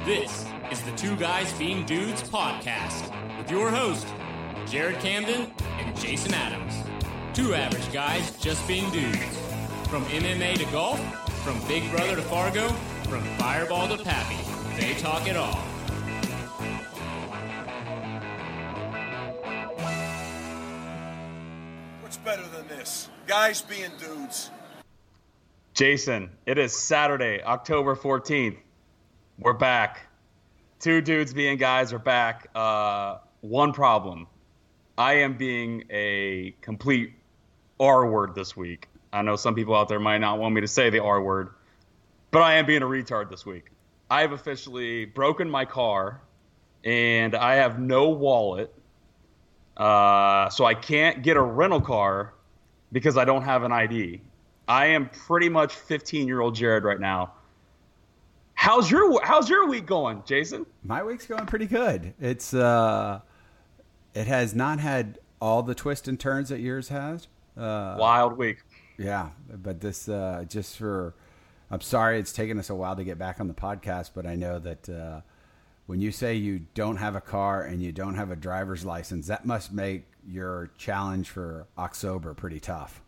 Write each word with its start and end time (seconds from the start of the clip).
This 0.00 0.44
is 0.72 0.82
the 0.82 0.90
Two 0.96 1.14
Guys 1.14 1.52
Being 1.52 1.86
Dudes 1.86 2.24
podcast 2.28 3.08
with 3.38 3.48
your 3.48 3.70
host, 3.70 4.04
Jared 4.66 4.98
Camden 4.98 5.52
and 5.78 5.96
Jason 5.96 6.34
Adams. 6.34 6.74
Two 7.34 7.54
average 7.54 7.92
guys 7.92 8.36
just 8.38 8.66
being 8.66 8.90
dudes. 8.90 9.38
From 9.88 10.04
MMA 10.06 10.58
to 10.58 10.64
golf, 10.72 10.98
from 11.44 11.56
Big 11.68 11.88
Brother 11.92 12.16
to 12.16 12.22
Fargo, 12.22 12.66
from 13.08 13.22
Fireball 13.38 13.96
to 13.96 14.02
Pappy, 14.02 14.36
they 14.80 14.94
talk 14.94 15.28
it 15.28 15.36
all. 15.36 15.54
What's 22.00 22.16
better 22.16 22.42
than 22.48 22.66
this? 22.66 23.08
Guys 23.28 23.62
being 23.62 23.92
dudes. 24.00 24.50
Jason, 25.74 26.30
it 26.44 26.58
is 26.58 26.76
Saturday, 26.76 27.40
October 27.44 27.94
14th. 27.94 28.56
We're 29.44 29.54
back. 29.54 30.06
Two 30.78 31.00
dudes 31.00 31.34
being 31.34 31.56
guys 31.56 31.92
are 31.92 31.98
back. 31.98 32.48
Uh, 32.54 33.16
one 33.40 33.72
problem. 33.72 34.28
I 34.96 35.14
am 35.14 35.36
being 35.36 35.82
a 35.90 36.54
complete 36.60 37.14
R 37.80 38.08
word 38.08 38.36
this 38.36 38.56
week. 38.56 38.86
I 39.12 39.22
know 39.22 39.34
some 39.34 39.56
people 39.56 39.74
out 39.74 39.88
there 39.88 39.98
might 39.98 40.18
not 40.18 40.38
want 40.38 40.54
me 40.54 40.60
to 40.60 40.68
say 40.68 40.90
the 40.90 41.00
R 41.00 41.20
word, 41.20 41.48
but 42.30 42.42
I 42.42 42.54
am 42.54 42.66
being 42.66 42.82
a 42.82 42.86
retard 42.86 43.30
this 43.30 43.44
week. 43.44 43.72
I 44.08 44.20
have 44.20 44.30
officially 44.30 45.06
broken 45.06 45.50
my 45.50 45.64
car 45.64 46.20
and 46.84 47.34
I 47.34 47.56
have 47.56 47.80
no 47.80 48.10
wallet. 48.10 48.72
Uh, 49.76 50.50
so 50.50 50.64
I 50.64 50.74
can't 50.74 51.24
get 51.24 51.36
a 51.36 51.42
rental 51.42 51.80
car 51.80 52.32
because 52.92 53.16
I 53.16 53.24
don't 53.24 53.42
have 53.42 53.64
an 53.64 53.72
ID. 53.72 54.20
I 54.68 54.86
am 54.86 55.08
pretty 55.08 55.48
much 55.48 55.74
15 55.74 56.28
year 56.28 56.40
old 56.40 56.54
Jared 56.54 56.84
right 56.84 57.00
now. 57.00 57.32
How's 58.62 58.88
your 58.88 59.20
How's 59.24 59.50
your 59.50 59.66
week 59.66 59.86
going, 59.86 60.22
Jason? 60.24 60.64
My 60.84 61.02
week's 61.02 61.26
going 61.26 61.46
pretty 61.46 61.66
good. 61.66 62.14
It's 62.20 62.54
uh, 62.54 63.18
it 64.14 64.28
has 64.28 64.54
not 64.54 64.78
had 64.78 65.18
all 65.40 65.64
the 65.64 65.74
twists 65.74 66.06
and 66.06 66.18
turns 66.18 66.50
that 66.50 66.60
yours 66.60 66.88
has. 66.88 67.26
Uh, 67.56 67.96
Wild 67.98 68.38
week. 68.38 68.58
Yeah, 68.96 69.30
but 69.52 69.80
this 69.80 70.08
uh, 70.08 70.44
just 70.48 70.76
for. 70.76 71.12
I'm 71.72 71.80
sorry 71.80 72.20
it's 72.20 72.32
taken 72.32 72.56
us 72.56 72.70
a 72.70 72.74
while 72.76 72.94
to 72.94 73.02
get 73.02 73.18
back 73.18 73.40
on 73.40 73.48
the 73.48 73.54
podcast, 73.54 74.10
but 74.14 74.26
I 74.26 74.36
know 74.36 74.60
that 74.60 74.88
uh, 74.88 75.22
when 75.86 76.00
you 76.00 76.12
say 76.12 76.36
you 76.36 76.60
don't 76.74 76.98
have 76.98 77.16
a 77.16 77.20
car 77.20 77.64
and 77.64 77.82
you 77.82 77.90
don't 77.90 78.14
have 78.14 78.30
a 78.30 78.36
driver's 78.36 78.84
license, 78.84 79.26
that 79.26 79.44
must 79.44 79.72
make 79.72 80.04
your 80.24 80.70
challenge 80.78 81.30
for 81.30 81.66
October 81.76 82.32
pretty 82.32 82.60
tough. 82.60 83.02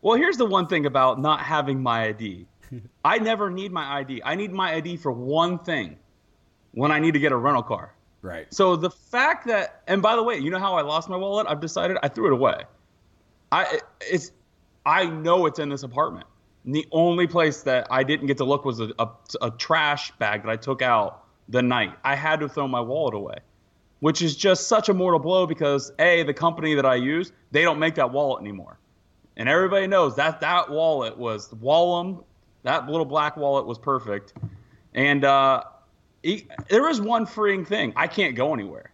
Well, 0.00 0.16
here's 0.16 0.38
the 0.38 0.46
one 0.46 0.66
thing 0.66 0.86
about 0.86 1.20
not 1.20 1.40
having 1.40 1.82
my 1.82 2.06
ID. 2.06 2.46
I 3.04 3.18
never 3.18 3.50
need 3.50 3.72
my 3.72 4.00
ID. 4.00 4.22
I 4.24 4.34
need 4.34 4.52
my 4.52 4.74
ID 4.74 4.96
for 4.96 5.12
one 5.12 5.58
thing 5.58 5.96
when 6.72 6.90
I 6.90 6.98
need 6.98 7.14
to 7.14 7.20
get 7.20 7.32
a 7.32 7.36
rental 7.36 7.62
car. 7.62 7.94
Right. 8.22 8.52
So 8.54 8.76
the 8.76 8.90
fact 8.90 9.46
that, 9.48 9.82
and 9.88 10.00
by 10.00 10.14
the 10.16 10.22
way, 10.22 10.38
you 10.38 10.50
know 10.50 10.60
how 10.60 10.74
I 10.74 10.82
lost 10.82 11.08
my 11.08 11.16
wallet? 11.16 11.46
I've 11.48 11.60
decided 11.60 11.96
I 12.02 12.08
threw 12.08 12.26
it 12.26 12.32
away. 12.32 12.62
I 13.50 13.80
it's 14.00 14.32
I 14.86 15.06
know 15.06 15.46
it's 15.46 15.58
in 15.58 15.68
this 15.68 15.82
apartment. 15.82 16.26
And 16.64 16.74
the 16.74 16.86
only 16.92 17.26
place 17.26 17.62
that 17.62 17.88
I 17.90 18.04
didn't 18.04 18.28
get 18.28 18.38
to 18.38 18.44
look 18.44 18.64
was 18.64 18.80
a, 18.80 18.92
a, 18.98 19.08
a 19.40 19.50
trash 19.50 20.12
bag 20.12 20.42
that 20.44 20.50
I 20.50 20.56
took 20.56 20.80
out 20.80 21.24
the 21.48 21.62
night. 21.62 21.92
I 22.04 22.14
had 22.14 22.40
to 22.40 22.48
throw 22.48 22.68
my 22.68 22.80
wallet 22.80 23.14
away, 23.14 23.38
which 24.00 24.22
is 24.22 24.36
just 24.36 24.68
such 24.68 24.88
a 24.88 24.94
mortal 24.94 25.18
blow 25.18 25.46
because 25.46 25.92
a 25.98 26.22
the 26.22 26.34
company 26.34 26.74
that 26.74 26.86
I 26.86 26.94
use 26.94 27.32
they 27.50 27.62
don't 27.62 27.80
make 27.80 27.96
that 27.96 28.12
wallet 28.12 28.40
anymore, 28.40 28.78
and 29.36 29.48
everybody 29.48 29.86
knows 29.86 30.16
that 30.16 30.40
that 30.40 30.70
wallet 30.70 31.18
was 31.18 31.48
Wallem. 31.48 32.24
That 32.62 32.88
little 32.88 33.06
black 33.06 33.36
wallet 33.36 33.66
was 33.66 33.78
perfect, 33.78 34.34
and 34.94 35.24
uh, 35.24 35.64
he, 36.22 36.46
there 36.68 36.88
is 36.88 37.00
one 37.00 37.26
freeing 37.26 37.64
thing. 37.64 37.92
I 37.96 38.06
can't 38.06 38.36
go 38.36 38.54
anywhere. 38.54 38.92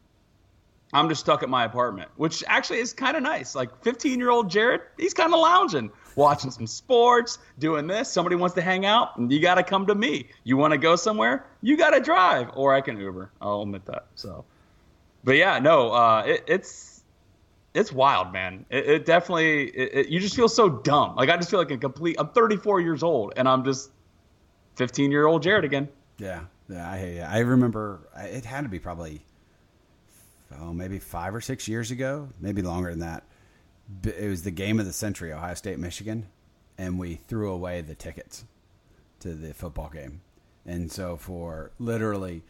I'm 0.92 1.08
just 1.08 1.20
stuck 1.20 1.42
at 1.42 1.50
my 1.50 1.64
apartment, 1.64 2.10
which 2.16 2.42
actually 2.46 2.78
is 2.78 2.94
kind 2.94 3.16
of 3.16 3.22
nice. 3.22 3.54
Like 3.54 3.82
15 3.82 4.18
year 4.18 4.30
old 4.30 4.48
Jared, 4.48 4.80
he's 4.96 5.12
kind 5.12 5.34
of 5.34 5.40
lounging, 5.40 5.90
watching 6.16 6.50
some 6.50 6.66
sports, 6.66 7.38
doing 7.58 7.86
this. 7.86 8.10
Somebody 8.10 8.36
wants 8.36 8.54
to 8.54 8.62
hang 8.62 8.86
out, 8.86 9.10
you 9.18 9.40
got 9.40 9.56
to 9.56 9.62
come 9.62 9.86
to 9.86 9.94
me. 9.94 10.28
You 10.44 10.56
want 10.56 10.72
to 10.72 10.78
go 10.78 10.96
somewhere, 10.96 11.44
you 11.60 11.76
got 11.76 11.90
to 11.90 12.00
drive, 12.00 12.50
or 12.54 12.74
I 12.74 12.80
can 12.80 12.98
Uber. 12.98 13.30
I'll 13.42 13.62
admit 13.62 13.84
that. 13.86 14.06
So, 14.14 14.44
but 15.24 15.36
yeah, 15.36 15.58
no, 15.58 15.92
uh, 15.92 16.22
it, 16.26 16.44
it's 16.46 16.97
it's 17.78 17.92
wild, 17.92 18.32
man. 18.32 18.66
It, 18.70 18.86
it 18.86 19.06
definitely, 19.06 19.68
it, 19.68 19.94
it, 19.94 20.08
you 20.08 20.18
just 20.18 20.34
feel 20.34 20.48
so 20.48 20.68
dumb. 20.68 21.14
Like 21.14 21.30
I 21.30 21.36
just 21.36 21.48
feel 21.48 21.60
like 21.60 21.70
a 21.70 21.78
complete. 21.78 22.16
I'm 22.18 22.28
34 22.30 22.80
years 22.80 23.02
old, 23.02 23.34
and 23.36 23.48
I'm 23.48 23.64
just 23.64 23.90
15 24.76 25.10
year 25.12 25.26
old 25.26 25.42
Jared 25.42 25.64
again. 25.64 25.88
Yeah, 26.18 26.40
yeah, 26.68 26.90
I 26.90 27.04
you. 27.04 27.20
I 27.20 27.38
remember 27.38 28.08
it 28.16 28.44
had 28.44 28.62
to 28.62 28.68
be 28.68 28.80
probably 28.80 29.24
oh 30.60 30.72
maybe 30.72 30.98
five 30.98 31.34
or 31.34 31.40
six 31.40 31.68
years 31.68 31.90
ago, 31.90 32.28
maybe 32.40 32.62
longer 32.62 32.90
than 32.90 33.00
that. 33.00 33.24
It 34.04 34.28
was 34.28 34.42
the 34.42 34.50
game 34.50 34.80
of 34.80 34.86
the 34.86 34.92
century, 34.92 35.32
Ohio 35.32 35.54
State 35.54 35.78
Michigan, 35.78 36.26
and 36.76 36.98
we 36.98 37.14
threw 37.14 37.52
away 37.52 37.80
the 37.80 37.94
tickets 37.94 38.44
to 39.20 39.34
the 39.34 39.54
football 39.54 39.88
game. 39.88 40.20
And 40.66 40.92
so 40.92 41.16
for 41.16 41.70
literally 41.78 42.42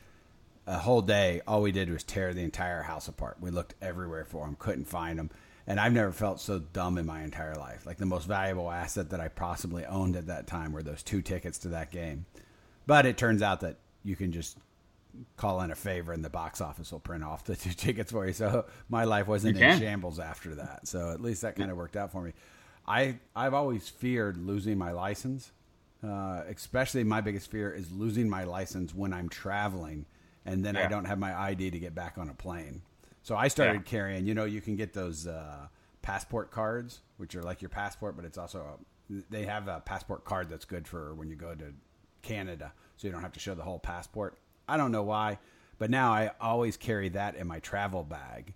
a 0.69 0.79
whole 0.79 1.01
day, 1.01 1.41
all 1.47 1.62
we 1.62 1.73
did 1.73 1.91
was 1.91 2.05
tear 2.05 2.34
the 2.34 2.45
entire 2.45 2.83
house 2.83 3.09
apart. 3.09 3.39
We 3.41 3.51
looked 3.51 3.75
everywhere 3.81 4.27
for 4.27 4.45
them, 4.45 4.55
couldn't 4.59 4.84
find 4.84 5.19
them. 5.19 5.31
And 5.67 5.81
I've 5.81 5.93
never 5.93 6.12
felt 6.12 6.41
so 6.41 6.59
dumb 6.59 6.99
in 6.99 7.06
my 7.06 7.23
entire 7.23 7.55
life. 7.55 7.87
Like 7.87 7.97
the 7.97 8.06
most 8.06 8.27
valuable 8.27 8.71
asset 8.71 9.11
that 9.11 9.21
I 9.21 9.29
possibly 9.29 9.84
owned 9.87 10.15
at 10.15 10.27
that 10.27 10.47
time 10.47 10.73
were 10.73 10.83
those 10.83 11.03
two 11.03 11.23
tickets 11.23 11.59
to 11.61 11.69
that 11.69 11.91
game. 11.91 12.27
But 12.87 13.06
it 13.06 13.17
turns 13.17 13.43
out 13.43 13.61
that 13.61 13.77
you 14.05 14.15
can 14.15 14.31
just 14.31 14.59
call 15.37 15.62
in 15.62 15.71
a 15.71 15.75
favor 15.75 16.12
and 16.12 16.23
the 16.25 16.31
box 16.31 16.61
office 16.61 16.93
will 16.93 17.00
print 17.00 17.25
off 17.25 17.45
the 17.45 17.56
two 17.56 17.71
tickets 17.77 18.12
for 18.12 18.27
you. 18.27 18.35
So 18.35 18.67
my 18.91 19.05
life 19.05 19.27
wasn't 19.27 19.56
in 19.56 19.79
shambles 19.79 20.19
after 20.19 20.55
that. 20.56 20.87
So 20.87 21.11
at 21.12 21.21
least 21.23 21.43
that 21.43 21.56
kind 21.56 21.71
of 21.71 21.79
worked 21.79 21.97
out 21.97 22.12
for 22.12 22.23
me. 22.23 22.33
I 22.87 23.17
I've 23.35 23.55
always 23.55 23.89
feared 23.89 24.37
losing 24.37 24.77
my 24.77 24.93
license. 24.93 25.50
Uh, 26.03 26.43
especially 26.49 27.03
my 27.05 27.21
biggest 27.21 27.50
fear 27.50 27.73
is 27.73 27.91
losing 27.91 28.29
my 28.29 28.45
license 28.45 28.95
when 28.95 29.12
I'm 29.12 29.29
traveling 29.29 30.06
and 30.48 30.64
then 30.64 30.75
yeah. 30.75 30.86
I 30.86 30.88
don't 30.88 31.04
have 31.04 31.19
my 31.19 31.34
ID 31.34 31.70
to 31.72 31.78
get 31.78 31.94
back 31.94 32.16
on 32.16 32.31
a 32.31 32.34
plane. 32.34 32.82
So 33.22 33.36
I 33.36 33.48
started 33.48 33.82
yeah. 33.84 33.91
carrying, 33.91 34.26
you 34.26 34.34
know, 34.34 34.47
you 34.47 34.60
can 34.60 34.76
get 34.76 34.94
those 34.94 35.26
uh, 35.26 35.66
passport 36.00 36.50
cards, 36.50 37.00
which 37.19 37.34
are 37.34 37.42
like 37.42 37.60
your 37.60 37.69
passport, 37.69 38.16
but 38.16 38.25
it's 38.25 38.38
also 38.38 38.81
a, 39.10 39.22
they 39.31 39.44
have 39.44 39.69
a 39.69 39.81
passport 39.81 40.25
card 40.25 40.48
that's 40.48 40.64
good 40.64 40.88
for 40.88 41.14
when 41.14 41.28
you 41.28 41.37
go 41.37 41.54
to 41.54 41.66
Canada, 42.22 42.72
so 42.97 43.06
you 43.06 43.12
don't 43.12 43.22
have 43.22 43.32
to 43.32 43.41
show 43.41 43.54
the 43.54 43.62
whole 43.62 43.78
passport. 43.78 44.38
I 44.66 44.78
don't 44.78 44.91
know 44.91 45.03
why, 45.03 45.38
but 45.78 45.91
now 45.91 46.12
I 46.12 46.31
always 46.41 46.76
carry 46.76 47.10
that 47.10 47.37
in 47.37 47.47
my 47.47 47.58
travel 47.60 48.03
bag, 48.03 48.54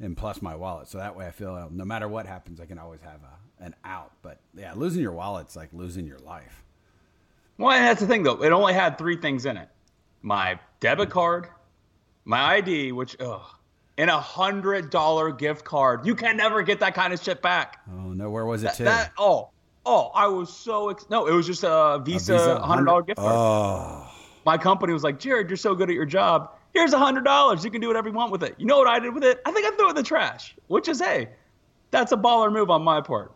and 0.00 0.16
plus 0.16 0.40
my 0.40 0.54
wallet. 0.54 0.88
So 0.88 0.98
that 0.98 1.16
way 1.16 1.26
I 1.26 1.30
feel 1.30 1.68
no 1.70 1.84
matter 1.84 2.08
what 2.08 2.26
happens, 2.26 2.60
I 2.60 2.66
can 2.66 2.78
always 2.78 3.00
have 3.02 3.20
a, 3.22 3.64
an 3.64 3.74
out. 3.84 4.12
But 4.22 4.38
yeah, 4.54 4.72
losing 4.74 5.02
your 5.02 5.12
wallet's 5.12 5.56
like 5.56 5.68
losing 5.72 6.06
your 6.06 6.18
life. 6.18 6.64
Well, 7.58 7.78
that's 7.78 8.00
the 8.00 8.06
thing 8.06 8.22
though. 8.22 8.42
It 8.42 8.50
only 8.50 8.72
had 8.74 8.98
three 8.98 9.16
things 9.16 9.46
in 9.46 9.56
it: 9.56 9.68
my 10.26 10.58
debit 10.80 11.08
card, 11.08 11.46
my 12.24 12.56
ID, 12.56 12.90
which 12.90 13.16
ugh, 13.20 13.46
and 13.96 14.10
a 14.10 14.20
hundred 14.20 14.90
dollar 14.90 15.30
gift 15.30 15.64
card. 15.64 16.04
You 16.04 16.16
can 16.16 16.36
never 16.36 16.62
get 16.62 16.80
that 16.80 16.94
kind 16.94 17.14
of 17.14 17.22
shit 17.22 17.40
back. 17.40 17.78
Oh 17.88 18.12
no, 18.12 18.28
where 18.28 18.44
was 18.44 18.64
it? 18.64 18.74
That, 18.78 18.84
that 18.84 19.12
oh 19.18 19.50
oh, 19.86 20.10
I 20.14 20.26
was 20.26 20.52
so 20.52 20.90
ex- 20.90 21.06
no, 21.08 21.28
it 21.28 21.32
was 21.32 21.46
just 21.46 21.62
a 21.62 22.02
Visa, 22.04 22.34
a 22.34 22.38
Visa 22.38 22.60
hundred 22.60 22.86
dollar 22.86 23.02
gift 23.02 23.20
card. 23.20 23.32
Oh 23.32 24.12
my 24.44 24.58
company 24.58 24.92
was 24.92 25.04
like, 25.04 25.20
Jared, 25.20 25.48
you're 25.48 25.56
so 25.56 25.76
good 25.76 25.88
at 25.88 25.94
your 25.94 26.04
job. 26.04 26.50
Here's 26.74 26.92
a 26.92 26.98
hundred 26.98 27.24
dollars. 27.24 27.64
You 27.64 27.70
can 27.70 27.80
do 27.80 27.86
whatever 27.86 28.08
you 28.08 28.14
want 28.14 28.32
with 28.32 28.42
it. 28.42 28.56
You 28.58 28.66
know 28.66 28.78
what 28.78 28.88
I 28.88 28.98
did 28.98 29.14
with 29.14 29.24
it? 29.24 29.40
I 29.46 29.52
think 29.52 29.64
I 29.64 29.76
threw 29.76 29.86
it 29.86 29.90
in 29.90 29.96
the 29.96 30.02
trash. 30.02 30.56
Which 30.66 30.88
is, 30.88 31.00
hey, 31.00 31.28
that's 31.92 32.10
a 32.10 32.16
baller 32.16 32.52
move 32.52 32.68
on 32.68 32.82
my 32.82 33.00
part. 33.00 33.32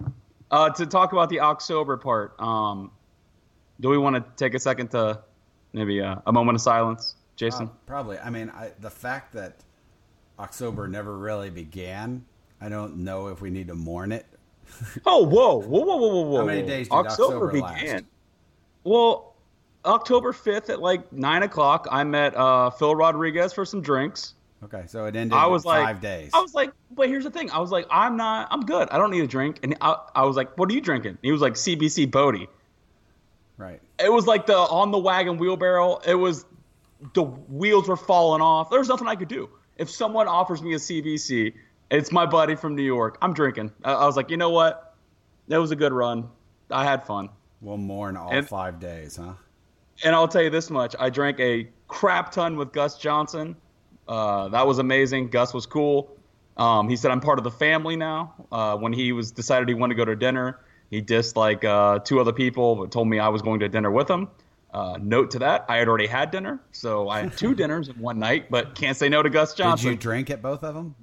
Uh, 0.51 0.71
to 0.71 0.87
talk 0.87 1.13
about 1.13 1.29
the 1.29 1.39
October 1.39 1.97
part, 1.97 2.35
um, 2.41 2.91
do 3.79 3.89
we 3.89 3.97
want 3.97 4.17
to 4.17 4.25
take 4.37 4.55
a 4.55 4.59
second 4.59 4.89
to 4.89 5.21
maybe 5.73 6.01
uh, 6.01 6.17
a 6.27 6.33
moment 6.33 6.57
of 6.57 6.63
silence, 6.63 7.17
Jason? 7.37 7.67
Uh, 7.67 7.71
probably. 7.87 8.19
I 8.19 8.31
mean, 8.31 8.51
I, 8.51 8.73
the 8.81 8.91
fact 8.91 9.33
that 9.35 9.57
October 10.39 10.89
never 10.89 11.17
really 11.17 11.51
began, 11.51 12.25
I 12.61 12.69
don't 12.69 12.99
know 12.99 13.29
if 13.29 13.41
we 13.41 13.51
need 13.51 13.69
to 13.69 13.75
mourn 13.75 14.13
it. 14.13 14.27
oh, 15.07 15.25
whoa, 15.25 15.61
whoa, 15.61 15.81
whoa, 15.81 15.97
whoa, 15.97 16.23
whoa! 16.23 16.39
How 16.39 16.45
many 16.45 16.63
days 16.63 16.89
did 16.89 16.95
October, 16.95 17.47
October 17.47 17.53
began? 17.53 17.95
Last? 17.95 18.05
Well, 18.85 19.35
October 19.85 20.33
5th 20.33 20.71
at 20.71 20.81
like 20.81 21.13
9 21.13 21.43
o'clock, 21.43 21.89
I 21.91 22.05
met 22.05 22.37
uh, 22.37 22.71
Phil 22.71 22.95
Rodriguez 22.95 23.53
for 23.53 23.65
some 23.65 23.81
drinks. 23.81 24.35
Okay, 24.63 24.85
so 24.87 25.07
it 25.07 25.17
ended 25.17 25.37
I 25.37 25.47
was 25.47 25.65
five 25.65 25.83
like, 25.83 26.01
days. 26.03 26.31
I 26.35 26.41
was 26.41 26.53
like, 26.53 26.73
but 26.91 27.09
here's 27.09 27.25
the 27.25 27.31
thing. 27.31 27.51
I 27.51 27.59
was 27.61 27.71
like, 27.71 27.87
I'm 27.91 28.17
not, 28.17 28.49
I'm 28.51 28.61
good. 28.61 28.91
I 28.91 28.99
don't 28.99 29.11
need 29.11 29.25
a 29.25 29.27
drink. 29.27 29.59
And 29.63 29.75
I, 29.81 29.97
I 30.15 30.25
was 30.25 30.37
like, 30.37 30.57
what 30.59 30.71
are 30.71 30.75
you 30.75 30.83
drinking? 30.83 31.17
he 31.23 31.33
was 31.33 31.41
like, 31.41 31.55
CBC 31.55 32.11
Bodie. 32.11 32.49
right. 33.57 33.81
It 34.03 34.13
was 34.13 34.27
like 34.27 34.47
the 34.47 34.57
on 34.57 34.91
the 34.91 34.99
wagon 34.99 35.37
wheelbarrow. 35.39 35.99
It 36.07 36.15
was 36.15 36.45
the 37.15 37.23
wheels 37.23 37.89
were 37.89 37.97
falling 37.97 38.43
off. 38.43 38.71
There 38.71 38.79
was 38.79 38.89
nothing 38.89 39.09
I 39.09 39.17
could 39.17 39.29
do. 39.29 39.49
If 39.77 39.91
someone 39.91 40.29
offers 40.29 40.63
me 40.63 40.75
a 40.75 40.79
CBC, 40.79 41.55
it's 41.91 42.13
my 42.13 42.27
buddy 42.27 42.55
from 42.55 42.75
New 42.77 42.83
York. 42.83 43.17
I'm 43.23 43.33
drinking. 43.35 43.73
I, 43.85 43.93
I 43.93 44.07
was 44.07 44.17
like, 44.17 44.31
you 44.31 44.37
know 44.37 44.51
what? 44.51 44.95
That 45.49 45.59
was 45.61 45.71
a 45.71 45.77
good 45.77 45.93
run. 45.93 46.29
I 46.71 46.85
had 46.85 47.05
fun. 47.07 47.31
One 47.61 47.81
more 47.83 48.09
in 48.09 48.17
all 48.17 48.31
And- 48.31 48.49
five 48.49 48.79
days, 48.81 49.17
huh? 49.17 49.33
And 50.03 50.15
I'll 50.15 50.29
tell 50.29 50.43
you 50.43 50.51
this 50.51 50.71
much: 50.71 50.95
I 50.99 51.11
drank 51.11 51.39
a 51.41 51.69
crap 51.89 52.33
ton 52.33 52.57
with 52.57 52.73
Gus 52.73 52.97
Johnson. 52.99 53.57
Uh, 54.09 54.49
that 54.49 54.67
was 54.67 54.79
amazing. 54.79 55.29
Gus 55.29 55.53
was 55.53 55.67
cool. 55.67 56.11
Um, 56.57 56.89
he 56.89 56.97
said 56.97 57.11
I'm 57.11 57.21
part 57.21 57.39
of 57.39 57.45
the 57.45 57.51
family 57.51 57.97
now. 57.97 58.35
Uh, 58.51 58.77
when 58.77 58.93
he 58.93 59.13
was 59.13 59.31
decided 59.31 59.69
he 59.69 59.75
wanted 59.75 59.95
to 59.95 59.99
go 59.99 60.05
to 60.07 60.17
dinner, 60.17 60.59
he 60.91 61.01
dissed 61.01 61.37
like 61.37 61.65
uh, 61.65 62.01
two 62.01 62.21
other 62.21 62.33
people, 62.33 62.77
but 62.77 62.91
told 62.91 63.09
me 63.09 63.19
I 63.19 63.29
was 63.29 63.43
going 63.43 63.61
to 63.61 63.69
dinner 63.69 63.91
with 63.91 64.11
him. 64.11 64.29
Uh, 64.73 64.99
note 65.01 65.31
to 65.33 65.39
that: 65.41 65.65
I 65.69 65.77
had 65.77 65.89
already 65.89 66.07
had 66.07 66.31
dinner, 66.31 66.61
so 66.73 67.09
I 67.09 67.21
had 67.21 67.37
two 67.37 67.55
dinners 67.61 67.89
in 67.89 67.99
one 67.99 68.19
night, 68.19 68.51
but 68.51 68.75
can't 68.75 68.97
say 68.97 69.09
no 69.09 69.23
to 69.23 69.31
Gus 69.31 69.55
Johnson. 69.55 69.87
Did 69.89 69.93
you 69.95 70.01
drink 70.01 70.31
at 70.31 70.43
both 70.43 70.63
of 70.63 70.75
them? 70.75 70.95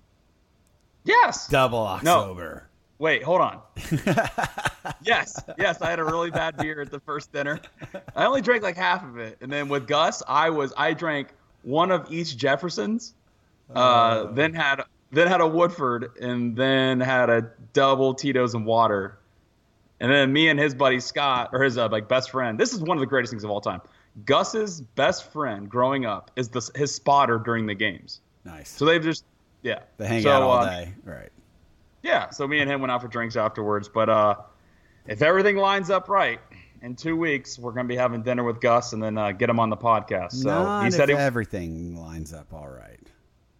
yes. 1.04 1.48
Double 1.48 1.80
No. 2.04 2.20
October. 2.20 2.70
Wait, 3.00 3.22
hold 3.24 3.42
on. 3.42 3.62
yes, 5.04 5.40
yes, 5.58 5.82
I 5.82 5.90
had 5.90 6.00
a 6.00 6.04
really 6.04 6.32
bad 6.32 6.58
beer 6.58 6.82
at 6.82 6.90
the 6.90 7.00
first 7.00 7.32
dinner. 7.32 7.60
I 8.16 8.26
only 8.26 8.42
drank 8.42 8.64
like 8.64 8.76
half 8.76 9.04
of 9.04 9.18
it, 9.18 9.38
and 9.42 9.52
then 9.52 9.70
with 9.70 9.88
Gus, 9.88 10.24
I 10.28 10.50
was 10.50 10.74
I 10.76 10.94
drank 10.94 11.30
one 11.62 11.92
of 11.92 12.12
each 12.12 12.38
Jefferson's, 12.38 13.14
uh, 13.76 14.26
then 14.32 14.54
had 14.54 14.82
then 15.12 15.28
had 15.28 15.42
a 15.42 15.48
Woodford, 15.48 16.18
and 16.20 16.56
then 16.56 17.00
had 17.00 17.30
a 17.30 17.52
double 17.74 18.14
Tito's 18.16 18.56
and 18.56 18.66
water, 18.66 19.20
and 20.00 20.12
then 20.12 20.32
me 20.32 20.50
and 20.50 20.60
his 20.60 20.74
buddy 20.76 21.00
Scott 21.00 21.50
or 21.54 21.64
his 21.64 21.78
uh, 21.78 21.88
like 21.90 22.08
best 22.08 22.30
friend. 22.32 22.60
This 22.60 22.74
is 22.74 22.80
one 22.82 22.98
of 22.98 23.02
the 23.02 23.08
greatest 23.08 23.32
things 23.32 23.44
of 23.44 23.50
all 23.50 23.62
time. 23.62 23.82
Gus's 24.26 24.82
best 24.82 25.32
friend 25.32 25.70
growing 25.70 26.06
up 26.06 26.32
is 26.36 26.50
the, 26.50 26.68
his 26.76 26.94
spotter 26.96 27.38
during 27.38 27.68
the 27.68 27.76
games. 27.76 28.22
Nice. 28.46 28.70
So 28.70 28.86
they've 28.86 29.04
just 29.04 29.26
yeah 29.62 29.80
they 29.98 30.08
hang 30.08 30.22
So, 30.24 30.32
out 30.32 30.42
all 30.42 30.52
uh, 30.60 30.66
day. 30.70 30.94
Right. 31.04 31.30
yeah, 32.04 32.30
so 32.30 32.48
me 32.48 32.60
and 32.60 32.70
him 32.70 32.82
went 32.82 32.92
out 32.92 33.02
for 33.02 33.08
drinks 33.08 33.36
afterwards. 33.36 33.90
But 33.90 34.10
uh, 34.10 34.36
if 35.08 35.22
everything 35.22 35.58
lines 35.58 35.90
up 35.90 36.10
right, 36.10 36.40
in 36.82 36.96
two 36.96 37.16
weeks 37.16 37.58
we're 37.60 37.72
gonna 37.72 37.88
be 37.88 37.96
having 37.96 38.22
dinner 38.24 38.44
with 38.44 38.60
Gus 38.62 38.94
and 38.94 39.02
then 39.04 39.18
uh, 39.18 39.32
get 39.34 39.50
him 39.50 39.60
on 39.60 39.70
the 39.70 39.78
podcast. 39.78 40.34
So 40.34 40.50
Not 40.50 40.86
he 40.86 40.92
said, 40.92 41.10
if 41.10 41.18
he, 41.18 41.24
everything 41.24 41.96
lines 41.96 42.34
up 42.34 42.52
all 42.54 42.70
right. 42.70 43.00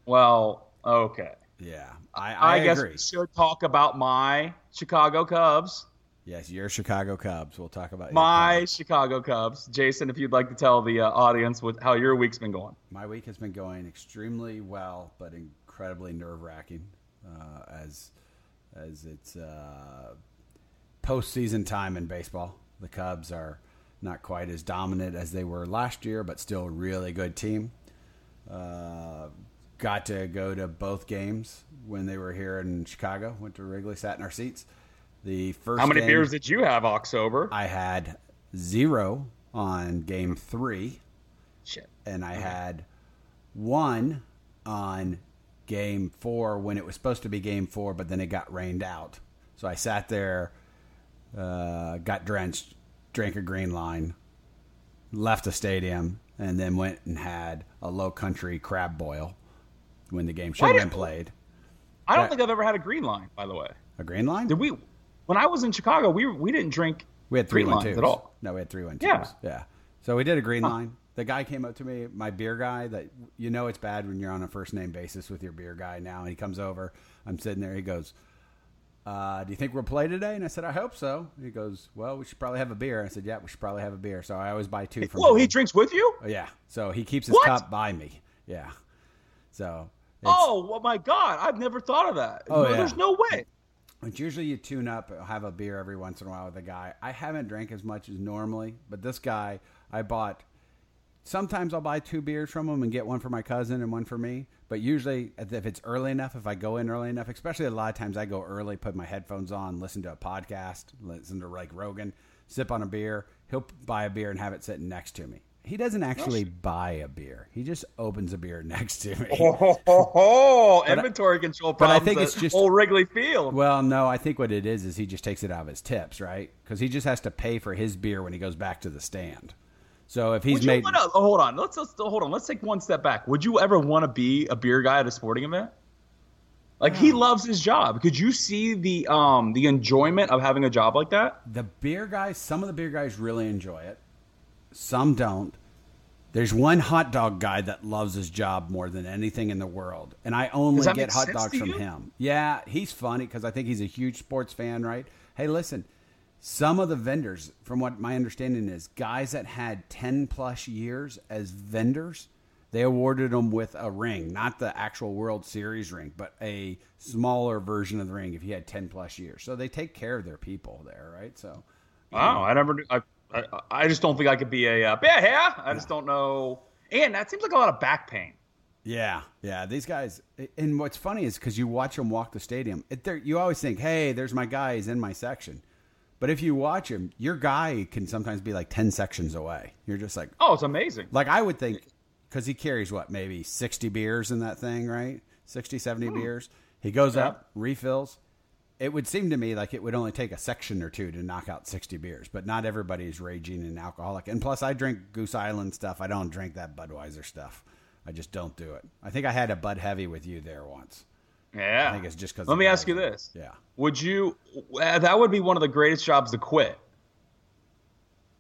"Well, 0.06 0.68
okay, 0.86 1.34
Yeah, 1.60 1.92
I, 2.14 2.34
I, 2.34 2.54
I, 2.56 2.64
guess 2.64 2.78
agree. 2.80 2.92
we 2.92 2.98
should 2.98 3.34
talk 3.36 3.64
about 3.64 3.98
my 3.98 4.54
Chicago 4.72 5.26
Cubs, 5.26 5.86
Yes, 6.28 6.50
your 6.52 6.68
Chicago 6.68 7.16
Cubs. 7.16 7.58
We'll 7.58 7.70
talk 7.70 7.94
about 7.94 8.12
my 8.12 8.60
Cubs. 8.60 8.76
Chicago 8.76 9.22
Cubs." 9.22 9.68
Jason, 9.68 10.10
if 10.10 10.18
you'd 10.18 10.34
like 10.34 10.50
to 10.50 10.56
tell 10.56 10.82
the 10.82 11.00
uh, 11.00 11.10
audience 11.10 11.62
what, 11.62 11.82
how 11.82 11.94
your 11.94 12.18
week's 12.18 12.38
been 12.38 12.52
going. 12.52 12.76
My 12.92 13.08
week 13.08 13.26
has 13.28 13.38
been 13.38 13.54
going 13.54 13.88
extremely 13.88 14.60
well, 14.60 15.14
but 15.20 15.34
incredibly 15.34 16.12
nerve 16.12 16.42
wracking 16.42 16.86
uh, 17.26 17.62
as 17.82 18.12
as 18.76 19.06
it's 19.06 19.38
uh, 19.38 20.16
postseason 21.02 21.66
time 21.66 21.96
in 21.96 22.08
baseball. 22.08 22.56
The 22.82 22.90
Cubs 22.90 23.32
are 23.32 23.62
not 24.02 24.22
quite 24.22 24.50
as 24.50 24.64
dominant 24.64 25.16
as 25.16 25.32
they 25.32 25.46
were 25.46 25.66
last 25.66 26.04
year, 26.04 26.26
but 26.26 26.42
still 26.42 26.64
a 26.66 26.70
really 26.70 27.14
good 27.14 27.38
team. 27.38 27.72
Uh, 28.52 29.28
got 29.78 30.06
to 30.08 30.28
go 30.28 30.54
to 30.54 30.68
both 30.68 31.08
games 31.08 31.64
when 31.86 32.06
they 32.06 32.18
were 32.18 32.34
here 32.34 32.60
in 32.60 32.84
Chicago. 32.84 33.38
Went 33.40 33.56
to 33.56 33.64
Wrigley, 33.64 33.96
sat 33.96 34.18
in 34.18 34.24
our 34.24 34.32
seats. 34.32 34.66
The 35.24 35.52
first 35.54 35.80
How 35.82 35.88
many 35.88 36.02
game- 36.02 36.08
beers 36.08 36.32
did 36.32 36.48
you 36.48 36.64
have, 36.64 36.86
October? 36.86 37.50
I 37.52 37.66
had 37.66 38.18
zero 38.56 39.28
on 39.54 40.02
game 40.04 40.36
three 40.36 41.02
Shit. 41.64 41.90
and 42.06 42.24
I 42.24 42.34
had 42.34 42.86
one 43.54 44.22
on 44.66 45.20
game 45.66 46.10
four 46.20 46.58
when 46.60 46.78
it 46.78 46.86
was 46.86 46.94
supposed 46.96 47.24
to 47.24 47.30
be 47.30 47.40
game 47.40 47.68
four, 47.68 47.94
but 47.94 48.08
then 48.08 48.22
it 48.22 48.28
got 48.28 48.52
rained 48.54 48.84
out. 48.84 49.20
So 49.58 49.68
I 49.68 49.76
sat 49.76 50.08
there, 50.08 50.52
uh, 51.38 51.98
got 51.98 52.26
drenched, 52.26 52.74
drank 53.12 53.36
a 53.36 53.42
green 53.42 53.72
line, 53.74 54.14
left 55.12 55.44
the 55.46 55.52
stadium, 55.52 56.20
and 56.40 56.60
then 56.60 56.78
went 56.78 57.00
and 57.06 57.18
had 57.18 57.66
a 57.82 57.90
low 57.90 58.12
country 58.12 58.60
crab 58.60 58.98
boil 58.98 59.36
when 60.10 60.26
the 60.26 60.34
game 60.34 60.54
should 60.54 60.68
have 60.68 60.76
been 60.76 60.90
played. 60.90 61.32
I 62.08 62.16
don't 62.16 62.26
That- 62.26 62.30
think 62.30 62.42
I've 62.42 62.50
ever 62.50 62.64
had 62.64 62.76
a 62.76 62.80
green 62.80 63.04
line. 63.04 63.30
By 63.36 63.46
the 63.48 63.56
way, 63.56 63.68
A 64.00 64.04
green 64.04 64.26
line? 64.28 64.48
did 64.48 64.60
we? 64.60 64.72
When 65.28 65.38
I 65.38 65.46
was 65.46 65.64
in 65.64 65.72
Chicago, 65.72 66.10
we 66.10 66.26
we 66.26 66.52
didn't 66.52 66.72
drink 66.72 67.06
We 67.30 67.38
had 67.40 67.48
three 67.48 67.64
green 67.64 67.76
lines 67.76 67.98
at 67.98 68.04
all. 68.04 68.34
No, 68.42 68.54
we 68.54 68.60
had 68.62 68.70
three 68.70 68.84
one 68.84 68.98
twos. 68.98 69.08
Yeah. 69.10 69.26
yeah. 69.44 69.64
So 70.02 70.16
we 70.16 70.24
did 70.24 70.38
a 70.38 70.42
green 70.42 70.64
line. 70.64 70.96
The 71.16 71.24
guy 71.26 71.44
came 71.44 71.66
up 71.66 71.76
to 71.78 71.84
me, 71.84 72.08
my 72.14 72.30
beer 72.30 72.56
guy. 72.58 72.88
That 72.88 73.08
you 73.38 73.50
know 73.50 73.68
it's 73.68 73.78
bad 73.78 74.08
when 74.08 74.20
you're 74.20 74.32
on 74.32 74.42
a 74.44 74.48
first 74.48 74.74
name 74.74 74.92
basis 74.92 75.30
with 75.30 75.44
your 75.44 75.52
beer 75.52 75.74
guy 75.76 76.00
now. 76.00 76.20
And 76.22 76.30
he 76.30 76.36
comes 76.36 76.60
over. 76.60 76.94
I'm 77.26 77.40
sitting 77.40 77.62
there. 77.62 77.74
He 77.74 77.82
goes, 77.82 78.14
uh, 79.06 79.44
"Do 79.44 79.50
you 79.52 79.56
think 79.58 79.74
we'll 79.74 79.84
play 79.84 80.08
today?" 80.08 80.36
And 80.36 80.46
I 80.46 80.48
said, 80.48 80.64
"I 80.64 80.72
hope 80.72 80.96
so." 80.96 81.28
He 81.42 81.50
goes, 81.50 81.90
"Well, 81.96 82.18
we 82.18 82.26
should 82.26 82.40
probably 82.40 82.60
have 82.60 82.72
a 82.72 82.76
beer." 82.76 83.00
And 83.02 83.10
I 83.10 83.12
said, 83.12 83.26
"Yeah, 83.26 83.40
we 83.40 83.48
should 83.50 83.60
probably 83.60 83.82
have 83.82 83.94
a 83.94 83.98
beer." 83.98 84.22
So 84.24 84.36
I 84.36 84.52
always 84.52 84.68
buy 84.68 84.86
two 84.86 85.08
from. 85.08 85.20
Whoa, 85.22 85.34
him. 85.34 85.40
he 85.42 85.48
drinks 85.48 85.74
with 85.74 85.92
you? 85.92 86.14
Oh, 86.24 86.28
yeah. 86.28 86.48
So 86.68 86.92
he 86.92 87.04
keeps 87.04 87.28
his 87.28 87.34
What? 87.34 87.46
cup 87.48 87.70
by 87.70 87.92
me. 87.94 88.22
Yeah. 88.46 88.70
So. 89.52 89.90
it's- 90.22 90.36
Oh, 90.40 90.68
well, 90.70 90.80
my 90.80 90.98
God! 90.98 91.40
I've 91.42 91.58
never 91.60 91.80
thought 91.82 92.10
of 92.10 92.16
that. 92.16 92.44
Oh, 92.50 92.64
No, 92.64 92.70
yeah. 92.70 92.78
There's 92.78 92.96
no 92.96 93.18
way. 93.32 93.46
It's 94.04 94.20
usually 94.20 94.46
you 94.46 94.58
tune 94.58 94.88
up, 94.88 95.12
have 95.28 95.44
a 95.44 95.52
beer 95.52 95.80
every 95.80 95.98
once 95.98 96.22
in 96.22 96.28
a 96.28 96.30
while 96.30 96.46
with 96.46 96.56
a 96.56 96.62
guy. 96.62 96.94
I 97.02 97.12
haven't 97.12 97.48
drank 97.48 97.72
as 97.72 97.84
much 97.84 98.10
as 98.10 98.20
normally, 98.20 98.76
but 98.90 99.02
this 99.02 99.20
guy, 99.20 99.60
I 99.92 100.04
bought. 100.04 100.44
Sometimes 101.24 101.74
I'll 101.74 101.82
buy 101.82 102.00
two 102.00 102.22
beers 102.22 102.50
from 102.50 102.70
him 102.70 102.84
and 102.84 102.92
get 102.92 103.06
one 103.06 103.20
for 103.20 103.30
my 103.30 103.42
cousin 103.42 103.82
and 103.82 103.92
one 103.92 104.06
for 104.06 104.18
me. 104.18 104.46
But 104.70 104.82
usually, 104.82 105.32
if 105.38 105.66
it's 105.66 105.82
early 105.84 106.12
enough, 106.12 106.36
if 106.36 106.46
I 106.46 106.56
go 106.56 106.78
in 106.78 106.90
early 106.90 107.10
enough, 107.10 107.28
especially 107.28 107.66
a 107.66 107.72
lot 107.72 107.90
of 107.90 107.96
times 107.96 108.18
I 108.18 108.26
go 108.26 108.44
early, 108.44 108.78
put 108.78 108.96
my 108.96 109.06
headphones 109.06 109.52
on, 109.52 109.80
listen 109.80 110.04
to 110.04 110.12
a 110.12 110.16
podcast, 110.16 110.86
listen 111.02 111.40
to 111.40 111.48
like 111.48 111.74
Rogan, 111.74 112.14
sip 112.48 112.72
on 112.72 112.84
a 112.84 112.86
beer. 112.86 113.26
He'll 113.50 113.66
buy 113.86 114.06
a 114.06 114.10
beer 114.10 114.30
and 114.30 114.40
have 114.40 114.54
it 114.54 114.64
sitting 114.64 114.88
next 114.88 115.14
to 115.16 115.28
me. 115.28 115.42
He 115.68 115.76
doesn't 115.78 116.02
actually 116.04 116.46
buy 116.46 116.92
a 116.92 117.08
beer. 117.08 117.50
He 117.52 117.64
just 117.64 117.84
opens 118.00 118.32
a 118.34 118.38
beer 118.38 118.64
next 118.66 119.00
to 119.00 119.16
me. 119.16 119.28
Oh, 119.40 119.52
ho, 119.54 119.80
ho. 119.86 120.82
But 120.86 120.90
I- 120.90 120.94
inventory 120.94 121.40
control 121.40 121.74
but 121.74 121.90
I 121.90 122.00
think 122.00 122.20
it's 122.20 122.34
just- 122.34 122.56
old 122.56 122.74
Wrigley 122.74 123.06
Field. 123.06 123.54
Well, 123.54 123.84
no, 123.84 124.08
I 124.08 124.18
think 124.18 124.40
what 124.40 124.52
it 124.52 124.66
is 124.66 124.86
is 124.86 124.96
he 124.96 125.06
just 125.06 125.24
takes 125.24 125.44
it 125.44 125.52
out 125.52 125.62
of 125.62 125.68
his 125.68 125.82
tips, 125.82 126.22
right? 126.22 126.52
Because 126.64 126.80
he 126.80 126.88
just 126.88 127.06
has 127.06 127.20
to 127.22 127.32
pay 127.32 127.60
for 127.60 127.74
his 127.74 127.98
beer 127.98 128.24
when 128.24 128.34
he 128.34 128.40
goes 128.40 128.56
back 128.56 128.82
to 128.82 128.90
the 128.90 129.02
stand. 129.02 129.54
So 130.08 130.34
if 130.34 130.44
he's 130.44 130.66
made, 130.66 130.86
wanna, 130.86 131.00
oh, 131.02 131.22
hold 131.22 131.42
on. 131.42 131.58
Let's, 131.58 131.76
let's 131.76 131.94
hold 131.98 132.24
on. 132.24 132.32
Let's 132.32 132.48
take 132.48 132.64
one 132.64 132.80
step 132.80 133.04
back. 133.04 133.28
Would 133.28 133.44
you 133.44 133.60
ever 133.60 133.78
want 133.78 134.04
to 134.04 134.08
be 134.08 134.48
a 134.48 134.56
beer 134.56 134.82
guy 134.82 135.00
at 135.00 135.08
a 135.08 135.12
sporting 135.12 135.44
event? 135.44 135.70
Like 136.80 136.96
he 136.96 137.12
loves 137.12 137.44
his 137.44 137.60
job. 137.60 138.02
Could 138.02 138.18
you 138.18 138.32
see 138.32 138.76
the 138.76 139.08
um 139.08 139.52
the 139.54 139.66
enjoyment 139.66 140.30
of 140.32 140.42
having 140.42 140.64
a 140.64 140.70
job 140.70 140.96
like 140.96 141.10
that? 141.10 141.42
the 141.52 141.64
beer 141.64 142.06
guys, 142.06 142.38
some 142.38 142.62
of 142.64 142.68
the 142.68 142.74
beer 142.74 142.90
guys 142.92 143.18
really 143.18 143.48
enjoy 143.48 143.82
it, 143.82 143.98
some 144.78 145.16
don't. 145.16 145.56
There's 146.34 146.54
one 146.54 146.80
hot 146.80 147.12
dog 147.12 147.40
guy 147.40 147.62
that 147.62 147.84
loves 147.84 148.14
his 148.14 148.30
job 148.30 148.70
more 148.70 148.90
than 148.90 149.08
anything 149.08 149.50
in 149.50 149.58
the 149.58 149.66
world, 149.66 150.14
and 150.24 150.36
I 150.36 150.50
only 150.54 150.86
get 150.94 151.12
hot 151.12 151.30
dogs 151.30 151.58
from 151.58 151.74
him. 151.74 152.12
Yeah, 152.20 152.62
he's 152.68 152.92
funny 152.92 153.26
because 153.26 153.44
I 153.44 153.50
think 153.50 153.68
he's 153.68 153.82
a 153.82 153.86
huge 153.86 154.18
sports 154.18 154.54
fan, 154.54 154.86
right? 154.86 155.08
Hey, 155.36 155.48
listen, 155.48 155.86
some 156.40 156.80
of 156.80 156.90
the 156.90 156.96
vendors, 156.96 157.52
from 157.64 157.80
what 157.80 158.00
my 158.00 158.16
understanding 158.16 158.70
is, 158.70 158.88
guys 158.90 159.32
that 159.32 159.48
had 159.48 159.90
ten 159.90 160.28
plus 160.28 160.68
years 160.68 161.18
as 161.28 161.50
vendors, 161.50 162.28
they 162.70 162.82
awarded 162.82 163.32
them 163.32 163.50
with 163.50 163.76
a 163.80 163.90
ring, 163.90 164.32
not 164.32 164.60
the 164.60 164.78
actual 164.78 165.16
World 165.16 165.44
Series 165.44 165.92
ring, 165.92 166.14
but 166.16 166.36
a 166.40 166.78
smaller 167.00 167.60
version 167.60 168.00
of 168.00 168.08
the 168.08 168.14
ring 168.14 168.36
if 168.36 168.44
you 168.44 168.54
had 168.54 168.68
ten 168.68 168.90
plus 168.90 169.18
years. 169.18 169.42
So 169.42 169.56
they 169.56 169.70
take 169.70 169.96
care 169.96 170.18
of 170.18 170.26
their 170.26 170.38
people 170.38 170.84
there, 170.86 171.12
right? 171.16 171.36
So. 171.38 171.64
Wow, 172.12 172.44
I 172.44 172.54
never. 172.54 172.78
I, 172.90 173.02
I 173.34 173.44
I 173.70 173.88
just 173.88 174.02
don't 174.02 174.16
think 174.18 174.30
I 174.30 174.36
could 174.36 174.50
be 174.50 174.66
a 174.68 174.86
uh, 174.94 174.98
yeah 175.04 175.22
yeah. 175.24 175.54
I 175.58 175.74
just 175.74 175.88
don't 175.90 176.06
know. 176.06 176.60
And 176.92 177.14
that 177.16 177.30
seems 177.30 177.44
like 177.44 177.52
a 177.52 177.56
lot 177.58 177.70
of 177.70 177.80
back 177.80 178.10
pain. 178.10 178.34
Yeah, 178.84 179.24
yeah. 179.42 179.66
These 179.66 179.86
guys, 179.86 180.22
and 180.58 180.80
what's 180.80 180.96
funny 180.96 181.26
is 181.26 181.38
because 181.38 181.58
you 181.58 181.68
watch 181.68 181.98
them 181.98 182.10
walk 182.10 182.32
the 182.32 182.40
stadium, 182.40 182.86
it, 182.90 183.06
you 183.26 183.38
always 183.38 183.60
think, 183.60 183.80
"Hey, 183.80 184.14
there's 184.14 184.34
my 184.34 184.46
guy. 184.46 184.76
He's 184.76 184.88
in 184.88 184.98
my 185.00 185.12
section." 185.12 185.62
But 186.20 186.30
if 186.30 186.42
you 186.42 186.56
watch 186.56 186.90
him, 186.90 187.12
your 187.18 187.36
guy 187.36 187.86
can 187.92 188.08
sometimes 188.08 188.40
be 188.42 188.54
like 188.54 188.70
ten 188.70 188.90
sections 188.92 189.36
away. 189.36 189.74
You're 189.86 189.98
just 189.98 190.16
like, 190.18 190.30
Oh, 190.40 190.54
it's 190.54 190.64
amazing. 190.64 191.08
like 191.12 191.28
I 191.28 191.42
would 191.42 191.60
think, 191.60 191.82
because 192.30 192.46
he 192.46 192.54
carries 192.54 192.92
what 192.92 193.10
maybe 193.10 193.44
sixty 193.44 193.90
beers 193.90 194.32
in 194.32 194.40
that 194.40 194.58
thing, 194.58 194.88
right? 194.88 195.22
60, 195.46 195.80
70 195.80 196.10
beers. 196.10 196.50
He 196.82 196.92
goes 196.92 197.14
Hmm. 197.14 197.20
Yeah. 197.20 197.28
up, 197.28 197.50
refills. 197.56 198.18
It 198.80 198.94
would 198.94 199.08
seem 199.08 199.30
to 199.32 199.38
me 199.38 199.56
like 199.56 199.74
it 199.74 199.82
would 199.82 199.96
only 199.96 200.12
take 200.12 200.32
a 200.32 200.38
section 200.38 200.84
or 200.84 200.90
two 200.90 201.12
to 201.12 201.24
knock 201.24 201.50
out 201.50 201.68
60 201.68 201.98
beers, 201.98 202.28
but 202.28 202.46
not 202.46 202.66
everybody 202.66 203.06
is 203.06 203.20
raging 203.20 203.62
and 203.64 203.80
alcoholic. 203.80 204.28
And 204.28 204.42
plus, 204.42 204.62
I 204.62 204.74
drink 204.74 205.00
Goose 205.14 205.34
Island 205.36 205.74
stuff. 205.74 206.00
I 206.02 206.08
don't 206.08 206.30
drink 206.30 206.54
that 206.56 206.76
Budweiser 206.76 207.26
stuff. 207.26 207.64
I 208.06 208.12
just 208.12 208.32
don't 208.32 208.56
do 208.56 208.74
it. 208.76 208.86
I 209.04 209.10
think 209.10 209.26
I 209.26 209.32
had 209.32 209.52
a 209.52 209.56
Bud 209.56 209.78
Heavy 209.80 210.08
with 210.08 210.26
you 210.26 210.40
there 210.42 210.64
once. 210.64 211.06
Yeah. 211.56 211.90
I 211.90 211.94
think 211.94 212.06
it's 212.06 212.16
just 212.16 212.36
because. 212.36 212.48
Let 212.48 212.58
me 212.58 212.68
ask 212.68 212.88
you 212.88 212.94
this. 212.94 213.32
Yeah. 213.34 213.52
Would 213.78 214.00
you? 214.02 214.38
uh, 214.80 215.00
That 215.00 215.18
would 215.18 215.32
be 215.32 215.40
one 215.40 215.58
of 215.58 215.62
the 215.62 215.68
greatest 215.68 216.06
jobs 216.06 216.32
to 216.32 216.38
quit. 216.38 216.78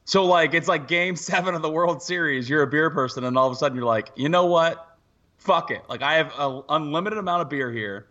So 0.05 0.23
like 0.23 0.53
it's 0.53 0.67
like 0.67 0.87
Game 0.87 1.15
Seven 1.17 1.55
of 1.55 1.61
the 1.61 1.69
World 1.69 2.01
Series. 2.01 2.49
You're 2.49 2.61
a 2.63 2.67
beer 2.67 2.89
person, 2.89 3.23
and 3.23 3.37
all 3.37 3.47
of 3.47 3.53
a 3.53 3.55
sudden 3.55 3.75
you're 3.75 3.85
like, 3.85 4.11
you 4.15 4.29
know 4.29 4.45
what? 4.45 4.97
Fuck 5.37 5.71
it. 5.71 5.81
Like 5.89 6.01
I 6.01 6.15
have 6.15 6.31
an 6.37 6.63
unlimited 6.69 7.17
amount 7.19 7.41
of 7.41 7.49
beer 7.49 7.71
here. 7.71 8.07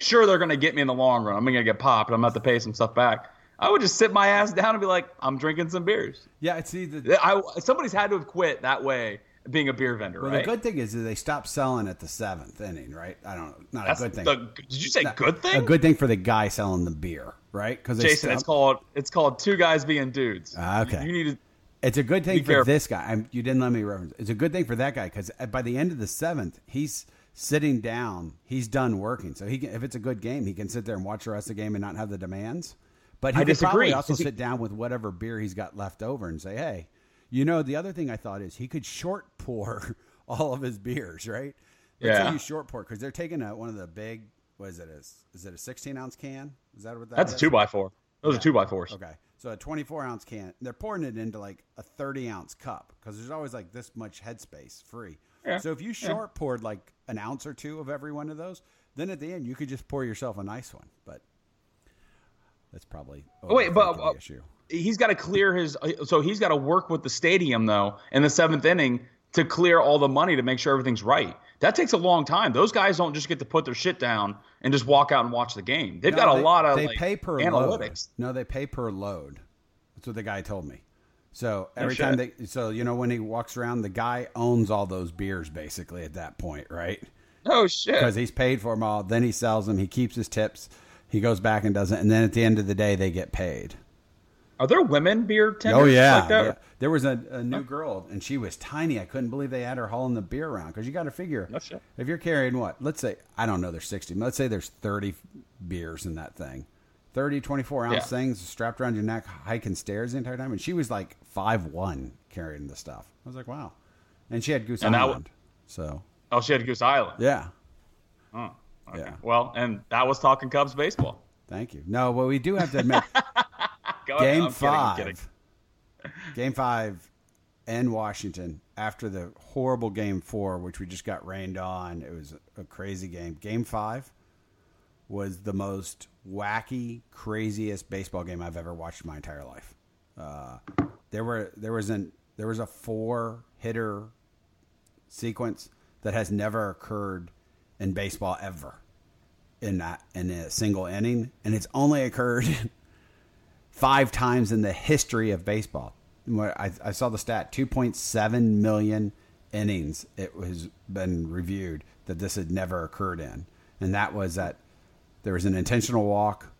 Sure, 0.00 0.26
they're 0.26 0.38
gonna 0.38 0.56
get 0.56 0.74
me 0.74 0.80
in 0.80 0.86
the 0.86 0.94
long 0.94 1.24
run. 1.24 1.36
I'm 1.36 1.44
gonna 1.44 1.62
get 1.62 1.78
popped. 1.78 2.10
I'm 2.10 2.16
gonna 2.16 2.26
have 2.28 2.34
to 2.34 2.40
pay 2.40 2.58
some 2.58 2.74
stuff 2.74 2.94
back. 2.94 3.32
I 3.58 3.70
would 3.70 3.82
just 3.82 3.96
sit 3.96 4.12
my 4.12 4.28
ass 4.28 4.52
down 4.54 4.70
and 4.74 4.80
be 4.80 4.86
like, 4.86 5.08
I'm 5.20 5.36
drinking 5.36 5.68
some 5.68 5.84
beers. 5.84 6.26
Yeah, 6.40 6.56
it's 6.56 6.72
either. 6.74 7.16
I 7.22 7.40
somebody's 7.58 7.92
had 7.92 8.10
to 8.10 8.16
have 8.18 8.26
quit 8.26 8.62
that 8.62 8.82
way, 8.82 9.20
being 9.50 9.68
a 9.68 9.72
beer 9.74 9.94
vendor, 9.96 10.22
Well, 10.22 10.30
right? 10.30 10.42
the 10.44 10.50
good 10.50 10.62
thing 10.62 10.78
is 10.78 10.92
that 10.94 11.00
they 11.00 11.14
stopped 11.14 11.46
selling 11.48 11.86
at 11.86 12.00
the 12.00 12.08
seventh 12.08 12.58
inning, 12.62 12.92
right? 12.92 13.18
I 13.26 13.34
don't 13.34 13.48
know. 13.48 13.64
Not 13.72 13.86
That's 13.86 14.00
a 14.00 14.04
good 14.08 14.14
thing. 14.14 14.24
the- 14.24 14.62
did 14.68 14.82
you 14.82 14.88
say 14.88 15.04
good 15.16 15.42
thing? 15.42 15.56
A 15.56 15.62
good 15.62 15.82
thing 15.82 15.94
for 15.94 16.06
the 16.06 16.16
guy 16.16 16.48
selling 16.48 16.86
the 16.86 16.90
beer, 16.90 17.34
right? 17.52 17.76
Because 17.76 17.98
Jason, 17.98 18.30
it's 18.30 18.42
called 18.42 18.78
it's 18.94 19.10
called 19.10 19.38
two 19.38 19.56
guys 19.56 19.84
being 19.84 20.10
dudes. 20.10 20.54
Ah, 20.58 20.80
okay. 20.82 21.02
You, 21.04 21.12
you 21.12 21.24
need 21.24 21.30
to 21.32 21.38
It's 21.82 21.98
a 21.98 22.02
good 22.02 22.24
thing 22.24 22.40
for 22.42 22.52
careful. 22.52 22.64
this 22.72 22.86
guy. 22.86 23.04
I'm, 23.06 23.28
you 23.30 23.42
didn't 23.42 23.60
let 23.60 23.72
me 23.72 23.82
reference. 23.82 24.14
It's 24.18 24.30
a 24.30 24.34
good 24.34 24.52
thing 24.52 24.64
for 24.64 24.76
that 24.76 24.94
guy 24.94 25.04
because 25.10 25.30
by 25.50 25.60
the 25.60 25.76
end 25.76 25.92
of 25.92 25.98
the 25.98 26.06
seventh, 26.06 26.60
he's 26.66 27.04
sitting 27.40 27.80
down. 27.80 28.34
He's 28.44 28.68
done 28.68 28.98
working, 28.98 29.34
so 29.34 29.46
he 29.46 29.56
can, 29.56 29.70
if 29.70 29.82
it's 29.82 29.96
a 29.96 29.98
good 29.98 30.20
game, 30.20 30.44
he 30.44 30.52
can 30.52 30.68
sit 30.68 30.84
there 30.84 30.94
and 30.94 31.04
watch 31.04 31.24
the 31.24 31.30
rest 31.30 31.48
of 31.48 31.56
the 31.56 31.62
game 31.62 31.74
and 31.74 31.80
not 31.80 31.96
have 31.96 32.10
the 32.10 32.18
demands. 32.18 32.76
But 33.22 33.34
he 33.34 33.40
I 33.40 33.44
could 33.44 33.58
probably 33.58 33.94
also 33.94 34.14
sit 34.14 34.36
down 34.36 34.58
with 34.58 34.72
whatever 34.72 35.10
beer 35.10 35.40
he's 35.40 35.54
got 35.54 35.76
left 35.76 36.02
over 36.02 36.28
and 36.28 36.40
say, 36.40 36.56
"Hey, 36.56 36.88
you 37.30 37.44
know." 37.46 37.62
The 37.62 37.76
other 37.76 37.92
thing 37.92 38.10
I 38.10 38.16
thought 38.16 38.42
is 38.42 38.56
he 38.56 38.68
could 38.68 38.84
short 38.84 39.26
pour 39.38 39.96
all 40.28 40.52
of 40.52 40.60
his 40.60 40.78
beers, 40.78 41.26
right? 41.26 41.54
Let's 42.00 42.18
Yeah. 42.18 42.32
you 42.32 42.38
short 42.38 42.68
pour 42.68 42.82
because 42.82 42.98
they're 42.98 43.10
taking 43.10 43.42
a, 43.42 43.56
one 43.56 43.68
of 43.68 43.74
the 43.74 43.86
big. 43.86 44.22
What 44.58 44.68
is 44.70 44.78
it? 44.78 44.88
Is 44.90 45.24
is 45.32 45.46
it 45.46 45.54
a 45.54 45.58
16 45.58 45.96
ounce 45.96 46.16
can? 46.16 46.52
Is 46.76 46.82
that 46.84 46.98
what 46.98 47.08
that 47.10 47.16
That's 47.16 47.34
a 47.34 47.38
two 47.38 47.50
by 47.50 47.66
four. 47.66 47.92
Those 48.22 48.36
are 48.36 48.40
two 48.40 48.52
by 48.52 48.66
fours. 48.66 48.92
Okay. 48.92 49.12
So 49.40 49.48
a 49.50 49.56
24 49.56 50.04
ounce 50.04 50.22
can, 50.26 50.52
they're 50.60 50.74
pouring 50.74 51.02
it 51.02 51.16
into 51.16 51.38
like 51.38 51.64
a 51.78 51.82
30 51.82 52.28
ounce 52.28 52.52
cup 52.52 52.92
because 53.00 53.16
there's 53.16 53.30
always 53.30 53.54
like 53.54 53.72
this 53.72 53.90
much 53.96 54.22
headspace 54.22 54.84
free. 54.84 55.16
Yeah. 55.46 55.56
So 55.56 55.72
if 55.72 55.80
you 55.80 55.94
short 55.94 56.34
poured 56.34 56.62
like 56.62 56.92
an 57.08 57.16
ounce 57.16 57.46
or 57.46 57.54
two 57.54 57.80
of 57.80 57.88
every 57.88 58.12
one 58.12 58.28
of 58.28 58.36
those, 58.36 58.60
then 58.96 59.08
at 59.08 59.18
the 59.18 59.32
end 59.32 59.46
you 59.46 59.54
could 59.54 59.70
just 59.70 59.88
pour 59.88 60.04
yourself 60.04 60.36
a 60.36 60.44
nice 60.44 60.74
one. 60.74 60.88
But 61.06 61.22
that's 62.70 62.84
probably 62.84 63.24
Oh, 63.42 63.54
wait, 63.54 63.72
but 63.72 63.98
uh, 63.98 64.12
issue. 64.14 64.42
he's 64.68 64.98
got 64.98 65.06
to 65.06 65.14
clear 65.14 65.56
his. 65.56 65.74
So 66.04 66.20
he's 66.20 66.38
got 66.38 66.50
to 66.50 66.56
work 66.56 66.90
with 66.90 67.02
the 67.02 67.10
stadium 67.10 67.64
though 67.64 67.96
in 68.12 68.22
the 68.22 68.30
seventh 68.30 68.66
inning 68.66 69.06
to 69.32 69.46
clear 69.46 69.80
all 69.80 69.98
the 69.98 70.08
money 70.08 70.36
to 70.36 70.42
make 70.42 70.58
sure 70.58 70.74
everything's 70.74 71.02
right. 71.02 71.34
That 71.60 71.74
takes 71.74 71.94
a 71.94 71.96
long 71.96 72.26
time. 72.26 72.52
Those 72.52 72.72
guys 72.72 72.98
don't 72.98 73.14
just 73.14 73.26
get 73.28 73.38
to 73.38 73.46
put 73.46 73.64
their 73.64 73.74
shit 73.74 73.98
down 73.98 74.36
and 74.62 74.72
just 74.72 74.86
walk 74.86 75.12
out 75.12 75.24
and 75.24 75.32
watch 75.32 75.54
the 75.54 75.62
game. 75.62 76.00
They've 76.00 76.12
No, 76.12 76.18
got 76.24 76.34
a 76.34 76.36
they- 76.38 76.42
lot 76.44 76.64
of 76.66 76.76
they 76.76 76.86
like, 76.88 76.96
pay 76.98 77.16
per 77.16 77.38
analytics. 77.38 78.08
Load. 78.18 78.26
No, 78.26 78.32
they 78.32 78.44
pay 78.44 78.66
per 78.66 78.90
load. 78.90 79.40
That's 79.96 80.06
what 80.06 80.16
the 80.16 80.22
guy 80.22 80.42
told 80.42 80.64
me. 80.64 80.82
So 81.32 81.68
every 81.76 81.94
time 81.94 82.16
they, 82.16 82.32
so 82.46 82.70
you 82.70 82.82
know 82.84 82.96
when 82.96 83.10
he 83.10 83.18
walks 83.20 83.56
around, 83.56 83.82
the 83.82 83.88
guy 83.88 84.26
owns 84.34 84.70
all 84.70 84.86
those 84.86 85.12
beers 85.12 85.48
basically 85.48 86.02
at 86.04 86.14
that 86.14 86.38
point, 86.38 86.66
right? 86.70 87.00
Oh 87.46 87.66
shit! 87.68 87.94
because 87.94 88.14
he's 88.16 88.30
paid 88.32 88.60
for 88.60 88.74
them 88.74 88.82
all. 88.82 89.02
Then 89.04 89.22
he 89.22 89.30
sells 89.32 89.66
them. 89.66 89.78
He 89.78 89.86
keeps 89.86 90.16
his 90.16 90.28
tips. 90.28 90.68
He 91.08 91.20
goes 91.20 91.38
back 91.40 91.64
and 91.64 91.72
does 91.74 91.92
it, 91.92 92.00
and 92.00 92.10
then 92.10 92.24
at 92.24 92.32
the 92.32 92.44
end 92.44 92.58
of 92.58 92.66
the 92.66 92.74
day, 92.74 92.96
they 92.96 93.10
get 93.10 93.32
paid. 93.32 93.74
Are 94.60 94.66
there 94.68 94.82
women 94.82 95.24
beer 95.24 95.48
oh, 95.48 95.58
tenders 95.58 95.82
Oh 95.82 95.84
yeah, 95.86 96.20
like 96.20 96.28
that? 96.28 96.44
yeah. 96.44 96.54
There 96.78 96.90
was 96.90 97.04
a, 97.04 97.18
a 97.30 97.42
new 97.42 97.62
girl, 97.64 98.06
and 98.10 98.22
she 98.22 98.38
was 98.38 98.56
tiny. 98.56 99.00
I 99.00 99.04
couldn't 99.06 99.30
believe 99.30 99.50
they 99.50 99.62
had 99.62 99.76
her 99.78 99.88
hauling 99.88 100.14
the 100.14 100.22
beer 100.22 100.48
around 100.48 100.68
because 100.68 100.86
you 100.86 100.92
got 100.92 101.02
to 101.04 101.10
figure 101.10 101.48
No 101.50 101.58
if 101.98 102.06
you're 102.06 102.18
carrying 102.18 102.56
what? 102.58 102.76
Let's 102.80 103.00
say 103.00 103.16
I 103.36 103.46
don't 103.46 103.60
know. 103.60 103.70
There's 103.72 103.88
sixty. 103.88 104.14
Let's 104.14 104.36
say 104.36 104.46
there's 104.48 104.68
thirty 104.68 105.14
beers 105.66 106.06
in 106.06 106.14
that 106.14 106.36
thing. 106.36 106.66
30, 107.12 107.40
24 107.40 107.86
ounce 107.86 107.94
Yeah. 107.94 108.00
things 108.02 108.40
strapped 108.40 108.80
around 108.80 108.94
your 108.94 109.02
neck, 109.02 109.26
hiking 109.26 109.74
stairs 109.74 110.12
the 110.12 110.18
entire 110.18 110.36
time, 110.36 110.52
and 110.52 110.60
she 110.60 110.72
was 110.72 110.92
like 110.92 111.16
five 111.24 111.64
one 111.66 112.12
carrying 112.28 112.68
the 112.68 112.76
stuff. 112.76 113.04
I 113.26 113.28
was 113.28 113.34
like, 113.34 113.48
wow. 113.48 113.72
And 114.30 114.44
she 114.44 114.52
had 114.52 114.64
Goose 114.64 114.82
And 114.84 114.94
that 114.94 115.00
Island, 115.00 115.24
w- 115.24 115.34
so 115.66 116.02
Oh, 116.30 116.40
she 116.40 116.52
had 116.52 116.64
Goose 116.64 116.82
Island. 116.82 117.16
yeah. 117.18 117.48
Oh, 118.32 118.52
okay. 118.90 118.98
Yeah. 119.00 119.14
Well, 119.22 119.52
and 119.56 119.80
that 119.88 120.06
was 120.06 120.20
talking 120.20 120.48
Cubs 120.50 120.72
baseball. 120.74 121.20
Thank 121.48 121.74
you. 121.74 121.82
No, 121.84 122.12
well, 122.12 122.28
we 122.28 122.38
do 122.38 122.54
have 122.54 122.70
to 122.70 122.78
admit 122.78 123.02
Go 124.10 124.16
ahead. 124.16 124.34
Game 124.34 124.42
I'm 124.42 124.96
kidding, 124.96 124.96
kidding. 124.96 125.16
five. 125.16 126.34
Game 126.34 126.52
five 126.52 127.10
in 127.68 127.92
Washington 127.92 128.60
after 128.76 129.08
the 129.08 129.30
horrible 129.38 129.90
game 129.90 130.20
four, 130.20 130.58
which 130.58 130.80
we 130.80 130.86
just 130.86 131.04
got 131.04 131.24
rained 131.24 131.56
on. 131.56 132.02
It 132.02 132.12
was 132.12 132.34
a 132.58 132.64
crazy 132.64 133.06
game. 133.06 133.36
Game 133.40 133.62
five 133.62 134.10
was 135.08 135.42
the 135.42 135.52
most 135.52 136.08
wacky, 136.28 137.02
craziest 137.12 137.88
baseball 137.88 138.24
game 138.24 138.42
I've 138.42 138.56
ever 138.56 138.74
watched 138.74 139.02
in 139.02 139.08
my 139.08 139.16
entire 139.16 139.44
life. 139.44 139.74
Uh, 140.18 140.58
there 141.10 141.22
were 141.22 141.52
there 141.56 141.72
was 141.72 141.88
an 141.88 142.10
there 142.36 142.48
was 142.48 142.58
a 142.58 142.66
four 142.66 143.44
hitter 143.58 144.08
sequence 145.08 145.70
that 146.02 146.14
has 146.14 146.32
never 146.32 146.70
occurred 146.70 147.30
in 147.78 147.92
baseball 147.92 148.36
ever 148.40 148.80
in 149.60 149.78
that 149.78 150.02
in 150.16 150.30
a 150.30 150.50
single 150.50 150.86
inning, 150.86 151.30
and 151.44 151.54
it's 151.54 151.68
only 151.74 152.02
occurred 152.02 152.44
five 153.80 154.12
times 154.12 154.52
in 154.52 154.60
the 154.60 154.72
history 154.72 155.30
of 155.30 155.44
baseball. 155.44 155.94
I, 156.38 156.70
I 156.84 156.92
saw 156.92 157.08
the 157.08 157.18
stat: 157.18 157.50
two 157.50 157.66
point 157.66 157.96
seven 157.96 158.62
million 158.62 159.12
innings. 159.52 160.06
It 160.16 160.32
has 160.40 160.68
been 160.88 161.30
reviewed 161.30 161.82
that 162.06 162.18
this 162.18 162.36
had 162.36 162.50
never 162.50 162.84
occurred 162.84 163.20
in, 163.20 163.46
and 163.80 163.94
that 163.94 164.14
was 164.14 164.34
that 164.34 164.56
there 165.22 165.32
was 165.32 165.46
an 165.46 165.54
intentional 165.54 166.04
walk, 166.04 166.52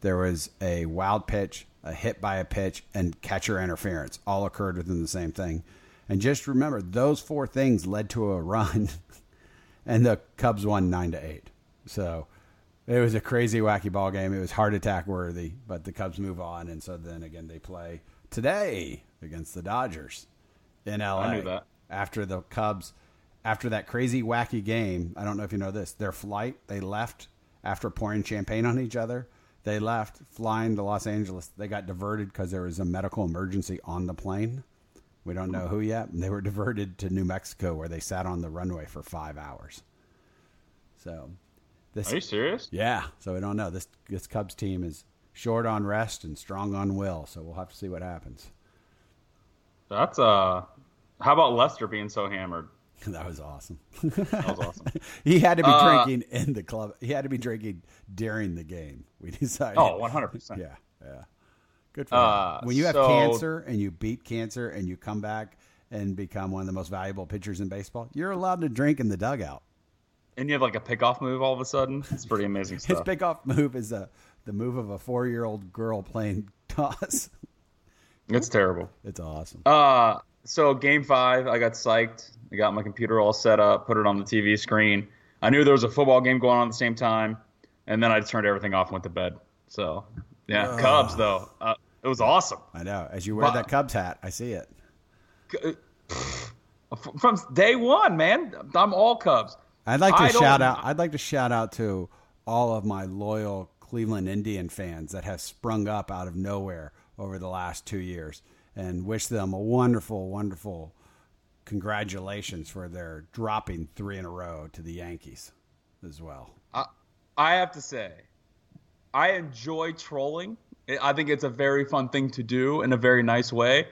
there 0.00 0.16
was 0.16 0.50
a 0.60 0.86
wild 0.86 1.26
pitch, 1.26 1.66
a 1.84 1.92
hit 1.92 2.20
by 2.20 2.36
a 2.36 2.44
pitch, 2.44 2.84
and 2.94 3.20
catcher 3.20 3.60
interference. 3.60 4.18
All 4.26 4.46
occurred 4.46 4.76
within 4.76 5.02
the 5.02 5.08
same 5.08 5.32
thing. 5.32 5.62
And 6.08 6.20
just 6.20 6.48
remember, 6.48 6.82
those 6.82 7.20
four 7.20 7.46
things 7.46 7.86
led 7.86 8.10
to 8.10 8.32
a 8.32 8.40
run, 8.40 8.88
and 9.86 10.04
the 10.04 10.20
Cubs 10.36 10.66
won 10.66 10.90
nine 10.90 11.12
to 11.12 11.24
eight. 11.24 11.50
So 11.86 12.26
it 12.86 12.98
was 12.98 13.14
a 13.14 13.20
crazy, 13.20 13.60
wacky 13.60 13.90
ball 13.90 14.10
game. 14.10 14.34
It 14.34 14.40
was 14.40 14.52
heart 14.52 14.74
attack 14.74 15.06
worthy, 15.06 15.52
but 15.66 15.84
the 15.84 15.92
Cubs 15.92 16.18
move 16.18 16.40
on, 16.40 16.68
and 16.68 16.82
so 16.82 16.96
then 16.96 17.22
again 17.22 17.46
they 17.46 17.58
play 17.58 18.00
today 18.30 19.04
against 19.22 19.54
the 19.54 19.62
Dodgers 19.62 20.26
in 20.84 21.00
LA. 21.00 21.20
I 21.20 21.36
knew 21.36 21.42
that. 21.42 21.66
After 21.88 22.26
the 22.26 22.42
Cubs, 22.42 22.92
after 23.44 23.68
that 23.68 23.86
crazy, 23.86 24.22
wacky 24.22 24.64
game, 24.64 25.14
I 25.16 25.24
don't 25.24 25.36
know 25.36 25.44
if 25.44 25.52
you 25.52 25.58
know 25.58 25.70
this. 25.70 25.92
Their 25.92 26.12
flight, 26.12 26.56
they 26.66 26.80
left 26.80 27.28
after 27.62 27.90
pouring 27.90 28.24
champagne 28.24 28.66
on 28.66 28.78
each 28.80 28.96
other. 28.96 29.28
They 29.64 29.78
left 29.78 30.18
flying 30.30 30.74
to 30.76 30.82
Los 30.82 31.06
Angeles. 31.06 31.50
They 31.56 31.68
got 31.68 31.86
diverted 31.86 32.32
because 32.32 32.50
there 32.50 32.62
was 32.62 32.80
a 32.80 32.84
medical 32.84 33.24
emergency 33.24 33.78
on 33.84 34.06
the 34.06 34.14
plane. 34.14 34.64
We 35.24 35.34
don't 35.34 35.52
know 35.52 35.68
who 35.68 35.80
yet. 35.80 36.08
They 36.12 36.30
were 36.30 36.40
diverted 36.42 36.98
to 36.98 37.10
New 37.10 37.24
Mexico, 37.24 37.74
where 37.74 37.88
they 37.88 38.00
sat 38.00 38.26
on 38.26 38.40
the 38.40 38.50
runway 38.50 38.86
for 38.86 39.02
five 39.02 39.38
hours. 39.38 39.82
So, 40.96 41.30
this 41.94 42.10
Are 42.12 42.16
you 42.16 42.20
serious? 42.20 42.68
yeah, 42.70 43.04
so 43.18 43.34
we 43.34 43.40
don't 43.40 43.56
know. 43.56 43.70
This 43.70 43.88
this 44.08 44.26
Cubs 44.26 44.54
team 44.54 44.82
is 44.84 45.04
short 45.32 45.66
on 45.66 45.84
rest 45.84 46.24
and 46.24 46.36
strong 46.38 46.74
on 46.74 46.94
will, 46.96 47.26
so 47.26 47.42
we'll 47.42 47.54
have 47.54 47.68
to 47.70 47.76
see 47.76 47.88
what 47.88 48.02
happens. 48.02 48.50
That's 49.88 50.18
uh. 50.18 50.62
How 51.20 51.32
about 51.34 51.52
Lester 51.52 51.86
being 51.86 52.08
so 52.08 52.28
hammered? 52.28 52.68
that 53.06 53.24
was 53.26 53.38
awesome. 53.40 53.78
That 54.02 54.48
was 54.56 54.58
awesome. 54.66 54.86
he 55.24 55.38
had 55.38 55.58
to 55.58 55.62
be 55.64 55.70
Uh, 55.70 56.04
drinking 56.04 56.28
in 56.30 56.52
the 56.52 56.62
club. 56.64 56.94
He 57.00 57.08
had 57.12 57.22
to 57.22 57.28
be 57.28 57.38
drinking 57.38 57.82
during 58.12 58.54
the 58.56 58.64
game. 58.64 59.04
We 59.20 59.30
decided. 59.40 59.78
Oh, 59.78 59.98
100%. 60.00 60.58
Yeah, 60.58 60.74
yeah. 61.04 61.22
Good 61.92 62.08
for 62.08 62.14
Uh, 62.16 62.58
him. 62.60 62.66
When 62.66 62.76
you 62.76 62.86
have 62.86 62.94
so- 62.94 63.06
cancer 63.06 63.60
and 63.60 63.78
you 63.78 63.90
beat 63.92 64.24
cancer 64.24 64.68
and 64.70 64.88
you 64.88 64.96
come 64.96 65.20
back 65.20 65.58
and 65.92 66.16
become 66.16 66.50
one 66.50 66.62
of 66.62 66.66
the 66.66 66.72
most 66.72 66.88
valuable 66.88 67.26
pitchers 67.26 67.60
in 67.60 67.68
baseball, 67.68 68.08
you're 68.14 68.30
allowed 68.32 68.62
to 68.62 68.68
drink 68.68 68.98
in 68.98 69.08
the 69.08 69.16
dugout. 69.16 69.62
And 70.36 70.48
you 70.48 70.54
have 70.54 70.62
like 70.62 70.76
a 70.76 70.80
pickoff 70.80 71.20
move 71.20 71.42
all 71.42 71.52
of 71.52 71.60
a 71.60 71.64
sudden. 71.64 72.04
It's 72.10 72.26
pretty 72.26 72.44
amazing 72.44 72.76
His 72.76 72.84
stuff. 72.84 73.04
pickoff 73.04 73.38
move 73.44 73.76
is 73.76 73.92
a, 73.92 74.08
the 74.44 74.52
move 74.52 74.76
of 74.76 74.90
a 74.90 74.98
four 74.98 75.26
year 75.26 75.44
old 75.44 75.72
girl 75.72 76.02
playing 76.02 76.48
toss. 76.68 77.28
It's 78.28 78.48
terrible. 78.48 78.88
it's 79.04 79.20
awesome. 79.20 79.60
Uh, 79.66 80.18
so 80.44 80.72
game 80.74 81.02
five, 81.02 81.46
I 81.48 81.58
got 81.58 81.72
psyched. 81.72 82.30
I 82.52 82.56
got 82.56 82.72
my 82.72 82.82
computer 82.82 83.20
all 83.20 83.32
set 83.32 83.60
up, 83.60 83.86
put 83.86 83.96
it 83.98 84.06
on 84.06 84.16
the 84.16 84.24
TV 84.24 84.58
screen. 84.58 85.08
I 85.42 85.50
knew 85.50 85.64
there 85.64 85.72
was 85.72 85.84
a 85.84 85.90
football 85.90 86.20
game 86.20 86.38
going 86.38 86.56
on 86.56 86.68
at 86.68 86.70
the 86.70 86.76
same 86.76 86.94
time, 86.94 87.36
and 87.88 88.02
then 88.02 88.10
I 88.12 88.20
turned 88.20 88.46
everything 88.46 88.72
off 88.74 88.86
and 88.86 88.92
went 88.92 89.02
to 89.04 89.10
bed. 89.10 89.34
So 89.68 90.04
yeah, 90.46 90.78
Cubs 90.80 91.14
though, 91.16 91.50
uh, 91.60 91.74
it 92.02 92.08
was 92.08 92.20
awesome. 92.22 92.60
I 92.72 92.84
know. 92.84 93.06
As 93.10 93.26
you 93.26 93.36
wear 93.36 93.46
Wow. 93.48 93.54
that 93.54 93.68
Cubs 93.68 93.92
hat, 93.92 94.18
I 94.22 94.30
see 94.30 94.52
it. 94.52 94.68
From 97.20 97.36
day 97.52 97.74
one, 97.74 98.16
man, 98.16 98.54
I'm 98.74 98.94
all 98.94 99.16
Cubs. 99.16 99.56
I'd 99.86 100.00
like 100.00 100.16
to 100.16 100.22
I 100.22 100.28
shout 100.28 100.62
out. 100.62 100.80
I'd 100.84 100.98
like 100.98 101.12
to 101.12 101.18
shout 101.18 101.52
out 101.52 101.72
to 101.72 102.08
all 102.46 102.74
of 102.74 102.84
my 102.84 103.04
loyal 103.04 103.70
Cleveland 103.80 104.28
Indian 104.28 104.68
fans 104.68 105.12
that 105.12 105.24
have 105.24 105.40
sprung 105.40 105.88
up 105.88 106.10
out 106.10 106.28
of 106.28 106.36
nowhere 106.36 106.92
over 107.18 107.38
the 107.38 107.48
last 107.48 107.86
two 107.86 107.98
years, 107.98 108.42
and 108.74 109.04
wish 109.04 109.26
them 109.26 109.52
a 109.52 109.58
wonderful, 109.58 110.28
wonderful 110.28 110.94
congratulations 111.64 112.68
for 112.68 112.88
their 112.88 113.26
dropping 113.32 113.88
three 113.94 114.18
in 114.18 114.24
a 114.24 114.30
row 114.30 114.68
to 114.72 114.82
the 114.82 114.94
Yankees 114.94 115.52
as 116.06 116.20
well. 116.20 116.50
I, 116.74 116.86
I 117.36 117.54
have 117.54 117.72
to 117.72 117.80
say, 117.80 118.12
I 119.14 119.32
enjoy 119.32 119.92
trolling. 119.92 120.56
I 121.00 121.12
think 121.12 121.28
it's 121.28 121.44
a 121.44 121.48
very 121.48 121.84
fun 121.84 122.08
thing 122.08 122.30
to 122.30 122.42
do 122.42 122.82
in 122.82 122.92
a 122.92 122.96
very 122.96 123.22
nice 123.22 123.52
way. 123.52 123.86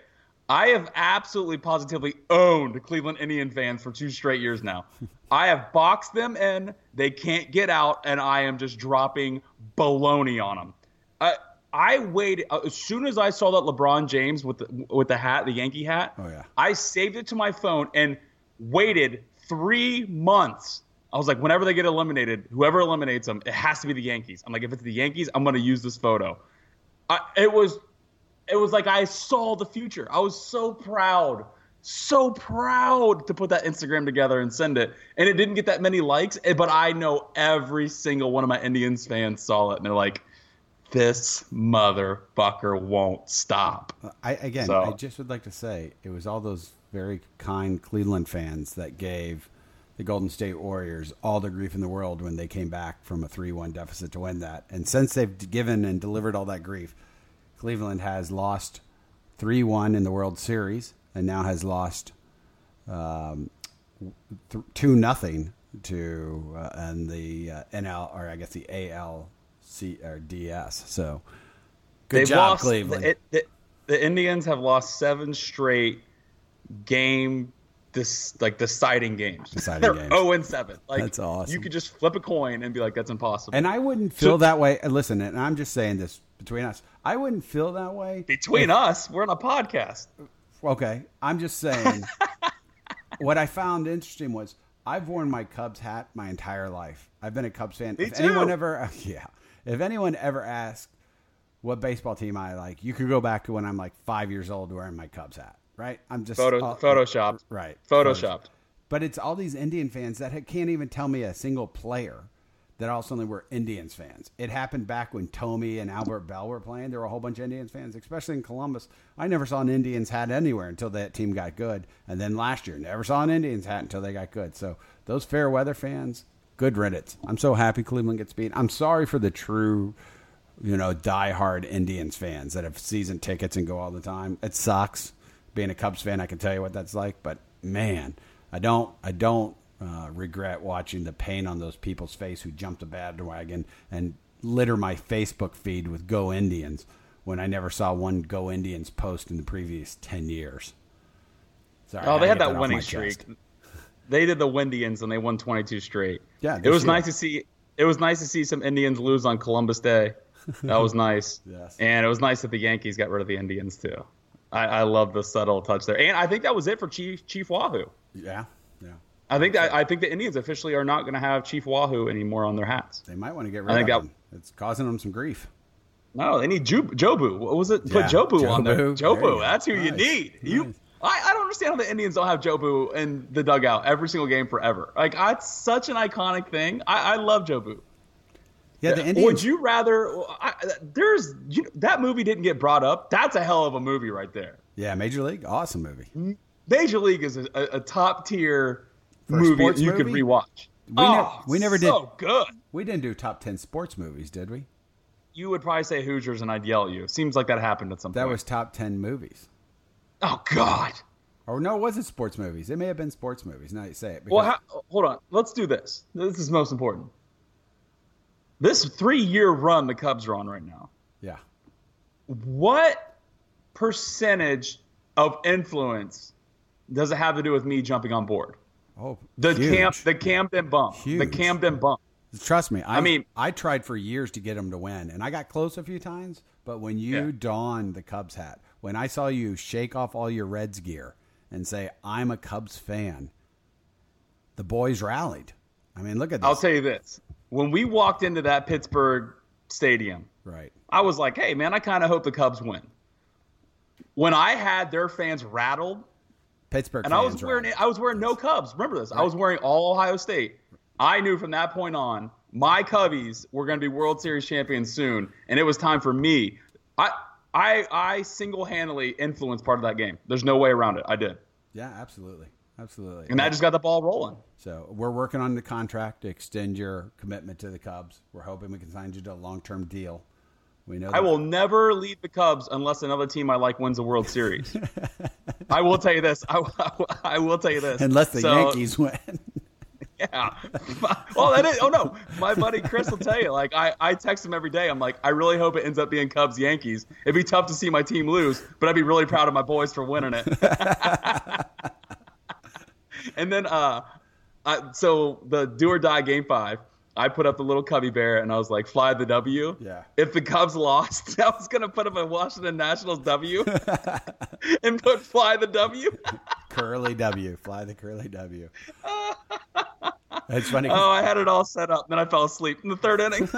I 0.51 0.69
have 0.71 0.91
absolutely 0.97 1.59
positively 1.59 2.15
owned 2.29 2.83
Cleveland 2.83 3.19
Indian 3.21 3.51
fans 3.51 3.85
for 3.85 3.93
two 3.93 4.11
straight 4.11 4.41
years 4.41 4.65
now. 4.65 4.85
I 5.31 5.47
have 5.47 5.73
boxed 5.73 6.13
them 6.13 6.37
in, 6.37 6.75
they 6.93 7.09
can't 7.09 7.53
get 7.53 7.71
out, 7.71 8.01
and 8.05 8.21
I 8.21 8.41
am 8.41 8.59
just 8.59 8.77
dropping 8.77 9.43
baloney 9.77 10.45
on 10.45 10.57
them. 10.57 10.75
I, 11.21 11.37
I 11.73 11.99
waited 12.01 12.47
uh, 12.51 12.59
as 12.67 12.75
soon 12.75 13.07
as 13.07 13.17
I 13.17 13.31
saw 13.31 13.53
that 13.53 13.77
LeBron 13.77 14.09
James 14.09 14.45
with 14.45 14.59
the 14.59 14.87
with 14.93 15.07
the 15.07 15.17
hat, 15.17 15.47
the 15.47 15.53
Yankee 15.53 15.85
hat. 15.85 16.15
Oh 16.19 16.27
yeah. 16.27 16.43
I 16.59 16.73
saved 16.73 17.15
it 17.15 17.29
to 17.29 17.37
my 17.37 17.53
phone 17.53 17.87
and 17.95 18.17
waited 18.59 19.23
three 19.49 20.05
months. 20.07 20.83
I 21.13 21.17
was 21.17 21.29
like, 21.29 21.41
whenever 21.41 21.65
they 21.65 21.75
get 21.75 21.85
eliminated, 21.85 22.49
whoever 22.51 22.81
eliminates 22.81 23.29
them, 23.29 23.41
it 23.47 23.55
has 23.55 23.81
to 23.83 23.87
be 23.87 23.93
the 23.93 24.03
Yankees. 24.03 24.43
I'm 24.45 24.53
like, 24.53 24.65
if 24.65 24.73
it's 24.73 24.83
the 24.83 24.93
Yankees, 24.93 25.31
I'm 25.33 25.45
going 25.45 25.55
to 25.55 25.61
use 25.61 25.81
this 25.81 25.97
photo. 25.97 26.39
I, 27.09 27.21
it 27.37 27.53
was, 27.53 27.79
it 28.49 28.57
was 28.57 28.73
like 28.73 28.87
I 28.87 29.05
saw 29.05 29.57
the 29.57 29.67
future. 29.67 30.07
I 30.11 30.19
was 30.21 30.41
so 30.41 30.73
proud, 30.73 31.45
so 31.83 32.31
proud 32.31 33.27
to 33.27 33.35
put 33.35 33.51
that 33.51 33.65
Instagram 33.65 34.05
together 34.05 34.41
and 34.41 34.53
send 34.53 34.79
it. 34.79 34.93
And 35.17 35.29
it 35.29 35.35
didn't 35.35 35.55
get 35.55 35.67
that 35.67 35.81
many 35.83 36.01
likes, 36.01 36.39
eh, 36.45 36.53
but 36.55 36.69
I 36.71 36.93
know 36.93 37.29
every 37.37 37.89
single 37.89 38.33
one 38.33 38.45
of 38.45 38.49
my 38.49 38.61
Indians 38.61 39.07
fans 39.07 39.43
saw 39.43 39.71
it 39.71 39.77
and 39.77 39.87
they're 39.87 39.93
like, 39.93 40.23
this 40.91 41.45
motherfucker 41.53 42.81
won't 42.81 43.29
stop. 43.31 43.93
I 44.23 44.33
again, 44.33 44.67
So- 44.67 44.83
I 44.83 44.93
just 44.93 45.19
would 45.19 45.31
like 45.31 45.43
to 45.45 45.53
say 45.53 45.93
it 46.03 46.11
was 46.11 46.27
all 46.27 46.41
those 46.41 46.71
very 46.93 47.21
kind 47.39 47.81
Cleveland 47.81 48.29
fans 48.29 48.75
that 48.75 48.99
gave 48.99 49.49
the 49.97 50.03
Golden 50.03 50.29
State 50.31 50.59
Warriors 50.59 51.13
all 51.23 51.41
the 51.41 51.51
grief 51.51 51.75
in 51.75 51.81
the 51.81 51.89
world 51.89 52.21
when 52.23 52.37
they 52.37 52.49
came 52.49 52.69
back 52.69 53.05
from 53.05 53.23
a 53.23 53.29
three-one 53.29 53.71
deficit 53.71 54.11
to 54.13 54.21
win 54.21 54.41
that. 54.41 54.65
And 54.71 54.89
since 54.89 55.15
they've 55.15 55.51
given 55.51 55.85
and 55.85 56.01
delivered 56.01 56.35
all 56.35 56.47
that 56.47 56.63
grief, 56.63 56.95
Cleveland 57.61 58.01
has 58.01 58.31
lost 58.31 58.81
three-one 59.37 59.95
in 59.95 60.03
the 60.03 60.11
World 60.11 60.39
Series 60.39 60.95
and 61.15 61.27
now 61.27 61.43
has 61.43 61.63
lost 61.63 62.13
um, 62.89 63.51
th- 64.49 64.65
two 64.73 64.97
nothing 64.97 65.53
to 65.83 66.55
uh, 66.57 66.71
and 66.73 67.11
the 67.11 67.51
uh, 67.51 67.63
NL 67.75 68.15
or 68.15 68.31
I 68.31 68.37
guess 68.37 68.49
the 68.49 68.67
ALC 68.71 70.03
or 70.03 70.21
DS. 70.21 70.85
So 70.87 71.21
good 72.09 72.21
They've 72.21 72.29
job, 72.29 72.51
lost, 72.53 72.63
Cleveland. 72.63 73.17
The, 73.31 74.05
Indians 74.05 74.47
have 74.47 74.61
lost 74.61 74.99
seven 74.99 75.35
straight 75.35 76.01
game 76.87 77.53
this 77.93 78.41
like 78.41 78.57
deciding 78.57 79.17
games. 79.17 79.51
Deciding 79.51 79.83
They're 79.83 79.95
games. 79.95 80.15
0 80.15 80.33
and 80.33 80.47
7. 80.47 80.79
Like 80.89 81.03
That's 81.03 81.19
awesome. 81.19 81.53
You 81.53 81.61
could 81.61 81.73
just 81.73 81.99
flip 81.99 82.15
a 82.17 82.21
coin 82.21 82.63
and 82.63 82.73
be 82.73 82.81
like, 82.81 82.95
that's 82.95 83.11
impossible. 83.11 83.55
And 83.55 83.67
I 83.67 83.79
wouldn't 83.79 84.15
feel 84.15 84.39
that 84.39 84.59
way. 84.59 84.79
and 84.83 84.93
Listen, 84.95 85.21
and 85.21 85.39
I'm 85.39 85.57
just 85.57 85.75
saying 85.75 85.99
this 85.99 86.21
between 86.41 86.65
us. 86.65 86.83
I 87.05 87.17
wouldn't 87.17 87.45
feel 87.45 87.75
that 87.75 87.95
way. 87.95 88.25
Between 88.27 88.71
us, 88.71 89.09
we're 89.09 89.23
on 89.23 89.29
a 89.29 89.37
podcast. 89.37 90.09
Okay, 90.65 91.03
I'm 91.23 91.39
just 91.39 91.59
saying. 91.59 92.03
what 93.19 93.39
I 93.39 93.47
found 93.47 93.87
interesting 93.87 94.33
was 94.33 94.57
I've 94.87 95.07
worn 95.07 95.31
my 95.31 95.45
Cubs 95.45 95.79
hat 95.79 96.09
my 96.15 96.31
entire 96.31 96.69
life. 96.69 97.11
I've 97.23 97.35
been 97.35 97.45
a 97.45 97.51
Cubs 97.51 97.77
fan. 97.77 97.97
Me 97.99 98.07
if 98.07 98.19
anyone 98.19 98.51
ever, 98.51 98.91
yeah, 99.03 99.27
if 99.67 99.81
anyone 99.81 100.17
ever 100.17 100.43
asked 100.43 100.89
what 101.61 101.81
baseball 101.81 102.15
team 102.15 102.37
I 102.37 102.55
like, 102.55 102.83
you 102.83 102.95
could 102.95 103.09
go 103.09 103.21
back 103.21 103.45
to 103.45 103.53
when 103.53 103.67
I'm 103.67 103.77
like 103.77 103.95
five 104.07 104.31
years 104.31 104.51
old 104.51 104.73
wearing 104.73 104.97
my 104.97 105.07
Cubs 105.07 105.37
hat. 105.37 105.57
Right? 105.77 106.01
I'm 106.11 106.25
just 106.25 106.41
Photo, 106.41 106.65
uh, 106.65 106.77
photoshopped. 106.77 107.41
Right. 107.49 107.77
Photoshopped. 107.91 108.47
But 108.89 109.03
it's 109.03 109.19
all 109.19 109.37
these 109.37 109.55
Indian 109.55 109.89
fans 109.89 110.19
that 110.19 110.33
can't 110.47 110.71
even 110.71 110.89
tell 110.89 111.09
me 111.09 111.23
a 111.23 111.33
single 111.33 111.67
player 111.67 112.25
that 112.81 112.89
all 112.89 113.01
of 113.01 113.05
a 113.05 113.09
sudden 113.09 113.29
were 113.29 113.45
Indians 113.51 113.95
fans. 113.95 114.31
It 114.39 114.49
happened 114.49 114.87
back 114.87 115.13
when 115.13 115.29
Thome 115.29 115.81
and 115.81 115.91
Albert 115.91 116.21
Belle 116.21 116.49
were 116.49 116.61
playing. 116.61 116.91
There 116.91 117.01
were 117.01 117.07
a 117.07 117.11
whole 117.11 117.21
bunch 117.21 117.39
of 117.39 117.45
Indians 117.45 117.71
fans, 117.71 117.95
especially 117.95 118.37
in 118.37 118.43
Columbus. 118.43 118.89
I 119.19 119.27
never 119.29 119.45
saw 119.45 119.61
an 119.61 119.69
Indians 119.69 120.09
hat 120.09 120.31
anywhere 120.31 120.69
until 120.69 120.89
that 120.91 121.13
team 121.13 121.33
got 121.33 121.57
good. 121.57 121.87
And 122.09 122.19
then 122.21 122.37
last 122.37 122.67
year, 122.67 122.79
never 122.79 123.05
saw 123.05 123.23
an 123.23 123.31
Indians 123.31 123.67
hat 123.67 123.83
until 123.83 124.01
they 124.01 124.15
got 124.15 124.31
good. 124.31 124.57
So 124.57 124.79
those 125.05 125.25
fair 125.27 125.51
weather 125.51 125.75
fans, 125.75 126.25
good 126.57 126.79
riddance. 126.79 127.19
I'm 127.27 127.39
so 127.39 127.55
happy 127.55 127.83
Cleveland 127.83 128.19
gets 128.19 128.33
beat. 128.33 128.53
I'm 128.55 128.71
sorry 128.71 129.05
for 129.05 129.19
the 129.19 129.31
true, 129.31 129.95
you 130.63 130.79
know, 130.79 130.95
diehard 130.95 131.71
Indians 131.71 132.17
fans 132.17 132.55
that 132.55 132.65
have 132.65 132.79
season 132.79 133.19
tickets 133.19 133.57
and 133.57 133.67
go 133.67 133.79
all 133.79 133.91
the 133.91 134.01
time. 134.01 134.39
It 134.43 134.55
sucks. 134.55 135.13
Being 135.55 135.71
a 135.71 135.75
Cubs 135.75 136.01
fan, 136.01 136.21
I 136.21 136.27
can 136.27 136.39
tell 136.39 136.55
you 136.55 136.63
what 136.63 136.73
that's 136.73 136.95
like. 136.95 137.23
But 137.23 137.39
man, 137.63 138.15
I 138.53 138.59
don't, 138.59 138.95
I 139.03 139.13
don't 139.13 139.55
uh, 139.81 140.09
regret 140.13 140.61
watching 140.63 141.05
the 141.05 141.13
pain 141.13 141.47
on 141.47 141.59
those 141.59 141.77
people's 141.77 142.15
face 142.15 142.43
who 142.43 142.51
jumped 142.51 142.83
a 142.83 142.87
bandwagon 142.87 143.65
and 143.91 144.15
litter 144.43 144.77
my 144.77 144.95
Facebook 144.95 145.55
feed 145.55 145.89
with 145.89 146.07
"Go 146.07 146.33
Indians" 146.33 146.87
when 147.25 147.39
I 147.41 147.47
never 147.47 147.71
saw 147.71 147.93
one 147.93 148.23
"Go 148.23 148.51
Indians" 148.51 148.91
post 148.91 149.31
in 149.31 149.37
the 149.37 149.43
previous 149.43 149.97
ten 150.01 150.29
years. 150.29 150.75
Sorry, 151.87 152.07
Oh, 152.07 152.19
they 152.19 152.29
had 152.29 152.39
get 152.39 152.49
that 152.51 152.61
winning 152.61 152.81
streak. 152.81 153.19
chest. 153.19 153.29
They 154.09 154.27
did 154.27 154.39
the 154.39 154.47
Windians 154.47 155.03
and 155.03 155.11
they 155.11 155.19
won 155.19 155.39
22 155.39 155.79
straight. 155.81 156.21
Yeah, 156.41 156.59
it 156.63 156.69
was 156.71 156.83
year. 156.83 156.93
nice 156.93 157.05
to 157.07 157.13
see. 157.13 157.45
It 157.77 157.85
was 157.85 157.99
nice 157.99 158.19
to 158.21 158.27
see 158.27 158.45
some 158.45 158.63
Indians 158.63 158.99
lose 158.99 159.25
on 159.25 159.39
Columbus 159.39 159.81
Day. 159.81 160.13
That 160.65 160.79
was 160.79 160.95
nice. 161.09 161.41
Yes. 161.47 161.77
And 161.79 162.05
it 162.05 162.09
was 162.09 162.21
nice 162.21 162.43
that 162.43 162.51
the 162.51 162.59
Yankees 162.59 162.97
got 162.97 163.09
rid 163.09 163.23
of 163.23 163.29
the 163.29 163.37
Indians 163.37 163.77
too. 163.77 164.05
I, 164.53 164.67
I 164.67 164.83
love 164.83 165.13
the 165.13 165.23
subtle 165.23 165.63
touch 165.63 165.87
there. 165.87 165.99
And 165.99 166.17
I 166.17 166.27
think 166.27 166.43
that 166.43 166.55
was 166.55 166.67
it 166.67 166.79
for 166.81 166.89
Chief 166.89 167.25
Chief 167.27 167.51
Wahoo. 167.51 167.89
Yeah. 168.15 168.45
I 169.31 169.39
think 169.39 169.55
that 169.55 169.73
I 169.73 169.85
think 169.85 170.01
the 170.01 170.11
Indians 170.11 170.37
officially 170.37 170.75
are 170.75 170.85
not 170.85 171.03
going 171.03 171.15
to 171.15 171.21
have 171.21 171.45
Chief 171.45 171.65
Wahoo 171.67 172.09
anymore 172.09 172.45
on 172.45 172.57
their 172.57 172.67
hats. 172.67 173.01
They 173.01 173.15
might 173.15 173.33
want 173.33 173.47
to 173.47 173.51
get 173.53 173.59
I 173.69 173.75
rid 173.75 173.81
of 173.83 173.87
that- 173.87 174.01
him. 174.03 174.11
It's 174.33 174.51
causing 174.53 174.87
them 174.87 174.99
some 174.99 175.11
grief. 175.11 175.49
No, 176.15 176.39
they 176.41 176.47
need 176.49 176.65
Ju- 176.65 176.83
Jobu. 176.83 177.39
What 177.39 177.57
was 177.57 177.71
it? 177.71 177.83
Put 177.85 177.93
Yeah, 178.03 178.09
Jobu, 178.09 178.51
on 178.51 178.65
there. 178.65 178.77
Jobu. 178.77 178.77
There 178.77 178.89
you 178.89 178.95
Jobu. 179.37 179.41
That's 179.41 179.67
who 179.67 179.73
you 179.75 179.91
Nice. 179.93 180.01
need. 180.01 180.39
You. 180.43 180.75
I, 181.03 181.23
I 181.27 181.33
don't 181.33 181.43
understand 181.43 181.71
how 181.73 181.77
the 181.77 181.91
Indians 181.91 182.15
don't 182.17 182.27
have 182.27 182.41
Jobu 182.41 182.93
in 182.95 183.27
the 183.31 183.43
dugout 183.43 183.87
every 183.87 184.09
single 184.09 184.27
game 184.27 184.47
forever. 184.49 184.93
Like, 184.97 185.13
that's 185.13 185.49
such 185.51 185.89
an 185.89 185.97
iconic 185.97 186.49
thing. 186.51 186.83
I, 186.87 187.15
I 187.15 187.17
love 187.17 187.45
Jobu. 187.45 187.81
Yeah, 188.81 188.95
the 188.95 189.07
Indians. 189.07 189.25
Would 189.25 189.43
you 189.43 189.61
rather? 189.61 190.09
I, 190.41 190.55
there's 190.95 191.35
you, 191.49 191.65
that 191.77 192.01
movie 192.01 192.25
didn't 192.25 192.43
get 192.43 192.59
brought 192.59 192.83
up. 192.83 193.11
That's 193.11 193.37
a 193.37 193.43
hell 193.45 193.65
of 193.65 193.75
a 193.75 193.81
movie 193.81 194.11
right 194.11 194.33
there. 194.33 194.59
yeah, 194.77 194.95
Major 194.95 195.23
League, 195.23 195.45
awesome 195.47 195.83
movie. 195.83 196.37
Major 196.69 196.99
League 196.99 197.23
is 197.23 197.37
a, 197.37 197.47
a, 197.55 197.63
a 197.77 197.81
top 197.81 198.27
tier 198.27 198.87
For 199.31 199.39
a 199.39 199.41
movie 199.41 199.55
sports 199.63 199.79
that 199.79 199.85
you 199.85 199.93
could 199.93 200.07
movie? 200.07 200.23
rewatch. 200.23 200.69
We 200.89 200.95
oh, 200.99 201.13
nev- 201.13 201.49
we 201.49 201.59
never 201.59 201.79
did. 201.79 201.89
so 201.89 202.13
good. 202.17 202.47
We 202.73 202.85
didn't 202.85 203.03
do 203.03 203.15
top 203.15 203.41
ten 203.41 203.57
sports 203.57 203.97
movies, 203.97 204.31
did 204.31 204.51
we? 204.51 204.67
You 205.33 205.51
would 205.51 205.63
probably 205.63 205.85
say 205.85 206.05
Hoosiers, 206.05 206.43
and 206.43 206.51
I'd 206.51 206.65
yell 206.67 206.87
at 206.89 206.93
you. 206.93 207.07
Seems 207.09 207.37
like 207.37 207.47
that 207.47 207.61
happened 207.61 207.93
at 207.93 208.01
some 208.01 208.11
point. 208.11 208.15
That 208.17 208.23
point. 208.25 208.33
was 208.33 208.43
top 208.45 208.73
ten 208.73 208.99
movies. 208.99 209.49
Oh 210.23 210.43
God. 210.53 210.93
Or 211.47 211.61
no, 211.61 211.77
it 211.77 211.81
wasn't 211.81 212.07
sports 212.07 212.39
movies. 212.39 212.71
It 212.71 212.77
may 212.77 212.87
have 212.87 212.97
been 212.97 213.11
sports 213.11 213.45
movies. 213.47 213.73
Now 213.73 213.85
you 213.85 213.95
say 213.95 214.15
it. 214.15 214.25
Well, 214.29 214.45
because- 214.45 214.61
how, 214.69 214.83
hold 214.91 215.05
on. 215.05 215.19
Let's 215.31 215.53
do 215.53 215.67
this. 215.67 216.05
This 216.15 216.39
is 216.39 216.51
most 216.51 216.73
important. 216.73 217.07
This 218.61 218.85
three-year 218.85 219.49
run 219.51 219.87
the 219.87 219.95
Cubs 219.95 220.27
are 220.29 220.35
on 220.35 220.47
right 220.49 220.63
now. 220.63 220.91
yeah. 221.21 221.39
What 222.27 223.17
percentage 223.75 224.79
of 225.17 225.39
influence 225.45 226.33
does 226.93 227.11
it 227.11 227.17
have 227.17 227.37
to 227.37 227.43
do 227.43 227.53
with 227.53 227.65
me 227.65 227.83
jumping 227.83 228.13
on 228.13 228.27
board? 228.27 228.57
Oh, 229.01 229.19
The 229.39 229.55
huge. 229.55 229.75
camp, 229.77 229.95
the 229.97 230.15
Camden 230.15 230.69
bump, 230.69 230.95
the 230.97 231.03
Huge. 231.03 231.33
Camden 231.33 231.77
bump. 231.77 232.01
Trust 232.43 232.71
me. 232.71 232.83
I, 232.83 232.99
I 232.99 233.01
mean- 233.01 233.25
I 233.35 233.51
tried 233.51 233.85
for 233.85 233.97
years 233.97 234.31
to 234.33 234.41
get 234.41 234.55
them 234.55 234.71
to 234.71 234.79
win, 234.79 235.11
and 235.11 235.23
I 235.23 235.31
got 235.31 235.49
close 235.49 235.79
a 235.79 235.83
few 235.83 235.99
times. 235.99 236.43
But 236.65 236.79
when 236.81 236.99
you 236.99 237.27
Yeah. 237.27 237.33
donned 237.37 237.95
the 237.95 238.03
Cubs 238.03 238.35
hat, 238.35 238.61
when 238.83 238.95
I 238.97 239.07
saw 239.07 239.27
you 239.29 239.57
shake 239.57 239.97
off 239.97 240.15
all 240.15 240.31
your 240.31 240.47
Reds 240.47 240.81
gear 240.81 241.17
and 241.51 241.67
say, 241.67 241.91
"I'm 242.05 242.31
a 242.31 242.37
Cubs 242.37 242.77
fan," 242.77 243.31
the 244.57 244.65
boys 244.65 245.01
rallied. 245.03 245.55
I 245.97 246.03
mean, 246.03 246.19
look 246.19 246.33
at 246.33 246.41
this. 246.43 246.47
I'll 246.47 246.55
tell 246.57 246.71
you 246.71 246.83
this: 246.83 247.21
when 247.49 247.71
we 247.71 247.85
walked 247.85 248.23
into 248.23 248.43
that 248.43 248.67
Pittsburgh 248.67 249.33
stadium, 249.69 250.27
right. 250.45 250.73
I 250.91 251.01
was 251.01 251.19
like, 251.19 251.37
"Hey, 251.37 251.55
man, 251.55 251.73
I 251.75 251.79
kind 251.79 252.05
of 252.05 252.11
hope 252.11 252.23
the 252.23 252.31
Cubs 252.33 252.61
win." 252.63 252.83
When 254.15 254.35
I 254.35 254.51
had 254.53 254.91
their 254.91 255.09
fans 255.09 255.45
rattled, 255.45 256.05
Pittsburgh 256.71 257.05
and 257.05 257.13
I 257.13 257.21
was 257.21 257.43
wearing 257.43 257.65
rallied. 257.65 257.79
I 257.79 257.87
was 257.87 257.99
wearing 257.99 258.21
no 258.21 258.37
Cubs. 258.37 258.73
Remember 258.75 258.99
this? 258.99 259.13
I 259.13 259.23
was 259.23 259.35
wearing 259.35 259.59
all 259.59 259.93
Ohio 259.93 260.17
State. 260.17 260.59
I 260.99 261.21
knew 261.21 261.37
from 261.37 261.51
that 261.51 261.73
point 261.73 261.97
on, 261.97 262.31
my 262.53 262.83
Cubbies 262.83 263.47
were 263.53 263.67
going 263.67 263.79
to 263.79 263.85
be 263.85 263.89
World 263.89 264.21
Series 264.21 264.47
champions 264.47 264.93
soon, 264.93 265.33
and 265.49 265.59
it 265.59 265.63
was 265.63 265.77
time 265.77 266.01
for 266.01 266.13
me. 266.13 266.59
I 266.97 267.11
I 267.53 267.87
I 267.91 268.23
single 268.23 268.65
handedly 268.65 269.11
influenced 269.11 269.65
part 269.65 269.79
of 269.79 269.83
that 269.83 269.97
game. 269.97 270.19
There's 270.29 270.45
no 270.45 270.59
way 270.59 270.71
around 270.71 270.99
it. 270.99 271.05
I 271.07 271.17
did. 271.17 271.39
Yeah, 271.73 271.91
absolutely. 271.97 272.47
absolutely. 272.79 273.27
and 273.31 273.39
that 273.39 273.51
just 273.51 273.63
got 273.63 273.71
the 273.71 273.79
ball 273.79 274.03
rolling. 274.03 274.37
So 274.57 274.87
we're 274.91 275.11
working 275.11 275.41
on 275.41 275.55
the 275.55 275.63
contract 275.63 276.23
to 276.23 276.29
extend 276.29 276.77
your 276.77 277.13
commitment 277.17 277.59
to 277.61 277.71
the 277.71 277.79
Cubs. 277.79 278.23
We're 278.33 278.43
hoping 278.43 278.71
we 278.71 278.79
can 278.79 278.91
sign 278.91 279.13
you 279.13 279.21
to 279.23 279.33
a 279.33 279.35
long-term 279.35 279.87
deal. 279.87 280.23
We 280.91 280.99
know 280.99 281.11
I 281.15 281.21
will 281.21 281.39
never 281.39 281.95
leave 281.95 282.21
the 282.21 282.29
Cubs 282.29 282.69
unless 282.73 283.05
another 283.05 283.27
team 283.27 283.49
I 283.49 283.55
like 283.55 283.79
wins 283.79 283.97
the 283.99 284.03
World 284.03 284.29
Series. 284.29 284.77
I 285.71 285.81
will 285.81 285.99
tell 285.99 286.13
you 286.13 286.21
this. 286.21 286.45
I, 286.49 286.61
I 287.23 287.39
will 287.39 287.59
tell 287.59 287.71
you 287.71 287.81
this. 287.81 288.01
unless 288.01 288.31
the 288.31 288.41
So, 288.41 288.53
Yankees 288.53 288.99
win. 288.99 289.17
Yeah. 290.19 290.51
well, 291.35 291.51
that 291.53 291.65
is. 291.65 291.79
Oh 291.81 291.89
no, 291.89 292.15
my 292.39 292.53
buddy 292.53 292.83
Chris 292.83 293.11
will 293.11 293.17
tell 293.17 293.41
you. 293.41 293.51
Like 293.53 293.73
I, 293.75 293.95
I 294.03 294.13
text 294.15 294.45
him 294.45 294.53
every 294.53 294.69
day. 294.69 294.91
I'm 294.91 294.99
like, 294.99 295.17
I 295.25 295.31
really 295.31 295.57
hope 295.57 295.77
it 295.77 295.87
ends 295.87 295.99
up 295.99 296.11
being 296.11 296.29
Cubs 296.29 296.59
Yankees. 296.59 297.07
It'd 297.25 297.35
be 297.35 297.43
tough 297.43 297.65
to 297.69 297.73
see 297.73 297.89
my 297.89 298.03
team 298.03 298.29
lose, 298.29 298.63
but 298.81 298.91
I'd 298.91 298.95
be 298.95 299.01
really 299.03 299.25
proud 299.25 299.49
of 299.49 299.55
my 299.55 299.63
boys 299.63 299.95
for 299.95 300.05
winning 300.05 300.35
it. 300.35 300.47
and 303.37 303.51
then, 303.51 303.65
uh, 303.65 304.03
I, 304.67 304.91
so 304.93 305.41
the 305.49 305.65
do 305.65 305.89
or 305.91 305.99
die 305.99 306.21
game 306.21 306.45
five. 306.45 306.81
I 307.17 307.29
put 307.29 307.45
up 307.47 307.57
the 307.57 307.65
little 307.65 307.83
cubby 307.83 308.11
bear 308.11 308.39
and 308.39 308.53
I 308.53 308.57
was 308.57 308.71
like, 308.71 308.87
fly 308.87 309.15
the 309.15 309.27
W. 309.27 309.77
Yeah. 309.81 310.05
If 310.17 310.33
the 310.33 310.41
Cubs 310.41 310.77
lost, 310.77 311.41
I 311.41 311.51
was 311.51 311.69
gonna 311.69 311.89
put 311.89 312.07
up 312.07 312.17
a 312.17 312.25
Washington 312.25 312.77
Nationals 312.77 313.19
W 313.21 313.65
and 314.83 315.03
put 315.03 315.21
fly 315.21 315.57
the 315.57 315.67
W. 315.67 316.17
curly 316.71 317.15
W. 317.15 317.57
Fly 317.57 317.85
the 317.85 317.95
curly 317.95 318.29
W. 318.29 318.69
It's 320.49 320.71
funny. 320.71 320.89
Oh, 320.89 321.11
I 321.11 321.23
had 321.23 321.37
it 321.37 321.49
all 321.49 321.65
set 321.65 321.91
up. 321.91 322.09
Then 322.09 322.19
I 322.19 322.25
fell 322.25 322.45
asleep 322.45 322.79
in 322.83 322.91
the 322.91 322.97
third 322.97 323.21
inning. 323.21 323.49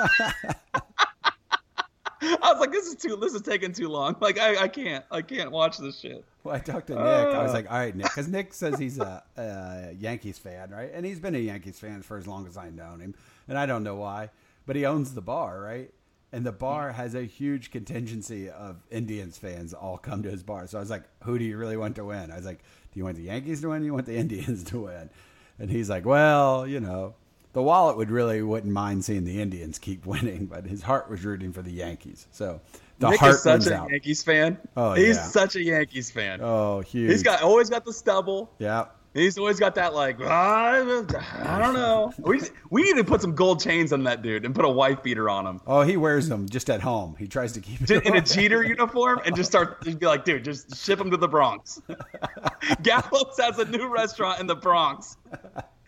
I 2.23 2.53
was 2.53 2.61
like, 2.61 2.71
"This 2.71 2.87
is 2.87 2.97
too. 2.97 3.17
This 3.17 3.35
is 3.35 3.43
taking 3.43 3.73
too 3.73 3.89
long. 3.89 4.17
Like, 4.21 4.39
I, 4.39 4.65
I 4.65 4.69
can't. 4.69 5.05
I 5.11 5.23
can't 5.23 5.51
watch 5.51 5.79
this 5.79 5.99
shit." 5.99 6.25
Well, 6.45 6.55
I 6.55 6.59
talked 6.59 6.89
to 6.89 6.95
Nick. 6.95 7.03
I 7.03 7.43
was 7.43 7.51
Oh. 7.51 7.55
like, 7.55 7.71
all 7.71 7.79
right, 7.79 7.95
Nick, 7.95 8.07
because 8.07 8.29
Nick 8.29 8.53
says 8.55 8.79
he's 8.79 8.99
a, 8.99 9.23
a 9.37 9.93
Yankees 9.99 10.39
fan, 10.39 10.71
right? 10.71 10.91
And 10.93 11.07
he's 11.07 11.21
been 11.21 11.35
a 11.35 11.39
Yankees 11.39 11.79
fan 11.79 12.03
for 12.03 12.17
as 12.19 12.27
long 12.27 12.47
as 12.47 12.57
I've 12.57 12.75
known 12.75 13.01
him, 13.01 13.15
and 13.49 13.57
I 13.59 13.67
don't 13.67 13.85
know 13.85 13.95
why, 13.97 14.31
but 14.67 14.75
he 14.77 14.85
owns 14.85 15.15
the 15.15 15.21
bar, 15.23 15.61
right? 15.61 15.91
And 16.33 16.45
the 16.47 16.53
bar 16.53 16.93
has 16.93 17.15
a 17.15 17.23
huge 17.25 17.71
contingency 17.71 18.49
of 18.49 18.77
Indians 18.91 19.37
fans 19.39 19.75
all 19.75 19.99
come 19.99 20.23
to 20.23 20.31
his 20.31 20.43
bar. 20.43 20.67
So 20.67 20.79
I 20.79 20.81
was 20.81 20.89
like, 20.91 21.05
who 21.25 21.39
do 21.39 21.45
you 21.45 21.59
really 21.59 21.77
want 21.77 21.95
to 21.97 22.05
win? 22.07 22.31
I 22.33 22.37
was 22.37 22.47
like, 22.47 22.59
do 22.61 22.99
you 22.99 23.05
want 23.05 23.17
the 23.19 23.25
Yankees 23.25 23.61
to 23.61 23.69
win? 23.69 23.83
Or 23.83 23.85
you 23.85 23.93
want 23.93 24.07
the 24.07 24.17
Indians 24.25 24.65
to 24.65 24.81
win? 24.81 25.11
And 25.59 25.71
he's 25.71 25.91
like, 25.91 26.07
well, 26.07 26.67
you 26.67 26.81
know, 26.81 27.15
the 27.53 27.63
wallet 27.63 27.99
would 27.99 28.11
really 28.11 28.41
wouldn't 28.43 28.73
mind 28.73 29.05
seeing 29.05 29.25
the 29.25 29.43
Indians 29.43 29.79
keep 29.79 30.07
winning, 30.07 30.47
but 30.47 30.65
his 30.65 30.83
heart 30.83 31.11
was 31.11 31.23
rooting 31.23 31.53
for 31.53 31.61
the 31.61 31.71
Yankees. 31.71 32.27
So 32.33 32.63
the 32.99 33.11
Nick 33.11 33.21
heart 33.21 33.35
is 33.35 33.43
such 33.43 33.67
a 33.67 33.75
out. 33.77 33.91
Yankees 33.91 34.23
fan. 34.23 34.59
Oh, 34.77 34.93
he's 34.95 35.17
yeah. 35.17 35.23
such 35.23 35.57
a 35.57 35.63
Yankees 35.63 36.11
fan. 36.11 36.41
Oh, 36.43 36.81
huge. 36.81 37.11
he's 37.11 37.23
got 37.23 37.43
always 37.43 37.69
got 37.71 37.85
the 37.85 37.93
stubble. 37.93 38.51
yeah. 38.59 38.87
He's 39.15 39.37
always 39.37 39.61
got 39.61 39.75
that 39.75 39.93
like 39.93 40.17
"Ah, 40.23 40.71
I 40.73 41.59
don't 41.59 41.75
know. 41.75 42.15
We 42.17 42.41
we 42.71 42.83
need 42.83 42.97
to 42.97 43.05
put 43.05 43.21
some 43.21 43.35
gold 43.35 43.61
chains 43.61 43.93
on 43.93 44.05
that 44.05 44.23
dude 44.23 44.47
and 44.47 44.55
put 44.55 44.65
a 44.65 44.71
wife 44.71 45.03
beater 45.03 45.29
on 45.29 45.47
him. 45.47 45.61
Oh, 45.67 45.83
he 45.83 45.99
wears 45.99 46.31
them 46.31 46.49
just 46.49 46.71
at 46.71 46.81
home. 46.81 47.15
He 47.19 47.29
tries 47.29 47.53
to 47.53 47.61
keep 47.61 47.83
it 47.83 47.89
Just 47.89 48.07
in 48.07 48.17
a 48.17 48.23
Jeter 48.23 48.63
uniform 48.63 49.21
and 49.27 49.37
just 49.37 49.51
start 49.51 49.85
just 49.85 49.99
be 49.99 50.07
like, 50.07 50.25
dude, 50.25 50.45
just 50.45 50.83
ship 50.83 50.99
him 50.99 51.11
to 51.11 51.19
the 51.19 51.29
Bronx. 51.29 51.83
Gallows 52.83 53.37
has 53.39 53.59
a 53.59 53.67
new 53.67 53.87
restaurant 53.87 54.41
in 54.41 54.47
the 54.47 54.57
Bronx. 54.57 55.19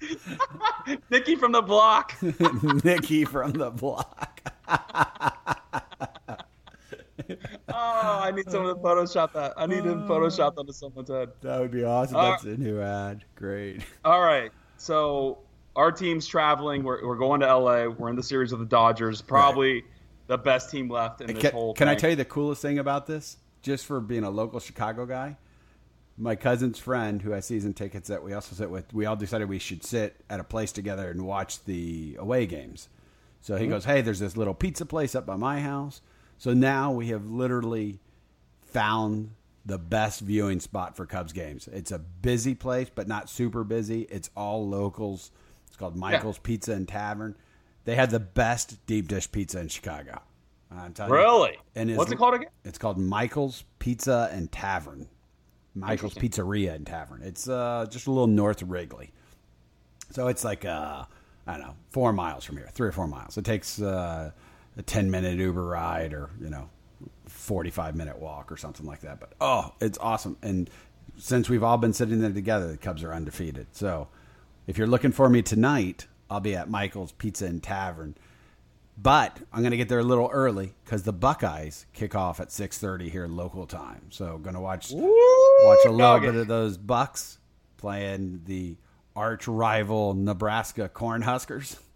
Nikki 1.10 1.36
from 1.36 1.52
the 1.52 1.62
block. 1.62 2.14
Nicky 2.84 3.24
from 3.24 3.52
the 3.52 3.70
block. 3.70 4.52
Oh, 7.30 7.34
I 7.68 8.30
need 8.30 8.50
someone 8.50 8.74
to 8.74 8.80
Photoshop 8.80 9.32
that. 9.32 9.54
I 9.56 9.66
need 9.66 9.84
him 9.84 10.06
photoshopped 10.06 10.58
onto 10.58 10.72
someone's 10.72 11.10
head. 11.10 11.30
That 11.42 11.60
would 11.60 11.70
be 11.70 11.84
awesome. 11.84 12.16
Uh, 12.16 12.30
That's 12.30 12.44
a 12.44 12.56
new 12.56 12.80
ad. 12.80 13.24
Great. 13.34 13.82
All 14.04 14.22
right. 14.22 14.50
So 14.76 15.38
our 15.76 15.92
team's 15.92 16.26
traveling. 16.26 16.82
We're, 16.82 17.06
we're 17.06 17.16
going 17.16 17.40
to 17.40 17.56
LA. 17.56 17.86
We're 17.86 18.10
in 18.10 18.16
the 18.16 18.22
series 18.22 18.52
with 18.52 18.60
the 18.60 18.66
Dodgers. 18.66 19.22
Probably 19.22 19.84
the 20.26 20.38
best 20.38 20.70
team 20.70 20.88
left 20.88 21.20
in 21.20 21.28
this 21.28 21.38
Can, 21.38 21.52
whole 21.52 21.74
can 21.74 21.88
I 21.88 21.94
tell 21.94 22.10
you 22.10 22.16
the 22.16 22.24
coolest 22.24 22.62
thing 22.62 22.78
about 22.78 23.06
this? 23.06 23.36
Just 23.62 23.86
for 23.86 24.00
being 24.00 24.24
a 24.24 24.30
local 24.30 24.60
Chicago 24.60 25.06
guy, 25.06 25.36
my 26.16 26.36
cousin's 26.36 26.78
friend 26.78 27.22
who 27.22 27.30
has 27.30 27.46
season 27.46 27.72
tickets 27.72 28.08
that 28.08 28.22
we 28.22 28.32
also 28.34 28.54
sit 28.54 28.70
with, 28.70 28.92
we 28.92 29.06
all 29.06 29.16
decided 29.16 29.48
we 29.48 29.58
should 29.58 29.82
sit 29.82 30.16
at 30.28 30.38
a 30.38 30.44
place 30.44 30.70
together 30.70 31.10
and 31.10 31.26
watch 31.26 31.64
the 31.64 32.16
away 32.18 32.46
games. 32.46 32.88
So 33.40 33.56
he 33.56 33.66
goes, 33.66 33.84
Hey, 33.84 34.00
there's 34.00 34.20
this 34.20 34.36
little 34.36 34.54
pizza 34.54 34.86
place 34.86 35.14
up 35.14 35.26
by 35.26 35.36
my 35.36 35.60
house. 35.60 36.00
So 36.38 36.52
now 36.54 36.92
we 36.92 37.08
have 37.08 37.26
literally 37.30 37.98
found 38.62 39.30
the 39.66 39.78
best 39.78 40.20
viewing 40.20 40.60
spot 40.60 40.96
for 40.96 41.06
Cubs 41.06 41.32
games. 41.32 41.68
It's 41.72 41.90
a 41.92 41.98
busy 41.98 42.54
place, 42.54 42.90
but 42.94 43.08
not 43.08 43.30
super 43.30 43.64
busy. 43.64 44.02
It's 44.10 44.28
all 44.36 44.68
locals. 44.68 45.30
It's 45.68 45.76
called 45.76 45.96
Michael's 45.96 46.38
Pizza 46.38 46.72
and 46.72 46.86
Tavern. 46.86 47.36
They 47.84 47.94
have 47.94 48.10
the 48.10 48.20
best 48.20 48.84
deep 48.86 49.08
dish 49.08 49.30
pizza 49.30 49.60
in 49.60 49.68
Chicago. 49.68 50.20
I'm 50.70 50.92
telling 50.92 51.12
you. 51.12 51.18
Really? 51.18 51.58
And 51.74 51.88
it's- 51.90 51.98
What's 51.98 52.12
it 52.12 52.16
called 52.16 52.34
again? 52.34 52.48
It's 52.64 52.78
called 52.78 52.98
Michael's 52.98 53.64
Pizza 53.78 54.28
and 54.32 54.50
Tavern. 54.50 55.08
Michael's 55.76 56.14
Pizzeria 56.14 56.74
and 56.74 56.86
Tavern. 56.86 57.22
It's 57.22 57.48
uh, 57.48 57.86
just 57.90 58.06
a 58.06 58.10
little 58.10 58.26
north 58.28 58.62
of 58.62 58.70
Wrigley. 58.70 59.10
So 60.10 60.28
it's 60.28 60.44
like, 60.44 60.64
uh, 60.64 61.04
I 61.46 61.52
don't 61.56 61.66
know, 61.66 61.74
four 61.90 62.12
miles 62.12 62.44
from 62.44 62.56
here, 62.58 62.68
three 62.72 62.88
or 62.88 62.92
four 62.92 63.08
miles. 63.08 63.36
It 63.36 63.44
takes 63.44 63.80
uh, 63.82 64.30
a 64.76 64.82
10 64.82 65.10
minute 65.10 65.38
Uber 65.38 65.64
ride 65.64 66.12
or, 66.12 66.30
you 66.40 66.50
know, 66.50 66.68
45 67.26 67.96
minute 67.96 68.18
walk 68.18 68.50
or 68.50 68.56
something 68.56 68.86
like 68.86 69.00
that. 69.00 69.20
But 69.20 69.32
oh, 69.40 69.72
it's 69.80 69.98
awesome. 69.98 70.36
And 70.42 70.68
since 71.16 71.48
we've 71.48 71.62
all 71.62 71.76
been 71.76 71.92
sitting 71.92 72.20
there 72.20 72.32
together, 72.32 72.68
the 72.68 72.76
Cubs 72.76 73.02
are 73.02 73.12
undefeated. 73.12 73.68
So 73.72 74.08
if 74.66 74.78
you're 74.78 74.86
looking 74.86 75.12
for 75.12 75.28
me 75.28 75.42
tonight, 75.42 76.06
I'll 76.30 76.40
be 76.40 76.56
at 76.56 76.68
Michael's 76.68 77.12
Pizza 77.12 77.46
and 77.46 77.62
Tavern. 77.62 78.16
But 78.96 79.40
I'm 79.52 79.60
going 79.60 79.72
to 79.72 79.76
get 79.76 79.88
there 79.88 79.98
a 79.98 80.04
little 80.04 80.30
early 80.32 80.72
because 80.84 81.02
the 81.02 81.12
Buckeyes 81.12 81.86
kick 81.92 82.14
off 82.14 82.38
at 82.38 82.48
6:30 82.48 83.10
here 83.10 83.26
local 83.26 83.66
time. 83.66 84.02
So 84.10 84.38
going 84.38 84.54
to 84.54 84.60
watch 84.60 84.92
watch 84.92 85.84
a 85.84 85.90
little 85.90 86.20
bit 86.20 86.36
of 86.36 86.46
those 86.46 86.76
Bucks 86.76 87.38
playing 87.76 88.42
the 88.46 88.76
arch 89.16 89.48
rival 89.48 90.14
Nebraska 90.14 90.88
Cornhuskers. 90.88 91.78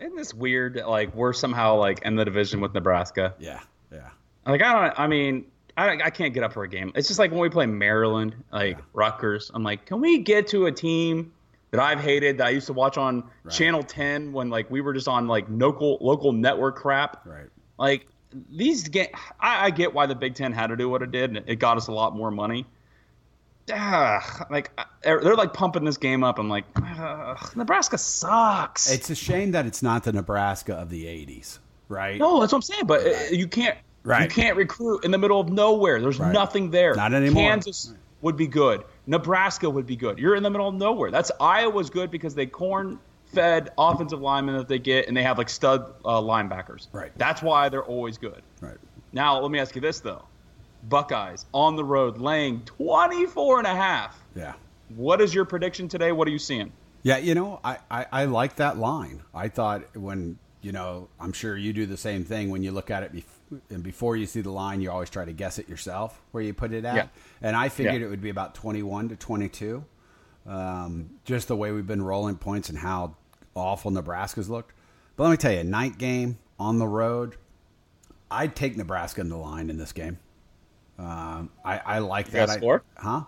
Isn't 0.00 0.16
this 0.16 0.32
weird? 0.34 0.74
that, 0.74 0.88
Like 0.88 1.14
we're 1.14 1.32
somehow 1.32 1.76
like 1.76 2.02
in 2.02 2.16
the 2.16 2.24
division 2.24 2.60
with 2.60 2.74
Nebraska. 2.74 3.34
Yeah, 3.38 3.60
yeah. 3.92 4.10
Like 4.46 4.62
I 4.62 4.72
don't. 4.72 4.98
I 4.98 5.06
mean, 5.06 5.46
I 5.76 5.90
I 6.02 6.10
can't 6.10 6.34
get 6.34 6.42
up 6.42 6.52
for 6.52 6.64
a 6.64 6.68
game. 6.68 6.92
It's 6.94 7.08
just 7.08 7.18
like 7.18 7.30
when 7.30 7.40
we 7.40 7.50
play 7.50 7.66
Maryland, 7.66 8.34
like 8.52 8.78
Rutgers. 8.92 9.50
I'm 9.52 9.62
like, 9.62 9.86
can 9.86 10.00
we 10.00 10.18
get 10.18 10.48
to 10.48 10.66
a 10.66 10.72
team 10.72 11.32
that 11.70 11.80
I've 11.80 12.00
hated 12.00 12.38
that 12.38 12.46
I 12.46 12.50
used 12.50 12.66
to 12.66 12.72
watch 12.72 12.98
on 12.98 13.24
Channel 13.48 13.82
10 13.82 14.32
when 14.32 14.50
like 14.50 14.70
we 14.70 14.80
were 14.80 14.92
just 14.92 15.08
on 15.08 15.28
like 15.28 15.46
local 15.48 15.98
local 16.00 16.32
network 16.32 16.76
crap. 16.76 17.24
Right. 17.24 17.46
Like 17.78 18.06
these 18.50 18.88
get. 18.88 19.12
I, 19.38 19.66
I 19.66 19.70
get 19.70 19.94
why 19.94 20.06
the 20.06 20.14
Big 20.14 20.34
Ten 20.34 20.52
had 20.52 20.68
to 20.68 20.76
do 20.76 20.88
what 20.88 21.02
it 21.02 21.10
did. 21.10 21.36
and 21.36 21.48
It 21.48 21.56
got 21.56 21.76
us 21.76 21.88
a 21.88 21.92
lot 21.92 22.16
more 22.16 22.30
money. 22.30 22.66
Ah, 23.72 24.46
like 24.50 24.70
they're 25.02 25.20
they're, 25.20 25.36
like 25.36 25.52
pumping 25.52 25.84
this 25.84 25.96
game 25.96 26.24
up. 26.24 26.38
I'm 26.38 26.48
like, 26.48 26.64
ugh, 26.76 27.56
Nebraska 27.56 27.98
sucks. 27.98 28.90
It's 28.90 29.10
a 29.10 29.14
shame 29.14 29.52
that 29.52 29.66
it's 29.66 29.82
not 29.82 30.04
the 30.04 30.12
Nebraska 30.12 30.74
of 30.74 30.90
the 30.90 31.04
80s, 31.04 31.58
right? 31.88 32.18
No, 32.18 32.40
that's 32.40 32.52
what 32.52 32.58
I'm 32.58 32.62
saying. 32.62 32.86
But 32.86 33.06
uh 33.06 33.10
you 33.30 33.46
can't 33.46 33.78
right. 34.02 34.22
you 34.22 34.28
can't 34.28 34.56
recruit 34.56 35.04
in 35.04 35.10
the 35.10 35.18
middle 35.18 35.40
of 35.40 35.50
nowhere. 35.50 36.00
There's 36.00 36.18
Right. 36.18 36.32
nothing 36.32 36.70
there. 36.70 36.94
Not 36.94 37.12
anymore. 37.14 37.42
Kansas 37.42 37.94
would 38.22 38.36
be 38.36 38.46
good. 38.46 38.84
Nebraska 39.06 39.68
would 39.68 39.86
be 39.86 39.96
good. 39.96 40.18
You're 40.18 40.34
in 40.36 40.42
the 40.42 40.50
middle 40.50 40.68
of 40.68 40.74
nowhere. 40.74 41.10
That's 41.10 41.30
Iowa's 41.40 41.90
good 41.90 42.10
because 42.10 42.34
they 42.34 42.46
corn 42.46 42.98
fed 43.32 43.70
offensive 43.78 44.20
linemen 44.20 44.56
that 44.56 44.68
they 44.68 44.78
get 44.78 45.06
and 45.06 45.16
they 45.16 45.22
have 45.22 45.38
like 45.38 45.48
stud 45.48 45.94
uh, 46.04 46.20
linebackers. 46.20 46.88
Right. 46.92 47.12
That's 47.16 47.42
why 47.42 47.68
they're 47.68 47.84
always 47.84 48.18
good. 48.18 48.42
Right. 48.60 48.76
Now, 49.12 49.40
let 49.40 49.50
me 49.50 49.58
ask 49.58 49.74
you 49.74 49.80
this 49.80 50.00
though. 50.00 50.22
Buckeyes 50.88 51.46
on 51.52 51.76
the 51.76 51.84
road 51.84 52.18
laying 52.18 52.62
24 52.64 53.58
and 53.58 53.66
a 53.66 53.74
half. 53.74 54.22
Yeah. 54.34 54.54
What 54.96 55.20
is 55.20 55.34
your 55.34 55.44
prediction 55.44 55.88
today? 55.88 56.12
What 56.12 56.26
are 56.26 56.30
you 56.30 56.38
seeing? 56.38 56.72
Yeah, 57.02 57.18
you 57.18 57.34
know, 57.34 57.60
I, 57.64 57.78
I, 57.90 58.06
I 58.12 58.24
like 58.26 58.56
that 58.56 58.76
line. 58.76 59.22
I 59.34 59.48
thought 59.48 59.96
when, 59.96 60.38
you 60.60 60.72
know, 60.72 61.08
I'm 61.18 61.32
sure 61.32 61.56
you 61.56 61.72
do 61.72 61.86
the 61.86 61.96
same 61.96 62.24
thing 62.24 62.50
when 62.50 62.62
you 62.62 62.72
look 62.72 62.90
at 62.90 63.02
it 63.02 63.12
bef- 63.14 63.60
and 63.70 63.82
before 63.82 64.16
you 64.16 64.26
see 64.26 64.40
the 64.42 64.50
line, 64.50 64.80
you 64.80 64.90
always 64.90 65.10
try 65.10 65.24
to 65.24 65.32
guess 65.32 65.58
it 65.58 65.68
yourself 65.68 66.20
where 66.32 66.42
you 66.42 66.52
put 66.54 66.72
it 66.72 66.84
at. 66.84 66.94
Yeah. 66.94 67.06
And 67.40 67.56
I 67.56 67.68
figured 67.68 68.00
Yeah. 68.00 68.06
it 68.06 68.10
would 68.10 68.20
be 68.20 68.30
about 68.30 68.54
21 68.54 69.08
to 69.10 69.16
22. 69.16 69.84
Um, 70.46 71.10
just 71.24 71.48
the 71.48 71.56
way 71.56 71.70
we've 71.72 71.86
been 71.86 72.02
rolling 72.02 72.36
points 72.36 72.68
and 72.68 72.78
how 72.78 73.16
awful 73.54 73.90
Nebraska's 73.90 74.48
looked. 74.50 74.74
But 75.16 75.24
let 75.24 75.30
me 75.30 75.36
tell 75.36 75.52
you, 75.52 75.64
night 75.64 75.98
game 75.98 76.38
on 76.58 76.78
the 76.78 76.86
road, 76.88 77.36
I'd 78.30 78.54
take 78.56 78.76
Nebraska 78.76 79.20
in 79.20 79.28
the 79.28 79.36
line 79.36 79.70
in 79.70 79.76
this 79.78 79.92
game. 79.92 80.18
Um, 81.00 81.50
I, 81.64 81.78
I 81.78 81.98
like 82.00 82.26
got 82.26 82.32
that. 82.32 82.50
I- 82.50 82.56
score? 82.56 82.82
huh? 82.96 83.22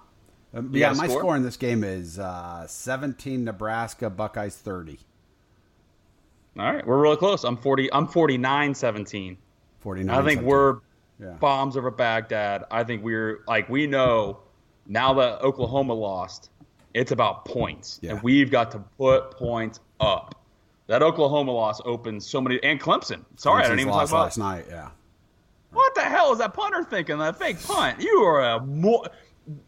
Um, 0.55 0.71
yeah, 0.75 0.93
my 0.93 1.07
score? 1.07 1.21
score 1.21 1.37
in 1.37 1.43
this 1.43 1.57
game 1.57 1.83
is 1.83 2.19
uh, 2.19 2.67
17 2.67 3.43
Nebraska, 3.45 4.11
Buckeyes 4.11 4.55
30. 4.57 4.99
All 6.59 6.71
right, 6.75 6.87
we're 6.87 7.01
really 7.01 7.17
close. 7.17 7.45
I'm 7.45 7.57
40 7.57 7.91
I'm 7.93 8.07
49-17. 8.07 9.37
49. 9.81 10.11
I 10.15 10.19
think 10.19 10.41
17. 10.41 10.45
we're 10.45 10.79
Yeah. 11.19 11.33
bombs 11.41 11.77
over 11.79 11.91
Baghdad. 11.91 12.65
I 12.71 12.85
think 12.85 13.03
we're 13.03 13.41
like 13.49 13.69
we 13.71 13.87
know 13.87 14.41
now 14.87 15.15
that 15.15 15.41
Oklahoma 15.41 15.95
lost. 15.95 16.51
It's 16.95 17.11
about 17.11 17.47
points, 17.47 17.99
Yeah. 18.03 18.11
and 18.13 18.23
we've 18.23 18.51
got 18.51 18.71
to 18.73 18.79
put 18.99 19.31
points 19.31 19.81
up. 19.99 20.35
That 20.89 21.03
Oklahoma 21.03 21.53
loss 21.53 21.81
opens 21.87 22.27
so 22.27 22.39
many, 22.39 22.63
and 22.63 22.79
Clemson. 22.79 23.25
Sorry, 23.37 23.61
I 23.65 23.69
didn't 23.69 23.81
even 23.81 23.95
talk 23.95 24.09
about 24.11 24.25
last 24.25 24.37
night. 24.37 24.67
Yeah, 24.69 24.91
what 25.93 26.05
the 26.05 26.09
hell 26.09 26.33
is 26.33 26.39
that 26.39 26.55
punter 26.55 26.85
thinking? 26.85 27.19
That 27.19 27.39
fake 27.39 27.63
punt. 27.63 28.01
You 28.01 28.23
are 28.25 28.43
a 28.43 28.61
more. 28.61 29.07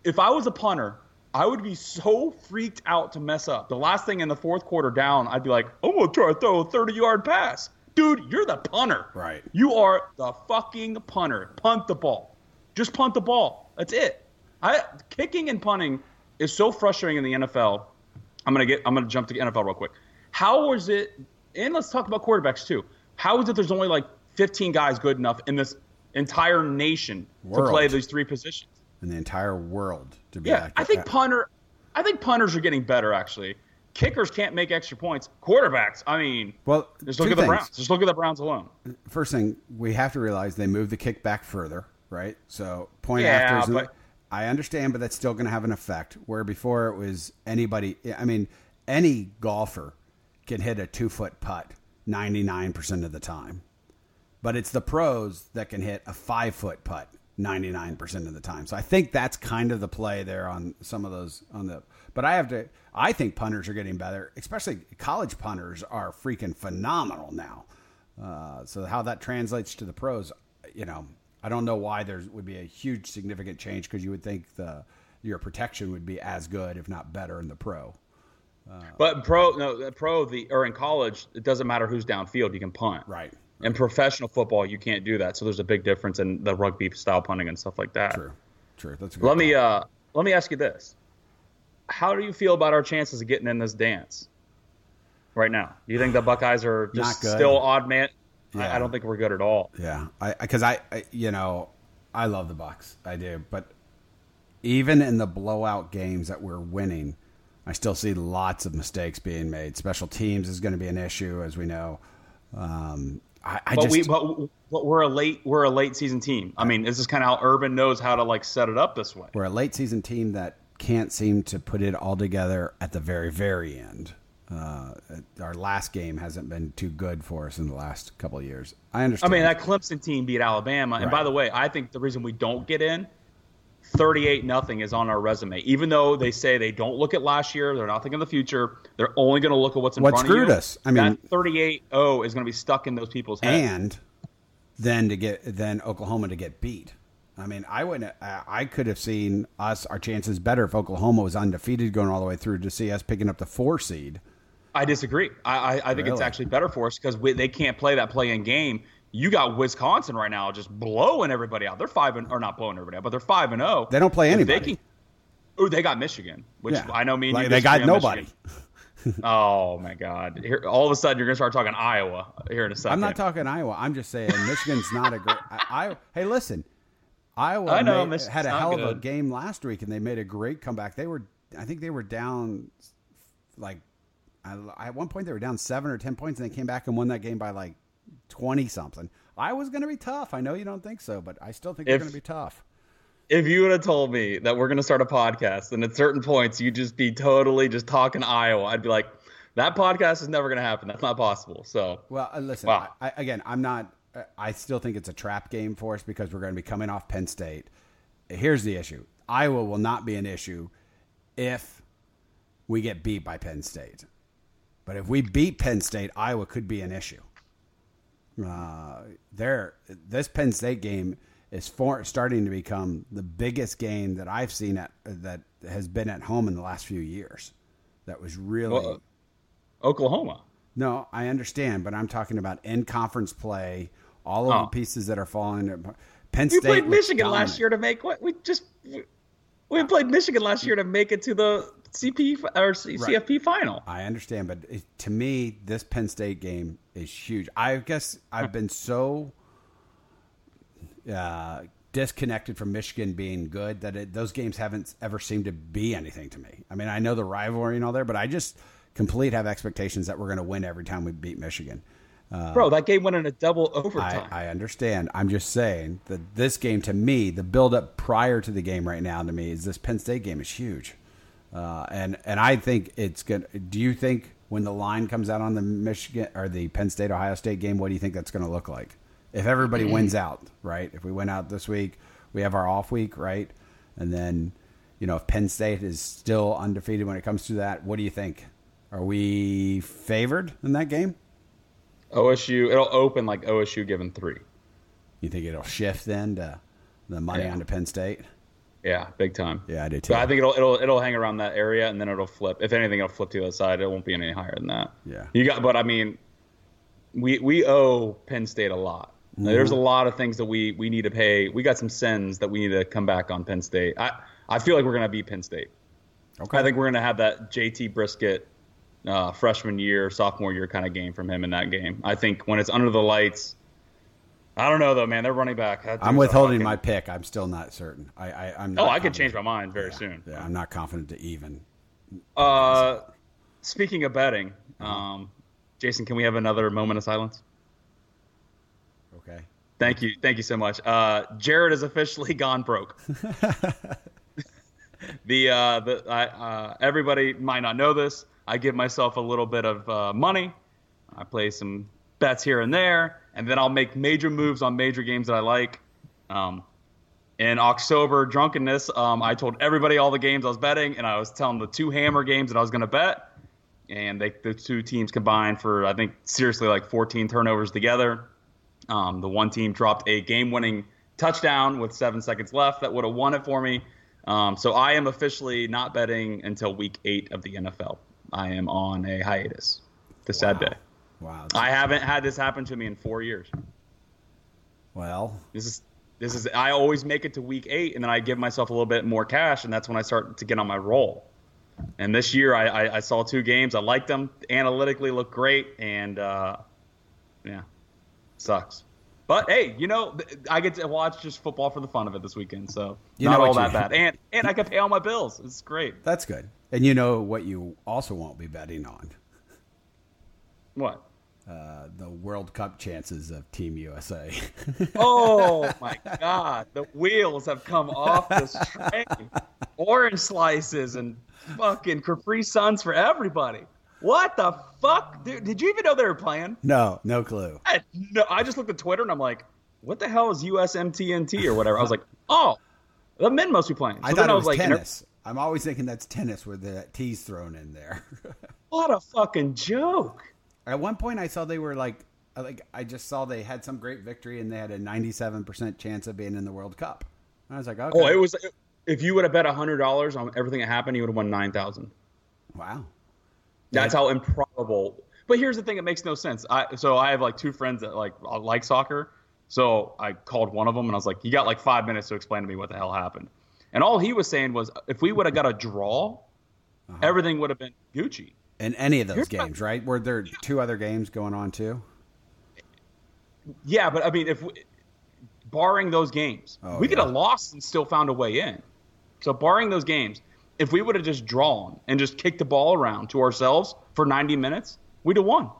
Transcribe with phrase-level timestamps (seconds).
[0.04, 1.00] If I was a punter,
[1.34, 3.68] I would be so freaked out to mess up.
[3.68, 6.38] The last thing in the fourth quarter down, I'd be like, I'm gonna try to
[6.38, 7.68] throw a 30 yard pass.
[7.94, 9.06] Dude, you're the punter.
[9.14, 9.42] Right.
[9.52, 11.52] You are the fucking punter.
[11.56, 12.36] Punt the ball.
[12.74, 13.70] Just punt the ball.
[13.76, 14.24] That's it.
[14.62, 16.02] I kicking and punting
[16.38, 17.84] is so frustrating in the NFL.
[18.46, 18.80] I'm gonna get.
[18.86, 19.92] I'm gonna jump to the NFL real quick.
[20.30, 21.20] How was it?
[21.54, 22.82] And let's talk about quarterbacks too.
[23.16, 23.56] How is it?
[23.56, 24.06] There's only like
[24.36, 25.76] 15 guys good enough in this
[26.14, 27.66] entire nation World.
[27.66, 28.68] to play these three positions.
[29.02, 30.50] in the entire world to be.
[30.50, 30.72] Yeah, accurate.
[30.76, 31.48] I think punter.
[31.94, 33.54] I think punters are getting better actually.
[33.92, 35.28] Kickers can't make extra points.
[35.40, 37.46] Quarterbacks, I mean, Well, just look at the things.
[37.48, 37.70] Browns.
[37.70, 38.68] Just look at the Browns alone.
[39.08, 42.36] First thing we have to realize they moved the kick back further, right?
[42.48, 43.72] So point Yeah, after.
[43.72, 43.94] but-
[44.32, 46.14] I understand, but that's still going to have an effect.
[46.26, 47.96] Where before it was anybody.
[48.18, 48.48] I mean,
[48.88, 49.94] any golfer
[50.46, 51.70] can hit a two foot putt
[52.04, 53.62] ninety nine percent of the time,
[54.44, 58.34] but it's the pros that can hit a five foot putt ninety nine percent of
[58.34, 58.66] the time.
[58.66, 61.82] So I think that's kind of the play there on some of those on the.
[62.12, 62.68] But I have to.
[62.94, 67.64] I think punters are getting better, especially college punters are freaking phenomenal now.
[68.22, 70.30] Uh, so how that translates to the pros,
[70.74, 71.06] you know,
[71.42, 74.54] I don't know why there would be a huge significant change because you would think
[74.56, 74.84] the
[75.22, 77.94] your protection would be as good, if not better, in the pro.
[78.98, 82.52] But pro, no, pro, the or in college, it doesn't matter who's downfield.
[82.52, 83.04] You can punt.
[83.06, 83.32] Right.
[83.62, 85.36] In professional football, you can't do that.
[85.36, 88.14] So there's a big difference in the rugby style punting and stuff like that.
[88.14, 88.32] True.
[88.76, 88.96] True.
[89.00, 90.96] That's Let me uh, let me ask you this:
[91.88, 94.28] How do you feel about our chances of getting in this dance
[95.34, 95.74] right now?
[95.86, 98.08] Do you think the Buckeyes are just still odd man?
[98.54, 98.76] I, Yeah.
[98.76, 99.70] I don't think we're good at all.
[99.78, 101.68] Yeah, I because I, I you know
[102.12, 103.66] I love the Bucks, I do, but
[104.62, 107.16] even in the blowout games that we're winning,
[107.66, 109.76] I still see lots of mistakes being made.
[109.76, 111.98] Special teams is going to be an issue, as we know.
[112.56, 116.18] Um, I, I But just we, but, but we're a late, we're a late season
[116.20, 116.52] team.
[116.56, 118.94] I mean, this is kind of how Urban knows how to like set it up
[118.94, 119.28] this way.
[119.34, 123.00] we're a late season team that can't seem to put it all together at the
[123.00, 124.12] very very end.
[124.50, 124.92] Uh,
[125.40, 128.74] our last game hasn't been too good for us in the last couple of years.
[128.92, 129.32] I understand.
[129.32, 131.12] I mean, that Clemson team beat Alabama, and Right.
[131.12, 133.06] by the way, I think the reason we don't get in,
[133.84, 135.58] thirty-eight nothing, is on our resume.
[135.60, 138.30] Even though they say they don't look at last year, they're not thinking of the
[138.30, 138.78] future.
[138.96, 140.54] They're only going to look at what's in What front screwed of you.
[140.54, 140.78] us?
[140.84, 143.70] I mean- that 38-0 is going to be stuck in those people's heads.
[143.72, 143.98] and
[144.78, 146.94] then to get then Oklahoma to get beat.
[147.36, 148.12] I mean, I wouldn't.
[148.22, 152.20] I I could have seen us our chances better if Oklahoma was undefeated going all
[152.20, 154.20] the way through to see us picking up the four seed.
[154.76, 155.30] I disagree.
[155.44, 158.42] I, I, I think it's actually better for us because they can't play that play-in
[158.42, 158.82] game.
[159.16, 161.78] You got Wisconsin right now just blowing everybody out.
[161.78, 163.86] They're five and or not blowing everybody out, but they're five and zero.
[163.88, 164.58] They don't play anybody.
[164.58, 164.78] They can,
[165.56, 166.88] oh, they got Michigan, which Yeah.
[166.92, 167.16] I know.
[167.16, 168.26] mean Like, they got nobody.
[169.22, 170.40] Oh my God!
[170.42, 173.00] Here, all of a sudden, you're gonna start talking Iowa here in a 2nd I'm
[173.00, 173.76] not talking Iowa.
[173.78, 175.36] I'm just saying Michigan's not a great.
[175.50, 176.64] I, I, hey, listen,
[177.36, 180.18] Iowa I know, made- had a hell of a game last week, and they made
[180.18, 180.94] a great comeback.
[180.94, 181.22] They were,
[181.58, 182.70] I think, they were down
[183.58, 183.78] like
[184.42, 186.86] I, at one point they were down seven or ten points, and they came back
[186.86, 187.74] and won that game by like
[188.28, 189.10] twenty something.
[189.36, 190.32] I was going to be tough.
[190.32, 192.62] I know you don't think so, but I still think they're going to be tough.
[193.28, 196.20] If you would have told me that we're gonna start a podcast, and at certain
[196.22, 199.06] points you'd just be totally just talking Iowa, I'd be like,
[199.54, 200.88] that podcast is never gonna happen.
[200.88, 201.64] That's not possible.
[201.64, 202.66] So Well, uh, listen.
[202.66, 202.90] Wow.
[203.00, 203.94] I, I, again, I'm not.
[204.14, 206.62] uh, I still think it's a trap game for us because we're going to be
[206.62, 207.68] coming off Penn State.
[208.28, 210.68] Here's the issue: Iowa will not be an issue
[211.38, 211.80] if
[212.68, 214.04] we get beat by Penn State.
[214.84, 217.22] But if we beat Penn State, Iowa could be an issue.
[218.42, 221.16] Uh, there, this Penn State game
[221.50, 226.08] is for, starting to become the biggest game that I've seen at that has been
[226.10, 227.52] at home in the last few years.
[228.06, 228.72] That was really.
[228.72, 229.02] Well,
[229.82, 230.42] Oklahoma.
[230.76, 233.90] No, I understand, but I'm talking about in conference play,
[234.26, 234.60] all of Oh.
[234.62, 235.68] the pieces that are falling.
[236.32, 237.48] Penn We State played Michigan dominant.
[237.48, 238.64] last year to make what we just
[239.68, 243.22] we played Michigan last year to make it to the CP or C- Right.
[243.22, 243.82] CFP final.
[243.86, 244.58] I understand, but
[244.98, 247.48] to me, this Penn State game is huge.
[247.56, 249.32] I guess I've been so
[251.12, 255.94] uh, disconnected from Michigan being good that it, those games haven't ever seemed to be
[255.94, 256.64] anything to me.
[256.70, 258.58] I mean, I know the rivalry and all there, but I just
[258.94, 261.82] complete have expectations that we're going to win every time we beat Michigan.
[262.52, 264.26] Bro, that game went in a double overtime.
[264.30, 265.08] I understand.
[265.14, 268.88] I'm just saying that this game to me, the build up prior to the game
[268.88, 270.94] right now to me is this Penn State game is huge,
[271.52, 273.46] uh, and and I think it's good.
[273.70, 277.10] Do you think when the line comes out on the Michigan or the Penn State
[277.10, 278.96] Ohio State game, what do you think that's going to look like?
[279.32, 279.94] If everybody mm-hmm.
[279.94, 280.90] wins out, right?
[280.94, 281.98] If we win out this week,
[282.32, 283.50] we have our off week, right?
[283.96, 284.52] And then,
[285.00, 288.04] you know, if Penn State is still undefeated when it comes to that, what do
[288.04, 288.46] you think?
[288.92, 291.16] Are we favored in that game?
[292.12, 294.38] OSU, it'll open like OSU given three.
[295.20, 296.60] You think it'll shift then to
[297.08, 297.54] the money Yeah.
[297.54, 298.20] onto Penn State?
[298.84, 299.62] Yeah, big time.
[299.66, 300.12] Yeah, I do too.
[300.12, 302.58] But I think it'll it'll it'll hang around that area and then it'll flip.
[302.60, 303.80] If anything, it'll flip to the other side.
[303.80, 304.92] It won't be any higher than that.
[305.06, 305.26] Yeah.
[305.32, 306.18] You got, but I mean,
[307.14, 309.14] we we owe Penn State a lot.
[309.32, 309.46] Mm-hmm.
[309.46, 311.48] There's a lot of things that we we need to pay.
[311.48, 313.94] We got some sins that we need to come back on Penn State.
[313.98, 314.10] I
[314.50, 315.70] I feel like we're gonna beat Penn State.
[316.38, 316.58] okay.
[316.58, 318.46] I think we're gonna have that JT Brisket
[319.06, 322.02] uh, freshman year, sophomore year kind of game from him in that game.
[322.04, 323.56] I think when it's under the lights.
[324.56, 325.24] I don't know though, man.
[325.24, 325.84] They're running back.
[326.00, 327.08] I'm withholding my pick.
[327.08, 328.10] I'm still not certain.
[328.16, 328.78] I, I I'm.
[328.78, 330.22] Oh, I could change my mind very soon.
[330.26, 331.60] Yeah, I'm not confident to even.
[332.36, 333.00] Uh,
[333.62, 335.30] speaking of betting, um,
[335.78, 337.42] Jason, can we have another moment of silence?
[339.16, 339.40] Okay.
[339.78, 340.80] Thank you, thank you so much.
[340.84, 343.00] Uh, Jared has officially gone broke.
[345.26, 348.24] the uh, the I, uh, everybody might not know this.
[348.46, 350.52] I give myself a little bit of uh, money.
[351.16, 351.88] I play some
[352.18, 355.40] bets here and there, and then I'll make major moves on major games that I
[355.40, 355.80] like.
[356.30, 356.62] Um,
[357.38, 361.18] in October drunkenness, um, I told everybody all the games I was betting, and I
[361.18, 363.30] was telling the two hammer games that I was going to bet.
[363.90, 368.24] And they, the two teams combined for, I think, seriously like 14 turnovers together.
[368.88, 370.84] Um, the one team dropped a game-winning
[371.16, 373.82] touchdown with seven seconds left that would have won it for me.
[374.26, 377.98] Um, so I am officially not betting until week eight of the NFL.
[378.32, 379.80] I am on a hiatus.
[380.24, 380.74] The sad day.
[381.20, 381.46] Wow.
[381.54, 383.48] I haven't had this happen to me in four years.
[384.94, 385.82] well, This is
[386.18, 388.72] this is I always make it to week eight, and then I give myself a
[388.72, 391.26] little bit more cash, and that's when I start to get on my roll.
[391.98, 393.74] And this year, I, I, I saw two games.
[393.74, 394.30] I liked them.
[394.48, 396.58] Analytically, look great, and uh,
[397.44, 397.62] yeah,
[398.38, 398.84] sucks.
[399.26, 400.16] But hey, you know,
[400.48, 403.28] I get to watch just football for the fun of it this weekend, so You
[403.28, 403.92] not all that bad.
[403.92, 405.40] And and I can pay all my bills.
[405.40, 406.04] It's great.
[406.04, 406.48] that's good.
[406.70, 409.10] And you know what you also won't be betting on?
[410.74, 411.02] What?
[411.48, 414.32] Uh, the World Cup chances of Team USA.
[414.96, 416.66] Oh my God!
[416.72, 419.04] The wheels have come off this train.
[419.76, 421.16] Orange slices and
[421.58, 423.60] fucking Capri Suns for everybody.
[424.00, 425.44] What the fuck, dude?
[425.44, 426.56] Did you even know they were playing?
[426.62, 427.60] no, no clue.
[427.64, 427.80] I,
[428.12, 429.44] no, I just looked at Twitter and I'm like,
[429.80, 431.78] what the hell is USMTNT or whatever?
[431.78, 432.56] I was like, oh,
[433.18, 433.98] the men must be playing.
[433.98, 435.04] So I thought it was like, tennis.
[435.24, 438.04] I'm always thinking that's tennis with the T's thrown in there.
[438.68, 440.22] what a fucking joke.
[440.66, 441.96] At one point, I saw they were like,
[442.36, 445.78] I like I just saw they had some great victory and they had a 97%
[445.78, 447.04] chance of being in the World Cup.
[447.50, 448.34] I was like, oh, okay, Oh, it was.
[448.86, 451.30] If you would have bet hundred dollars on everything that happened, you would have won
[451.30, 451.90] nine thousand.
[452.54, 452.84] wow.
[453.70, 455.02] That's how improbable.
[455.26, 456.44] But here's the thing: it makes no sense.
[456.50, 459.10] I so I have like two friends that like like soccer.
[459.48, 462.08] So I called one of them and I was like, "You got like five minutes
[462.08, 463.28] to explain to me what the hell happened."
[463.72, 466.18] And all he was saying was, if we would have got a draw,
[466.88, 466.98] uh-huh.
[467.02, 468.32] everything would have been Gucci.
[468.60, 469.84] In any of those games, right?
[469.84, 471.82] Were there two other games going on too?
[473.64, 474.52] Yeah, but I mean, if we,
[475.50, 477.04] barring those games, Oh, we could yeah.
[477.04, 478.62] have lost and still found a way in.
[479.20, 480.20] So barring those games,
[480.58, 484.06] if we would have just drawn and just kicked the ball around to ourselves for
[484.06, 485.50] 90 minutes, we'd have won.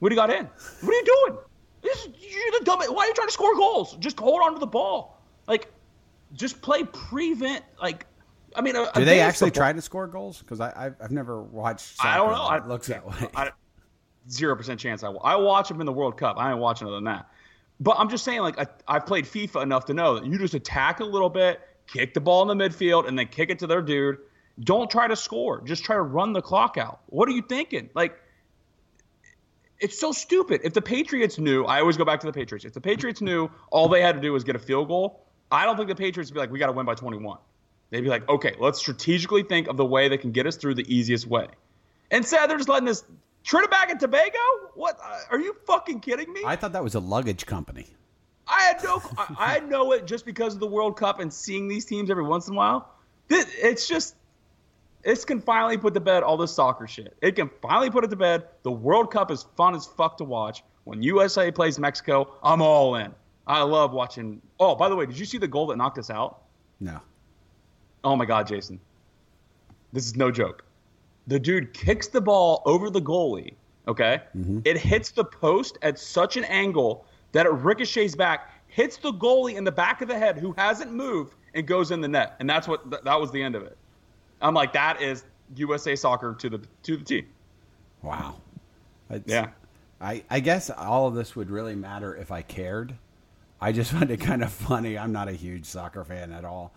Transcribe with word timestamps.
We'd 0.00 0.12
have 0.12 0.16
got 0.16 0.30
in. 0.30 0.46
What 0.80 0.90
are 0.90 0.92
you 0.98 1.04
doing? 1.26 1.38
This, 1.82 2.08
you're 2.18 2.58
the 2.58 2.64
dumb. 2.64 2.78
Why 2.80 3.04
are 3.04 3.06
you 3.08 3.14
trying 3.14 3.28
to 3.28 3.32
score 3.32 3.54
goals? 3.56 3.96
Just 3.98 4.18
hold 4.18 4.40
on 4.42 4.54
to 4.54 4.58
the 4.58 4.66
ball. 4.66 5.20
Like, 5.46 5.70
just 6.34 6.62
play 6.62 6.84
prevent. 6.84 7.64
Like, 7.80 8.06
I 8.56 8.60
mean, 8.62 8.74
Do 8.74 9.04
they 9.04 9.20
actually 9.20 9.50
football- 9.50 9.60
try 9.60 9.72
to 9.72 9.82
score 9.82 10.06
goals? 10.06 10.38
Because 10.38 10.60
I've, 10.60 10.94
I've 11.00 11.10
never 11.10 11.42
watched. 11.42 11.96
I 12.04 12.16
don't 12.16 12.30
know. 12.32 12.48
that 12.50 12.62
I, 12.62 12.66
looks 12.66 12.86
that 12.88 13.06
way. 13.06 13.50
Zero 14.30 14.54
percent 14.56 14.78
chance 14.78 15.02
I 15.02 15.08
will. 15.08 15.22
I 15.24 15.36
watch 15.36 15.68
them 15.68 15.80
in 15.80 15.86
the 15.86 15.92
World 15.92 16.16
Cup. 16.16 16.36
I 16.38 16.50
ain't 16.50 16.60
watching 16.60 16.86
other 16.86 16.96
than 16.96 17.04
that. 17.04 17.28
But 17.80 17.96
I'm 17.98 18.08
just 18.08 18.24
saying, 18.24 18.40
like 18.40 18.58
I, 18.58 18.66
I've 18.86 19.06
played 19.06 19.24
FIFA 19.24 19.62
enough 19.62 19.86
to 19.86 19.94
know 19.94 20.14
that 20.14 20.26
you 20.26 20.38
just 20.38 20.54
attack 20.54 21.00
a 21.00 21.04
little 21.04 21.30
bit, 21.30 21.60
kick 21.88 22.14
the 22.14 22.20
ball 22.20 22.48
in 22.48 22.56
the 22.56 22.64
midfield, 22.68 23.08
and 23.08 23.18
then 23.18 23.26
kick 23.26 23.50
it 23.50 23.58
to 23.60 23.66
their 23.66 23.82
dude. 23.82 24.18
Don't 24.60 24.88
try 24.90 25.08
to 25.08 25.16
score. 25.16 25.60
Just 25.62 25.82
try 25.82 25.96
to 25.96 26.02
run 26.02 26.32
the 26.32 26.42
clock 26.42 26.76
out. 26.78 27.00
What 27.06 27.28
are 27.28 27.32
you 27.32 27.42
thinking? 27.42 27.90
Like, 27.94 28.16
it's 29.80 29.98
so 29.98 30.12
stupid. 30.12 30.60
If 30.62 30.74
the 30.74 30.82
Patriots 30.82 31.38
knew, 31.38 31.64
I 31.64 31.80
always 31.80 31.96
go 31.96 32.04
back 32.04 32.20
to 32.20 32.26
the 32.26 32.32
Patriots. 32.32 32.64
If 32.64 32.72
the 32.72 32.80
Patriots 32.80 33.20
knew 33.20 33.50
all 33.72 33.88
they 33.88 34.00
had 34.02 34.14
to 34.14 34.20
do 34.20 34.32
was 34.32 34.44
get 34.44 34.54
a 34.54 34.60
field 34.60 34.86
goal, 34.86 35.26
I 35.50 35.64
don't 35.64 35.76
think 35.76 35.88
the 35.88 35.96
Patriots 35.96 36.30
would 36.30 36.34
be 36.34 36.40
like, 36.40 36.52
we 36.52 36.58
got 36.60 36.66
to 36.66 36.72
win 36.72 36.86
by 36.86 36.94
21. 36.94 37.38
They'd 37.92 38.00
be 38.00 38.08
like, 38.08 38.26
okay, 38.26 38.54
let's 38.58 38.78
strategically 38.78 39.42
think 39.42 39.68
of 39.68 39.76
the 39.76 39.84
way 39.84 40.08
that 40.08 40.22
can 40.22 40.32
get 40.32 40.46
us 40.46 40.56
through 40.56 40.76
the 40.76 40.92
easiest 40.92 41.26
way. 41.26 41.46
Instead, 42.10 42.48
they're 42.48 42.56
just 42.56 42.70
letting 42.70 42.86
this 42.86 43.04
Trinidad 43.44 43.90
and 43.90 44.00
Tobago. 44.00 44.38
What? 44.74 44.98
Uh, 45.04 45.18
are 45.30 45.38
you 45.38 45.54
fucking 45.66 46.00
kidding 46.00 46.32
me? 46.32 46.40
I 46.46 46.56
thought 46.56 46.72
that 46.72 46.82
was 46.82 46.94
a 46.94 47.00
luggage 47.00 47.44
company. 47.44 47.88
I 48.48 48.62
had 48.62 48.82
no, 48.82 49.02
I, 49.18 49.56
I 49.56 49.60
know 49.60 49.92
it 49.92 50.06
just 50.06 50.24
because 50.24 50.54
of 50.54 50.60
the 50.60 50.66
World 50.66 50.96
Cup 50.96 51.20
and 51.20 51.30
seeing 51.30 51.68
these 51.68 51.84
teams 51.84 52.10
every 52.10 52.24
once 52.24 52.48
in 52.48 52.54
a 52.54 52.56
while. 52.56 52.88
This, 53.28 53.46
it's 53.58 53.86
just, 53.86 54.16
this 55.04 55.26
can 55.26 55.42
finally 55.42 55.76
put 55.76 55.92
to 55.92 56.00
bed 56.00 56.22
all 56.22 56.38
this 56.38 56.54
soccer 56.54 56.86
shit. 56.86 57.14
It 57.20 57.36
can 57.36 57.50
finally 57.60 57.90
put 57.90 58.04
it 58.04 58.08
to 58.08 58.16
bed. 58.16 58.44
The 58.62 58.72
World 58.72 59.12
Cup 59.12 59.30
is 59.30 59.44
fun 59.54 59.74
as 59.74 59.84
fuck 59.84 60.16
to 60.16 60.24
watch. 60.24 60.64
When 60.84 61.02
USA 61.02 61.50
plays 61.50 61.78
Mexico, 61.78 62.36
I'm 62.42 62.62
all 62.62 62.94
in. 62.94 63.14
I 63.46 63.62
love 63.64 63.92
watching. 63.92 64.40
Oh, 64.58 64.76
by 64.76 64.88
the 64.88 64.96
way, 64.96 65.04
did 65.04 65.18
you 65.18 65.26
see 65.26 65.36
the 65.36 65.46
goal 65.46 65.66
that 65.66 65.76
knocked 65.76 65.98
us 65.98 66.08
out? 66.08 66.40
No. 66.80 66.98
Oh 68.04 68.16
my 68.16 68.24
God, 68.24 68.46
Jason. 68.46 68.80
This 69.92 70.06
is 70.06 70.16
no 70.16 70.30
joke. 70.30 70.64
The 71.26 71.38
dude 71.38 71.72
kicks 71.72 72.08
the 72.08 72.20
ball 72.20 72.62
over 72.64 72.90
the 72.90 73.00
goalie, 73.00 73.54
okay? 73.86 74.22
Mm-hmm. 74.36 74.60
It 74.64 74.76
hits 74.78 75.10
the 75.10 75.24
post 75.24 75.78
at 75.82 75.98
such 75.98 76.36
an 76.36 76.44
angle 76.44 77.04
that 77.32 77.46
it 77.46 77.50
ricochets 77.52 78.14
back, 78.16 78.50
hits 78.66 78.96
the 78.96 79.12
goalie 79.12 79.54
in 79.54 79.64
the 79.64 79.72
back 79.72 80.02
of 80.02 80.08
the 80.08 80.18
head 80.18 80.36
who 80.38 80.52
hasn't 80.58 80.92
moved, 80.92 81.34
and 81.54 81.66
goes 81.66 81.90
in 81.90 82.00
the 82.00 82.08
net. 82.08 82.34
And 82.40 82.48
that's 82.48 82.66
what 82.66 82.90
th- 82.90 83.02
that 83.04 83.20
was 83.20 83.30
the 83.30 83.42
end 83.42 83.54
of 83.54 83.62
it. 83.62 83.76
I'm 84.40 84.54
like, 84.54 84.72
that 84.72 85.00
is 85.02 85.24
USA 85.54 85.94
soccer 85.94 86.34
to 86.34 86.48
the 86.48 86.60
to 86.84 86.96
the 86.96 87.04
T. 87.04 87.24
Wow. 88.02 88.36
It's- 89.10 89.22
Yeah. 89.26 89.48
I, 90.00 90.24
I 90.28 90.40
guess 90.40 90.68
all 90.68 91.06
of 91.06 91.14
this 91.14 91.36
would 91.36 91.48
really 91.50 91.76
matter 91.76 92.16
if 92.16 92.32
I 92.32 92.42
cared. 92.42 92.94
I 93.60 93.70
just 93.70 93.92
find 93.96 94.10
it 94.10 94.18
kind 94.20 94.42
of 94.42 94.50
funny. 94.52 94.98
I'm 94.98 95.12
not 95.12 95.28
a 95.28 95.32
huge 95.32 95.66
soccer 95.66 96.04
fan 96.04 96.32
at 96.32 96.44
all. 96.44 96.72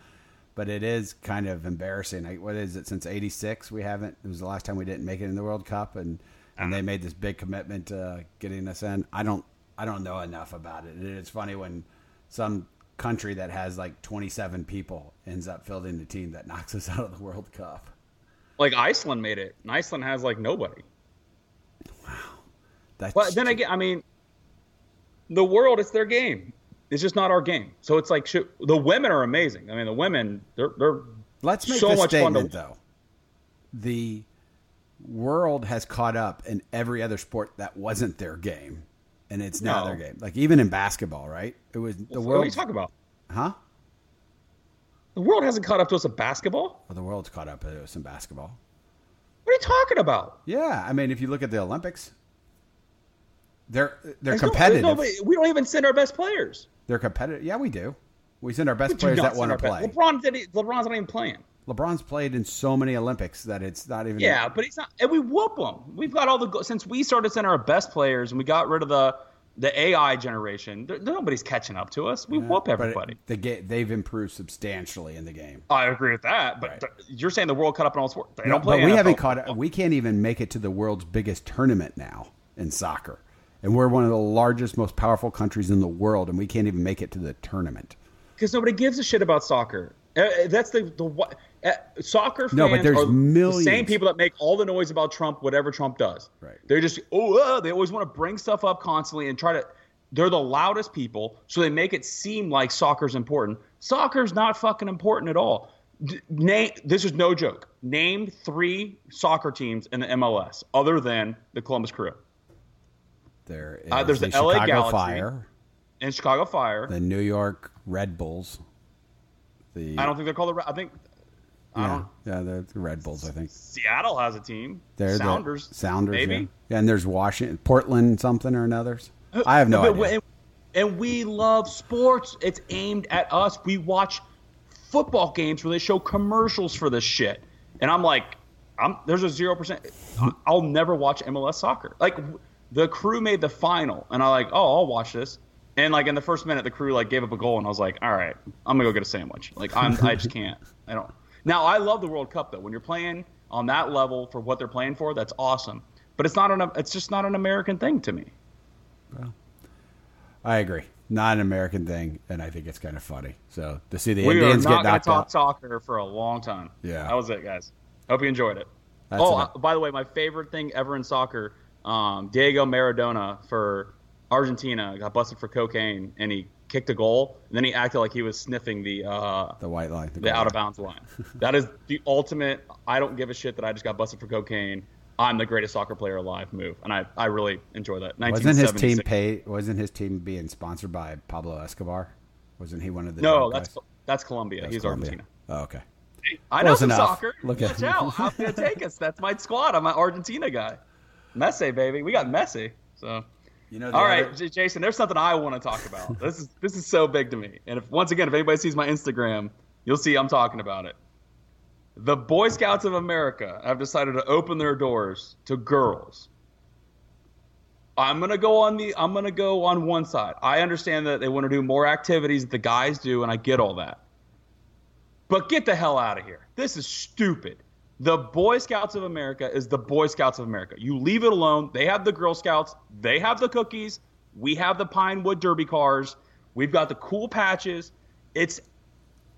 But 0.56 0.70
it 0.70 0.84
is 0.84 1.14
kind 1.14 1.48
of 1.48 1.66
embarrassing. 1.66 2.26
I, 2.26 2.36
what 2.36 2.56
is 2.56 2.76
it? 2.76 2.88
Since 2.88 3.06
'86, 3.06 3.72
we 3.72 3.84
haven't. 3.84 4.18
It 4.24 4.28
was 4.28 4.40
the 4.40 4.48
last 4.48 4.66
time 4.66 4.78
we 4.78 4.86
didn't 4.86 5.06
make 5.06 5.22
it 5.22 5.26
in 5.26 5.36
the 5.36 5.44
World 5.44 5.66
Cup, 5.66 5.96
and 5.96 6.20
and 6.58 6.74
they 6.74 6.82
made 6.82 7.02
this 7.02 7.14
big 7.14 7.38
commitment 7.38 7.88
to 7.88 8.26
getting 8.40 8.68
us 8.68 8.82
in. 8.82 9.06
I 9.12 9.24
don't 9.24 9.46
I 9.78 9.86
don't 9.86 10.04
know 10.04 10.20
enough 10.20 10.54
about 10.54 10.86
it. 10.86 10.96
It's 11.04 11.30
funny 11.30 11.56
when 11.56 11.84
some 12.30 12.68
country 12.98 13.34
that 13.34 13.52
has 13.52 13.78
like 13.78 14.02
27 14.02 14.64
people 14.64 15.14
ends 15.28 15.48
up 15.50 15.66
fielding 15.66 15.98
the 16.00 16.06
team 16.06 16.32
that 16.32 16.48
knocks 16.48 16.74
us 16.76 16.90
out 16.90 17.00
of 17.00 17.18
the 17.18 17.24
World 17.24 17.52
Cup. 17.52 17.90
Like 18.58 18.74
Iceland 18.74 19.22
made 19.22 19.38
it, 19.38 19.56
and 19.64 19.72
Iceland 19.72 20.06
has 20.06 20.24
like 20.24 20.40
nobody. 20.40 20.82
That's 22.98 23.14
But 23.14 23.36
then 23.36 23.48
again, 23.48 23.70
I 23.70 23.76
mean, 23.76 24.02
the 25.30 25.44
world 25.44 25.82
it's 25.82 25.92
their 25.92 26.06
game. 26.06 26.54
It's 26.96 27.02
just 27.02 27.16
not 27.16 27.30
our 27.30 27.42
game. 27.42 27.72
So 27.82 27.98
it's 27.98 28.10
like 28.10 28.26
shit, 28.26 28.48
the 28.66 28.78
women 28.78 29.12
are 29.12 29.24
amazing. 29.24 29.70
I 29.70 29.76
mean, 29.76 29.86
the 29.86 29.94
women 29.94 30.42
they're 30.56 30.72
they're 30.78 31.02
Let's 31.42 31.68
make 31.70 31.78
so 31.80 31.90
this 31.90 32.00
much 32.00 32.12
fun 32.12 32.32
statement 32.32 32.52
to 32.54 32.58
though. 32.58 32.78
The 33.74 34.24
world 35.06 35.66
has 35.66 35.84
caught 35.84 36.16
up 36.16 36.44
in 36.48 36.62
every 36.72 37.04
other 37.04 37.18
sport 37.18 37.52
that 37.58 37.76
wasn't 37.76 38.18
their 38.18 38.38
game, 38.38 38.84
and 39.30 39.42
it's 39.42 39.62
now 39.62 39.82
No. 39.84 39.88
their 39.88 39.96
game. 39.98 40.18
Like 40.22 40.38
even 40.38 40.62
in 40.62 40.70
basketball, 40.70 41.28
right? 41.28 41.54
It 41.74 41.80
was 41.80 41.98
the 41.98 42.22
What 42.22 42.32
are 42.32 42.36
world. 42.38 42.46
you 42.46 42.52
talking 42.52 42.72
about? 42.72 42.92
Huh? 43.30 43.52
The 45.16 45.22
world 45.22 45.44
hasn't 45.44 45.66
caught 45.66 45.80
up 45.82 45.90
to 45.90 45.96
us 45.96 46.06
at 46.06 46.16
basketball. 46.16 46.86
Well, 46.88 46.96
the 46.96 47.04
world's 47.04 47.28
caught 47.30 47.48
up 47.50 47.62
to 47.62 47.84
us 47.84 47.96
in 47.98 48.02
basketball. 48.04 48.58
What 49.44 49.52
are 49.52 49.54
you 49.54 49.60
talking 49.60 49.98
about? 50.00 50.40
Yeah, 50.46 50.86
I 50.88 50.94
mean, 50.94 51.12
if 51.12 51.20
you 51.22 51.28
look 51.28 51.44
at 51.44 51.52
the 51.52 51.60
Olympics, 51.60 52.12
they're 53.70 53.98
they're 54.04 54.16
There's 54.22 54.42
no- 54.42 54.50
competitive. 54.50 54.84
nobody- 54.84 55.12
we 55.24 55.36
don't 55.36 55.48
even 55.48 55.66
send 55.66 55.86
our 55.86 55.94
best 55.94 56.14
players. 56.16 56.68
They're 56.88 57.00
competitive. 57.00 57.44
Yeah, 57.44 57.58
we 57.58 57.70
do. 57.70 57.96
We 58.42 58.54
send 58.54 58.70
our 58.70 58.76
best 58.76 58.94
We 58.94 59.00
players 59.00 59.20
that 59.22 59.36
want 59.36 59.52
to 59.52 59.58
play. 59.58 59.82
best- 59.88 59.96
LeBron 59.96 60.22
did. 60.22 60.34
LeBron's 60.54 60.86
not 60.86 60.92
even 60.94 61.08
playing. 61.08 61.38
LeBron's 61.68 62.04
played 62.04 62.36
in 62.36 62.46
so 62.46 62.78
many 62.78 62.96
Olympics 62.96 63.44
that 63.46 63.64
it's 63.64 63.90
not 63.90 64.06
even. 64.08 64.20
Yeah, 64.20 64.48
but 64.50 64.66
he's 64.66 64.78
not. 64.78 64.90
And 65.00 65.10
we 65.10 65.18
whoop 65.18 65.56
them. 65.58 65.96
We've 65.96 66.12
got 66.14 66.28
all 66.28 66.38
the 66.38 66.64
since 66.64 66.86
we 66.86 67.02
started 67.02 67.32
sending 67.32 67.50
our 67.50 67.58
best 67.58 67.90
players 67.92 68.32
and 68.32 68.38
we 68.38 68.44
got 68.44 68.68
rid 68.70 68.84
of 68.84 68.90
the 68.90 69.16
the 69.58 69.80
AI 69.80 70.18
generation. 70.18 70.86
Nobody's 71.02 71.42
catching 71.42 71.78
up 71.78 71.90
to 71.92 72.08
us. 72.10 72.28
We 72.28 72.38
whoop 72.40 72.66
But 72.66 72.72
everybody. 72.74 73.18
the 73.28 73.38
ga- 73.38 73.62
they've 73.62 73.90
improved 73.90 74.34
substantially 74.34 75.16
in 75.16 75.24
the 75.24 75.32
game. 75.32 75.64
I 75.70 75.86
agree 75.86 76.12
with 76.12 76.24
that. 76.24 76.60
But 76.60 76.70
Right. 76.72 76.80
th- 76.82 76.92
you're 77.08 77.30
saying 77.30 77.48
the 77.48 77.54
world 77.56 77.76
cut 77.78 77.86
up 77.86 77.96
in 77.96 78.02
all 78.02 78.10
sports. 78.10 78.34
They 78.36 78.44
No, 78.44 78.56
don't 78.56 78.62
play. 78.64 78.80
but 78.82 78.86
we 78.86 78.92
NFL 78.92 78.98
haven't 78.98 79.16
caught. 79.16 79.56
We 79.58 79.70
can't 79.70 79.94
even 79.94 80.22
make 80.22 80.42
it 80.42 80.50
to 80.52 80.60
the 80.60 80.70
world's 80.70 81.06
biggest 81.06 81.46
tournament 81.46 81.96
now 81.96 82.28
in 82.58 82.70
soccer, 82.70 83.20
and 83.66 83.76
we're 83.76 83.88
one 83.88 84.04
of 84.04 84.12
the 84.12 84.16
largest, 84.16 84.78
most 84.78 84.96
powerful 84.96 85.32
countries 85.32 85.72
in 85.72 85.80
the 85.80 85.88
world, 85.88 86.30
and 86.30 86.38
we 86.38 86.46
can't 86.46 86.68
even 86.68 86.84
make 86.84 87.02
it 87.02 87.10
to 87.12 87.20
the 87.20 87.34
tournament. 87.42 87.96
because 88.36 88.54
nobody 88.54 88.72
gives 88.72 89.00
a 89.00 89.04
shit 89.04 89.24
about 89.24 89.44
soccer. 89.44 89.96
Uh, 90.16 90.22
uh, 90.22 90.48
that's 90.48 90.70
the 90.70 90.84
the 90.98 91.04
what 91.04 91.36
uh, 91.66 91.72
soccer 92.00 92.48
fans 92.48 92.54
No, 92.54 92.70
but 92.70 92.84
there's 92.84 92.96
are 92.98 93.08
the 93.08 93.12
millions. 93.12 93.66
same 93.66 93.86
people 93.88 94.08
that 94.08 94.18
make 94.18 94.34
all 94.38 94.56
the 94.56 94.66
noise 94.66 94.92
about 94.92 95.12
Trump, 95.12 95.42
whatever 95.42 95.72
Trump 95.72 95.98
does. 95.98 96.30
Right. 96.42 96.58
They're 96.68 96.80
just 96.80 97.00
oh, 97.12 97.38
uh, 97.40 97.60
they 97.60 97.72
always 97.72 97.92
want 97.92 98.08
to 98.08 98.16
bring 98.18 98.38
stuff 98.38 98.64
up 98.64 98.82
constantly 98.82 99.30
and 99.30 99.38
try 99.38 99.54
to. 99.54 99.66
They're 100.12 100.30
the 100.30 100.40
loudest 100.40 100.94
people, 100.94 101.42
so 101.48 101.60
they 101.60 101.70
make 101.72 101.92
it 101.92 102.06
seem 102.06 102.52
like 102.52 102.70
soccer's 102.70 103.16
important. 103.16 103.58
Soccer's 103.80 104.34
not 104.34 104.56
fucking 104.56 104.88
important 104.88 105.30
at 105.30 105.36
all. 105.38 105.72
D- 106.04 106.20
name 106.30 106.70
this 106.86 107.04
is 107.04 107.14
no 107.14 107.34
joke. 107.34 107.68
Name 107.82 108.28
three 108.28 108.98
soccer 109.10 109.52
teams 109.52 109.88
in 109.88 110.02
the 110.02 110.08
MLS 110.08 110.64
other 110.74 111.00
than 111.02 111.36
the 111.54 111.62
Columbus 111.64 111.92
Crew 111.92 112.14
There 113.46 113.82
is 113.86 113.92
Uh, 113.92 114.04
there's 114.04 114.20
the 114.20 114.28
the 114.28 114.42
LA 114.42 114.54
Chicago 114.54 114.72
Galaxy. 114.72 114.92
Fire, 114.92 115.48
and 116.02 116.14
Chicago 116.14 116.46
Fire. 116.46 116.88
the 116.88 117.00
New 117.00 117.20
York 117.20 117.72
Red 117.86 118.18
Bulls. 118.18 118.60
The 119.76 119.98
I 119.98 120.06
don't 120.06 120.16
think 120.16 120.26
they're 120.26 120.34
called 120.34 120.56
the. 120.56 120.68
I 120.70 120.74
think 120.74 120.92
I 121.76 121.82
yeah, 121.82 121.88
don't. 121.88 122.08
yeah, 122.26 122.42
they're 122.44 122.62
the 122.62 122.80
Red 122.80 123.04
Bulls. 123.04 123.28
I 123.28 123.32
think 123.32 123.50
Seattle 123.52 124.18
has 124.18 124.36
a 124.36 124.40
team. 124.40 124.82
they're 124.98 125.18
Sounders. 125.18 125.68
the 125.68 125.76
Sounders. 125.76 126.14
maybe. 126.16 126.36
yeah. 126.36 126.46
Yeah, 126.70 126.80
and 126.80 126.90
there's 126.90 127.06
Washington, 127.06 127.58
Portland, 127.60 128.20
something 128.20 128.56
or 128.56 128.64
another's. 128.64 129.12
I 129.46 129.60
have 129.60 129.70
no 129.70 129.82
But- 129.94 130.06
idea. 130.08 130.14
And, 130.16 130.90
and 130.90 130.98
we 130.98 131.24
love 131.24 131.70
sports. 131.70 132.36
It's 132.42 132.60
aimed 132.70 133.08
at 133.12 133.32
us. 133.32 133.60
We 133.66 133.78
watch 133.78 134.22
football 134.90 135.32
games 135.34 135.64
where 135.64 135.72
they 135.72 135.78
show 135.80 136.00
commercials 136.00 136.74
for 136.74 136.90
this 136.90 137.04
shit, 137.04 137.44
and 137.82 137.92
I'm 137.92 138.02
like, 138.02 138.38
I'm 138.80 138.98
there's 139.06 139.24
a 139.24 139.30
zero 139.30 139.56
percent. 139.56 139.82
I'll 140.48 140.62
never 140.62 140.96
watch 140.96 141.22
MLS 141.26 141.56
soccer. 141.56 141.96
Like 142.00 142.18
the 142.76 142.88
crew 142.90 143.22
made 143.22 143.42
the 143.42 143.50
final, 143.50 144.06
and 144.12 144.22
I 144.22 144.30
like, 144.30 144.50
oh, 144.52 144.76
I'll 144.76 144.86
watch 144.86 145.14
this. 145.14 145.40
And 145.78 145.92
like 145.92 146.08
in 146.08 146.14
the 146.16 146.22
first 146.22 146.46
minute, 146.46 146.64
the 146.64 146.72
crew 146.72 146.94
like 146.94 147.10
gave 147.10 147.24
up 147.24 147.32
a 147.32 147.38
goal, 147.38 147.58
and 147.58 147.66
I 147.66 147.70
was 147.70 147.80
like, 147.80 147.98
all 148.02 148.14
right, 148.14 148.36
I'm 148.66 148.78
gonna 148.78 148.84
go 148.84 148.92
get 148.92 149.02
a 149.02 149.06
sandwich. 149.06 149.54
Like 149.56 149.76
I'm, 149.76 149.98
I 150.06 150.16
just 150.16 150.30
can't. 150.30 150.60
I 150.88 150.94
don't. 150.94 151.10
Now 151.48 151.64
I 151.64 151.78
love 151.78 152.02
the 152.02 152.08
World 152.08 152.32
Cup 152.32 152.52
though. 152.52 152.58
When 152.60 152.72
you're 152.72 152.80
playing 152.80 153.24
on 153.52 153.68
that 153.68 153.92
level 153.92 154.26
for 154.26 154.42
what 154.42 154.58
they're 154.58 154.68
playing 154.68 154.96
for, 154.96 155.14
that's 155.14 155.32
awesome. 155.38 155.84
But 156.18 156.26
it's 156.26 156.36
not 156.36 156.50
an. 156.50 156.72
It's 156.76 156.92
just 156.92 157.12
not 157.12 157.24
an 157.24 157.36
American 157.36 157.78
thing 157.78 158.02
to 158.02 158.12
me. 158.12 158.26
Well, 159.16 159.32
I 160.44 160.58
agree. 160.58 160.86
Not 161.08 161.38
an 161.38 161.42
American 161.42 161.86
thing, 161.86 162.18
and 162.30 162.42
I 162.42 162.50
think 162.50 162.66
it's 162.66 162.80
kind 162.80 162.98
of 162.98 163.04
funny. 163.04 163.36
So 163.50 163.80
to 163.92 164.00
see 164.00 164.16
the 164.16 164.26
we 164.26 164.42
Indians 164.42 164.66
get 164.66 164.72
not 164.72 164.76
going 164.76 164.84
to 164.86 164.90
knocked 164.92 165.06
talk 165.06 165.26
out. 165.26 165.32
soccer 165.32 165.80
for 165.80 165.98
a 165.98 166.04
long 166.04 166.42
time. 166.42 166.72
Yeah. 166.82 167.04
that 167.04 167.14
was 167.14 167.30
it, 167.30 167.44
guys. 167.44 167.72
Hope 168.10 168.24
you 168.24 168.28
enjoyed 168.28 168.58
it. 168.58 168.68
That's 169.10 169.22
oh, 169.22 169.38
uh, 169.38 169.58
by 169.60 169.76
the 169.76 169.80
way, 169.80 169.92
my 169.92 170.04
favorite 170.04 170.50
thing 170.52 170.72
ever 170.74 170.96
in 170.96 171.04
soccer, 171.04 171.54
um, 171.86 172.28
Diego 172.30 172.66
Maradona 172.66 173.38
for 173.48 173.94
Argentina 174.32 174.96
got 175.00 175.14
busted 175.14 175.38
for 175.38 175.48
cocaine, 175.48 176.14
and 176.18 176.32
he 176.32 176.48
kicked 176.68 176.90
a 176.90 176.94
goal, 176.94 177.38
and 177.48 177.56
then 177.56 177.64
he 177.64 177.74
acted 177.74 178.00
like 178.00 178.12
he 178.12 178.22
was 178.22 178.40
sniffing 178.40 178.84
the 178.84 179.06
uh, 179.06 179.54
the 179.60 179.70
white 179.70 179.92
line. 179.92 180.10
the 180.14 180.34
out 180.34 180.48
of 180.48 180.54
bounds 180.54 180.80
line. 180.80 181.00
that 181.36 181.56
is 181.56 181.68
the 181.88 182.02
ultimate. 182.08 182.66
I 182.88 183.00
don't 183.00 183.16
give 183.16 183.30
a 183.30 183.34
shit 183.34 183.56
that 183.56 183.64
I 183.66 183.72
just 183.72 183.84
got 183.86 183.98
busted 183.98 184.20
for 184.20 184.28
cocaine. 184.28 184.86
I'm 185.18 185.38
the 185.38 185.46
greatest 185.46 185.72
soccer 185.74 185.96
player 185.96 186.18
alive 186.18 186.52
move, 186.52 186.76
and 186.84 186.92
I, 186.92 187.06
I 187.16 187.26
really 187.26 187.62
enjoy 187.74 188.00
that. 188.00 188.20
Wasn't 188.20 188.58
his 188.58 188.74
team 188.74 188.98
pay? 188.98 189.44
Wasn't 189.46 189.80
his 189.80 189.90
team 189.90 190.20
being 190.20 190.50
sponsored 190.50 190.92
by 190.92 191.16
Pablo 191.30 191.58
Escobar? 191.62 192.10
Wasn't 192.60 192.82
he 192.82 192.90
one 192.90 193.08
of 193.08 193.16
the? 193.16 193.22
No, 193.22 193.52
that's 193.52 193.70
guys? 193.70 193.84
that's 194.06 194.24
Colombia. 194.24 194.62
That's 194.62 194.74
He's 194.74 194.82
Colombia. 194.82 195.12
Argentina. 195.12 195.30
Oh, 195.50 195.64
okay. 195.64 195.82
I 196.52 196.64
know 196.64 196.70
Close 196.70 196.80
some 196.80 196.92
enough. 196.92 197.10
soccer. 197.10 197.36
Look 197.44 197.62
Look 197.62 197.70
at- 197.70 197.82
Watch 197.82 197.84
out. 197.84 198.20
I'm 198.20 198.34
going 198.38 198.54
to 198.54 198.62
take 198.62 198.84
us. 198.84 198.98
That's 198.98 199.20
my 199.22 199.36
squad. 199.38 199.76
I'm 199.76 199.86
an 199.86 199.94
Argentina 199.94 200.50
guy. 200.50 200.78
Messi, 201.36 201.74
baby. 201.74 202.02
We 202.02 202.12
got 202.12 202.28
Messi. 202.28 202.72
So, 202.96 203.24
You 203.70 203.80
know. 203.80 203.92
all 203.92 203.98
other- 203.98 204.06
right, 204.08 204.36
J- 204.36 204.50
Jason, 204.50 204.82
there's 204.82 204.96
something 204.96 205.18
I 205.18 205.34
want 205.36 205.54
to 205.56 205.60
talk 205.60 205.86
about. 205.86 206.20
this 206.20 206.40
is 206.40 206.50
this 206.62 206.76
is 206.76 206.86
so 206.86 207.08
big 207.08 207.32
to 207.32 207.38
me. 207.38 207.60
And 207.68 207.78
if 207.78 207.90
once 207.92 208.12
again, 208.12 208.28
if 208.28 208.34
anybody 208.34 208.58
sees 208.58 208.76
my 208.76 208.88
Instagram, 208.88 209.50
you'll 209.84 209.98
see 209.98 210.16
I'm 210.16 210.28
talking 210.28 210.60
about 210.60 210.86
it. 210.86 210.96
The 211.98 212.16
Boy 212.18 212.50
Scouts 212.50 212.84
of 212.86 212.94
America 212.94 213.62
have 213.64 213.80
decided 213.80 214.14
to 214.14 214.26
open 214.26 214.58
their 214.58 214.76
doors 214.76 215.36
to 215.46 215.56
girls. 215.58 216.30
I'm 217.98 218.20
gonna 218.20 218.38
go 218.38 218.58
on 218.58 218.76
the 218.78 218.94
I'm 218.98 219.14
gonna 219.14 219.32
go 219.32 219.64
on 219.64 219.86
one 219.86 220.04
side. 220.06 220.34
I 220.42 220.60
understand 220.62 221.08
that 221.08 221.22
they 221.22 221.30
want 221.30 221.46
to 221.46 221.50
do 221.50 221.62
more 221.62 221.88
activities 221.88 222.42
that 222.44 222.52
the 222.52 222.58
guys 222.58 223.00
do, 223.00 223.24
and 223.24 223.32
I 223.32 223.38
get 223.38 223.60
all 223.60 223.76
that. 223.76 224.00
But 225.30 225.48
get 225.50 225.66
the 225.66 225.76
hell 225.76 225.98
out 225.98 226.20
of 226.20 226.26
here. 226.26 226.46
This 226.56 226.76
is 226.78 226.86
stupid. 226.86 227.58
The 228.00 228.18
Boy 228.18 228.58
Scouts 228.58 228.96
of 228.96 229.04
America 229.04 229.50
is 229.50 229.68
the 229.68 229.78
Boy 229.78 230.08
Scouts 230.08 230.40
of 230.40 230.48
America. 230.48 230.76
You 230.78 230.98
leave 230.98 231.24
it 231.24 231.32
alone. 231.32 231.70
They 231.74 231.86
have 231.86 232.04
the 232.04 232.12
Girl 232.12 232.36
Scouts. 232.36 232.76
They 233.00 233.20
have 233.20 233.40
the 233.40 233.48
cookies. 233.48 234.02
We 234.36 234.56
have 234.56 234.78
the 234.78 234.86
Pinewood 234.86 235.40
Derby 235.40 235.64
cars. 235.64 236.18
We've 236.56 236.72
got 236.72 236.90
the 236.90 236.96
cool 236.96 237.30
patches. 237.30 237.94
It's 238.34 238.60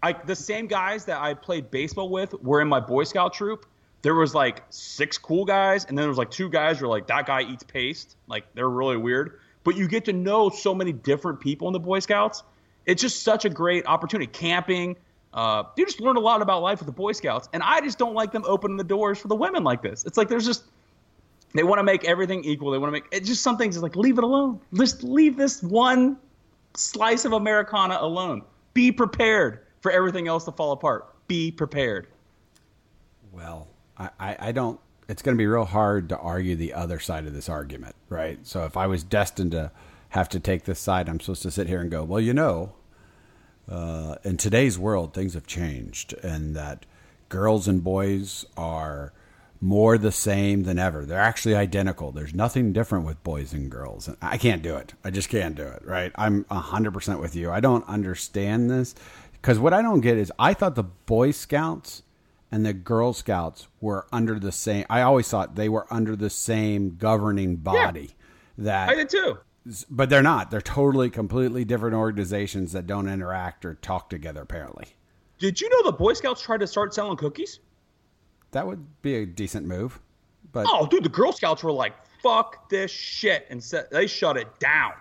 like 0.01 0.25
the 0.25 0.35
same 0.35 0.65
guys 0.65 1.05
that 1.05 1.21
I 1.21 1.35
played 1.35 1.69
baseball 1.69 2.09
with 2.09 2.33
were 2.41 2.59
in 2.61 2.67
my 2.67 2.79
Boy 2.79 3.03
Scout 3.03 3.33
troop. 3.33 3.67
There 4.01 4.15
was 4.15 4.33
like 4.33 4.63
six 4.69 5.19
cool 5.19 5.45
guys, 5.45 5.85
and 5.85 5.97
then 5.97 6.03
there 6.03 6.09
was 6.09 6.17
like 6.17 6.31
two 6.31 6.49
guys 6.49 6.79
who 6.79 6.85
were 6.85 6.91
like, 6.91 7.07
that 7.07 7.27
guy 7.27 7.41
eats 7.41 7.63
paste. 7.63 8.15
Like 8.27 8.45
they're 8.55 8.69
really 8.69 8.97
weird. 8.97 9.39
But 9.63 9.75
you 9.75 9.87
get 9.87 10.05
to 10.05 10.13
know 10.13 10.49
so 10.49 10.73
many 10.73 10.93
different 10.93 11.41
people 11.41 11.67
in 11.67 11.73
the 11.73 11.79
Boy 11.79 11.99
Scouts. 11.99 12.43
It's 12.87 13.01
just 13.01 13.21
such 13.21 13.45
a 13.45 13.49
great 13.49 13.85
opportunity. 13.85 14.31
Camping. 14.31 14.97
Uh, 15.37 15.63
you 15.77 15.85
just 15.85 16.01
learn 16.01 16.15
a 16.17 16.19
lot 16.19 16.41
about 16.41 16.63
life 16.63 16.79
with 16.79 16.87
the 16.87 16.91
Boy 16.91 17.11
Scouts. 17.11 17.47
And 17.53 17.61
I 17.61 17.79
just 17.81 17.99
don't 17.99 18.15
like 18.15 18.31
them 18.31 18.43
opening 18.47 18.75
the 18.75 18.83
doors 18.83 19.19
for 19.19 19.27
the 19.27 19.35
women 19.35 19.63
like 19.63 19.83
this. 19.83 20.03
It's 20.03 20.17
like 20.17 20.29
there's 20.29 20.47
just 20.47 20.63
they 21.53 21.63
want 21.63 21.77
to 21.77 21.83
make 21.83 22.03
everything 22.05 22.43
equal. 22.43 22.71
They 22.71 22.79
want 22.79 22.89
to 22.89 22.91
make 22.93 23.05
it 23.11 23.23
just 23.23 23.43
some 23.43 23.55
things 23.55 23.77
is 23.77 23.83
like 23.83 23.95
leave 23.95 24.17
it 24.17 24.23
alone. 24.23 24.59
Just 24.73 25.03
leave 25.03 25.37
this 25.37 25.61
one 25.61 26.17
slice 26.75 27.23
of 27.23 27.33
Americana 27.33 27.99
alone. 28.01 28.41
Be 28.73 28.91
prepared 28.91 29.61
for 29.81 29.91
everything 29.91 30.27
else 30.27 30.43
to 30.45 30.51
fall 30.51 30.71
apart. 30.71 31.07
Be 31.27 31.51
prepared. 31.51 32.07
Well, 33.31 33.67
I, 33.95 34.09
I, 34.19 34.37
I 34.39 34.51
don't. 34.51 34.79
It's 35.07 35.21
going 35.21 35.37
to 35.37 35.39
be 35.39 35.45
real 35.45 35.65
hard 35.65 36.09
to 36.09 36.17
argue 36.17 36.55
the 36.55 36.73
other 36.73 36.99
side 36.99 37.27
of 37.27 37.33
this 37.33 37.47
argument, 37.47 37.95
right? 38.09 38.39
So 38.45 38.65
if 38.65 38.75
I 38.75 38.87
was 38.87 39.03
destined 39.03 39.51
to 39.51 39.71
have 40.09 40.29
to 40.29 40.39
take 40.39 40.63
this 40.63 40.79
side, 40.79 41.07
I'm 41.07 41.19
supposed 41.19 41.43
to 41.43 41.51
sit 41.51 41.67
here 41.67 41.79
and 41.79 41.91
go, 41.91 42.03
well, 42.03 42.19
you 42.19 42.33
know, 42.33 42.73
uh, 43.69 44.15
in 44.23 44.37
today's 44.37 44.79
world, 44.79 45.13
things 45.13 45.33
have 45.33 45.45
changed, 45.47 46.13
and 46.23 46.55
that 46.55 46.85
girls 47.29 47.67
and 47.67 47.83
boys 47.83 48.45
are 48.55 49.13
more 49.59 49.97
the 49.97 50.11
same 50.11 50.63
than 50.63 50.77
ever. 50.77 51.05
They're 51.05 51.19
actually 51.19 51.55
identical. 51.55 52.11
There's 52.11 52.33
nothing 52.33 52.73
different 52.73 53.05
with 53.05 53.23
boys 53.23 53.53
and 53.53 53.71
girls. 53.71 54.07
And 54.07 54.17
I 54.21 54.37
can't 54.37 54.61
do 54.61 54.75
it. 54.75 54.93
I 55.03 55.09
just 55.09 55.29
can't 55.29 55.55
do 55.55 55.63
it, 55.63 55.83
right? 55.85 56.11
I'm 56.15 56.43
100% 56.45 57.19
with 57.19 57.35
you. 57.35 57.51
I 57.51 57.59
don't 57.59 57.87
understand 57.87 58.69
this 58.69 58.93
Because 59.33 59.59
what 59.59 59.73
I 59.73 59.81
don't 59.81 60.01
get 60.01 60.17
is 60.17 60.31
I 60.37 60.53
thought 60.53 60.75
the 60.75 60.83
Boy 60.83 61.31
Scouts 61.31 62.03
and 62.51 62.65
the 62.65 62.73
Girl 62.73 63.13
Scouts 63.13 63.67
were 63.81 64.05
under 64.11 64.39
the 64.39 64.51
same. 64.51 64.85
I 64.89 65.01
always 65.01 65.27
thought 65.27 65.55
they 65.55 65.69
were 65.69 65.87
under 65.89 66.15
the 66.15 66.29
same 66.29 66.95
governing 66.97 67.57
body. 67.57 68.15
That 68.57 68.89
I 68.89 68.95
did 68.95 69.09
too. 69.09 69.39
But 69.89 70.09
they're 70.09 70.23
not. 70.23 70.51
They're 70.51 70.61
totally, 70.61 71.09
completely 71.09 71.65
different 71.65 71.95
organizations 71.95 72.71
that 72.73 72.87
don't 72.87 73.07
interact 73.07 73.65
or 73.65 73.75
talk 73.75 74.09
together. 74.09 74.41
Apparently, 74.41 74.95
Did 75.39 75.59
you 75.61 75.69
know 75.69 75.83
the 75.91 75.97
Boy 75.97 76.13
Scouts 76.13 76.41
tried 76.41 76.59
to 76.61 76.67
start 76.67 76.93
selling 76.93 77.17
cookies? 77.17 77.59
that 78.51 78.65
would 78.65 79.01
be 79.01 79.15
a 79.15 79.25
decent 79.25 79.67
move. 79.67 79.99
But 80.53 80.65
Oh, 80.69 80.87
dude, 80.87 81.03
the 81.03 81.09
Girl 81.09 81.31
Scouts 81.33 81.63
were 81.63 81.71
like, 81.71 81.93
"Fuck 82.23 82.69
this 82.69 82.89
shit," 82.89 83.45
and 83.49 83.61
set, 83.63 83.91
they 83.91 84.07
shut 84.07 84.37
it 84.37 84.47
down. 84.59 84.93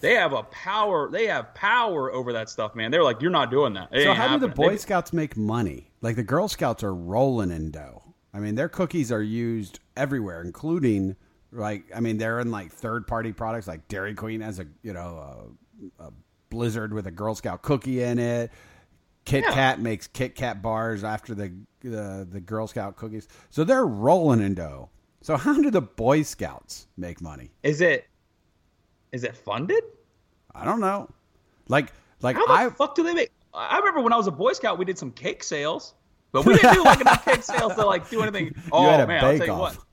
They 0.00 0.14
have 0.14 0.32
a 0.32 0.42
power. 0.44 1.08
They 1.10 1.26
have 1.26 1.54
power 1.54 2.12
over 2.12 2.32
that 2.34 2.50
stuff, 2.50 2.74
man. 2.74 2.90
They're 2.90 3.02
like, 3.04 3.22
"You're 3.22 3.30
not 3.30 3.50
doing 3.50 3.72
that." 3.74 3.88
It 3.92 4.02
so 4.04 4.12
how 4.14 4.36
do 4.36 4.46
the. 4.46 4.52
Boy 4.52 4.70
They- 4.70 4.76
Scouts 4.76 5.12
make 5.12 5.36
money? 5.36 5.90
Like 6.02 6.16
the 6.16 6.22
Girl 6.22 6.48
Scouts 6.48 6.82
are 6.82 6.94
rolling 6.94 7.50
in 7.50 7.70
dough. 7.70 8.02
I 8.34 8.38
mean, 8.40 8.54
their 8.56 8.68
cookies 8.68 9.10
are 9.12 9.22
used 9.22 9.78
everywhere, 9.96 10.42
including 10.42 11.16
like 11.52 11.84
I 11.94 12.00
mean, 12.00 12.18
they're 12.18 12.40
in 12.40 12.50
like 12.50 12.72
third 12.72 13.06
party 13.06 13.32
products. 13.32 13.66
Like 13.68 13.86
Dairy 13.88 14.14
Queen 14.14 14.40
has 14.40 14.58
a 14.58 14.66
you 14.82 14.92
know 14.92 15.52
a, 16.00 16.04
a 16.04 16.12
Blizzard 16.50 16.92
with 16.92 17.06
a 17.06 17.10
Girl 17.10 17.34
Scout 17.34 17.62
cookie 17.62 18.02
in 18.02 18.18
it. 18.18 18.50
Kit 19.24 19.44
Yeah. 19.46 19.52
Kat 19.52 19.80
makes 19.80 20.06
Kit 20.06 20.34
Kat 20.34 20.62
bars 20.62 21.04
after 21.04 21.34
the 21.34 21.52
the 21.80 22.26
the 22.30 22.40
Girl 22.40 22.66
Scout 22.66 22.96
cookies. 22.96 23.28
So 23.50 23.64
they're 23.64 23.86
rolling 23.86 24.40
in 24.40 24.54
dough. 24.54 24.88
So 25.20 25.36
how 25.36 25.54
do 25.54 25.70
the 25.70 25.80
Boy 25.82 26.22
Scouts 26.22 26.88
make 26.96 27.20
money? 27.20 27.50
Is 27.62 27.80
it? 27.80 28.08
Is 29.12 29.22
it 29.24 29.36
funded? 29.36 29.84
I 30.54 30.64
don't 30.64 30.80
know. 30.80 31.08
Like 31.68 31.92
like 32.22 32.36
How 32.36 32.46
the 32.46 32.52
I 32.52 32.70
fuck 32.70 32.94
do 32.94 33.02
they 33.02 33.14
make? 33.14 33.30
I 33.54 33.78
remember 33.78 34.00
when 34.00 34.12
I 34.12 34.16
was 34.16 34.26
a 34.26 34.32
Boy 34.32 34.52
Scout, 34.54 34.78
we 34.78 34.84
did 34.84 34.98
some 34.98 35.12
cake 35.12 35.44
sales, 35.44 35.94
but 36.32 36.44
we 36.46 36.54
didn't 36.54 36.74
do 36.74 36.84
like 36.84 37.00
enough 37.00 37.24
cake 37.24 37.42
sales 37.42 37.74
to 37.74 37.84
like 37.86 38.08
do 38.10 38.22
anything. 38.22 38.54
Oh 38.72 38.82
man, 39.06 39.10
I'll 39.10 39.20
tell 39.20 39.32
you 39.34 39.38
bake-off. 39.40 39.76
what. 39.76 39.91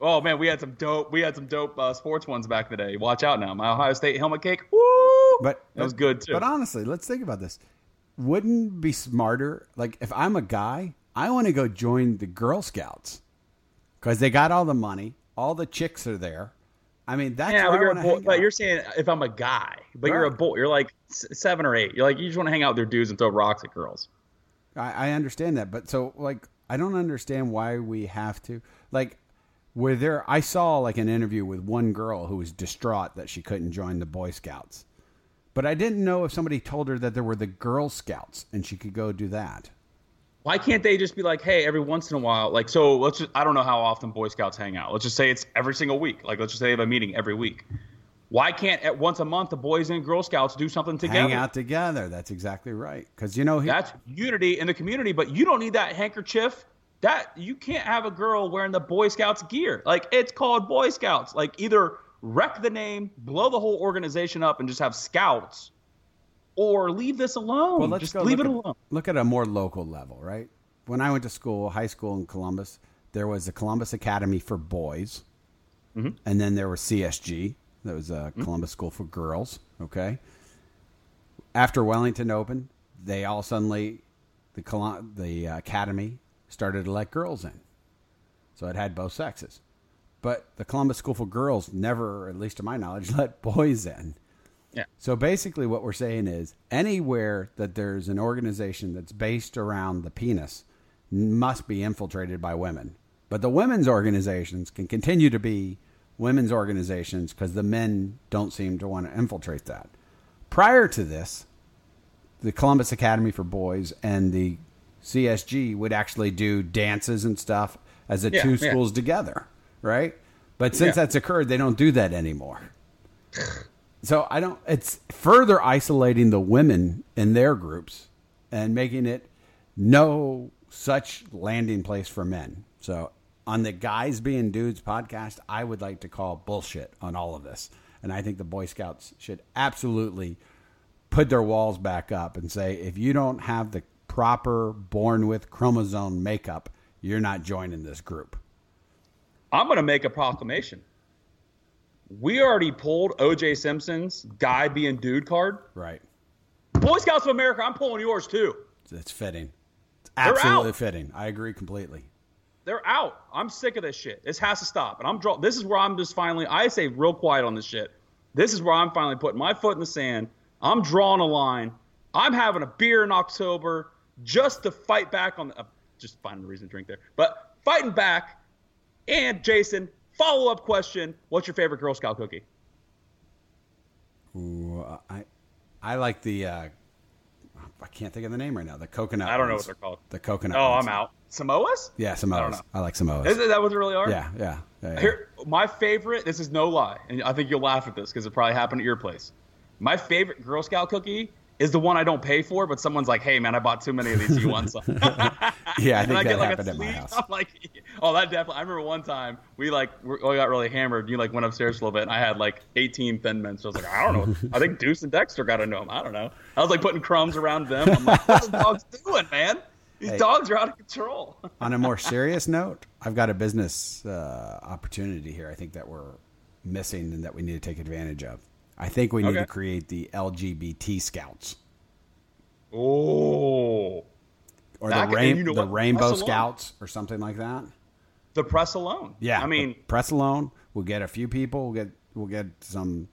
Oh 0.00 0.20
man, 0.20 0.38
we 0.38 0.46
had 0.46 0.60
some 0.60 0.72
dope. 0.72 1.12
We 1.12 1.20
had 1.20 1.34
some 1.34 1.46
dope 1.46 1.78
uh, 1.78 1.94
sports 1.94 2.26
ones 2.26 2.46
back 2.46 2.70
in 2.70 2.76
the 2.76 2.84
day. 2.84 2.96
Watch 2.96 3.22
out 3.22 3.40
now, 3.40 3.54
my 3.54 3.70
Ohio 3.70 3.92
State 3.92 4.18
helmet 4.18 4.42
cake. 4.42 4.62
Woo! 4.70 5.38
But 5.40 5.64
that 5.74 5.82
was 5.82 5.92
good 5.92 6.20
too. 6.20 6.32
But 6.32 6.42
honestly, 6.42 6.84
let's 6.84 7.06
think 7.06 7.22
about 7.22 7.40
this. 7.40 7.58
Wouldn't 8.16 8.74
it 8.74 8.80
be 8.80 8.92
smarter? 8.92 9.66
Like 9.76 9.96
if 10.00 10.12
I'm 10.12 10.36
a 10.36 10.42
guy, 10.42 10.94
I 11.16 11.30
want 11.30 11.46
to 11.46 11.52
go 11.52 11.68
join 11.68 12.18
the 12.18 12.26
Girl 12.26 12.62
Scouts 12.62 13.22
because 14.00 14.18
they 14.18 14.30
got 14.30 14.52
all 14.52 14.64
the 14.64 14.74
money, 14.74 15.14
all 15.36 15.54
the 15.54 15.66
chicks 15.66 16.06
are 16.06 16.18
there. 16.18 16.52
I 17.06 17.16
mean, 17.16 17.34
that's 17.34 17.52
yeah, 17.52 17.68
but 17.68 17.80
you're, 17.80 17.90
a 17.90 18.02
boy, 18.02 18.20
but 18.20 18.40
you're 18.40 18.50
saying 18.50 18.82
if 18.96 19.08
I'm 19.08 19.22
a 19.22 19.28
guy, 19.28 19.76
but 19.94 20.08
you're 20.08 20.24
a 20.24 20.30
boy, 20.30 20.56
you're 20.56 20.68
like 20.68 20.94
seven 21.08 21.66
or 21.66 21.76
eight. 21.76 21.94
You're 21.94 22.06
like 22.06 22.18
you 22.18 22.26
just 22.26 22.36
want 22.36 22.46
to 22.46 22.50
hang 22.50 22.62
out 22.62 22.70
with 22.70 22.76
their 22.76 22.86
dudes 22.86 23.10
and 23.10 23.18
throw 23.18 23.28
rocks 23.28 23.62
at 23.62 23.74
girls. 23.74 24.08
I, 24.74 25.08
I 25.08 25.10
understand 25.10 25.58
that, 25.58 25.70
but 25.70 25.88
so 25.88 26.14
like 26.16 26.48
I 26.68 26.76
don't 26.76 26.94
understand 26.94 27.50
why 27.50 27.78
we 27.78 28.06
have 28.06 28.42
to 28.44 28.62
like. 28.90 29.18
Were 29.74 29.96
there? 29.96 30.24
I 30.28 30.40
saw 30.40 30.78
like 30.78 30.98
an 30.98 31.08
interview 31.08 31.44
with 31.44 31.60
one 31.60 31.92
girl 31.92 32.26
who 32.26 32.36
was 32.36 32.52
distraught 32.52 33.16
that 33.16 33.28
she 33.28 33.42
couldn't 33.42 33.72
join 33.72 33.98
the 33.98 34.06
Boy 34.06 34.30
Scouts, 34.30 34.84
but 35.52 35.66
I 35.66 35.74
didn't 35.74 36.04
know 36.04 36.24
if 36.24 36.32
somebody 36.32 36.60
told 36.60 36.88
her 36.88 36.98
that 36.98 37.14
there 37.14 37.24
were 37.24 37.36
the 37.36 37.46
Girl 37.46 37.88
Scouts 37.88 38.46
and 38.52 38.64
she 38.64 38.76
could 38.76 38.92
go 38.92 39.12
do 39.12 39.28
that. 39.28 39.70
Why 40.44 40.58
can't 40.58 40.82
they 40.82 40.98
just 40.98 41.16
be 41.16 41.22
like, 41.22 41.40
hey, 41.40 41.64
every 41.66 41.80
once 41.80 42.10
in 42.10 42.16
a 42.16 42.20
while, 42.20 42.50
like, 42.50 42.68
so 42.68 42.98
let's 42.98 43.18
just, 43.18 43.30
I 43.34 43.44
don't 43.44 43.54
know 43.54 43.62
how 43.62 43.78
often 43.78 44.10
Boy 44.10 44.28
Scouts 44.28 44.58
hang 44.58 44.76
out. 44.76 44.92
Let's 44.92 45.04
just 45.04 45.16
say 45.16 45.30
it's 45.30 45.46
every 45.56 45.74
single 45.74 45.98
week. 45.98 46.22
Like, 46.22 46.38
let's 46.38 46.52
just 46.52 46.60
say 46.60 46.66
they 46.66 46.70
have 46.72 46.80
a 46.80 46.86
meeting 46.86 47.16
every 47.16 47.34
week. 47.34 47.64
Why 48.28 48.52
can't 48.52 48.82
at 48.82 48.98
once 48.98 49.20
a 49.20 49.24
month 49.24 49.50
the 49.50 49.56
Boys 49.56 49.88
and 49.88 50.04
Girl 50.04 50.22
Scouts 50.22 50.54
do 50.54 50.68
something 50.68 50.98
together? 50.98 51.20
Hang 51.20 51.32
out 51.32 51.54
together. 51.54 52.08
That's 52.08 52.30
exactly 52.30 52.72
right. 52.72 53.08
Because 53.16 53.38
you 53.38 53.44
know, 53.44 53.58
he, 53.58 53.68
That's 53.68 53.92
unity 54.06 54.58
in 54.58 54.66
the 54.66 54.74
community, 54.74 55.12
but 55.12 55.30
you 55.30 55.46
don't 55.46 55.60
need 55.60 55.72
that 55.72 55.94
handkerchief. 55.94 56.66
That 57.04 57.36
you 57.36 57.54
can't 57.54 57.84
have 57.84 58.06
a 58.06 58.10
girl 58.10 58.48
wearing 58.48 58.72
the 58.72 58.80
Boy 58.80 59.08
Scouts 59.08 59.42
gear. 59.42 59.82
Like 59.84 60.06
it's 60.10 60.32
called 60.32 60.66
Boy 60.68 60.88
Scouts. 60.88 61.34
Like 61.34 61.54
either 61.60 61.98
wreck 62.22 62.62
the 62.62 62.70
name, 62.70 63.10
blow 63.18 63.50
the 63.50 63.60
whole 63.60 63.76
organization 63.76 64.42
up, 64.42 64.58
and 64.58 64.66
just 64.66 64.80
have 64.80 64.94
scouts, 64.94 65.70
or 66.56 66.90
leave 66.90 67.18
this 67.18 67.36
alone. 67.36 67.80
Well, 67.80 67.88
let's 67.90 68.00
just 68.00 68.14
go 68.14 68.22
leave 68.22 68.40
it 68.40 68.46
at, 68.46 68.52
alone. 68.52 68.74
Look 68.88 69.06
at 69.06 69.18
a 69.18 69.24
more 69.24 69.44
local 69.44 69.84
level, 69.86 70.18
right? 70.18 70.48
When 70.86 71.02
I 71.02 71.10
went 71.12 71.24
to 71.24 71.28
school, 71.28 71.68
high 71.68 71.88
school 71.88 72.16
in 72.16 72.24
Columbus, 72.24 72.78
there 73.12 73.26
was 73.26 73.44
the 73.44 73.52
Columbus 73.52 73.92
Academy 73.92 74.38
for 74.38 74.56
boys, 74.56 75.24
Mm-hmm. 75.94 76.16
and 76.24 76.40
then 76.40 76.54
there 76.54 76.68
was 76.70 76.80
CSG. 76.80 77.54
That 77.84 77.94
was 77.94 78.10
a 78.10 78.32
Columbus 78.40 78.70
School 78.70 78.90
for 78.90 79.04
Girls. 79.04 79.60
Okay. 79.80 80.18
After 81.54 81.84
Wellington 81.84 82.30
opened, 82.30 82.68
they 83.04 83.26
all 83.26 83.42
suddenly 83.42 84.00
the 84.54 85.02
the 85.16 85.48
uh, 85.48 85.58
academy 85.58 86.18
started 86.54 86.86
to 86.86 86.92
let 86.92 87.10
girls 87.10 87.44
in, 87.44 87.60
so 88.54 88.66
it 88.68 88.76
had 88.76 88.94
both 88.94 89.12
sexes. 89.12 89.60
But 90.22 90.46
the 90.56 90.64
Columbus 90.64 90.96
School 90.96 91.12
for 91.12 91.26
Girls 91.26 91.72
never, 91.72 92.30
at 92.30 92.38
least 92.38 92.56
to 92.56 92.62
my 92.62 92.78
knowledge, 92.78 93.12
let 93.16 93.42
boys 93.42 93.84
in. 93.84 94.14
Yeah. 94.72 94.84
So 94.98 95.14
basically, 95.14 95.66
what 95.66 95.82
we're 95.82 95.92
saying 95.92 96.26
is 96.26 96.54
anywhere 96.70 97.50
that 97.56 97.74
there's 97.74 98.08
an 98.08 98.18
organization 98.18 98.94
that's 98.94 99.12
based 99.12 99.56
around 99.58 100.02
the 100.02 100.10
penis 100.10 100.64
must 101.10 101.68
be 101.68 101.82
infiltrated 101.82 102.40
by 102.40 102.54
women. 102.54 102.96
But 103.28 103.42
the 103.42 103.50
women's 103.50 103.86
organizations 103.86 104.70
can 104.70 104.86
continue 104.86 105.30
to 105.30 105.38
be 105.38 105.78
women's 106.18 106.52
organizations 106.52 107.32
because 107.32 107.54
the 107.54 107.62
men 107.62 108.18
don't 108.30 108.52
seem 108.52 108.78
to 108.78 108.88
want 108.88 109.06
to 109.06 109.18
infiltrate 109.18 109.66
that. 109.66 109.88
Prior 110.50 110.88
to 110.88 111.04
this, 111.04 111.46
the 112.40 112.52
Columbus 112.52 112.92
Academy 112.92 113.30
for 113.30 113.44
Boys 113.44 113.92
and 114.02 114.32
the 114.32 114.58
CSG 115.04 115.76
would 115.76 115.92
actually 115.92 116.30
do 116.32 116.62
dances 116.62 117.24
and 117.24 117.38
stuff 117.38 117.78
as 118.08 118.22
the 118.22 118.32
Yeah, 118.32 118.42
two 118.42 118.54
yeah. 118.54 118.70
schools 118.70 118.90
together, 118.90 119.46
right? 119.82 120.14
But 120.58 120.74
since 120.74 120.96
Yeah. 120.96 121.02
that's 121.02 121.14
occurred, 121.14 121.48
they 121.48 121.56
don't 121.56 121.76
do 121.78 121.92
that 121.92 122.12
anymore. 122.12 122.60
So 124.02 124.26
I 124.30 124.40
don't. 124.40 124.58
It's 124.66 125.00
further 125.10 125.62
isolating 125.62 126.30
the 126.30 126.40
women 126.40 127.04
in 127.16 127.32
their 127.34 127.54
groups 127.54 128.08
and 128.52 128.74
making 128.74 129.06
it 129.06 129.28
no 129.76 130.50
such 130.68 131.24
landing 131.32 131.82
place 131.82 132.08
for 132.08 132.24
men. 132.24 132.64
So 132.80 133.10
on 133.46 133.62
the 133.62 133.72
guys 133.72 134.20
being 134.20 134.50
dudes 134.50 134.80
podcast, 134.80 135.38
I 135.48 135.64
would 135.64 135.80
like 135.80 136.00
to 136.00 136.08
call 136.08 136.42
bullshit 136.44 136.92
on 137.00 137.16
all 137.16 137.34
of 137.34 137.42
this, 137.44 137.70
and 138.02 138.12
I 138.12 138.22
think 138.22 138.38
the 138.38 138.44
Boy 138.44 138.66
Scouts 138.66 139.14
should 139.18 139.40
absolutely 139.56 140.36
put 141.10 141.28
their 141.30 141.42
walls 141.42 141.78
back 141.78 142.12
up 142.12 142.36
and 142.36 142.50
say 142.50 142.74
if 142.74 142.98
you 142.98 143.12
don't 143.12 143.38
have 143.40 143.70
the 143.72 143.82
proper 144.14 144.72
born 144.72 145.26
with 145.26 145.50
chromosome 145.50 146.22
makeup, 146.22 146.68
you're 147.00 147.18
not 147.18 147.42
joining 147.42 147.82
this 147.82 148.00
group. 148.00 148.36
I'm 149.50 149.66
going 149.66 149.76
to 149.76 149.82
make 149.82 150.04
a 150.04 150.10
proclamation. 150.10 150.80
We 152.20 152.40
already 152.40 152.70
pulled 152.70 153.18
OJ 153.18 153.56
Simpson's 153.56 154.24
guy 154.38 154.68
being 154.68 154.98
dude 154.98 155.26
card. 155.26 155.58
Right. 155.74 156.00
Boy 156.74 156.98
Scouts 156.98 157.24
of 157.24 157.30
America, 157.30 157.64
I'm 157.64 157.74
pulling 157.74 158.00
yours 158.00 158.28
too. 158.28 158.54
It's 158.92 159.10
fitting. 159.10 159.50
It's 160.02 160.12
absolutely 160.16 160.74
fitting. 160.74 161.10
I 161.12 161.26
agree 161.26 161.52
completely. 161.52 162.04
They're 162.66 162.86
out. 162.86 163.22
I'm 163.32 163.50
sick 163.50 163.76
of 163.76 163.82
this 163.82 163.96
shit. 163.96 164.22
This 164.22 164.38
has 164.38 164.60
to 164.60 164.64
stop. 164.64 165.00
And 165.00 165.08
I'm 165.08 165.18
draw. 165.18 165.38
This 165.38 165.56
is 165.56 165.64
where 165.64 165.80
I'm 165.80 165.96
just 165.96 166.14
finally. 166.14 166.46
I 166.46 166.68
say 166.68 166.86
real 166.86 167.14
quiet 167.14 167.44
on 167.44 167.56
this 167.56 167.64
shit. 167.64 167.90
This 168.34 168.52
is 168.52 168.62
where 168.62 168.74
I'm 168.74 168.92
finally 168.92 169.16
putting 169.16 169.40
my 169.40 169.54
foot 169.54 169.72
in 169.72 169.80
the 169.80 169.86
sand. 169.86 170.28
I'm 170.62 170.82
drawing 170.82 171.20
a 171.20 171.26
line. 171.26 171.72
I'm 172.14 172.32
having 172.32 172.62
a 172.62 172.66
beer 172.66 173.02
in 173.02 173.10
October 173.10 173.90
just 174.22 174.62
to 174.62 174.70
fight 174.70 175.10
back 175.10 175.38
on. 175.38 175.48
The, 175.48 175.58
uh, 175.60 175.64
just 175.98 176.18
finding 176.22 176.44
a 176.44 176.48
reason 176.48 176.68
to 176.68 176.70
drink 176.70 176.86
there, 176.88 176.98
but 177.16 177.56
fighting 177.64 177.90
back. 177.90 178.40
And 179.06 179.44
Jason, 179.44 179.88
follow 180.12 180.50
up 180.50 180.64
question: 180.64 181.14
What's 181.28 181.46
your 181.46 181.54
favorite 181.54 181.80
Girl 181.80 181.94
Scout 181.94 182.16
cookie? 182.16 182.42
Ooh, 184.36 184.84
I, 185.10 185.24
I 185.82 185.96
like 185.96 186.22
the. 186.22 186.46
Uh, 186.46 186.68
I 187.80 187.86
can't 187.88 188.12
think 188.12 188.24
of 188.24 188.32
the 188.32 188.38
name 188.38 188.56
right 188.56 188.66
now. 188.66 188.76
The 188.76 188.86
coconut. 188.86 189.28
I 189.28 189.36
don't 189.36 189.48
know 189.48 189.56
what 189.56 189.66
they're 189.66 189.74
called. 189.74 189.98
The 190.10 190.18
coconut. 190.18 190.56
Oh, 190.58 190.70
ones. 190.70 190.86
I'm 190.86 190.92
out. 190.92 191.10
Samoas? 191.30 191.90
Yeah, 191.96 192.12
I 192.12 192.14
Samoas. 192.14 192.52
know. 192.52 192.60
I, 192.72 192.80
like 192.80 192.94
Samoas. 192.94 193.26
Is 193.26 193.36
that 193.36 193.60
what 193.60 193.68
they 193.70 193.76
really 193.76 193.94
are? 193.94 194.08
yeah, 194.08 194.30
yeah, 194.38 194.58
yeah, 194.82 194.94
yeah. 194.94 195.00
Here, 195.00 195.28
my 195.46 195.66
favorite. 195.66 196.24
This 196.24 196.40
is 196.40 196.50
no 196.50 196.68
lie, 196.68 196.98
and 197.08 197.22
I 197.22 197.32
think 197.32 197.50
you'll 197.50 197.60
laugh 197.60 197.86
at 197.86 197.94
this 197.94 198.10
because 198.10 198.24
it 198.24 198.30
probably 198.30 198.54
happened 198.54 198.80
at 198.80 198.84
your 198.84 198.96
place. 198.96 199.32
My 199.80 199.96
favorite 199.96 200.44
Girl 200.44 200.62
Scout 200.62 200.88
cookie 200.88 201.30
is 201.58 201.70
the 201.70 201.78
one 201.78 201.96
I 201.96 202.02
don't 202.04 202.20
pay 202.22 202.42
for, 202.42 202.66
but 202.66 202.80
someone's 202.80 203.06
like, 203.08 203.22
"Hey, 203.22 203.38
man, 203.38 203.54
I 203.54 203.58
bought 203.60 203.80
too 203.80 203.92
many 203.92 204.12
of 204.12 204.18
these. 204.18 204.36
You 204.42 204.48
want 204.48 204.70
some?" 204.70 204.82
Yeah, 205.78 205.98
I 205.98 206.02
and 206.02 206.08
think 206.08 206.20
I 206.20 206.22
that 206.22 206.24
get 206.24 206.38
like 206.38 206.48
happened 206.50 206.68
a 206.68 206.70
at 206.72 206.76
my 206.78 206.86
house. 206.92 207.12
I'm 207.16 207.24
like, 207.28 207.48
"Oh, 208.02 208.12
that 208.12 208.30
definitely." 208.30 208.56
I 208.56 208.60
remember 208.60 208.82
one 208.82 209.02
time 209.02 209.38
we 209.56 209.70
like 209.70 209.90
we 210.04 210.18
got 210.18 210.48
really 210.48 210.68
hammered. 210.68 211.08
You 211.08 211.16
like 211.16 211.32
went 211.32 211.46
upstairs 211.46 211.76
a 211.80 211.84
little 211.84 211.92
bit, 211.92 212.02
and 212.02 212.10
I 212.12 212.18
had 212.18 212.38
like 212.38 212.60
18 212.76 213.20
Thin 213.20 213.40
Mints. 213.42 213.62
So 213.62 213.68
I 213.68 213.72
was 213.72 213.82
like, 213.82 213.92
I 213.92 214.04
don't 214.12 214.42
know. 214.42 214.48
I 214.52 214.58
think 214.58 214.78
Deuce 214.78 215.02
and 215.02 215.10
Dexter 215.12 215.42
got 215.44 215.56
to 215.58 215.66
know 215.66 215.80
them. 215.80 215.90
I 215.90 216.02
don't 216.02 216.12
know. 216.12 216.30
I 216.56 216.60
was 216.60 216.70
like 216.70 216.80
putting 216.80 217.00
crumbs 217.00 217.36
around 217.36 217.68
them. 217.68 217.88
I'm 217.88 218.04
like, 218.04 218.26
what 218.28 218.44
are 218.44 218.50
the 218.50 218.58
dogs 218.58 218.84
doing, 219.04 219.26
man? 219.30 219.58
These 220.00 220.10
Hey. 220.10 220.18
dogs 220.18 220.50
are 220.50 220.58
out 220.58 220.68
of 220.70 220.76
control. 220.76 221.36
On 221.60 221.72
a 221.72 221.78
more 221.78 221.96
serious 221.96 222.46
note, 222.48 222.84
I've 223.02 223.14
got 223.14 223.30
a 223.30 223.34
business 223.34 224.04
uh, 224.04 224.58
opportunity 224.62 225.32
here. 225.32 225.48
I 225.50 225.54
think 225.54 225.72
that 225.74 225.88
we're 225.88 226.12
missing 226.64 227.12
and 227.12 227.24
that 227.24 227.34
we 227.34 227.42
need 227.42 227.54
to 227.54 227.60
take 227.60 227.78
advantage 227.78 228.22
of. 228.24 228.40
I 228.76 228.88
think 228.88 229.12
we 229.12 229.22
need 229.22 229.28
Okay. 229.30 229.40
to 229.40 229.46
create 229.46 229.88
the 229.88 230.10
LGBT 230.12 231.00
Scouts. 231.00 231.56
Oh, 232.72 234.04
or 234.80 234.90
the, 234.90 235.08
rain, 235.12 235.36
you 235.36 235.44
know 235.44 235.54
the? 235.54 235.66
Rainbow 235.66 236.08
Press 236.08 236.20
alone. 236.20 236.26
Scouts 236.26 236.72
or 236.80 236.86
something 236.86 237.20
like 237.20 237.36
that. 237.36 237.64
the 238.34 238.42
press 238.42 238.74
alone. 238.74 239.14
Yeah, 239.20 239.40
I 239.40 239.46
mean, 239.46 239.76
press 239.86 240.10
alone. 240.10 240.50
We'll 240.74 240.84
get 240.84 241.00
a 241.02 241.06
few 241.08 241.28
people. 241.28 241.66
We'll 241.70 241.84
get 241.84 241.92
we'll 242.14 242.26
get 242.26 242.46
some 242.60 243.08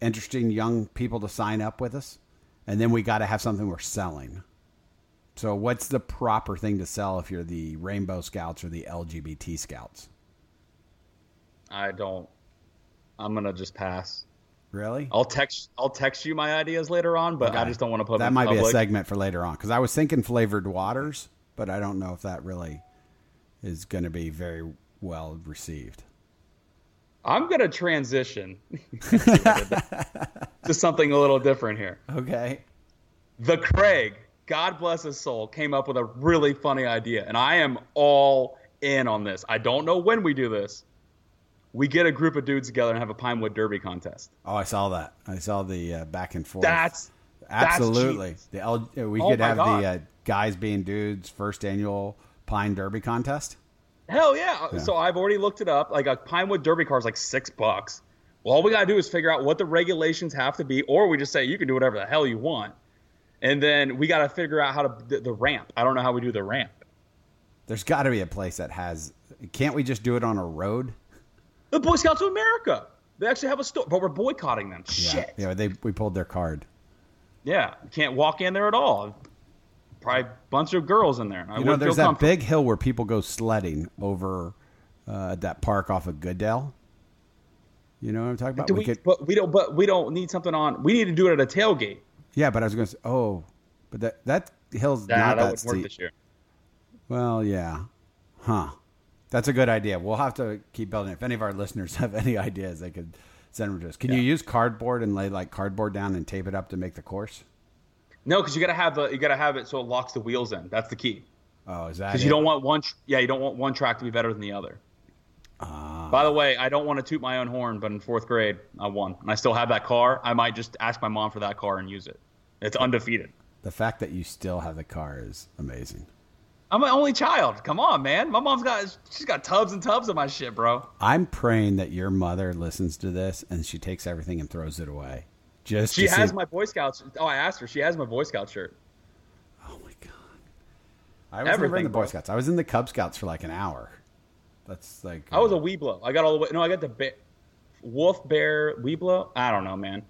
interesting 0.00 0.50
young 0.50 0.86
people 0.86 1.18
to 1.20 1.28
sign 1.28 1.60
up 1.60 1.80
with 1.80 1.94
us, 1.96 2.18
and 2.68 2.80
then 2.80 2.90
we 2.92 3.02
got 3.02 3.18
to 3.18 3.26
have 3.26 3.40
something 3.42 3.66
we're 3.66 3.78
selling. 3.80 4.44
So, 5.34 5.54
what's 5.56 5.88
the 5.88 5.98
proper 5.98 6.56
thing 6.56 6.78
to 6.78 6.86
sell 6.86 7.18
if 7.18 7.28
you're 7.30 7.42
the 7.42 7.74
Rainbow 7.76 8.20
Scouts 8.20 8.62
or 8.62 8.68
the 8.68 8.86
LGBT 8.88 9.58
Scouts? 9.58 10.08
I 11.70 11.90
don't. 11.90 12.28
I'm 13.18 13.34
gonna 13.34 13.52
just 13.52 13.74
pass. 13.74 14.26
Really? 14.72 15.08
I'll 15.12 15.24
text. 15.24 15.70
I'll 15.78 15.90
text 15.90 16.24
you 16.24 16.34
my 16.34 16.54
ideas 16.54 16.88
later 16.88 17.16
on, 17.16 17.36
but 17.36 17.54
I 17.54 17.64
just 17.66 17.78
don't 17.78 17.90
want 17.90 18.00
to 18.00 18.06
put 18.06 18.18
that 18.20 18.32
might 18.32 18.48
be 18.48 18.56
a 18.56 18.64
segment 18.64 19.06
for 19.06 19.16
later 19.16 19.44
on 19.44 19.54
because 19.54 19.70
I 19.70 19.78
was 19.78 19.94
thinking 19.94 20.22
flavored 20.22 20.66
waters, 20.66 21.28
but 21.56 21.68
I 21.68 21.78
don't 21.78 21.98
know 21.98 22.14
if 22.14 22.22
that 22.22 22.42
really 22.42 22.80
is 23.62 23.84
going 23.84 24.04
to 24.04 24.10
be 24.10 24.30
very 24.30 24.72
well 25.02 25.38
received. 25.44 26.02
I'm 27.24 27.48
gonna 27.48 27.68
transition 27.68 28.58
to 29.00 30.74
something 30.74 31.12
a 31.12 31.18
little 31.18 31.38
different 31.38 31.78
here. 31.78 31.98
Okay. 32.10 32.62
The 33.38 33.58
Craig, 33.58 34.14
God 34.46 34.78
bless 34.78 35.02
his 35.02 35.20
soul, 35.20 35.46
came 35.46 35.74
up 35.74 35.86
with 35.86 35.96
a 35.96 36.04
really 36.04 36.52
funny 36.52 36.84
idea, 36.84 37.24
and 37.26 37.36
I 37.36 37.56
am 37.56 37.78
all 37.94 38.58
in 38.80 39.06
on 39.06 39.22
this. 39.24 39.44
I 39.48 39.58
don't 39.58 39.84
know 39.84 39.98
when 39.98 40.22
we 40.22 40.34
do 40.34 40.48
this. 40.48 40.84
We 41.74 41.88
get 41.88 42.04
a 42.06 42.12
group 42.12 42.36
of 42.36 42.44
dudes 42.44 42.68
together 42.68 42.90
and 42.90 42.98
have 42.98 43.08
a 43.10 43.14
Pinewood 43.14 43.54
Derby 43.54 43.78
contest. 43.78 44.30
Oh, 44.44 44.54
I 44.54 44.64
saw 44.64 44.90
that. 44.90 45.14
I 45.26 45.36
saw 45.38 45.62
the 45.62 45.94
uh, 45.94 46.04
back 46.04 46.34
and 46.34 46.46
forth. 46.46 46.62
That's 46.64 47.10
that's 47.48 47.74
absolutely. 47.74 48.26
genius. 48.28 48.48
the 48.50 48.60
L- 48.60 48.90
uh, 48.98 49.08
we 49.08 49.20
Oh 49.20 49.30
could 49.30 49.40
have 49.40 49.56
God. 49.56 49.82
the 49.82 49.86
uh, 49.88 49.98
guys 50.24 50.54
being 50.56 50.82
dudes 50.82 51.28
first 51.28 51.64
annual 51.64 52.16
Pine 52.46 52.74
Derby 52.74 53.00
contest. 53.00 53.56
Hell 54.08 54.36
yeah. 54.36 54.76
So 54.78 54.96
I've 54.96 55.16
already 55.16 55.38
looked 55.38 55.60
it 55.62 55.68
up. 55.68 55.90
Like 55.90 56.06
a 56.06 56.16
Pinewood 56.16 56.62
Derby 56.62 56.84
car 56.84 56.98
is 56.98 57.04
like 57.04 57.16
six 57.16 57.48
bucks. 57.48 58.02
Well, 58.44 58.54
all 58.56 58.62
we 58.62 58.70
gotta 58.70 58.84
do 58.86 58.98
is 58.98 59.08
figure 59.08 59.30
out 59.32 59.44
what 59.44 59.56
the 59.56 59.64
regulations 59.64 60.34
have 60.34 60.56
to 60.58 60.64
be, 60.64 60.82
or 60.82 61.08
we 61.08 61.16
just 61.16 61.32
say 61.32 61.44
you 61.44 61.56
can 61.56 61.68
do 61.68 61.74
whatever 61.74 61.96
the 61.96 62.04
hell 62.06 62.26
you 62.26 62.36
want. 62.36 62.74
And 63.40 63.62
then 63.62 63.96
we 63.96 64.06
gotta 64.06 64.28
figure 64.28 64.60
out 64.60 64.74
how 64.74 64.82
to 64.82 65.04
the, 65.08 65.20
the 65.20 65.32
ramp. 65.32 65.72
I 65.76 65.84
don't 65.84 65.94
know 65.94 66.02
how 66.02 66.12
we 66.12 66.20
do 66.20 66.32
the 66.32 66.42
ramp. 66.42 66.70
There's 67.66 67.84
got 67.84 68.02
to 68.02 68.10
be 68.10 68.20
a 68.20 68.26
place 68.26 68.56
that 68.58 68.70
has. 68.72 69.12
Can't 69.52 69.74
we 69.74 69.82
just 69.82 70.02
do 70.02 70.16
it 70.16 70.24
on 70.24 70.36
a 70.36 70.44
road? 70.44 70.92
The 71.72 71.80
Boy 71.80 71.96
Scouts 71.96 72.20
of 72.20 72.28
America. 72.28 72.86
They 73.18 73.26
actually 73.26 73.48
have 73.48 73.60
a 73.60 73.64
store, 73.64 73.86
but 73.88 74.00
we're 74.00 74.08
boycotting 74.08 74.68
them. 74.70 74.84
Shit. 74.86 75.34
Yeah, 75.36 75.54
they 75.54 75.70
we 75.82 75.90
pulled 75.90 76.14
their 76.14 76.24
card. 76.24 76.66
Yeah, 77.44 77.74
can't 77.90 78.12
walk 78.14 78.40
in 78.40 78.52
there 78.52 78.68
at 78.68 78.74
all. 78.74 79.16
Probably 80.00 80.22
a 80.22 80.32
bunch 80.50 80.74
of 80.74 80.86
girls 80.86 81.18
in 81.18 81.28
there. 81.28 81.46
I 81.48 81.58
You 81.58 81.64
know, 81.64 81.76
there's 81.76 81.96
that 81.96 82.18
big 82.18 82.42
hill 82.42 82.64
where 82.64 82.76
people 82.76 83.04
go 83.04 83.20
sledding 83.20 83.88
over 84.00 84.52
uh, 85.08 85.36
that 85.36 85.62
park 85.62 85.88
off 85.90 86.06
of 86.06 86.20
Goodale. 86.20 86.74
You 88.00 88.12
know 88.12 88.22
what 88.22 88.30
I'm 88.30 88.36
talking 88.36 88.54
about? 88.54 88.66
Do 88.66 88.74
we, 88.74 88.84
could, 88.84 89.02
but 89.02 89.26
we 89.26 89.34
don't. 89.34 89.50
But 89.50 89.74
we 89.74 89.86
don't 89.86 90.12
need 90.12 90.30
something 90.30 90.54
on. 90.54 90.82
We 90.82 90.92
need 90.92 91.04
to 91.04 91.12
do 91.12 91.28
it 91.28 91.32
at 91.32 91.40
a 91.40 91.46
tailgate. 91.46 91.98
yeah, 92.34 92.50
but 92.50 92.62
I 92.62 92.66
was 92.66 92.74
going 92.74 92.86
to 92.86 92.92
say, 92.92 92.98
oh, 93.04 93.44
but 93.90 94.00
that 94.00 94.26
that 94.26 94.50
hill's 94.72 95.06
Nah, 95.06 95.16
not 95.16 95.36
that 95.36 95.50
that 95.52 95.58
steep. 95.60 95.84
this 95.84 95.98
year. 95.98 96.10
Well, 97.08 97.44
yeah, 97.44 97.84
huh? 98.40 98.70
That's 99.32 99.48
a 99.48 99.52
good 99.54 99.70
idea. 99.70 99.98
We'll 99.98 100.16
have 100.16 100.34
to 100.34 100.60
keep 100.74 100.90
building. 100.90 101.10
If 101.10 101.22
any 101.22 101.34
of 101.34 101.40
our 101.40 101.54
listeners 101.54 101.96
have 102.02 102.14
any 102.14 102.36
ideas, 102.36 102.80
they 102.80 102.90
could 102.90 103.16
send 103.50 103.72
them 103.72 103.80
to 103.80 103.88
us. 103.88 103.96
Can 103.96 104.12
you 104.12 104.20
use 104.20 104.42
cardboard 104.42 105.02
and 105.02 105.14
lay 105.14 105.30
like 105.30 105.50
cardboard 105.50 105.94
down 105.94 106.14
and 106.14 106.28
tape 106.28 106.46
it 106.46 106.54
up 106.54 106.68
to 106.68 106.76
make 106.76 106.94
the 106.94 107.02
course? 107.02 107.42
No, 108.26 108.40
because 108.40 108.54
you 108.54 108.60
gotta 108.60 108.74
have 108.74 108.94
the 108.94 109.08
you 109.08 109.16
gotta 109.16 109.36
have 109.36 109.56
it 109.56 109.66
so 109.66 109.80
it 109.80 109.86
locks 109.86 110.12
the 110.12 110.20
wheels 110.20 110.52
in. 110.52 110.68
That's 110.68 110.88
the 110.88 110.96
key. 110.96 111.24
Oh, 111.66 111.86
is 111.86 111.98
that? 111.98 112.08
Because 112.08 112.22
you 112.22 112.30
don't 112.30 112.44
want 112.44 112.62
one. 112.62 112.82
Yeah, 113.06 113.18
you 113.18 113.26
don't 113.26 113.40
want 113.40 113.56
one 113.56 113.72
track 113.72 113.98
to 113.98 114.04
be 114.04 114.10
better 114.10 114.32
than 114.32 114.42
the 114.42 114.52
other. 114.52 114.78
Ah. 115.60 116.08
By 116.10 116.24
the 116.24 116.32
way, 116.32 116.56
I 116.56 116.68
don't 116.68 116.84
want 116.84 116.98
to 116.98 117.02
toot 117.02 117.22
my 117.22 117.38
own 117.38 117.46
horn, 117.46 117.78
but 117.78 117.90
in 117.90 118.00
fourth 118.00 118.26
grade, 118.26 118.58
I 118.78 118.88
won, 118.88 119.16
and 119.20 119.30
I 119.30 119.34
still 119.34 119.54
have 119.54 119.70
that 119.70 119.84
car. 119.84 120.20
I 120.22 120.34
might 120.34 120.54
just 120.54 120.76
ask 120.78 121.00
my 121.00 121.08
mom 121.08 121.30
for 121.30 121.40
that 121.40 121.56
car 121.56 121.78
and 121.78 121.88
use 121.88 122.06
it. 122.06 122.20
It's 122.60 122.76
undefeated. 122.76 123.32
The 123.62 123.70
fact 123.70 124.00
that 124.00 124.10
you 124.10 124.24
still 124.24 124.60
have 124.60 124.76
the 124.76 124.84
car 124.84 125.18
is 125.22 125.48
amazing. 125.58 126.06
I'm 126.72 126.82
an 126.82 126.88
only 126.88 127.12
child. 127.12 127.62
Come 127.64 127.78
on, 127.78 128.02
man. 128.02 128.30
My 128.30 128.40
mom's 128.40 128.62
got 128.62 128.96
she's 129.10 129.26
got 129.26 129.44
tubs 129.44 129.72
and 129.72 129.82
tubs 129.82 130.08
of 130.08 130.16
my 130.16 130.26
shit, 130.26 130.54
bro. 130.54 130.88
I'm 131.02 131.26
praying 131.26 131.76
that 131.76 131.92
your 131.92 132.08
mother 132.08 132.54
listens 132.54 132.96
to 132.98 133.10
this 133.10 133.44
and 133.50 133.64
she 133.64 133.78
takes 133.78 134.06
everything 134.06 134.40
and 134.40 134.48
throws 134.48 134.80
it 134.80 134.88
away. 134.88 135.26
Just 135.64 135.94
She 135.94 136.06
has 136.06 136.30
see- 136.30 136.34
my 136.34 136.46
Boy 136.46 136.64
Scouts. 136.64 137.04
Oh, 137.20 137.26
I 137.26 137.36
asked 137.36 137.60
her. 137.60 137.66
She 137.66 137.80
has 137.80 137.98
my 137.98 138.06
Boy 138.06 138.22
Scout 138.22 138.48
shirt. 138.48 138.74
Oh 139.68 139.78
my 139.84 139.92
god! 140.00 140.10
I 141.30 141.42
was 141.44 141.60
in 141.60 141.60
the 141.60 141.68
Boy 141.68 141.88
bro. 141.88 142.06
Scouts. 142.06 142.30
I 142.30 142.34
was 142.34 142.48
in 142.48 142.56
the 142.56 142.64
Cub 142.64 142.88
Scouts 142.88 143.18
for 143.18 143.26
like 143.26 143.44
an 143.44 143.50
hour. 143.50 143.92
That's 144.66 145.04
like 145.04 145.24
I 145.30 145.40
was 145.40 145.52
a 145.52 145.56
uh, 145.56 145.60
Webelo. 145.60 146.00
I 146.02 146.12
got 146.12 146.24
all 146.24 146.32
the 146.32 146.38
way. 146.38 146.48
No, 146.52 146.62
I 146.62 146.68
got 146.68 146.80
the 146.80 146.88
ba- 146.88 147.12
Wolf 147.82 148.26
Bear 148.26 148.76
Webelo. 148.76 149.28
I 149.36 149.50
don't 149.50 149.64
know, 149.64 149.76
man. 149.76 150.02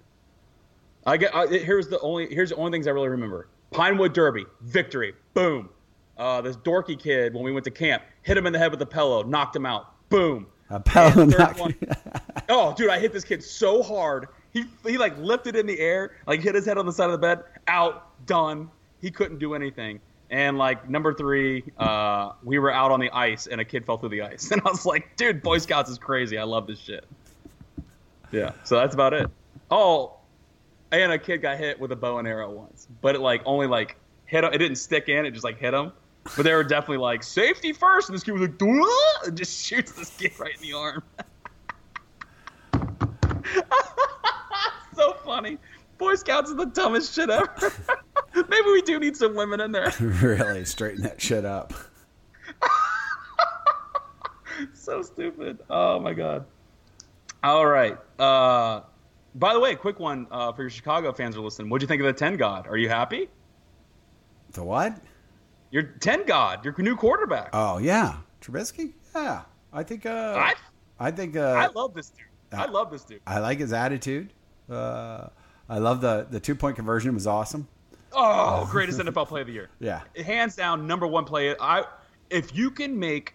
I 1.05 1.17
get. 1.17 1.35
I, 1.35 1.45
here's 1.47 1.89
the 1.89 1.99
only. 1.99 2.33
Here's 2.33 2.51
the 2.51 2.55
only 2.55 2.71
things 2.71 2.87
I 2.87 2.91
really 2.91 3.09
remember. 3.09 3.49
Pinewood 3.71 4.13
Derby 4.13 4.45
victory. 4.61 5.13
Boom. 5.33 5.69
Uh, 6.17 6.41
this 6.41 6.55
dorky 6.57 6.97
kid 6.97 7.33
when 7.33 7.43
we 7.43 7.51
went 7.51 7.63
to 7.65 7.71
camp 7.71 8.03
hit 8.21 8.37
him 8.37 8.45
in 8.45 8.53
the 8.53 8.59
head 8.59 8.71
with 8.71 8.81
a 8.81 8.85
pillow, 8.85 9.23
knocked 9.23 9.55
him 9.55 9.65
out. 9.65 9.93
Boom. 10.09 10.45
a 10.69 10.79
pillow 10.79 11.21
And 11.23 11.31
third 11.31 11.39
knock- 11.39 11.59
one- 11.59 11.75
oh, 12.49 12.73
dude, 12.75 12.89
I 12.89 12.99
hit 12.99 13.11
this 13.13 13.23
kid 13.23 13.43
so 13.43 13.81
hard. 13.83 14.27
He 14.51 14.65
he 14.85 14.97
like 14.99 15.17
lifted 15.17 15.55
in 15.55 15.65
the 15.65 15.79
air, 15.79 16.11
like 16.27 16.41
hit 16.41 16.53
his 16.55 16.65
head 16.65 16.77
on 16.77 16.85
the 16.85 16.93
side 16.93 17.05
of 17.05 17.13
the 17.13 17.17
bed. 17.17 17.39
Out, 17.67 18.25
done. 18.27 18.69
He 19.01 19.09
couldn't 19.09 19.39
do 19.39 19.55
anything. 19.55 19.99
And 20.29 20.57
like 20.57 20.87
number 20.89 21.13
three, 21.13 21.63
uh, 21.77 22.33
we 22.43 22.59
were 22.59 22.71
out 22.71 22.91
on 22.91 22.99
the 22.99 23.09
ice, 23.11 23.47
and 23.47 23.59
a 23.59 23.65
kid 23.65 23.85
fell 23.85 23.97
through 23.97 24.09
the 24.09 24.21
ice, 24.21 24.51
and 24.51 24.61
I 24.65 24.69
was 24.69 24.85
like, 24.85 25.15
dude, 25.17 25.41
Boy 25.41 25.57
Scouts 25.57 25.89
is 25.89 25.97
crazy. 25.97 26.37
I 26.37 26.43
love 26.43 26.67
this 26.67 26.79
shit. 26.79 27.05
Yeah, 28.31 28.51
so 28.63 28.77
that's 28.77 28.93
about 28.93 29.13
it. 29.13 29.29
Oh, 29.69 30.13
and 30.91 31.11
a 31.11 31.17
kid 31.19 31.41
got 31.41 31.57
hit 31.57 31.79
with 31.79 31.91
a 31.91 31.95
bow 31.95 32.19
and 32.19 32.27
arrow 32.27 32.51
once, 32.51 32.87
but 33.01 33.15
it 33.15 33.19
like 33.21 33.41
only 33.45 33.67
like 33.67 33.95
hit 34.25 34.43
him. 34.43 34.53
It 34.53 34.57
didn't 34.59 34.77
stick 34.77 35.09
in. 35.09 35.25
It 35.25 35.31
just 35.31 35.43
like 35.43 35.57
hit 35.59 35.73
him. 35.73 35.91
But 36.23 36.43
they 36.43 36.53
were 36.53 36.63
definitely 36.63 36.97
like 36.97 37.21
safety 37.21 37.73
first, 37.73 38.09
and 38.09 38.15
this 38.15 38.23
kid 38.23 38.31
was 38.31 38.41
like, 38.41 38.57
"Duh," 38.57 39.27
and 39.27 39.37
just 39.37 39.65
shoots 39.65 39.91
this 39.91 40.09
kid 40.11 40.31
right 40.39 40.55
in 40.55 40.61
the 40.61 40.73
arm. 40.73 41.03
so 44.95 45.13
funny. 45.25 45.57
Boy 45.97 46.15
Scouts 46.15 46.51
are 46.51 46.55
the 46.55 46.65
dumbest 46.65 47.13
shit 47.13 47.29
ever. 47.29 47.53
Maybe 48.35 48.65
we 48.65 48.81
do 48.81 48.99
need 48.99 49.15
some 49.15 49.35
women 49.35 49.61
in 49.61 49.71
there. 49.71 49.91
really 49.99 50.65
straighten 50.65 51.03
that 51.03 51.21
shit 51.21 51.45
up. 51.45 51.73
so 54.73 55.01
stupid. 55.01 55.59
Oh 55.69 55.99
my 55.99 56.13
god. 56.13 56.45
All 57.43 57.65
right. 57.65 57.97
Uh, 58.17 58.81
by 59.35 59.53
the 59.53 59.59
way, 59.59 59.75
quick 59.75 59.99
one 59.99 60.27
uh, 60.31 60.51
for 60.53 60.63
your 60.63 60.69
Chicago 60.69 61.11
fans 61.11 61.35
who 61.35 61.41
are 61.41 61.45
listening. 61.45 61.69
What'd 61.69 61.83
you 61.83 61.87
think 61.87 62.01
of 62.01 62.07
the 62.07 62.13
Ten 62.13 62.37
God? 62.37 62.67
Are 62.67 62.77
you 62.77 62.89
happy? 62.89 63.29
The 64.51 64.63
what? 64.63 64.97
Your 65.73 65.81
Ten 65.81 66.23
God, 66.27 66.63
your 66.63 66.75
new 66.77 66.95
quarterback. 66.95 67.49
Oh 67.51 67.79
yeah, 67.79 68.17
Trubisky. 68.41 68.93
Yeah, 69.15 69.41
I 69.73 69.81
think. 69.81 70.05
Uh, 70.05 70.35
I 70.37 70.53
I 70.99 71.09
think. 71.09 71.35
Uh, 71.35 71.41
I 71.41 71.65
love 71.65 71.95
this 71.95 72.11
dude. 72.11 72.27
I 72.51 72.65
love 72.65 72.91
this 72.91 73.03
dude. 73.03 73.21
I 73.25 73.39
like 73.39 73.57
his 73.57 73.73
attitude. 73.73 74.33
Uh, 74.69 75.29
I 75.67 75.79
love 75.79 75.99
the 75.99 76.27
the 76.29 76.39
two 76.39 76.53
point 76.53 76.75
conversion 76.75 77.15
was 77.15 77.25
awesome. 77.25 77.67
Oh, 78.11 78.67
greatest 78.69 78.99
NFL 78.99 79.27
play 79.27 79.41
of 79.41 79.47
the 79.47 79.53
year. 79.53 79.71
Yeah. 79.79 80.01
hands 80.23 80.55
down 80.55 80.85
number 80.85 81.07
one 81.07 81.25
play. 81.25 81.55
I 81.59 81.85
if 82.29 82.55
you 82.55 82.69
can 82.69 82.99
make 82.99 83.33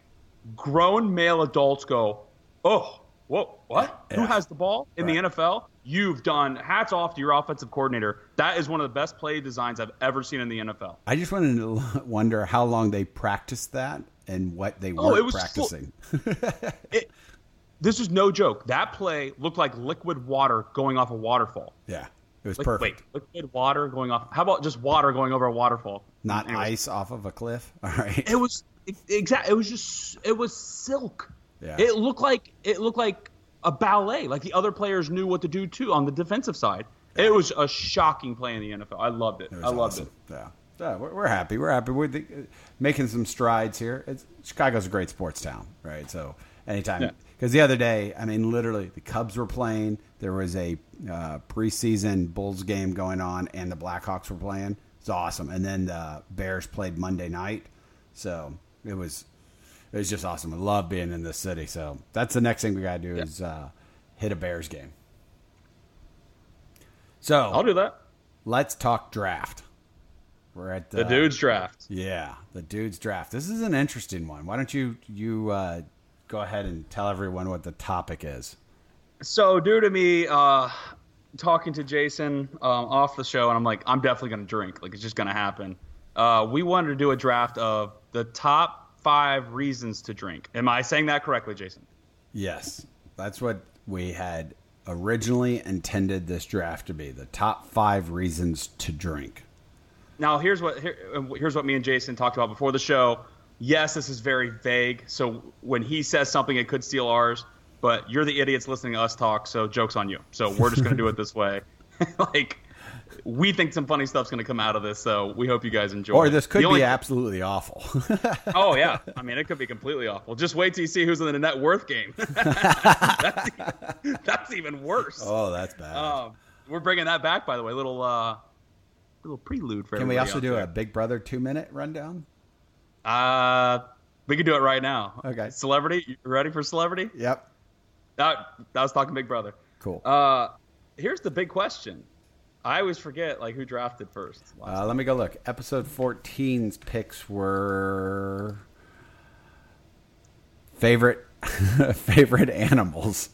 grown 0.54 1.12
male 1.12 1.42
adults 1.42 1.84
go, 1.84 2.20
oh, 2.64 3.00
whoa, 3.26 3.58
what? 3.66 4.06
Who 4.14 4.24
has 4.24 4.46
the 4.46 4.54
ball 4.54 4.86
in 4.96 5.06
the 5.06 5.16
NFL? 5.16 5.64
You've 5.90 6.22
done 6.22 6.56
hats 6.56 6.92
off 6.92 7.14
to 7.14 7.20
your 7.20 7.32
offensive 7.32 7.70
coordinator. 7.70 8.20
That 8.36 8.58
is 8.58 8.68
one 8.68 8.80
of 8.80 8.84
the 8.84 8.92
best 8.94 9.16
play 9.16 9.40
designs 9.40 9.80
I've 9.80 9.90
ever 10.02 10.22
seen 10.22 10.40
in 10.40 10.48
the 10.50 10.58
NFL. 10.58 10.96
I 11.06 11.16
just 11.16 11.32
wanted 11.32 11.56
to 11.56 12.02
wonder 12.04 12.44
how 12.44 12.64
long 12.64 12.90
they 12.90 13.04
practiced 13.04 13.72
that 13.72 14.02
and 14.26 14.54
what 14.54 14.78
they 14.82 14.92
Oh, 14.92 15.06
weren't 15.06 15.18
it 15.18 15.22
was 15.24 15.34
full- 15.54 15.66
practicing. 15.68 15.92
It, 16.92 17.10
this 17.80 18.00
is 18.00 18.10
no 18.10 18.30
joke. 18.30 18.66
That 18.66 18.92
play 18.92 19.32
looked 19.38 19.56
like 19.56 19.74
liquid 19.78 20.26
water 20.26 20.66
going 20.74 20.98
off 20.98 21.10
a 21.10 21.14
waterfall. 21.14 21.72
yeah, 21.86 22.06
it 22.44 22.48
was 22.48 22.58
Like, 22.58 22.64
perfect. 22.66 23.02
Wait, 23.14 23.22
liquid 23.34 23.52
water 23.54 23.88
going 23.88 24.10
off. 24.10 24.28
How 24.30 24.42
about 24.42 24.62
just 24.62 24.78
water 24.80 25.12
going 25.12 25.32
over 25.32 25.46
a 25.46 25.52
waterfall? 25.52 26.04
Not 26.24 26.48
Anyways. 26.48 26.66
ice 26.66 26.88
off 26.88 27.12
of 27.12 27.24
a 27.24 27.32
cliff. 27.32 27.72
All 27.82 27.90
right. 27.92 28.28
It 28.28 28.36
was 28.36 28.62
exact. 29.08 29.48
It 29.48 29.54
was 29.54 29.70
just. 29.70 30.18
It 30.24 30.36
was 30.36 30.54
silk. 30.54 31.32
Yeah. 31.62 31.76
It 31.78 31.94
looked 31.96 32.20
like 32.20 32.52
it 32.64 32.78
looked 32.80 32.98
like 32.98 33.30
a 33.64 33.72
ballet. 33.72 34.28
Like 34.28 34.42
the 34.42 34.52
other 34.52 34.72
players 34.72 35.10
knew 35.10 35.26
what 35.26 35.42
to 35.42 35.48
do 35.48 35.66
too 35.66 35.92
on 35.92 36.04
the 36.04 36.12
defensive 36.12 36.56
side. 36.56 36.86
It 37.16 37.32
was 37.32 37.50
a 37.56 37.66
shocking 37.66 38.36
play 38.36 38.54
in 38.54 38.60
the 38.60 38.70
NFL. 38.86 39.00
I 39.00 39.08
loved 39.08 39.42
it. 39.42 39.50
It 39.52 39.58
I 39.64 39.68
loved 39.68 39.94
awesome. 39.94 40.10
it. 40.28 40.32
Yeah. 40.32 40.48
Yeah, 40.80 40.94
we're, 40.96 41.12
we're 41.12 41.26
happy. 41.26 41.58
We're 41.58 41.72
happy. 41.72 41.90
We're 41.90 42.06
the, 42.06 42.24
making 42.78 43.08
some 43.08 43.26
strides 43.26 43.80
here. 43.80 44.04
It's, 44.06 44.24
Chicago's 44.44 44.86
a 44.86 44.88
great 44.88 45.10
sports 45.10 45.40
town, 45.40 45.66
right? 45.82 46.08
So 46.08 46.36
anytime, 46.68 47.02
Yeah. 47.02 47.10
because 47.36 47.50
the 47.50 47.60
other 47.62 47.76
day, 47.76 48.14
I 48.16 48.24
mean, 48.26 48.52
literally, 48.52 48.92
the 48.94 49.00
Cubs 49.00 49.36
were 49.36 49.46
playing. 49.46 49.98
There 50.20 50.32
was 50.32 50.54
a 50.54 50.78
uh, 51.10 51.40
preseason 51.48 52.32
Bulls 52.32 52.62
game 52.62 52.92
going 52.94 53.20
on, 53.20 53.48
and 53.54 53.72
the 53.72 53.76
Blackhawks 53.76 54.30
were 54.30 54.36
playing. 54.36 54.76
It's 55.00 55.08
awesome. 55.08 55.50
And 55.50 55.64
then 55.64 55.86
the 55.86 56.22
Bears 56.30 56.68
played 56.68 56.96
Monday 56.96 57.28
night, 57.28 57.66
so 58.12 58.56
it 58.84 58.94
was 58.94 59.24
it 59.92 59.96
was 59.98 60.08
just 60.10 60.24
awesome. 60.24 60.52
I 60.54 60.56
love 60.56 60.88
being 60.88 61.12
in 61.12 61.22
this 61.22 61.36
city. 61.38 61.66
So 61.66 61.98
that's 62.12 62.34
the 62.34 62.40
next 62.40 62.62
thing 62.62 62.74
we 62.74 62.82
got 62.82 63.00
to 63.02 63.08
do 63.08 63.14
Yeah. 63.16 63.22
is 63.22 63.40
uh, 63.42 63.70
hit 64.16 64.32
a 64.32 64.36
Bears 64.36 64.68
game. 64.68 64.92
So 67.20 67.36
I'll 67.38 67.62
do 67.64 67.74
that. 67.74 67.98
let's 68.44 68.74
talk 68.74 69.10
draft. 69.12 69.62
We're 70.54 70.70
at 70.72 70.90
The 70.90 71.04
dude's 71.04 71.36
draft. 71.36 71.86
yeah, 71.88 72.34
the 72.52 72.62
dude's 72.62 72.98
draft. 72.98 73.30
This 73.30 73.48
is 73.48 73.60
an 73.62 73.74
interesting 73.74 74.26
one. 74.26 74.44
Why 74.46 74.56
don't 74.56 74.72
you 74.74 74.96
you 75.06 75.50
uh, 75.50 75.82
go 76.26 76.40
ahead 76.40 76.64
and 76.64 76.88
tell 76.90 77.08
everyone 77.08 77.48
what 77.48 77.62
the 77.62 77.72
topic 77.72 78.24
is? 78.24 78.56
So, 79.22 79.60
due 79.60 79.80
to 79.80 79.90
me 79.90 80.26
uh, 80.28 80.68
talking 81.36 81.72
to 81.74 81.84
Jason 81.84 82.48
um, 82.62 82.86
off 82.86 83.16
the 83.16 83.24
show, 83.24 83.48
and 83.48 83.56
I'm 83.56 83.64
like, 83.64 83.82
I'm 83.86 84.00
definitely 84.00 84.30
going 84.30 84.40
to 84.40 84.46
drink. 84.46 84.82
Like, 84.82 84.94
it's 84.94 85.02
just 85.02 85.16
going 85.16 85.26
to 85.26 85.32
happen. 85.32 85.76
Uh, 86.16 86.46
we 86.50 86.62
wanted 86.62 86.88
to 86.88 86.96
do 86.96 87.10
a 87.12 87.16
draft 87.16 87.58
of 87.58 87.92
the 88.12 88.24
top 88.24 88.87
five 89.08 89.54
reasons 89.54 90.02
to 90.02 90.12
drink. 90.12 90.50
Am 90.54 90.68
I 90.68 90.82
saying 90.82 91.06
that 91.06 91.24
correctly, 91.24 91.54
Jason? 91.54 91.80
Yes, 92.34 92.86
that's 93.16 93.40
what 93.40 93.64
we 93.86 94.12
had 94.12 94.54
originally 94.86 95.62
intended 95.64 96.26
this 96.26 96.44
draft 96.44 96.88
to 96.88 96.92
be. 96.92 97.10
The 97.10 97.24
top 97.24 97.70
five 97.70 98.10
reasons 98.10 98.66
to 98.66 98.92
drink. 98.92 99.44
Now, 100.18 100.36
here's 100.36 100.60
what 100.60 100.80
here, 100.80 100.94
here's 101.38 101.56
what 101.56 101.64
me 101.64 101.74
and 101.74 101.82
Jason 101.82 102.16
talked 102.16 102.36
about 102.36 102.50
before 102.50 102.70
the 102.70 102.78
show. 102.78 103.20
Yes, 103.58 103.94
this 103.94 104.10
is 104.10 104.20
very 104.20 104.50
vague. 104.50 105.04
So 105.06 105.42
when 105.62 105.80
he 105.80 106.02
says 106.02 106.30
something, 106.30 106.58
it 106.58 106.68
could 106.68 106.84
steal 106.84 107.08
ours. 107.08 107.46
But 107.80 108.10
you're 108.10 108.26
the 108.26 108.38
idiots 108.38 108.68
listening 108.68 108.92
to 108.92 109.00
us 109.00 109.16
talk, 109.16 109.46
so 109.46 109.66
jokes 109.66 109.96
on 109.96 110.10
you. 110.10 110.18
So 110.32 110.50
we're 110.50 110.68
just 110.68 110.82
going 110.82 110.94
to 110.94 111.02
do 111.02 111.08
it 111.08 111.16
this 111.16 111.34
way. 111.34 111.62
like 112.34 112.58
we 113.24 113.52
think 113.52 113.72
some 113.72 113.86
funny 113.86 114.06
stuff's 114.06 114.30
going 114.30 114.38
to 114.38 114.44
come 114.44 114.60
out 114.60 114.76
of 114.76 114.82
this, 114.82 114.98
so 114.98 115.32
we 115.36 115.46
hope 115.46 115.64
you 115.64 115.70
guys 115.70 115.92
enjoy. 115.92 116.14
Or 116.14 116.28
this 116.30 116.46
could 116.46 116.62
The 116.62 116.66
only- 116.66 116.80
be 116.80 116.84
absolutely 116.84 117.42
awful. 117.42 117.82
Oh 118.54 118.74
yeah, 118.76 118.98
I 119.16 119.22
mean 119.22 119.38
it 119.38 119.44
could 119.46 119.58
be 119.58 119.66
completely 119.66 120.06
awful. 120.08 120.34
Just 120.34 120.54
wait 120.54 120.74
till 120.74 120.82
you 120.82 120.86
see 120.88 121.04
who's 121.04 121.20
in 121.20 121.26
the 121.26 121.38
net 121.38 121.58
worth 121.58 121.86
game. 121.86 122.14
that's, 122.16 123.48
even, 124.04 124.18
that's 124.24 124.52
even 124.52 124.82
worse. 124.82 125.22
oh, 125.24 125.50
that's 125.50 125.74
bad. 125.74 125.94
Um, 125.96 126.32
we're 126.68 126.80
bringing 126.80 127.04
that 127.04 127.22
back, 127.22 127.46
by 127.46 127.56
the 127.56 127.62
way. 127.62 127.72
Little 127.72 128.02
uh, 128.02 128.36
little 129.22 129.38
prelude 129.38 129.86
for. 129.88 129.98
Can 129.98 130.08
we 130.08 130.18
also 130.18 130.40
do 130.40 130.50
there. 130.54 130.64
a 130.64 130.66
Big 130.66 130.92
Brother 130.92 131.18
two 131.18 131.40
minute 131.40 131.68
rundown? 131.72 132.26
Uh, 133.04 133.80
we 134.26 134.36
could 134.36 134.46
do 134.46 134.54
it 134.54 134.60
right 134.60 134.82
now. 134.82 135.20
Okay. 135.24 135.50
Celebrity, 135.50 136.04
you 136.06 136.16
ready 136.24 136.50
for 136.50 136.62
celebrity? 136.62 137.10
Yep. 137.16 137.50
That 138.16 138.36
that 138.72 138.82
was 138.82 138.92
talking 138.92 139.14
Big 139.14 139.28
Brother. 139.28 139.54
Cool. 139.78 140.02
Uh, 140.04 140.48
here's 140.96 141.20
the 141.20 141.30
big 141.30 141.48
question. 141.48 142.02
I 142.68 142.80
always 142.80 142.98
forget 142.98 143.40
like 143.40 143.54
who 143.54 143.64
drafted 143.64 144.10
first. 144.10 144.42
Uh, 144.64 144.84
let 144.86 144.94
me 144.94 145.02
go 145.04 145.14
look. 145.14 145.36
Episode 145.46 145.86
14's 145.86 146.76
picks 146.76 147.28
were 147.28 148.58
favorite 150.74 151.24
favorite 151.94 152.50
animals. 152.50 153.30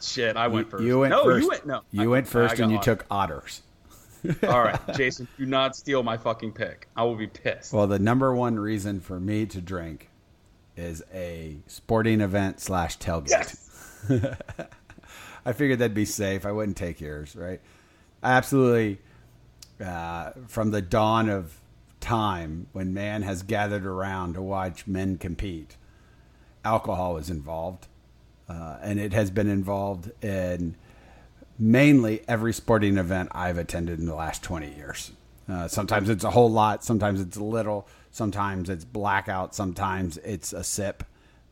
Shit, 0.00 0.36
I 0.36 0.48
went 0.48 0.66
You- 0.66 0.70
first. 0.70 0.84
You 0.84 0.98
went 1.00 1.10
no, 1.10 1.24
first. 1.24 1.42
you 1.42 1.48
went. 1.48 1.66
No, 1.66 1.80
You 1.90 2.02
I- 2.04 2.06
went 2.06 2.26
first, 2.28 2.58
and 2.58 2.70
you 2.70 2.78
off. 2.78 2.84
took 2.84 3.06
otters. 3.10 3.62
All 4.42 4.62
right, 4.62 4.80
Jason, 4.94 5.28
do 5.36 5.44
not 5.44 5.76
steal 5.76 6.02
my 6.02 6.16
fucking 6.16 6.52
pick. 6.52 6.88
I 6.96 7.02
will 7.04 7.16
be 7.16 7.26
pissed. 7.26 7.72
Well, 7.74 7.86
the 7.86 7.98
number 7.98 8.34
one 8.34 8.58
reason 8.58 9.00
for 9.00 9.20
me 9.20 9.44
to 9.46 9.60
drink 9.60 10.08
is 10.76 11.02
a 11.12 11.58
sporting 11.66 12.22
event 12.22 12.60
slash 12.60 12.98
tailgate. 12.98 13.28
yes. 14.08 14.40
I 15.46 15.52
figured 15.52 15.80
that'd 15.80 15.92
be 15.94 16.06
safe. 16.06 16.46
I 16.46 16.52
wouldn't 16.52 16.78
take 16.78 17.02
yours, 17.02 17.36
right? 17.36 17.60
Absolutely, 18.24 18.98
uh, 19.84 20.30
from 20.48 20.70
the 20.70 20.80
dawn 20.80 21.28
of 21.28 21.60
time 22.00 22.66
when 22.72 22.94
man 22.94 23.22
has 23.22 23.42
gathered 23.42 23.84
around 23.84 24.34
to 24.34 24.42
watch 24.42 24.86
men 24.86 25.18
compete, 25.18 25.76
alcohol 26.64 27.18
is 27.18 27.28
involved. 27.28 27.86
Uh, 28.48 28.78
and 28.82 28.98
it 28.98 29.12
has 29.12 29.30
been 29.30 29.48
involved 29.48 30.10
in 30.22 30.76
mainly 31.58 32.22
every 32.28 32.52
sporting 32.52 32.98
event 32.98 33.30
I've 33.32 33.58
attended 33.58 33.98
in 33.98 34.06
the 34.06 34.14
last 34.14 34.42
20 34.42 34.74
years. 34.74 35.12
Uh, 35.48 35.68
sometimes 35.68 36.08
it's 36.08 36.24
a 36.24 36.30
whole 36.30 36.50
lot, 36.50 36.84
sometimes 36.84 37.20
it's 37.20 37.36
a 37.36 37.44
little, 37.44 37.86
sometimes 38.10 38.70
it's 38.70 38.84
blackout, 38.84 39.54
sometimes 39.54 40.16
it's 40.18 40.52
a 40.52 40.64
sip. 40.64 41.04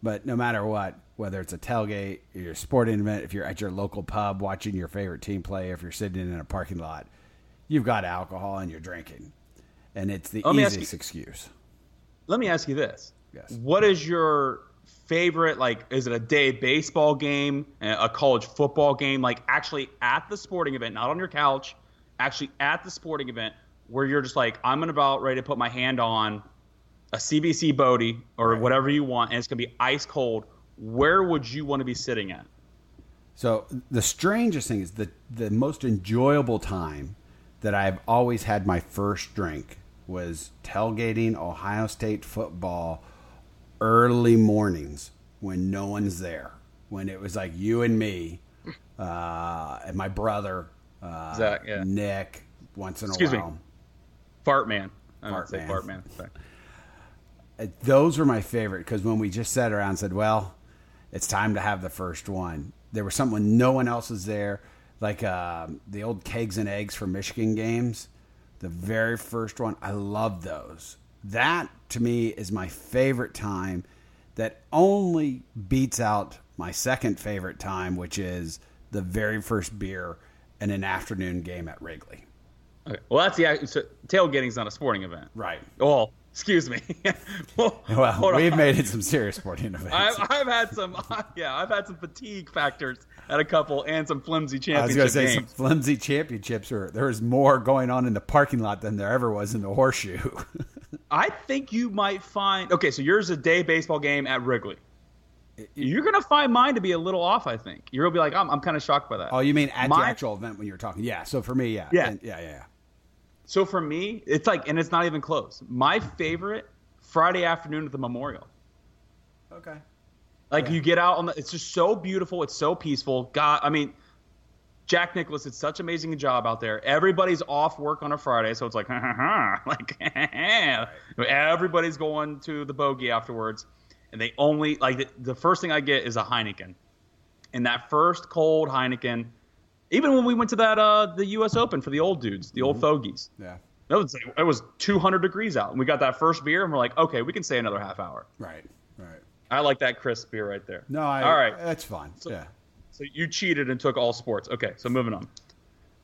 But 0.02 0.26
no 0.26 0.36
matter 0.36 0.64
what, 0.66 0.98
whether 1.16 1.40
it's 1.40 1.52
a 1.52 1.58
tailgate, 1.58 2.20
your 2.34 2.54
sporting 2.54 2.98
event, 2.98 3.24
if 3.24 3.32
you're 3.32 3.44
at 3.44 3.60
your 3.60 3.70
local 3.70 4.02
pub 4.02 4.42
watching 4.42 4.74
your 4.74 4.88
favorite 4.88 5.22
team 5.22 5.42
play, 5.42 5.70
if 5.70 5.82
you're 5.82 5.92
sitting 5.92 6.20
in 6.20 6.40
a 6.40 6.44
parking 6.44 6.78
lot, 6.78 7.06
you've 7.68 7.84
got 7.84 8.04
alcohol 8.04 8.58
and 8.58 8.70
you're 8.70 8.80
drinking. 8.80 9.32
And 9.94 10.10
it's 10.10 10.30
the 10.30 10.42
Let 10.44 10.56
easiest 10.56 10.92
you- 10.92 10.96
excuse. 10.96 11.48
Let 12.26 12.40
me 12.40 12.48
ask 12.48 12.68
you 12.68 12.74
this. 12.74 13.12
Yes. 13.32 13.52
What 13.52 13.84
is 13.84 14.06
your 14.06 14.60
favorite? 15.06 15.58
Like, 15.58 15.84
is 15.90 16.06
it 16.06 16.12
a 16.12 16.18
day 16.18 16.50
baseball 16.50 17.14
game, 17.14 17.66
a 17.80 18.08
college 18.08 18.46
football 18.46 18.94
game? 18.94 19.20
Like, 19.20 19.42
actually 19.48 19.88
at 20.00 20.26
the 20.28 20.36
sporting 20.36 20.74
event, 20.74 20.94
not 20.94 21.10
on 21.10 21.18
your 21.18 21.28
couch, 21.28 21.76
actually 22.18 22.50
at 22.60 22.82
the 22.84 22.90
sporting 22.90 23.28
event, 23.28 23.54
where 23.88 24.06
you're 24.06 24.22
just 24.22 24.36
like, 24.36 24.58
I'm 24.64 24.82
about 24.82 25.22
ready 25.22 25.40
to 25.40 25.42
put 25.44 25.58
my 25.58 25.68
hand 25.68 26.00
on 26.00 26.42
a 27.12 27.18
CBC 27.18 27.76
Bodhi 27.76 28.18
or 28.38 28.56
whatever 28.56 28.88
you 28.88 29.04
want, 29.04 29.30
and 29.30 29.38
it's 29.38 29.46
gonna 29.46 29.58
be 29.58 29.74
ice 29.78 30.06
cold. 30.06 30.44
Where 30.78 31.22
would 31.22 31.50
you 31.50 31.64
want 31.64 31.80
to 31.80 31.84
be 31.84 31.94
sitting 31.94 32.32
at? 32.32 32.46
So 33.34 33.66
the 33.90 34.02
strangest 34.02 34.68
thing 34.68 34.80
is 34.80 34.92
the 34.92 35.10
the 35.30 35.50
most 35.50 35.84
enjoyable 35.84 36.58
time 36.58 37.16
that 37.60 37.74
I've 37.74 37.98
always 38.08 38.44
had 38.44 38.66
my 38.66 38.80
first 38.80 39.34
drink 39.34 39.78
was 40.06 40.50
tailgating 40.64 41.36
Ohio 41.36 41.86
State 41.86 42.24
football 42.24 43.02
early 43.80 44.36
mornings 44.36 45.10
when 45.40 45.70
no 45.70 45.86
one's 45.86 46.18
there. 46.18 46.52
When 46.88 47.08
it 47.08 47.20
was 47.20 47.36
like 47.36 47.52
you 47.56 47.82
and 47.82 47.98
me, 47.98 48.40
uh, 48.98 49.78
and 49.86 49.96
my 49.96 50.08
brother, 50.08 50.66
uh, 51.02 51.34
Zach, 51.34 51.62
yeah. 51.66 51.82
Nick, 51.86 52.42
once 52.76 53.02
in 53.02 53.08
Excuse 53.08 53.30
a 53.32 53.36
me. 53.36 53.38
while. 53.38 53.58
Fart 54.44 54.68
man. 54.68 54.90
I 55.22 55.30
Fart 55.30 55.52
man. 55.52 55.68
fart 55.68 55.86
man. 55.86 56.02
Uh, 57.58 57.66
those 57.82 58.18
were 58.18 58.24
my 58.24 58.40
favorite 58.40 58.80
because 58.80 59.02
when 59.02 59.18
we 59.18 59.30
just 59.30 59.52
sat 59.52 59.72
around 59.72 59.90
and 59.90 59.98
said, 59.98 60.12
"Well, 60.12 60.54
it's 61.12 61.26
time 61.26 61.54
to 61.54 61.60
have 61.60 61.82
the 61.82 61.90
first 61.90 62.28
one," 62.28 62.72
there 62.92 63.04
was 63.04 63.14
something 63.14 63.32
when 63.32 63.56
no 63.56 63.72
one 63.72 63.88
else 63.88 64.10
was 64.10 64.26
there, 64.26 64.60
like 65.00 65.22
um, 65.22 65.80
the 65.86 66.02
old 66.02 66.24
kegs 66.24 66.58
and 66.58 66.68
eggs 66.68 66.94
for 66.94 67.06
Michigan 67.06 67.54
games. 67.54 68.08
The 68.60 68.68
very 68.68 69.16
first 69.16 69.58
one, 69.58 69.76
I 69.82 69.90
love 69.90 70.44
those. 70.44 70.96
That 71.24 71.68
to 71.90 72.02
me 72.02 72.28
is 72.28 72.52
my 72.52 72.68
favorite 72.68 73.34
time. 73.34 73.84
That 74.36 74.62
only 74.72 75.42
beats 75.68 76.00
out 76.00 76.38
my 76.56 76.70
second 76.70 77.20
favorite 77.20 77.58
time, 77.58 77.96
which 77.96 78.18
is 78.18 78.60
the 78.90 79.02
very 79.02 79.42
first 79.42 79.78
beer 79.78 80.16
in 80.60 80.70
an 80.70 80.84
afternoon 80.84 81.42
game 81.42 81.68
at 81.68 81.80
Wrigley. 81.82 82.24
Okay. 82.86 82.98
Well, 83.08 83.24
that's 83.24 83.36
the 83.36 83.66
so 83.66 83.82
tailgating's 84.06 84.56
not 84.56 84.66
a 84.66 84.70
sporting 84.70 85.02
event. 85.02 85.28
Right. 85.34 85.60
Well, 85.78 86.12
excuse 86.32 86.68
me. 86.68 86.80
well, 87.56 87.82
oh, 87.90 87.96
Well, 88.20 88.34
we've 88.34 88.56
made 88.56 88.78
it 88.78 88.88
some 88.88 89.02
serious 89.02 89.36
sporting 89.36 89.74
events. 89.74 89.90
I've, 89.92 90.16
I've 90.30 90.46
had 90.46 90.74
some, 90.74 90.96
yeah, 91.36 91.54
I've 91.54 91.68
had 91.68 91.86
some 91.86 91.96
fatigue 91.96 92.50
factors 92.50 92.98
at 93.28 93.38
a 93.38 93.44
couple 93.44 93.84
and 93.84 94.08
some 94.08 94.20
flimsy 94.20 94.58
championships. 94.58 94.98
I 94.98 95.04
was 95.04 95.14
going 95.14 95.26
to 95.26 95.30
say 95.30 95.34
some 95.36 95.46
flimsy 95.46 95.96
championships. 95.96 96.72
Or 96.72 96.90
there 96.90 97.06
was 97.06 97.20
more 97.20 97.58
going 97.58 97.90
on 97.90 98.06
in 98.06 98.14
the 98.14 98.20
parking 98.20 98.60
lot 98.60 98.80
than 98.80 98.96
there 98.96 99.12
ever 99.12 99.30
was 99.30 99.54
in 99.54 99.60
the 99.60 99.72
horseshoe. 99.72 100.18
I 101.10 101.28
think 101.28 101.70
you 101.72 101.90
might 101.90 102.22
find. 102.22 102.72
Okay, 102.72 102.90
so 102.90 103.02
yours 103.02 103.26
is 103.28 103.36
a 103.38 103.40
day 103.40 103.62
baseball 103.62 103.98
game 103.98 104.26
at 104.26 104.42
Wrigley. 104.42 104.76
You're 105.74 106.02
gonna 106.02 106.22
find 106.22 106.50
mine 106.50 106.74
to 106.76 106.80
be 106.80 106.92
a 106.92 106.98
little 106.98 107.20
off. 107.20 107.46
I 107.46 107.58
think 107.58 107.88
you're 107.92 108.06
gonna 108.06 108.14
be 108.14 108.18
like, 108.18 108.34
I'm, 108.34 108.50
I'm 108.50 108.60
kind 108.60 108.74
of 108.76 108.82
shocked 108.82 109.10
by 109.10 109.18
that. 109.18 109.28
oh, 109.32 109.40
you 109.40 109.52
mean 109.52 109.68
at 109.74 109.90
the 109.90 109.96
actual 109.96 110.34
event 110.34 110.58
when 110.58 110.66
you're 110.66 110.78
talking? 110.78 111.04
Yeah. 111.04 111.24
So 111.24 111.42
for 111.42 111.54
me, 111.54 111.74
yeah, 111.74 111.90
Yeah. 111.92 112.08
And- 112.08 112.20
yeah, 112.22 112.40
yeah, 112.40 112.46
yeah. 112.48 112.64
So 113.52 113.66
for 113.66 113.82
me, 113.82 114.22
it's 114.26 114.46
like, 114.46 114.66
and 114.66 114.78
it's 114.78 114.90
not 114.90 115.04
even 115.04 115.20
close. 115.20 115.62
My 115.68 116.00
favorite 116.00 116.66
Friday 117.02 117.44
afternoon 117.44 117.84
at 117.84 117.92
the 117.92 117.98
Memorial. 117.98 118.46
Okay. 119.52 119.76
Like 120.50 120.70
you 120.70 120.80
get 120.80 120.96
out 120.96 121.18
on 121.18 121.26
the, 121.26 121.34
it's 121.36 121.50
just 121.50 121.74
so 121.74 121.94
beautiful. 121.94 122.42
It's 122.44 122.54
so 122.54 122.74
peaceful. 122.74 123.24
God, 123.34 123.60
I 123.62 123.68
mean, 123.68 123.92
Jack 124.86 125.14
Nicklaus 125.14 125.42
did 125.42 125.52
such 125.52 125.80
an 125.80 125.84
amazing 125.84 126.16
job 126.16 126.46
out 126.46 126.62
there. 126.62 126.82
Everybody's 126.82 127.42
off 127.46 127.78
work 127.78 128.02
on 128.02 128.12
a 128.12 128.16
Friday, 128.16 128.54
so 128.54 128.64
it's 128.64 128.74
like, 128.74 128.88
like 129.66 129.98
everybody's 131.28 131.98
going 131.98 132.40
to 132.40 132.64
the 132.64 132.72
bogey 132.72 133.10
afterwards, 133.10 133.66
and 134.12 134.18
they 134.18 134.32
only 134.38 134.76
like 134.76 134.96
the, 134.96 135.08
the 135.18 135.34
first 135.34 135.60
thing 135.60 135.70
I 135.70 135.80
get 135.80 136.04
is 136.04 136.16
a 136.16 136.22
Heineken, 136.22 136.74
and 137.52 137.66
that 137.66 137.90
first 137.90 138.30
cold 138.30 138.70
Heineken. 138.70 139.26
Even 139.92 140.14
when 140.16 140.24
we 140.24 140.34
went 140.34 140.50
to 140.50 140.56
that 140.56 140.78
uh 140.78 141.06
the 141.14 141.26
U.S. 141.38 141.54
Open 141.54 141.80
for 141.80 141.90
the 141.90 142.00
old 142.00 142.20
dudes, 142.20 142.50
the 142.50 142.62
old 142.62 142.80
fogies, 142.80 143.30
Yeah. 143.38 143.58
it 143.90 143.94
was 143.94 144.16
it 144.36 144.42
was 144.42 144.62
200 144.78 145.20
degrees 145.20 145.56
out, 145.56 145.70
and 145.70 145.78
we 145.78 145.84
got 145.84 146.00
that 146.00 146.18
first 146.18 146.44
beer, 146.44 146.64
and 146.64 146.72
we're 146.72 146.78
like, 146.78 146.96
okay, 146.98 147.22
we 147.22 147.32
can 147.32 147.42
stay 147.44 147.58
another 147.58 147.78
half 147.78 148.00
hour. 148.00 148.26
Right. 148.38 148.64
Right. 148.98 149.20
I 149.50 149.60
like 149.60 149.78
that 149.78 150.00
crisp 150.00 150.30
beer 150.32 150.48
right 150.48 150.66
there. 150.66 150.84
No, 150.88 151.02
I, 151.02 151.22
all 151.22 151.34
right. 151.36 151.56
That's 151.58 151.84
fine. 151.84 152.10
yeah. 152.26 152.44
So 152.90 153.04
you 153.12 153.26
cheated 153.28 153.70
and 153.70 153.78
took 153.78 153.96
all 153.96 154.12
sports. 154.12 154.48
Okay, 154.48 154.72
so 154.76 154.88
moving 154.88 155.14
on. 155.14 155.28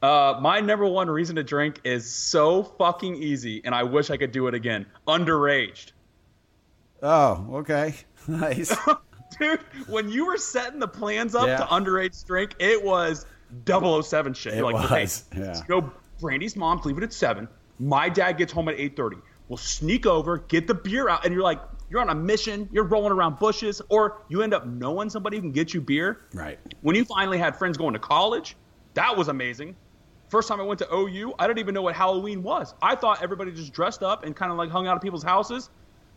Uh, 0.00 0.38
my 0.40 0.60
number 0.60 0.86
one 0.86 1.08
reason 1.10 1.34
to 1.36 1.42
drink 1.42 1.80
is 1.82 2.08
so 2.08 2.62
fucking 2.62 3.16
easy, 3.16 3.60
and 3.64 3.74
I 3.74 3.82
wish 3.82 4.10
I 4.10 4.16
could 4.16 4.32
do 4.32 4.46
it 4.46 4.54
again. 4.54 4.86
Underaged. 5.06 5.92
Oh, 7.02 7.46
okay. 7.54 7.94
Nice. 8.28 8.76
Dude, 9.40 9.60
when 9.88 10.10
you 10.10 10.26
were 10.26 10.36
setting 10.36 10.78
the 10.80 10.88
plans 10.88 11.34
up 11.34 11.46
Yeah. 11.46 11.56
to 11.58 11.64
underage 11.64 12.26
drink, 12.26 12.54
it 12.58 12.82
was 12.84 13.24
007 13.66 14.34
shit. 14.34 14.54
It 14.54 14.56
You're 14.56 14.72
like, 14.72 14.90
was, 14.90 15.24
okay, 15.32 15.40
yeah. 15.40 15.60
go. 15.66 15.92
Brandy's 16.20 16.56
mom's 16.56 16.84
leave 16.84 16.98
it 16.98 17.04
at 17.04 17.12
seven. 17.12 17.48
My 17.78 18.08
dad 18.08 18.32
gets 18.38 18.52
home 18.52 18.68
at 18.68 18.76
8:30. 18.76 19.20
We'll 19.48 19.56
sneak 19.56 20.04
over, 20.04 20.38
get 20.38 20.66
the 20.66 20.74
beer 20.74 21.08
out, 21.08 21.24
and 21.24 21.32
you're 21.32 21.42
like, 21.42 21.60
you're 21.90 22.00
on 22.00 22.10
a 22.10 22.14
mission. 22.14 22.68
You're 22.72 22.84
rolling 22.84 23.12
around 23.12 23.38
bushes, 23.38 23.80
or 23.88 24.22
you 24.28 24.42
end 24.42 24.52
up 24.52 24.66
knowing 24.66 25.08
somebody 25.08 25.36
who 25.36 25.42
can 25.42 25.52
get 25.52 25.72
you 25.72 25.80
beer. 25.80 26.20
right. 26.34 26.58
When 26.82 26.94
you 26.96 27.04
finally 27.04 27.38
had 27.38 27.56
friends 27.56 27.78
going 27.78 27.94
to 27.94 27.98
college, 27.98 28.56
that 28.94 29.16
was 29.16 29.28
amazing. 29.28 29.74
First 30.28 30.48
time 30.48 30.60
I 30.60 30.64
went 30.64 30.78
to 30.80 30.94
OU, 30.94 31.34
I 31.38 31.46
didn't 31.46 31.60
even 31.60 31.72
know 31.74 31.80
what 31.80 31.94
Halloween 31.94 32.42
was. 32.42 32.74
I 32.82 32.94
thought 32.94 33.22
everybody 33.22 33.52
just 33.52 33.72
dressed 33.72 34.02
up 34.02 34.24
and 34.24 34.36
kind 34.36 34.52
of 34.52 34.58
like 34.58 34.68
hung 34.70 34.86
out 34.86 34.96
at 34.96 35.02
people's 35.02 35.22
houses. 35.22 35.70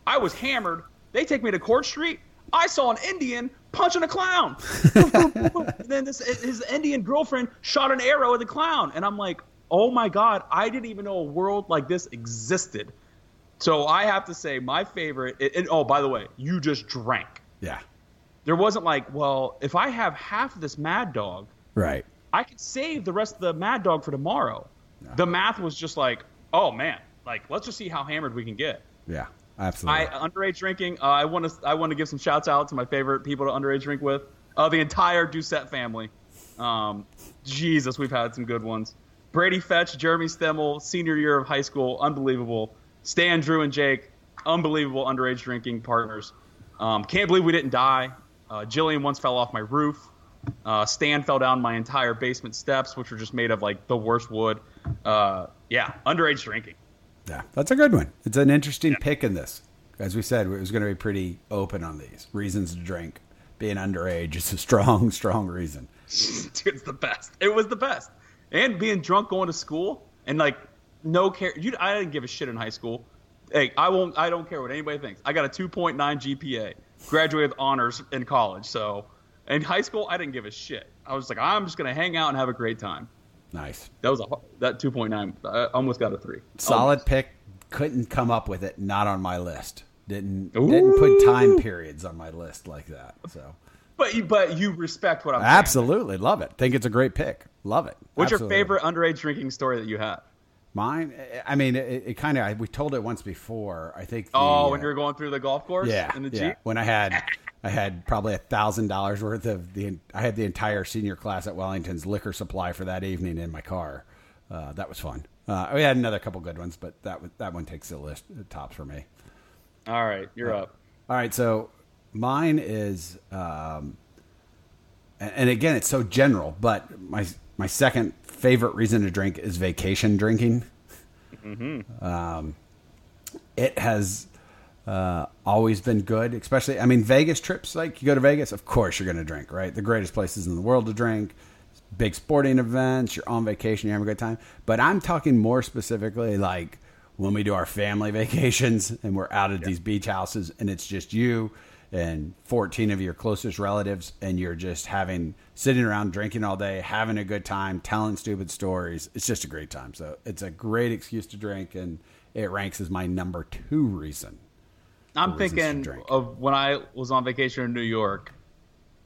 I 0.06 0.18
was 0.18 0.34
hammered. 0.34 0.82
They 1.12 1.24
take 1.24 1.42
me 1.42 1.50
to 1.50 1.58
Court 1.58 1.86
Street. 1.86 2.20
I 2.52 2.66
saw 2.66 2.90
an 2.90 2.98
Indian 3.08 3.48
punching 3.70 4.02
a 4.02 4.08
clown. 4.08 4.56
and 5.92 5.98
then 5.98 6.04
this 6.04 6.20
his 6.42 6.62
Indian 6.70 7.02
girlfriend 7.02 7.48
shot 7.60 7.92
an 7.92 8.00
arrow 8.00 8.32
at 8.34 8.40
the 8.40 8.46
clown, 8.46 8.92
and 8.94 9.04
I'm 9.04 9.18
like, 9.18 9.42
oh 9.70 9.90
my 9.90 10.08
god, 10.08 10.42
I 10.50 10.68
didn't 10.68 10.86
even 10.86 11.04
know 11.04 11.18
a 11.18 11.22
world 11.22 11.66
like 11.68 11.88
this 11.88 12.06
existed. 12.12 12.92
So 13.58 13.86
I 13.86 14.04
have 14.04 14.24
to 14.24 14.34
say, 14.34 14.58
my 14.58 14.84
favorite. 14.84 15.36
Oh, 15.70 15.84
by 15.84 16.00
the 16.00 16.08
way, 16.08 16.26
you 16.36 16.60
just 16.60 16.88
drank. 16.88 17.42
Yeah. 17.60 17.78
There 18.44 18.56
wasn't 18.56 18.84
like, 18.84 19.12
well, 19.14 19.56
if 19.60 19.76
I 19.76 19.88
have 19.88 20.14
half 20.14 20.56
of 20.56 20.60
this 20.60 20.76
Mad 20.76 21.12
Dog, 21.12 21.46
Right. 21.74 22.04
I 22.32 22.44
could 22.44 22.60
save 22.60 23.04
the 23.04 23.12
rest 23.12 23.36
of 23.36 23.40
the 23.40 23.52
Mad 23.52 23.82
Dog 23.82 24.04
for 24.04 24.10
tomorrow. 24.10 24.66
The 25.16 25.26
math 25.26 25.58
was 25.58 25.76
just 25.76 25.96
like, 25.96 26.24
oh 26.52 26.70
man, 26.70 26.98
like 27.26 27.42
let's 27.50 27.66
just 27.66 27.76
see 27.76 27.88
how 27.88 28.04
hammered 28.04 28.34
we 28.34 28.44
can 28.44 28.54
get. 28.54 28.82
Yeah. 29.06 29.26
Absolutely. 29.58 30.06
I 30.06 30.28
underage 30.28 30.58
drinking. 30.58 30.98
Uh, 31.00 31.06
I 31.06 31.24
want 31.24 31.44
to 31.44 31.52
I 31.66 31.74
want 31.74 31.90
to 31.90 31.94
give 31.96 32.08
some 32.08 32.18
shouts 32.18 32.48
out 32.48 32.68
to 32.68 32.74
my 32.74 32.84
favorite 32.84 33.20
people 33.20 33.46
to 33.46 33.52
underage 33.52 33.82
drink 33.82 34.00
with. 34.00 34.22
Uh, 34.56 34.68
the 34.68 34.80
entire 34.80 35.26
Doucette 35.26 35.68
family. 35.68 36.10
Um, 36.58 37.06
Jesus, 37.44 37.98
we've 37.98 38.10
had 38.10 38.34
some 38.34 38.44
good 38.44 38.62
ones. 38.62 38.94
Brady 39.32 39.60
Fetch, 39.60 39.96
Jeremy 39.96 40.26
Stemmel, 40.26 40.80
senior 40.80 41.16
year 41.16 41.38
of 41.38 41.46
high 41.46 41.62
school, 41.62 41.98
unbelievable. 42.00 42.74
Stan, 43.02 43.40
Drew, 43.40 43.62
and 43.62 43.72
Jake, 43.72 44.10
unbelievable 44.44 45.06
underage 45.06 45.40
drinking 45.40 45.80
partners. 45.80 46.32
Um, 46.78 47.04
can't 47.04 47.28
believe 47.28 47.44
we 47.44 47.52
didn't 47.52 47.70
die. 47.70 48.10
Uh, 48.50 48.60
Jillian 48.60 49.02
once 49.02 49.18
fell 49.18 49.36
off 49.36 49.52
my 49.52 49.60
roof. 49.60 50.08
Uh, 50.66 50.84
Stan 50.84 51.22
fell 51.22 51.38
down 51.38 51.60
my 51.62 51.74
entire 51.74 52.14
basement 52.14 52.54
steps, 52.54 52.96
which 52.96 53.10
were 53.10 53.16
just 53.16 53.32
made 53.32 53.50
of 53.50 53.62
like 53.62 53.86
the 53.86 53.96
worst 53.96 54.30
wood. 54.30 54.60
Uh, 55.04 55.46
yeah, 55.70 55.94
underage 56.04 56.42
drinking. 56.42 56.74
Yeah, 57.28 57.42
that's 57.52 57.70
a 57.70 57.76
good 57.76 57.92
one. 57.92 58.12
It's 58.24 58.36
an 58.36 58.50
interesting 58.50 58.96
pick 59.00 59.22
in 59.22 59.34
this. 59.34 59.62
As 59.98 60.16
we 60.16 60.22
said, 60.22 60.46
it 60.46 60.50
was 60.50 60.72
going 60.72 60.82
to 60.82 60.88
be 60.88 60.94
pretty 60.94 61.38
open 61.50 61.84
on 61.84 61.98
these 61.98 62.26
reasons 62.32 62.74
to 62.74 62.80
drink. 62.80 63.20
Being 63.62 63.76
underage 63.76 64.34
is 64.34 64.52
a 64.52 64.58
strong, 64.58 65.10
strong 65.12 65.46
reason. 65.46 65.86
Dude, 66.08 66.66
it's 66.74 66.82
the 66.82 66.92
best. 66.92 67.30
It 67.38 67.54
was 67.54 67.68
the 67.68 67.76
best. 67.76 68.10
And 68.50 68.76
being 68.76 69.00
drunk 69.00 69.28
going 69.28 69.46
to 69.46 69.52
school 69.52 70.04
and 70.26 70.36
like 70.36 70.58
no 71.04 71.30
care. 71.30 71.56
You, 71.56 71.72
I 71.78 71.94
didn't 71.94 72.10
give 72.10 72.24
a 72.24 72.26
shit 72.26 72.48
in 72.48 72.56
high 72.56 72.70
school. 72.70 73.04
Hey, 73.52 73.70
I 73.78 73.88
won't. 73.88 74.18
I 74.18 74.30
don't 74.30 74.48
care 74.48 74.60
what 74.60 74.72
anybody 74.72 74.98
thinks. 74.98 75.22
I 75.24 75.32
got 75.32 75.44
a 75.44 75.48
2.9 75.48 75.94
GPA. 75.96 76.74
Graduated 77.06 77.50
with 77.50 77.58
honors 77.60 78.02
in 78.10 78.24
college. 78.24 78.64
So 78.64 79.04
in 79.46 79.62
high 79.62 79.80
school, 79.82 80.08
I 80.10 80.16
didn't 80.16 80.32
give 80.32 80.44
a 80.44 80.50
shit. 80.50 80.88
I 81.06 81.14
was 81.14 81.28
like, 81.28 81.38
I'm 81.38 81.64
just 81.64 81.78
gonna 81.78 81.94
hang 81.94 82.16
out 82.16 82.30
and 82.30 82.36
have 82.36 82.48
a 82.48 82.52
great 82.52 82.80
time. 82.80 83.08
Nice, 83.52 83.90
That 84.00 84.10
was 84.10 84.18
a 84.18 84.24
that 84.58 84.80
2.9. 84.80 85.34
I 85.44 85.66
almost 85.66 86.00
got 86.00 86.12
a 86.12 86.18
three. 86.18 86.40
solid 86.58 87.06
pick. 87.06 87.28
Couldn't 87.70 88.10
come 88.10 88.28
up 88.28 88.48
with 88.48 88.64
it. 88.64 88.80
Not 88.80 89.06
on 89.06 89.22
my 89.22 89.38
list. 89.38 89.84
Didn't 90.12 90.56
Ooh. 90.56 90.68
didn't 90.70 90.98
put 90.98 91.24
time 91.24 91.58
periods 91.58 92.04
on 92.04 92.16
my 92.16 92.30
list 92.30 92.68
like 92.68 92.86
that. 92.86 93.14
So 93.28 93.54
But 93.96 94.14
you, 94.14 94.24
but 94.24 94.58
you 94.58 94.72
respect 94.72 95.24
what 95.24 95.34
I'm 95.34 95.40
saying. 95.42 95.50
absolutely 95.52 96.16
love 96.16 96.42
it. 96.42 96.52
Think 96.58 96.74
it's 96.74 96.86
a 96.86 96.90
great 96.90 97.14
pick. 97.14 97.44
Love 97.64 97.86
it. 97.86 97.96
What's 98.14 98.32
Absolutely. 98.32 98.56
your 98.56 98.64
favorite 98.64 98.82
underage 98.82 99.18
drinking 99.20 99.50
story 99.52 99.78
that 99.80 99.86
you 99.88 99.98
have? 99.98 100.22
Mine. 100.74 101.12
I 101.46 101.54
mean, 101.54 101.76
it, 101.76 102.02
it 102.06 102.14
kind 102.16 102.38
of. 102.38 102.58
We 102.58 102.66
told 102.66 102.94
it 102.94 103.02
once 103.02 103.20
before. 103.22 103.92
I 103.96 104.04
think. 104.06 104.26
The, 104.26 104.38
Oh, 104.38 104.70
when 104.70 104.80
uh, 104.80 104.82
you 104.82 104.88
were 104.88 104.94
going 104.94 105.14
through 105.14 105.30
the 105.30 105.38
golf 105.40 105.66
course 105.66 105.88
Yeah, 105.88 106.10
in 106.16 106.22
the 106.22 106.30
yeah. 106.30 106.48
Jeep? 106.48 106.56
When 106.62 106.78
I 106.78 106.82
had, 106.84 107.22
I 107.62 107.68
had 107.68 108.06
probably 108.06 108.34
a 108.34 108.38
thousand 108.38 108.88
dollars 108.88 109.22
worth 109.22 109.44
of 109.46 109.74
the. 109.74 109.98
I 110.14 110.22
had 110.22 110.34
the 110.34 110.44
entire 110.44 110.84
senior 110.84 111.14
class 111.14 111.46
at 111.46 111.54
Wellington's 111.56 112.06
liquor 112.06 112.32
supply 112.32 112.72
for 112.72 112.86
that 112.86 113.04
evening 113.04 113.36
in 113.38 113.50
my 113.50 113.60
car. 113.60 114.04
Uh, 114.50 114.72
that 114.72 114.88
was 114.88 114.98
fun. 114.98 115.26
Uh, 115.46 115.70
we 115.74 115.82
had 115.82 115.96
another 115.96 116.18
couple 116.18 116.40
good 116.40 116.56
ones, 116.58 116.76
but 116.76 117.00
that 117.02 117.20
that 117.38 117.52
one 117.52 117.64
takes 117.66 117.90
the 117.90 117.98
list 117.98 118.24
the 118.30 118.44
tops 118.44 118.74
for 118.74 118.84
me. 118.86 119.04
All 119.86 120.04
right, 120.04 120.28
you're 120.34 120.54
up. 120.54 120.76
All 121.08 121.16
right, 121.16 121.32
so 121.34 121.70
mine 122.12 122.58
is, 122.58 123.18
um, 123.30 123.96
and, 125.20 125.50
again, 125.50 125.76
it's 125.76 125.88
so 125.88 126.02
general, 126.02 126.56
but 126.60 127.00
my 127.00 127.26
my 127.58 127.66
second 127.66 128.14
favorite 128.22 128.74
reason 128.74 129.02
to 129.02 129.10
drink 129.10 129.38
is 129.38 129.56
vacation 129.56 130.16
drinking. 130.16 130.64
Um, 132.00 132.54
it 133.56 133.78
has 133.78 134.26
uh, 134.86 135.26
always 135.44 135.80
been 135.80 136.02
good, 136.02 136.34
especially. 136.34 136.80
I 136.80 136.86
mean, 136.86 137.04
Vegas 137.04 137.40
trips. 137.40 137.74
Like 137.74 138.00
you 138.02 138.06
go 138.06 138.14
to 138.14 138.20
Vegas, 138.20 138.52
of 138.52 138.64
course 138.64 138.98
you're 138.98 139.06
going 139.06 139.16
to 139.16 139.24
drink, 139.24 139.52
right? 139.52 139.74
The 139.74 139.82
greatest 139.82 140.14
places 140.14 140.46
in 140.46 140.54
the 140.54 140.60
world 140.60 140.86
to 140.86 140.92
drink. 140.92 141.34
Big 141.98 142.14
sporting 142.14 142.58
events. 142.58 143.16
You're 143.16 143.28
on 143.28 143.44
vacation. 143.44 143.88
You're 143.88 143.98
having 143.98 144.08
a 144.08 144.10
good 144.10 144.18
time. 144.18 144.38
But 144.66 144.80
I'm 144.80 145.00
talking 145.00 145.38
more 145.38 145.62
specifically 145.62 146.38
like 146.38 146.78
when 147.16 147.34
we 147.34 147.42
do 147.42 147.54
our 147.54 147.66
family 147.66 148.10
vacations 148.22 148.90
and 149.02 149.14
we're 149.14 149.28
out 149.30 149.52
at 149.52 149.62
these 149.62 149.80
beach 149.80 150.06
houses 150.06 150.52
and 150.58 150.68
it's 150.70 150.86
just 150.86 151.12
you 151.12 151.50
and 151.92 152.32
14 152.44 152.90
of 152.90 153.02
your 153.02 153.12
closest 153.12 153.58
relatives 153.58 154.14
and 154.22 154.40
you're 154.40 154.54
just 154.54 154.86
having 154.86 155.34
sitting 155.54 155.84
around 155.84 156.12
drinking 156.12 156.42
all 156.42 156.56
day 156.56 156.80
having 156.80 157.18
a 157.18 157.24
good 157.24 157.44
time 157.44 157.80
telling 157.80 158.16
stupid 158.16 158.50
stories 158.50 159.10
it's 159.14 159.26
just 159.26 159.44
a 159.44 159.48
great 159.48 159.68
time 159.70 159.92
so 159.92 160.16
it's 160.24 160.42
a 160.42 160.50
great 160.50 160.90
excuse 160.90 161.26
to 161.26 161.36
drink 161.36 161.74
and 161.74 161.98
it 162.34 162.50
ranks 162.50 162.80
as 162.80 162.88
my 162.88 163.06
number 163.06 163.44
two 163.44 163.82
reason 163.82 164.38
I'm 165.14 165.36
thinking 165.36 166.02
of 166.08 166.38
when 166.38 166.54
I 166.54 166.78
was 166.94 167.10
on 167.10 167.24
vacation 167.24 167.64
in 167.64 167.72
New 167.72 167.82
York. 167.82 168.32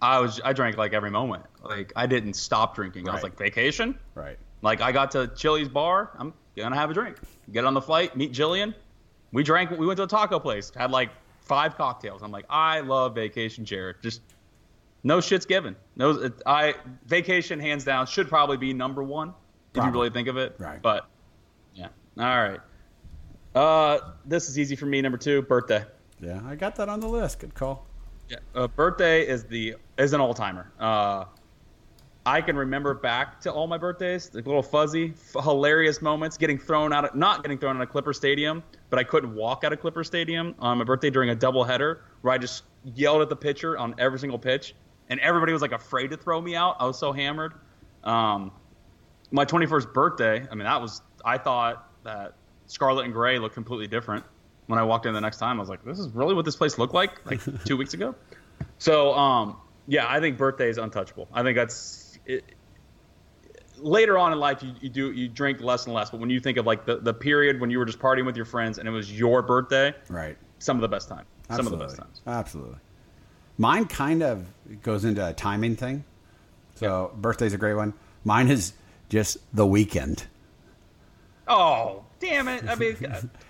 I 0.01 0.21
was 0.21 0.41
I 0.45 0.53
drank 0.53 0.77
like 0.77 0.93
every 0.93 1.11
moment. 1.11 1.45
Like 1.63 1.93
I 1.97 2.07
didn't 2.07 2.35
stop 2.35 2.75
drinking. 2.75 3.09
I 3.09 3.15
was 3.15 3.23
like 3.23 3.37
vacation. 3.37 3.99
right 4.15 4.39
Like 4.63 4.81
I 4.81 4.93
got 4.93 5.13
to 5.13 5.29
Chili's 5.29 5.69
bar. 5.69 6.11
I'm 6.19 6.35
gonna 6.65 6.77
have 6.77 6.91
a 6.91 6.95
drink. 6.95 7.17
Get 7.53 7.65
on 7.65 7.75
the 7.75 7.81
flight. 7.83 8.17
Meet 8.17 8.33
Jillian. 8.33 8.75
We 9.33 9.43
drank. 9.43 9.71
We 9.71 9.87
went 9.87 9.97
to 9.99 10.05
a 10.05 10.07
taco 10.09 10.39
place. 10.39 10.73
Had 10.75 10.91
like 10.91 11.11
five 11.41 11.77
cocktails. 11.77 12.23
I'm 12.23 12.31
like 12.33 12.47
I 12.49 12.81
love 12.81 13.15
vacation, 13.15 13.65
Jared. 13.65 13.97
Just 14.03 14.23
no 15.03 15.21
shit's 15.21 15.47
given. 15.47 15.77
No, 15.97 16.31
I 16.47 16.75
vacation 17.07 17.61
hands 17.61 17.85
down 17.85 18.07
should 18.07 18.29
probably 18.29 18.57
be 18.57 18.73
number 18.73 19.03
one 19.03 19.29
if 19.29 19.35
Probably. 19.75 19.89
you 19.91 19.93
really 19.99 20.11
think 20.11 20.29
of 20.29 20.37
it. 20.37 20.57
Right. 20.59 20.81
But 20.81 21.07
yeah. 21.75 21.89
All 22.19 22.25
right. 22.25 22.61
Uh, 23.55 24.13
this 24.25 24.49
is 24.49 24.59
easy 24.59 24.77
for 24.77 24.87
me. 24.87 25.01
Number 25.01 25.17
two, 25.19 25.43
birthday. 25.43 25.85
yeah 26.21 26.41
i 26.47 26.55
got 26.55 26.77
that 26.77 26.89
on 26.89 27.01
the 27.01 27.07
list 27.09 27.39
good 27.41 27.55
call 27.55 27.87
Yeah, 28.29 28.39
uh, 28.55 28.67
birthday 28.69 29.27
is 29.27 29.45
the 29.45 29.77
is 29.99 30.13
an 30.13 30.21
all 30.21 30.35
timer. 30.35 30.71
Uh, 30.79 31.25
I 32.27 32.41
can 32.41 32.57
remember 32.57 32.93
back 32.93 33.41
to 33.43 33.53
all 33.53 33.69
my 33.69 33.79
birthdays, 33.79 34.35
like 34.35 34.47
little 34.47 34.63
fuzzy, 34.63 35.15
f- 35.15 35.45
hilarious 35.45 36.03
moments. 36.03 36.37
Getting 36.37 36.59
thrown 36.59 36.93
out, 36.93 37.05
of, 37.05 37.15
not 37.15 37.43
getting 37.43 37.57
thrown 37.57 37.77
out 37.77 37.83
of 37.83 37.89
Clipper 37.91 38.13
Stadium, 38.13 38.65
but 38.91 38.99
I 38.99 39.05
couldn't 39.05 39.37
walk 39.37 39.63
out 39.63 39.73
of 39.73 39.81
Clipper 39.81 40.03
Stadium 40.03 40.57
on 40.59 40.79
my 40.79 40.85
birthday 40.85 41.09
during 41.09 41.31
a 41.31 41.37
doubleheader, 41.37 42.01
where 42.23 42.35
I 42.35 42.39
just 42.39 42.65
yelled 42.83 43.23
at 43.23 43.29
the 43.29 43.37
pitcher 43.37 43.79
on 43.79 43.95
every 43.99 44.19
single 44.19 44.41
pitch, 44.41 44.75
and 45.09 45.21
everybody 45.21 45.53
was 45.53 45.63
like 45.63 45.71
afraid 45.71 46.11
to 46.11 46.17
throw 46.17 46.41
me 46.41 46.57
out. 46.57 46.77
I 46.81 46.87
was 46.87 46.99
so 46.99 47.13
hammered. 47.13 47.55
Um, 48.03 48.51
my 49.31 49.45
21st 49.45 49.95
birthday, 49.95 50.45
I 50.51 50.55
mean, 50.57 50.65
that 50.65 50.81
was 50.83 51.03
I 51.25 51.39
thought 51.39 51.89
that 52.03 52.35
Scarlet 52.67 53.05
and 53.05 53.15
Gray 53.15 53.39
looked 53.39 53.55
completely 53.55 53.87
different 53.87 54.25
when 54.67 54.81
I 54.81 54.83
walked 54.83 55.07
in 55.07 55.15
the 55.15 55.21
next 55.21 55.39
time. 55.39 55.59
I 55.59 55.61
was 55.61 55.69
like, 55.69 55.85
this 55.85 56.01
is 56.01 56.09
really 56.09 56.35
what 56.35 56.45
this 56.45 56.57
place 56.57 56.77
looked 56.77 56.95
like 56.95 57.25
like 57.25 57.41
two 57.65 57.77
weeks 57.77 57.95
ago. 57.95 58.15
So, 58.79 59.13
um, 59.15 59.59
yeah, 59.87 60.07
I 60.09 60.21
think 60.21 60.39
birthday 60.39 60.69
is 60.69 60.79
untouchable. 60.79 61.29
I 61.33 61.43
think 61.43 61.57
that's 61.57 62.06
it, 62.27 62.45
later 63.79 64.19
on 64.19 64.33
in 64.33 64.39
life 64.39 64.63
you, 64.63 64.73
you 64.81 64.89
do 64.89 65.13
you 65.13 65.29
drink 65.29 65.61
less 65.61 65.87
and 65.87 65.95
less, 65.95 66.11
but 66.11 66.21
when 66.21 66.31
you 66.31 66.41
think 66.41 66.59
of 66.59 66.67
like 66.67 66.85
the, 66.85 66.97
the 66.97 67.15
period 67.15 67.61
when 67.61 67.71
you 67.71 67.79
were 67.79 67.85
just 67.85 67.99
partying 67.99 68.27
with 68.27 68.37
your 68.37 68.45
friends 68.45 68.79
and 68.79 68.89
it 68.89 68.93
was 68.93 69.13
your 69.13 69.43
birthday, 69.43 69.95
right 70.09 70.37
some 70.59 70.77
of 70.77 70.83
the 70.83 70.89
best 70.89 71.09
time. 71.09 71.25
Some 71.51 71.67
of 71.67 71.73
the 71.73 71.79
best 71.79 71.97
times. 71.97 72.21
Absolutely. 72.27 72.79
Mine 73.59 73.87
kind 73.87 74.23
of 74.23 74.47
goes 74.83 75.05
into 75.05 75.27
a 75.27 75.33
timing 75.33 75.77
thing. 75.77 76.05
So 76.75 77.13
birthday's 77.17 77.53
a 77.53 77.59
great 77.59 77.75
one. 77.75 77.95
Mine 78.25 78.49
is 78.49 78.73
just 79.09 79.39
the 79.55 79.67
weekend. 79.67 80.27
Oh, 81.49 82.05
damn 82.19 82.49
it. 82.49 82.69
I 82.69 82.75
mean, 82.75 82.97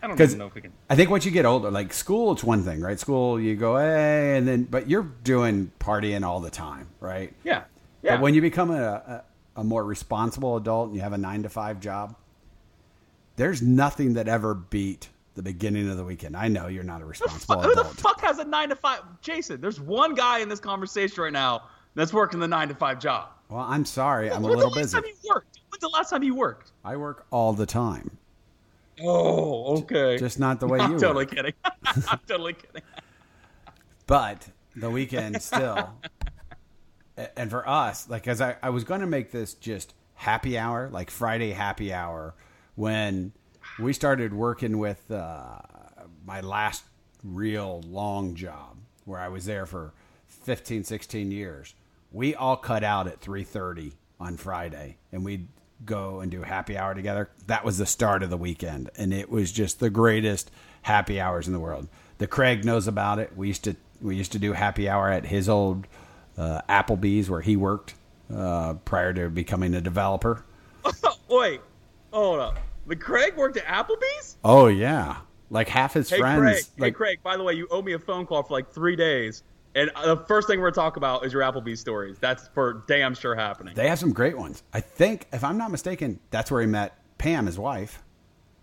I 0.03 0.07
don't 0.07 0.20
even 0.20 0.39
know 0.39 0.47
if 0.47 0.55
we 0.55 0.61
can. 0.61 0.72
I 0.91 0.97
think 0.97 1.09
once 1.09 1.24
you 1.24 1.31
get 1.31 1.47
older, 1.47 1.70
like 1.70 1.95
school, 1.95 2.33
it's 2.33 2.45
one 2.45 2.62
thing, 2.62 2.81
right? 2.81 3.01
School, 3.01 3.41
you 3.41 3.57
go, 3.57 3.79
hey, 3.79 4.37
and 4.37 4.47
then, 4.47 4.64
but 4.64 4.91
you're 4.91 5.11
doing 5.24 5.72
partying 5.81 6.24
all 6.24 6.41
the 6.41 6.51
time, 6.51 6.89
right? 7.01 7.33
Yeah. 7.43 7.64
Yeah. 8.07 8.16
But 8.16 8.22
when 8.22 8.34
you 8.34 8.40
become 8.40 8.70
a, 8.70 9.24
a 9.57 9.61
a 9.61 9.64
more 9.64 9.84
responsible 9.84 10.57
adult 10.57 10.88
and 10.88 10.96
you 10.96 11.02
have 11.02 11.12
a 11.14 11.18
nine 11.18 11.42
to 11.42 11.48
five 11.48 11.80
job, 11.80 12.14
there's 13.36 13.62
nothing 13.62 14.14
that 14.14 14.28
ever 14.28 14.54
beat 14.54 15.09
the 15.34 15.42
beginning 15.42 15.88
of 15.90 15.96
the 15.96 16.04
weekend. 16.04 16.36
I 16.36 16.48
know 16.48 16.68
you're 16.68 16.84
not 16.84 17.02
a 17.02 17.04
responsible 17.04 17.61
Who 17.62 17.74
the 17.74 17.80
adult. 17.80 17.96
fuck 17.96 18.20
has 18.20 18.38
a 18.38 18.44
nine 18.44 18.68
to 18.68 18.76
five? 18.76 19.00
Jason, 19.22 19.61
there's 19.61 19.80
one 19.80 20.14
guy 20.14 20.38
in 20.40 20.48
this 20.48 20.61
conversation 20.61 21.22
right 21.22 21.32
now 21.32 21.64
that's 21.94 22.12
working 22.12 22.38
the 22.40 22.46
nine 22.48 22.68
to 22.68 22.74
five 22.74 22.98
job. 23.00 23.28
Well, 23.48 23.61
I'm 23.61 23.84
sorry, 23.84 24.30
I'm 24.30 24.44
a 24.44 24.46
When's 24.46 24.57
little 24.57 24.70
the 24.70 24.76
last 24.76 24.92
busy. 24.92 24.96
time 25.00 25.04
you 25.22 25.30
worked? 25.34 25.61
When's 25.70 25.80
the 25.80 25.88
last 25.88 26.11
time 26.11 26.22
you 26.22 26.34
worked? 26.34 26.72
I 26.84 26.96
work 26.96 27.26
all 27.30 27.52
the 27.54 27.66
time, 27.66 28.16
Oh, 29.02 29.78
okay. 29.78 30.16
just 30.18 30.38
not 30.38 30.61
the 30.61 30.66
way 30.68 30.78
you 30.78 30.84
I'm 30.84 30.98
totally 30.98 31.24
work. 31.24 31.30
kidding. 31.34 31.52
I'm 32.09 32.20
totally 32.26 32.52
kidding. 32.54 32.82
But 34.07 34.48
the 34.76 34.88
weekend 34.90 35.42
still. 35.42 35.94
And 37.36 37.50
for 37.50 37.66
us, 37.68 38.08
like 38.08 38.28
as 38.28 38.40
I, 38.40 38.56
I 38.62 38.70
was 38.70 38.84
going 38.84 39.00
to 39.00 39.06
make 39.06 39.30
this 39.30 39.54
just 39.54 39.94
happy 40.14 40.58
hour, 40.58 40.88
like 40.90 41.10
Friday 41.10 41.52
happy 41.52 41.92
hour, 41.92 42.34
when 42.74 43.32
we 43.78 43.92
started 43.92 44.34
working 44.34 44.78
with 44.78 45.10
uh, 45.10 45.58
my 46.24 46.40
last 46.40 46.84
real 47.22 47.82
long 47.86 48.34
job, 48.34 48.76
where 49.04 49.20
I 49.20 49.28
was 49.28 49.46
there 49.46 49.66
for 49.66 49.94
15, 50.26 50.84
16 50.84 51.30
years. 51.30 51.74
We 52.12 52.34
all 52.34 52.56
cut 52.56 52.84
out 52.84 53.06
at 53.06 53.20
3:30 53.20 53.94
on 54.20 54.36
Friday, 54.36 54.96
and 55.12 55.24
we'd 55.24 55.48
go 55.84 56.20
and 56.20 56.30
do 56.30 56.42
happy 56.42 56.78
hour 56.78 56.94
together. 56.94 57.30
That 57.46 57.64
was 57.64 57.78
the 57.78 57.86
start 57.86 58.22
of 58.22 58.30
the 58.30 58.36
weekend, 58.36 58.90
and 58.96 59.12
it 59.12 59.30
was 59.30 59.52
just 59.52 59.80
the 59.80 59.90
greatest 59.90 60.50
happy 60.82 61.20
hours 61.20 61.46
in 61.46 61.52
the 61.52 61.60
world. 61.60 61.88
The 62.18 62.26
Craig 62.26 62.64
knows 62.64 62.86
about 62.86 63.18
it. 63.18 63.36
We 63.36 63.48
used 63.48 63.64
to 63.64 63.76
we 64.00 64.16
used 64.16 64.32
to 64.32 64.38
do 64.38 64.52
happy 64.52 64.88
hour 64.88 65.10
at 65.10 65.26
his 65.26 65.48
old 65.48 65.86
uh, 66.37 66.61
Applebee's 66.68 67.30
where 67.30 67.41
he 67.41 67.57
worked 67.57 67.95
uh, 68.34 68.74
prior 68.84 69.12
to 69.12 69.28
becoming 69.28 69.74
a 69.74 69.80
developer. 69.80 70.45
Wait, 71.28 71.61
hold 72.12 72.41
up. 72.41 72.59
The 72.87 72.97
Craig 72.97 73.37
worked 73.37 73.57
at 73.57 73.64
Applebee's? 73.64 74.37
Oh 74.45 74.68
yeah, 74.68 75.16
like 75.51 75.68
half 75.68 75.95
his 75.95 76.09
Hey 76.09 76.18
friends. 76.18 76.41
Craig, 76.41 76.64
hey 76.78 76.91
Craig. 76.91 77.18
By 77.22 77.37
the 77.37 77.43
way, 77.43 77.55
you 77.55 77.66
owe 77.70 77.82
me 77.82 77.95
a 77.95 77.99
phone 77.99 78.26
call 78.26 78.43
for 78.43 78.53
like 78.53 78.72
three 78.72 78.95
days, 78.95 79.43
and 79.74 79.91
the 80.05 80.16
first 80.28 80.47
thing 80.47 80.61
we're 80.61 80.70
gonna 80.70 80.84
talk 80.84 80.97
about 80.97 81.24
is 81.24 81.32
your 81.32 81.43
Applebee's 81.43 81.80
stories. 81.80 82.16
That's 82.20 82.49
for 82.49 82.84
damn 82.87 83.14
sure 83.14 83.34
happening. 83.34 83.74
They 83.74 83.89
have 83.89 83.99
some 83.99 84.12
great 84.12 84.39
ones. 84.39 84.62
I 84.72 84.80
think, 84.80 85.26
if 85.32 85.43
I'm 85.43 85.59
not 85.59 85.70
mistaken, 85.70 86.20
that's 86.30 86.51
where 86.51 86.61
he 86.61 86.66
met 86.66 86.97
Pam, 87.18 87.47
his 87.47 87.59
wife. 87.59 88.03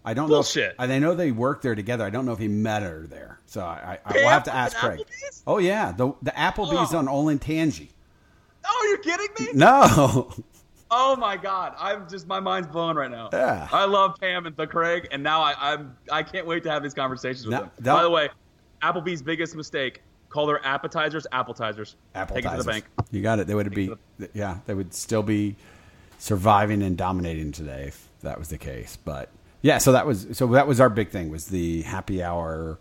I 0.06 0.14
don't 0.14 0.28
Bullshit. 0.28 0.78
know. 0.78 0.84
If, 0.86 0.92
I 0.92 1.00
know 1.00 1.16
they 1.16 1.32
worked 1.32 1.64
there 1.64 1.76
together. 1.76 2.04
I 2.04 2.10
don't 2.10 2.26
know 2.26 2.34
if 2.34 2.40
he 2.40 2.48
met 2.48 2.84
her 2.84 3.08
there. 3.08 3.40
So 3.46 3.62
I, 3.62 4.00
I, 4.06 4.14
will 4.14 4.28
have 4.30 4.44
to 4.44 4.54
ask 4.54 4.76
Craig. 4.78 5.00
Applebee's? 5.00 5.44
Oh 5.48 5.60
yeah, 5.60 5.92
the 5.92 6.14
the 6.22 6.32
Applebee's 6.32 6.94
Oh. 6.94 6.98
on 6.98 7.08
Olentangy. 7.08 7.90
Oh, 8.66 8.86
you're 8.90 8.98
kidding 9.00 9.28
me? 9.40 9.54
No, 9.54 10.32
Oh 10.96 11.16
my 11.16 11.38
god, 11.38 11.74
I'm 11.80 12.08
just 12.08 12.28
my 12.28 12.40
mind's 12.40 12.68
blown 12.68 12.96
right 12.96 13.10
now. 13.10 13.30
Yeah. 13.34 13.68
I 13.72 13.86
love 13.86 14.16
Pam 14.22 14.46
and 14.46 14.56
the 14.56 14.68
Craig, 14.68 15.08
and 15.12 15.24
now 15.24 15.42
I, 15.42 15.56
I'm 15.58 15.98
I 16.12 16.22
can't 16.22 16.46
wait 16.46 16.62
to 16.64 16.70
have 16.70 16.84
these 16.84 16.94
conversations 16.94 17.46
with 17.48 17.54
No, 17.56 17.70
them. 17.80 17.96
By 17.96 18.04
the 18.04 18.10
way, 18.12 18.30
Applebee's 18.84 19.24
biggest 19.24 19.56
mistake: 19.56 20.04
call 20.30 20.46
their 20.46 20.64
appetizers 20.66 21.26
appetizers. 21.32 21.96
Appetizers. 22.14 22.44
Take 22.44 22.54
it 22.54 22.58
to 22.58 22.64
the 22.64 22.70
bank. 22.70 22.86
You 23.10 23.22
got 23.24 23.40
it. 23.40 23.48
They 23.48 23.56
would 23.56 23.74
be, 23.74 23.92
yeah, 24.34 24.60
they 24.68 24.76
would 24.76 24.94
still 24.94 25.24
be 25.24 25.56
surviving 26.20 26.84
and 26.84 26.96
dominating 26.96 27.52
today 27.52 27.86
if 27.88 28.08
that 28.22 28.38
was 28.38 28.50
the 28.50 28.60
case. 28.60 28.96
But 29.04 29.30
yeah, 29.64 29.80
so 29.80 29.94
that 29.94 30.06
was 30.06 30.28
so 30.34 30.46
that 30.48 30.68
was 30.68 30.80
our 30.80 30.90
big 30.90 31.10
thing 31.10 31.30
was 31.30 31.48
the 31.48 31.82
happy 31.84 32.22
hour. 32.22 32.80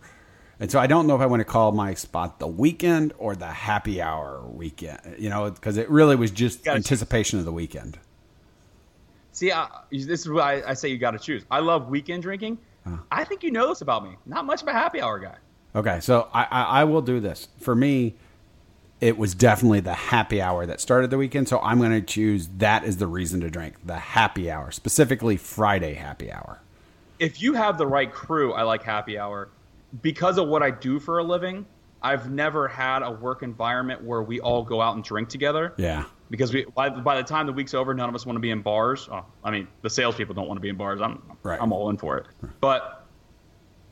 And 0.61 0.71
so 0.71 0.79
I 0.79 0.87
don't 0.87 1.07
know 1.07 1.15
if 1.15 1.21
I 1.21 1.27
want 1.27 1.41
to 1.41 1.45
call 1.45 1.73
my 1.73 1.95
spot 1.95 2.39
the 2.39 2.47
weekend 2.47 3.15
or 3.19 3.35
the 3.35 3.47
happy 3.47 4.03
hour 4.03 4.43
weekend, 4.47 5.17
you 5.19 5.31
know, 5.31 5.51
because 5.51 5.77
it 5.77 5.89
really 5.89 6.15
was 6.15 6.31
just 6.31 6.69
anticipation 6.69 7.39
of 7.39 7.45
the 7.45 7.53
weekend. 7.53 7.99
See, 9.33 9.51
I, 9.51 9.67
this 9.91 10.21
is 10.21 10.29
why 10.29 10.63
I, 10.65 10.75
say 10.75 10.89
you 10.89 10.99
got 10.99 11.13
to 11.13 11.19
choose. 11.19 11.45
I 11.51 11.61
love 11.61 11.89
weekend 11.89 12.23
drinking. 12.23 12.59
I 13.11 13.25
think 13.25 13.43
you 13.43 13.51
know 13.51 13.69
this 13.69 13.81
about 13.81 14.05
me. 14.05 14.17
Not 14.27 14.45
much 14.45 14.63
of 14.63 14.69
a 14.69 14.73
happy 14.73 15.01
hour 15.01 15.19
guy. 15.19 15.37
Okay, 15.75 16.01
so 16.01 16.29
I, 16.33 16.45
I, 16.45 16.63
I 16.63 16.85
will 16.85 17.03
do 17.03 17.19
this. 17.19 17.49
For 17.59 17.75
me, 17.75 18.15
it 19.01 19.19
was 19.19 19.35
definitely 19.35 19.81
the 19.81 19.95
happy 19.95 20.41
hour 20.41 20.65
that 20.67 20.81
started 20.81 21.11
the 21.11 21.19
weekend. 21.19 21.49
So 21.49 21.59
I'm 21.61 21.79
going 21.79 21.93
to 21.93 22.03
choose 22.03 22.49
that 22.59 22.85
as 22.85 22.99
the 22.99 23.07
reason 23.09 23.41
to 23.41 23.51
drink 23.51 23.77
the 23.85 23.99
happy 23.99 24.51
hour, 24.51 24.71
specifically 24.71 25.37
Friday 25.37 25.95
happy 25.95 26.31
hour. 26.31 26.62
If 27.23 27.41
you 27.41 27.55
have 27.55 27.79
the 27.79 27.87
right 27.87 28.13
crew, 28.13 28.53
I 28.53 28.63
like 28.65 28.83
happy 28.83 29.17
hour. 29.17 29.49
Because 30.03 30.39
of 30.39 30.49
what 30.49 30.61
I 30.61 30.71
do 30.73 30.99
for 30.99 31.19
a 31.19 31.23
living, 31.23 31.65
I've 32.03 32.29
never 32.31 32.67
had 32.67 33.03
a 33.03 33.11
work 33.13 33.45
environment 33.45 34.03
where 34.03 34.23
we 34.23 34.41
all 34.41 34.65
go 34.65 34.83
out 34.83 34.97
and 34.97 35.05
drink 35.05 35.29
together. 35.29 35.73
Yeah. 35.77 36.05
Because 36.31 36.53
we, 36.53 36.65
by, 36.75 36.91
by 36.91 37.17
the 37.17 37.23
time 37.23 37.47
the 37.47 37.53
week's 37.53 37.75
over, 37.75 37.95
none 37.95 38.09
of 38.09 38.15
us 38.17 38.27
want 38.27 38.37
to 38.37 38.41
be 38.41 38.51
in 38.51 38.61
bars. 38.61 39.09
Oh, 39.13 39.25
I 39.45 39.53
mean, 39.53 39.69
the 39.83 39.91
salespeople 39.91 40.35
don't 40.35 40.49
want 40.49 40.57
to 40.57 40.63
be 40.63 40.69
in 40.69 40.77
bars. 40.77 41.01
I'm, 41.01 41.23
Right. 41.45 41.61
I'm 41.63 41.73
all 41.73 41.91
in 41.91 41.97
for 41.97 42.19
it. 42.19 42.27
But 42.61 43.07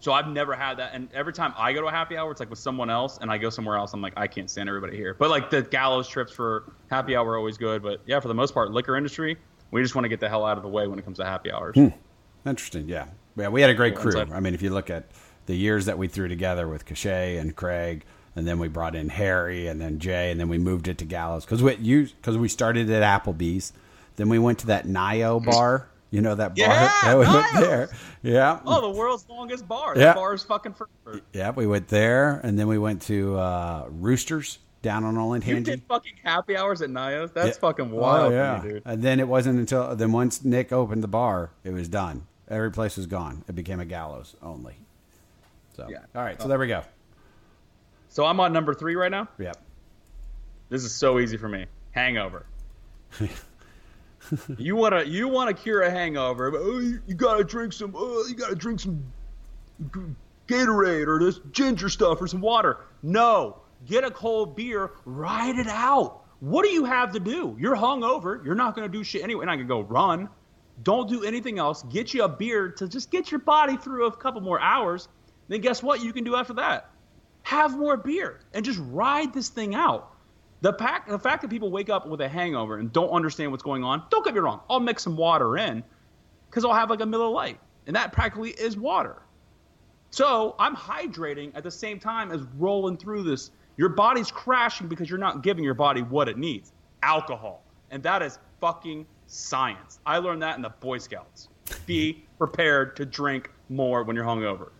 so 0.00 0.12
I've 0.12 0.26
never 0.26 0.54
had 0.54 0.78
that. 0.78 0.90
And 0.92 1.08
every 1.14 1.32
time 1.32 1.54
I 1.56 1.72
go 1.72 1.82
to 1.82 1.86
a 1.86 1.90
happy 1.92 2.16
hour, 2.16 2.32
it's 2.32 2.40
like 2.40 2.50
with 2.50 2.58
someone 2.58 2.90
else, 2.90 3.18
and 3.18 3.30
I 3.30 3.38
go 3.38 3.48
somewhere 3.48 3.76
else. 3.76 3.92
I'm 3.92 4.00
like, 4.02 4.14
I 4.16 4.26
can't 4.26 4.50
stand 4.50 4.68
everybody 4.68 4.96
here. 4.96 5.14
But 5.14 5.30
like 5.30 5.50
the 5.50 5.62
gallows 5.62 6.08
trips 6.08 6.32
for 6.32 6.72
happy 6.90 7.14
hour 7.14 7.30
are 7.30 7.36
always 7.36 7.58
good. 7.58 7.80
But 7.80 8.00
yeah, 8.06 8.18
for 8.18 8.26
the 8.28 8.34
most 8.34 8.54
part, 8.54 8.72
liquor 8.72 8.96
industry, 8.96 9.36
we 9.70 9.82
just 9.82 9.94
want 9.94 10.06
to 10.06 10.08
get 10.08 10.18
the 10.18 10.28
hell 10.28 10.44
out 10.44 10.56
of 10.56 10.64
the 10.64 10.68
way 10.68 10.88
when 10.88 10.98
it 10.98 11.04
comes 11.04 11.18
to 11.18 11.24
happy 11.24 11.52
hours. 11.52 11.76
Hmm. 11.76 11.88
Interesting. 12.46 12.88
Yeah. 12.88 13.06
Yeah. 13.36 13.48
We 13.48 13.60
had 13.60 13.70
a 13.70 13.74
great 13.74 13.96
crew. 13.96 14.18
I 14.20 14.40
mean, 14.40 14.54
if 14.54 14.62
you 14.62 14.70
look 14.70 14.90
at 14.90 15.04
the 15.46 15.54
years 15.56 15.86
that 15.86 15.98
we 15.98 16.08
threw 16.08 16.28
together 16.28 16.68
with 16.68 16.84
Cachet 16.84 17.36
and 17.38 17.54
Craig, 17.56 18.04
and 18.36 18.46
then 18.46 18.58
we 18.58 18.68
brought 18.68 18.94
in 18.94 19.08
Harry 19.08 19.66
and 19.66 19.80
then 19.80 19.98
Jay, 19.98 20.30
and 20.30 20.38
then 20.38 20.48
we 20.48 20.58
moved 20.58 20.88
it 20.88 20.98
to 20.98 21.04
Gallows 21.04 21.44
because 21.44 21.62
we 21.62 21.74
you 21.76 22.04
because 22.06 22.36
we 22.38 22.48
started 22.48 22.88
at 22.90 23.02
Applebee's, 23.02 23.72
then 24.16 24.28
we 24.28 24.38
went 24.38 24.60
to 24.60 24.66
that 24.68 24.86
Nio 24.86 25.44
bar. 25.44 25.88
You 26.12 26.20
know 26.22 26.34
that 26.34 26.56
bar? 26.56 26.66
Yeah, 26.66 27.14
we 27.18 27.26
went 27.26 27.46
there. 27.54 27.88
Yeah. 28.22 28.60
Oh, 28.66 28.80
the 28.92 28.98
world's 28.98 29.28
longest 29.28 29.66
bar. 29.68 29.94
Yeah. 29.96 30.06
That 30.06 30.16
bar 30.16 30.34
is 30.34 30.42
fucking 30.42 30.74
forever. 30.74 31.20
Yeah, 31.32 31.50
we 31.50 31.66
went 31.66 31.88
there, 31.88 32.40
and 32.42 32.58
then 32.58 32.66
we 32.68 32.78
went 32.78 33.02
to 33.02 33.36
uh, 33.38 33.86
Roosters 33.90 34.58
down 34.82 35.04
on 35.04 35.14
You 35.14 35.20
Olentangy. 35.20 35.64
did 35.64 35.82
fucking 35.88 36.14
happy 36.24 36.56
hours 36.56 36.82
at 36.82 36.90
Nia's? 36.90 37.30
That's 37.32 37.56
Yeah. 37.56 37.60
fucking 37.60 37.92
Oh, 37.92 37.96
wild, 37.96 38.32
yeah. 38.32 38.60
me, 38.62 38.70
dude. 38.70 38.82
And 38.86 39.02
then 39.02 39.20
it 39.20 39.28
wasn't 39.28 39.58
until 39.60 39.94
then 39.94 40.10
once 40.10 40.44
Nick 40.44 40.72
opened 40.72 41.02
the 41.04 41.08
bar, 41.08 41.50
it 41.64 41.72
was 41.72 41.88
done. 41.88 42.26
Every 42.50 42.72
place 42.72 42.98
is 42.98 43.06
gone. 43.06 43.44
It 43.48 43.54
became 43.54 43.80
a 43.80 43.84
gallows 43.84 44.34
only. 44.42 44.74
So 45.74 45.86
Yeah. 45.88 45.98
all 46.14 46.22
right, 46.22 46.38
so 46.38 46.46
oh. 46.46 46.48
there 46.48 46.58
we 46.58 46.66
go. 46.66 46.82
So 48.08 48.24
I'm 48.24 48.40
on 48.40 48.52
number 48.52 48.74
three 48.74 48.96
right 48.96 49.10
now. 49.10 49.28
Yep. 49.38 49.56
This 50.68 50.84
is 50.84 50.92
so 50.92 51.20
easy 51.20 51.36
for 51.36 51.48
me. 51.48 51.66
Hangover. 51.92 52.44
you 54.58 54.76
wanna 54.76 55.04
you 55.04 55.28
wanna 55.28 55.54
cure 55.54 55.82
a 55.82 55.90
hangover? 55.90 56.50
But, 56.50 56.60
oh, 56.62 56.78
you, 56.78 57.00
you 57.06 57.14
gotta 57.14 57.44
drink 57.44 57.72
some. 57.72 57.94
Oh, 57.96 58.26
you 58.28 58.34
gotta 58.34 58.56
drink 58.56 58.80
some 58.80 59.02
Gatorade 60.48 61.06
or 61.06 61.18
this 61.20 61.40
ginger 61.52 61.88
stuff 61.88 62.20
or 62.20 62.26
some 62.26 62.40
water. 62.40 62.78
No, 63.02 63.58
get 63.86 64.04
a 64.04 64.10
cold 64.10 64.56
beer. 64.56 64.90
Ride 65.04 65.56
it 65.56 65.68
out. 65.68 66.22
What 66.40 66.64
do 66.64 66.70
you 66.70 66.84
have 66.84 67.12
to 67.12 67.20
do? 67.20 67.56
You're 67.60 67.76
hungover. 67.76 68.44
You're 68.44 68.54
not 68.54 68.74
gonna 68.74 68.88
do 68.88 69.04
shit 69.04 69.22
anyway. 69.22 69.40
You're 69.40 69.46
not 69.46 69.56
gonna 69.56 69.68
go 69.68 69.80
run. 69.80 70.28
Don't 70.82 71.08
do 71.08 71.24
anything 71.24 71.58
else. 71.58 71.82
Get 71.84 72.14
you 72.14 72.24
a 72.24 72.28
beer 72.28 72.70
to 72.70 72.88
just 72.88 73.10
get 73.10 73.30
your 73.30 73.40
body 73.40 73.76
through 73.76 74.06
a 74.06 74.16
couple 74.16 74.40
more 74.40 74.60
hours. 74.60 75.08
Then 75.48 75.60
guess 75.60 75.82
what 75.82 76.02
you 76.02 76.12
can 76.12 76.24
do 76.24 76.36
after 76.36 76.54
that? 76.54 76.90
Have 77.42 77.76
more 77.76 77.96
beer 77.96 78.40
and 78.54 78.64
just 78.64 78.78
ride 78.90 79.32
this 79.32 79.48
thing 79.48 79.74
out. 79.74 80.14
The, 80.62 80.72
pack, 80.72 81.08
the 81.08 81.18
fact 81.18 81.42
that 81.42 81.48
people 81.48 81.70
wake 81.70 81.88
up 81.88 82.06
with 82.06 82.20
a 82.20 82.28
hangover 82.28 82.78
and 82.78 82.92
don't 82.92 83.10
understand 83.10 83.50
what's 83.50 83.62
going 83.62 83.82
on, 83.82 84.04
don't 84.10 84.24
get 84.24 84.34
me 84.34 84.40
wrong. 84.40 84.60
I'll 84.68 84.80
mix 84.80 85.02
some 85.02 85.16
water 85.16 85.56
in 85.56 85.82
because 86.48 86.64
I'll 86.64 86.74
have 86.74 86.90
like 86.90 87.00
a 87.00 87.06
Miller 87.06 87.28
Lite, 87.28 87.58
and 87.86 87.96
that 87.96 88.12
practically 88.12 88.50
is 88.50 88.76
water. 88.76 89.22
So 90.10 90.54
I'm 90.58 90.76
hydrating 90.76 91.52
at 91.54 91.62
the 91.62 91.70
same 91.70 91.98
time 91.98 92.30
as 92.30 92.42
rolling 92.58 92.96
through 92.96 93.22
this. 93.22 93.50
Your 93.76 93.88
body's 93.88 94.30
crashing 94.30 94.88
because 94.88 95.08
you're 95.08 95.18
not 95.18 95.42
giving 95.42 95.64
your 95.64 95.74
body 95.74 96.02
what 96.02 96.28
it 96.28 96.36
needs 96.36 96.72
alcohol. 97.02 97.62
And 97.90 98.02
that 98.02 98.20
is 98.22 98.38
fucking 98.60 99.06
science. 99.30 99.98
I 100.04 100.18
learned 100.18 100.42
that 100.42 100.56
in 100.56 100.62
the 100.62 100.70
Boy 100.70 100.98
Scouts. 100.98 101.48
Be 101.86 102.24
prepared 102.38 102.96
to 102.96 103.06
drink 103.06 103.50
more 103.68 104.02
when 104.02 104.16
you're 104.16 104.24
hungover. 104.24 104.70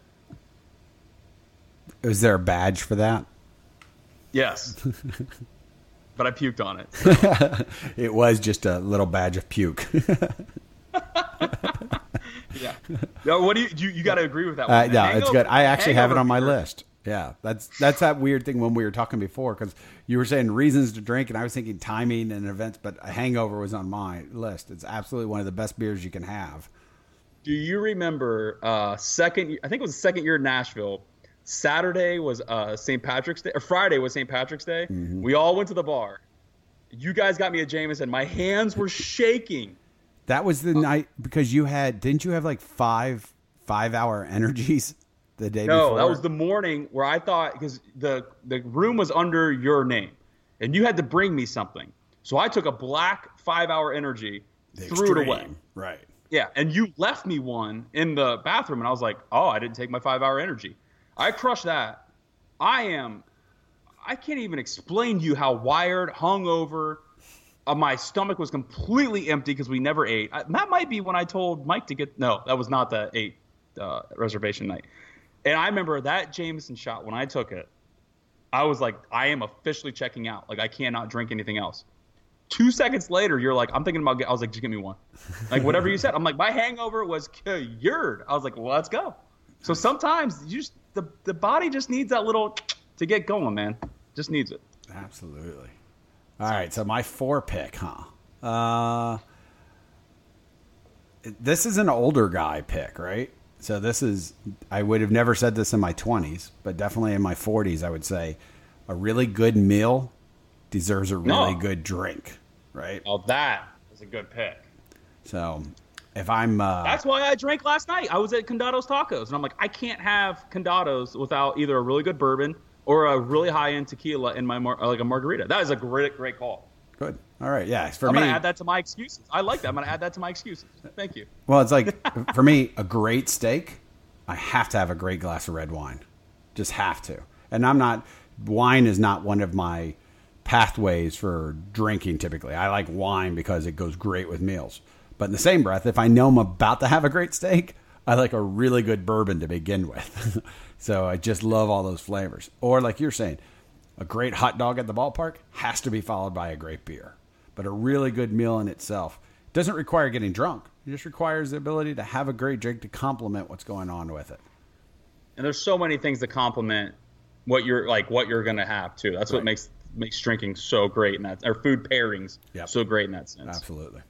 Is 2.03 2.21
there 2.21 2.35
a 2.35 2.39
badge 2.39 2.83
for 2.83 2.97
that? 2.97 3.27
Yes. 4.33 4.75
but 6.17 6.27
I 6.27 6.31
puked 6.33 6.65
on 6.65 6.81
it. 6.81 7.67
It 7.97 8.13
was 8.15 8.41
just 8.41 8.67
a 8.67 8.79
little 8.79 9.07
badge 9.07 9.37
of 9.37 9.49
puke. 9.49 9.87
Yeah. 12.61 12.75
No, 13.25 13.41
what 13.43 13.55
do 13.57 13.63
you 13.63 13.69
you, 13.77 13.89
you 13.91 14.03
got 14.03 14.17
to 14.17 14.23
agree 14.23 14.45
with 14.45 14.57
that 14.57 14.65
Uh, 14.69 14.83
one? 14.83 14.93
no, 14.93 15.01
Hangover- 15.01 15.19
it's 15.21 15.31
good. 15.31 15.47
I 15.47 15.63
actually 15.65 15.95
have 15.95 16.11
it 16.11 16.19
on 16.19 16.27
my 16.27 16.41
beer- 16.41 16.49
list. 16.49 16.85
Yeah, 17.05 17.33
that's 17.41 17.69
that's 17.79 18.01
that 18.01 18.21
weird 18.21 18.45
thing 18.45 18.61
when 18.61 18.75
we 18.75 18.85
were 18.85 18.91
talking 18.91 19.19
before 19.19 19.55
because 19.55 19.75
you 20.07 20.19
were 20.19 20.25
saying 20.27 20.51
reasons 20.51 20.93
to 20.93 21.01
drink, 21.01 21.31
and 21.31 21.39
I 21.39 21.43
was 21.43 21.55
thinking 21.55 21.79
timing 21.79 22.31
and 22.31 22.47
events, 22.47 22.79
but 22.83 22.99
a 23.01 23.11
hangover 23.11 23.59
was 23.59 23.73
on 23.73 23.89
my 23.89 24.25
list. 24.33 24.71
It's 24.71 24.85
absolutely 24.85 25.27
one 25.27 25.41
of 25.41 25.47
the 25.47 25.53
best 25.53 25.79
beers 25.79 26.05
you 26.05 26.11
can 26.11 26.25
have. 26.25 26.69
Do 27.43 27.53
you 27.53 27.81
remember 27.81 28.59
uh 28.63 28.97
second 28.97 29.59
I 29.65 29.69
think 29.69 29.81
it 29.81 29.83
was 29.83 29.95
the 29.95 30.01
second 30.01 30.25
year 30.25 30.37
in 30.37 30.43
Nashville. 30.43 31.03
Saturday 31.45 32.19
was 32.19 32.43
uh 32.43 32.77
St. 32.77 33.03
Patrick's 33.03 33.41
Day 33.41 33.53
or 33.55 33.61
Friday 33.61 33.99
was 33.99 34.13
St. 34.13 34.29
Patrick's 34.29 34.67
Day. 34.67 34.87
Mm-hmm. 34.91 35.23
We 35.23 35.33
all 35.33 35.57
went 35.57 35.69
to 35.69 35.75
the 35.75 35.83
bar. 35.83 36.21
You 36.91 37.15
guys 37.15 37.39
got 37.39 37.51
me 37.51 37.61
a 37.61 37.67
Jameson. 37.67 38.11
My 38.11 38.25
hands 38.25 38.77
were 38.77 38.91
shaking. 38.91 39.77
That 40.27 40.45
was 40.45 40.61
the 40.61 40.75
night 40.75 41.09
because 41.21 41.53
you 41.55 41.65
had 41.65 41.99
didn't 41.99 42.27
you 42.27 42.33
have 42.33 42.45
like 42.45 42.61
five 42.61 43.33
five 43.65 43.95
hour 43.95 44.25
energies 44.31 44.95
the 45.41 45.51
day 45.51 45.67
No, 45.67 45.87
before? 45.87 45.99
that 45.99 46.09
was 46.09 46.21
the 46.21 46.31
morning 46.31 46.89
where 46.93 47.05
I 47.05 47.19
thought 47.19 47.55
because 47.55 47.81
the 47.97 48.27
the 48.45 48.61
room 48.61 48.97
was 48.97 49.11
under 49.11 49.51
your 49.51 49.85
name, 49.85 50.11
and 50.61 50.75
you 50.75 50.85
had 50.85 50.97
to 50.99 51.03
bring 51.03 51.35
me 51.35 51.47
something. 51.47 51.91
So 52.23 52.37
I 52.37 52.49
took 52.49 52.67
a 52.67 52.73
black 52.73 53.39
five 53.39 53.71
hour 53.71 53.93
energy, 53.93 54.45
The 54.75 54.83
threw 54.83 55.13
it 55.19 55.27
away. 55.27 55.47
Right. 55.75 55.99
Yeah, 56.31 56.47
and 56.55 56.73
you 56.73 56.93
left 56.97 57.27
me 57.27 57.41
one 57.41 57.87
in 57.93 58.15
the 58.15 58.41
bathroom, 58.45 58.79
and 58.81 58.87
I 58.87 58.91
was 58.93 59.03
like, 59.03 59.19
"Oh, 59.33 59.49
I 59.49 59.59
didn't 59.59 59.75
take 59.75 59.91
my 59.91 59.99
five-hour 59.99 60.39
energy." 60.39 60.77
I 61.17 61.33
crushed 61.33 61.65
that. 61.65 62.07
I 62.61 62.83
am. 62.83 63.25
I 64.07 64.15
can't 64.15 64.39
even 64.39 64.59
explain 64.61 65.19
to 65.19 65.25
you 65.25 65.35
how 65.35 65.55
wired, 65.55 66.11
hungover. 66.11 66.99
Uh, 67.67 67.75
my 67.75 67.97
stomach 67.97 68.39
was 68.39 68.51
completely 68.51 69.29
empty 69.29 69.53
because 69.53 69.69
we 69.69 69.81
never 69.81 70.07
ate. 70.07 70.31
I, 70.33 70.45
that 70.45 70.71
might 70.71 70.89
be 70.89 71.01
when 71.01 71.17
I 71.17 71.25
told 71.25 71.67
Mike 71.67 71.89
to 71.89 71.95
get. 71.95 72.17
No, 72.19 72.43
that 72.47 72.57
was 72.57 72.69
not 72.69 72.91
the 72.91 73.11
eight 73.15 73.37
uh, 73.81 74.03
reservation 74.17 74.69
night. 74.69 74.85
And 75.45 75.55
I 75.55 75.67
remember 75.67 76.01
that 76.01 76.33
Jameson 76.33 76.77
shot 76.77 77.05
when 77.05 77.15
I 77.15 77.27
took 77.27 77.53
it. 77.53 77.69
I 78.53 78.65
was 78.65 78.81
like, 78.81 78.97
I 79.13 79.29
am 79.29 79.43
officially 79.43 79.93
checking 79.93 80.29
out. 80.29 80.49
Like, 80.49 80.59
I 80.59 80.69
cannot 80.69 81.09
drink 81.09 81.31
anything 81.31 81.57
else. 81.57 81.85
Two 82.49 82.73
seconds 82.73 83.11
later, 83.11 83.39
you're 83.39 83.55
like, 83.55 83.71
I'm 83.73 83.85
thinking 83.85 84.03
about. 84.03 84.19
Get, 84.19 84.29
I 84.29 84.33
was 84.33 84.41
like, 84.41 84.51
just 84.51 84.61
give 84.61 84.73
me 84.73 84.77
one. 84.77 84.97
Like 85.53 85.63
whatever 85.63 85.89
you 85.89 85.97
said. 85.97 86.15
I'm 86.15 86.25
like, 86.25 86.37
my 86.37 86.51
hangover 86.51 87.05
was 87.05 87.29
cured. 87.29 88.25
I 88.29 88.35
was 88.35 88.43
like, 88.43 88.57
well, 88.57 88.75
let's 88.75 88.89
go. 88.89 89.15
So 89.61 89.73
sometimes 89.73 90.43
you 90.47 90.59
just 90.59 90.73
the 90.95 91.07
the 91.23 91.33
body 91.33 91.71
just 91.71 91.91
needs 91.91 92.11
that 92.11 92.25
little 92.25 92.57
to 92.97 93.07
get 93.07 93.27
going, 93.27 93.55
man. 93.55 93.77
Just 94.17 94.33
needs 94.33 94.51
it. 94.51 94.61
Absolutely. 94.93 95.71
All 96.41 96.51
right, 96.51 96.73
so 96.73 96.85
my 96.85 97.03
four 97.03 97.41
pick, 97.41 97.77
huh? 97.77 98.05
Uh, 98.43 99.19
this 101.39 101.67
is 101.67 101.77
an 101.77 101.89
older 101.89 102.29
guy 102.29 102.63
pick, 102.63 102.99
right? 102.99 103.31
So 103.61 103.79
this 103.79 104.03
is 104.03 104.33
I 104.71 104.83
would 104.83 105.01
have 105.01 105.11
never 105.11 105.35
said 105.35 105.55
this 105.55 105.73
in 105.73 105.81
my 105.81 105.93
20s, 105.93 106.51
but 106.63 106.77
definitely 106.77 107.13
in 107.13 107.23
my 107.23 107.35
40s 107.35 107.83
I 107.85 107.91
would 107.91 108.05
say 108.05 108.37
a 108.89 108.95
really 108.95 109.27
good 109.27 109.57
meal 109.57 110.13
deserves 110.71 111.11
a 111.11 111.17
really 111.19 111.53
No. 111.55 111.59
good 111.61 111.83
drink, 111.85 112.39
right? 112.73 113.03
Oh, 113.07 113.23
that 113.27 113.69
is 113.93 114.01
a 114.01 114.07
good 114.07 114.31
pick. 114.31 114.63
So 115.25 115.63
if 116.17 116.29
I'm 116.31 116.61
uh 116.61 116.83
That's 116.83 117.05
why 117.05 117.23
I 117.23 117.35
drank 117.35 117.65
last 117.65 117.87
night. 117.89 118.09
I 118.11 118.19
was 118.19 118.33
at 118.33 118.47
Condado's 118.47 118.87
Tacos, 118.87 119.27
and 119.27 119.35
I'm 119.35 119.43
like, 119.43 119.55
I 119.59 119.69
can't 119.69 120.01
have 120.01 120.47
Condado's 120.51 121.17
without 121.17 121.59
either 121.59 121.77
a 121.77 121.83
really 121.83 122.03
good 122.03 122.19
bourbon 122.19 122.55
or 122.87 123.07
a 123.07 123.19
really 123.19 123.49
high 123.51 123.73
end 123.75 123.87
tequila 123.89 124.35
in 124.35 124.45
my 124.47 124.59
mar- 124.59 124.79
like 124.81 125.01
a 125.01 125.05
margarita. 125.05 125.45
That 125.49 125.61
is 125.61 125.71
a 125.71 125.77
great 125.77 126.17
great 126.17 126.39
call. 126.39 126.67
good. 126.99 127.19
All 127.41 127.51
right, 127.51 127.67
yeah, 127.67 127.89
for 127.91 128.09
I'm 128.09 128.15
me 128.15 128.21
gonna 128.21 128.33
add 128.33 128.43
that 128.43 128.57
to 128.57 128.65
my 128.65 128.79
excuses. 128.79 129.21
I 129.31 129.41
like 129.41 129.63
that. 129.63 129.69
I'm 129.69 129.75
gonna 129.75 129.87
add 129.87 130.01
that 130.01 130.13
to 130.15 130.21
my 130.21 130.29
excuses. 130.29 130.67
Thank 130.95 131.17
you. 131.17 131.27
Well, 131.47 131.61
it's 131.61 131.73
like 131.73 131.97
for 132.35 132.43
me, 132.43 132.73
a 132.77 132.85
great 132.85 133.29
steak, 133.29 133.81
I 134.29 134.35
have 134.35 134.69
to 134.71 134.79
have 134.79 134.91
a 134.91 134.95
great 134.95 135.21
glass 135.21 135.49
of 135.49 135.55
red 135.55 135.73
wine. 135.73 136.01
Just 136.55 136.73
have 136.73 137.01
to. 137.03 137.23
And 137.51 137.65
I'm 137.65 137.79
not 137.79 138.07
wine 138.45 138.87
is 138.87 138.99
not 138.99 139.23
one 139.23 139.41
of 139.41 139.55
my 139.55 139.95
pathways 140.45 141.17
for 141.17 141.57
drinking 141.73 142.19
typically. 142.19 142.55
I 142.55 142.69
like 142.69 142.87
wine 142.89 143.35
because 143.35 143.67
it 143.67 143.73
goes 143.73 143.97
great 143.97 144.29
with 144.29 144.41
meals. 144.41 144.81
But 145.17 145.27
in 145.27 145.33
the 145.33 145.39
same 145.39 145.63
breath, 145.63 145.87
if 145.87 145.99
I 145.99 146.09
know 146.09 146.29
I'm 146.29 146.39
about 146.39 146.81
to 146.81 146.89
have 146.89 147.05
a 147.05 147.11
great 147.11 147.35
steak, 147.35 147.75
I 148.07 148.15
like 148.15 148.33
a 148.33 148.41
really 148.41 148.83
good 148.83 149.05
bourbon 149.05 149.41
to 149.41 149.49
begin 149.49 149.89
with. 149.89 150.41
so 150.79 151.07
I 151.07 151.17
just 151.17 151.43
love 151.43 151.71
all 151.71 151.83
those 151.83 152.01
flavors. 152.01 152.51
Or 152.61 152.81
like 152.81 153.01
you're 153.01 153.11
saying, 153.11 153.39
a 153.99 154.05
great 154.05 154.35
hot 154.35 154.59
dog 154.59 154.79
at 154.79 154.87
the 154.87 154.95
ballpark 154.95 155.37
has 155.53 155.81
to 155.83 155.91
be 155.91 156.01
followed 156.01 156.35
by 156.35 156.49
a 156.51 156.57
great 156.57 156.85
beer. 156.85 157.15
But 157.61 157.67
a 157.67 157.71
really 157.71 158.11
good 158.11 158.33
meal 158.33 158.59
in 158.61 158.69
itself 158.69 159.21
doesn't 159.53 159.75
require 159.75 160.09
getting 160.09 160.33
drunk. 160.33 160.65
It 160.87 160.93
just 160.93 161.05
requires 161.05 161.51
the 161.51 161.59
ability 161.59 161.95
to 161.97 162.03
have 162.03 162.27
a 162.27 162.33
great 162.33 162.59
drink 162.59 162.81
to 162.81 162.89
complement 162.89 163.51
what's 163.51 163.65
going 163.65 163.91
on 163.91 164.11
with 164.15 164.31
it. 164.31 164.41
And 165.37 165.45
there's 165.45 165.61
so 165.61 165.77
many 165.77 165.99
things 165.99 166.21
to 166.21 166.27
complement 166.27 166.95
what 167.45 167.67
you're 167.67 167.87
like 167.87 168.09
what 168.11 168.29
you're 168.29 168.43
gonna 168.45 168.65
have 168.65 168.97
too. 168.97 169.11
That's 169.11 169.31
what 169.31 169.45
makes 169.45 169.69
makes 169.95 170.19
drinking 170.23 170.57
so 170.57 170.89
great 170.89 171.17
in 171.17 171.23
that 171.25 171.43
or 171.45 171.55
food 171.55 171.85
pairings 171.85 172.39
Yep. 172.55 172.71
so 172.71 172.83
great 172.83 173.05
in 173.05 173.11
that 173.13 173.29
sense. 173.29 173.55
Absolutely. 173.55 174.01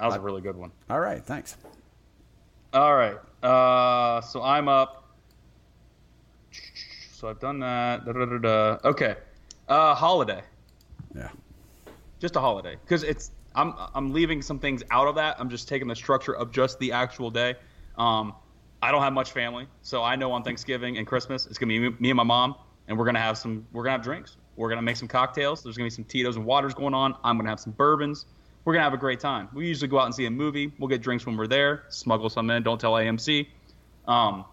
That 0.00 0.06
was 0.06 0.16
a 0.16 0.20
really 0.20 0.42
good 0.42 0.56
one. 0.56 0.72
All 0.90 0.98
right, 0.98 1.24
thanks. 1.24 1.56
All 2.74 2.96
right. 2.96 3.16
Uh, 3.44 4.22
so 4.22 4.42
I'm 4.42 4.66
up. 4.66 5.08
So 7.12 7.28
I've 7.28 7.38
done 7.38 7.60
that. 7.60 8.04
Da, 8.06 8.12
da, 8.12 8.38
da. 8.38 8.78
Okay. 8.88 9.14
Uh, 9.68 9.94
holiday. 9.94 10.42
Yeah. 11.14 11.28
Just 12.22 12.36
a 12.36 12.40
holiday 12.40 12.76
because 12.84 13.02
it's 13.02 13.32
I'm 13.56 13.74
I'm 13.96 14.12
leaving 14.12 14.42
some 14.42 14.60
things 14.60 14.84
out 14.92 15.08
of 15.08 15.16
that. 15.16 15.34
I'm 15.40 15.50
just 15.50 15.66
taking 15.66 15.88
the 15.88 15.96
structure 15.96 16.36
of 16.36 16.52
just 16.52 16.78
the 16.78 16.92
actual 16.92 17.32
day. 17.32 17.56
Um, 17.98 18.36
I 18.80 18.92
don't 18.92 19.02
have 19.02 19.12
much 19.12 19.32
family, 19.32 19.66
so 19.82 20.04
I 20.04 20.14
know 20.14 20.30
on 20.30 20.44
Thanksgiving 20.44 20.98
and 20.98 21.04
Christmas 21.04 21.46
it's 21.46 21.58
gonna 21.58 21.70
be 21.70 21.90
me, 21.98 22.10
and 22.10 22.16
my 22.16 22.22
mom, 22.22 22.54
and 22.86 22.96
we're 22.96 23.06
gonna 23.06 23.18
have 23.18 23.36
some 23.36 23.66
we're 23.72 23.82
gonna 23.82 23.96
have 23.96 24.04
drinks. 24.04 24.36
We're 24.54 24.68
gonna 24.68 24.82
make 24.82 24.98
some 24.98 25.08
cocktails. 25.08 25.64
There's 25.64 25.76
gonna 25.76 25.86
be 25.86 25.90
some 25.90 26.04
Tito's 26.04 26.36
and 26.36 26.46
waters 26.46 26.74
going 26.74 26.94
on. 26.94 27.16
I'm 27.24 27.36
gonna 27.38 27.48
have 27.48 27.58
some 27.58 27.72
bourbons. 27.72 28.26
We're 28.64 28.74
gonna 28.74 28.84
have 28.84 28.94
a 28.94 28.98
great 28.98 29.18
time. 29.18 29.48
We 29.52 29.66
usually 29.66 29.88
go 29.88 29.98
out 29.98 30.06
and 30.06 30.14
see 30.14 30.26
a 30.26 30.30
movie. 30.30 30.72
We'll 30.78 30.86
get 30.86 31.02
drinks 31.02 31.26
when 31.26 31.36
we're 31.36 31.48
there. 31.48 31.86
Smuggle 31.88 32.30
some 32.30 32.48
in. 32.50 32.62
Don't 32.62 32.80
tell 32.80 32.92
AMC. 32.92 33.48
Um, 34.06 34.44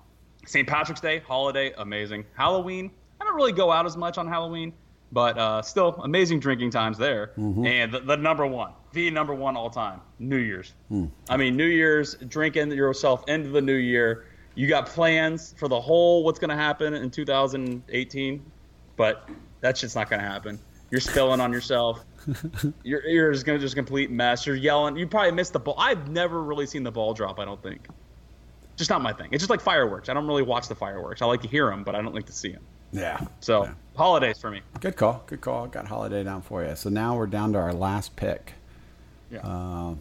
St. 0.47 0.67
Patrick's 0.67 1.01
Day, 1.01 1.19
holiday, 1.19 1.71
amazing. 1.77 2.25
Halloween, 2.35 2.89
I 3.21 3.25
don't 3.25 3.35
really 3.35 3.51
go 3.51 3.71
out 3.71 3.85
as 3.85 3.95
much 3.95 4.17
on 4.17 4.27
Halloween, 4.27 4.73
but 5.11 5.37
uh, 5.37 5.61
still 5.61 5.95
amazing 6.03 6.39
drinking 6.39 6.71
times 6.71 6.97
there. 6.97 7.31
And 7.65 7.91
the, 7.93 7.99
the 7.99 8.17
number 8.17 8.45
one, 8.45 8.73
the 8.93 9.09
number 9.11 9.33
one 9.33 9.55
all 9.57 9.69
time, 9.69 10.01
New 10.19 10.37
Year's. 10.37 10.73
I 11.29 11.37
mean, 11.37 11.55
New 11.57 11.65
Year's, 11.65 12.15
drinking 12.15 12.71
yourself 12.71 13.23
into 13.27 13.49
the 13.49 13.61
new 13.61 13.75
year. 13.75 14.25
You 14.55 14.67
got 14.67 14.87
plans 14.87 15.55
for 15.57 15.67
the 15.67 15.79
whole 15.79 16.23
what's 16.23 16.39
going 16.39 16.49
to 16.49 16.55
happen 16.55 16.93
in 16.93 17.09
2018, 17.09 18.51
but 18.97 19.29
that 19.61 19.77
shit's 19.77 19.95
not 19.95 20.09
going 20.09 20.21
to 20.21 20.27
happen. 20.27 20.59
You're 20.91 21.01
spilling 21.01 21.39
on 21.39 21.53
yourself. 21.53 22.03
You're, 22.83 23.05
you're 23.07 23.31
just 23.31 23.45
going 23.45 23.57
to 23.57 23.63
just 23.63 23.75
complete 23.75 24.11
mess. 24.11 24.45
You're 24.45 24.55
yelling. 24.55 24.97
You 24.97 25.07
probably 25.07 25.31
missed 25.31 25.53
the 25.53 25.59
ball. 25.59 25.75
I've 25.77 26.09
never 26.09 26.43
really 26.43 26.65
seen 26.65 26.83
the 26.83 26.91
ball 26.91 27.13
drop. 27.13 27.39
I 27.39 27.45
don't 27.45 27.61
think 27.63 27.87
just 28.79 28.89
not 28.89 29.01
my 29.01 29.13
thing. 29.13 29.27
It's 29.31 29.41
just 29.41 29.49
like 29.49 29.61
fireworks. 29.61 30.09
I 30.09 30.13
don't 30.13 30.25
really 30.25 30.41
watch 30.41 30.67
the 30.67 30.75
fireworks. 30.75 31.21
I 31.21 31.25
like 31.25 31.41
to 31.41 31.47
hear 31.47 31.69
them, 31.69 31.83
but 31.83 31.95
I 31.95 32.01
don't 32.01 32.15
like 32.15 32.25
to 32.27 32.33
see 32.33 32.51
them. 32.51 32.63
Yeah. 32.91 33.19
So 33.39 33.65
Yeah. 33.65 33.71
holidays 33.95 34.39
for 34.39 34.49
me. 34.51 34.61
Good 34.79 34.95
call. 34.95 35.23
Good 35.27 35.41
call. 35.41 35.67
Got 35.67 35.87
holiday 35.87 36.23
down 36.23 36.41
for 36.41 36.63
you. 36.63 36.75
So 36.75 36.89
now 36.89 37.15
we're 37.17 37.27
down 37.27 37.53
to 37.53 37.59
our 37.59 37.73
last 37.73 38.15
pick. 38.15 38.53
Yeah. 39.31 39.39
Uh, 39.39 39.95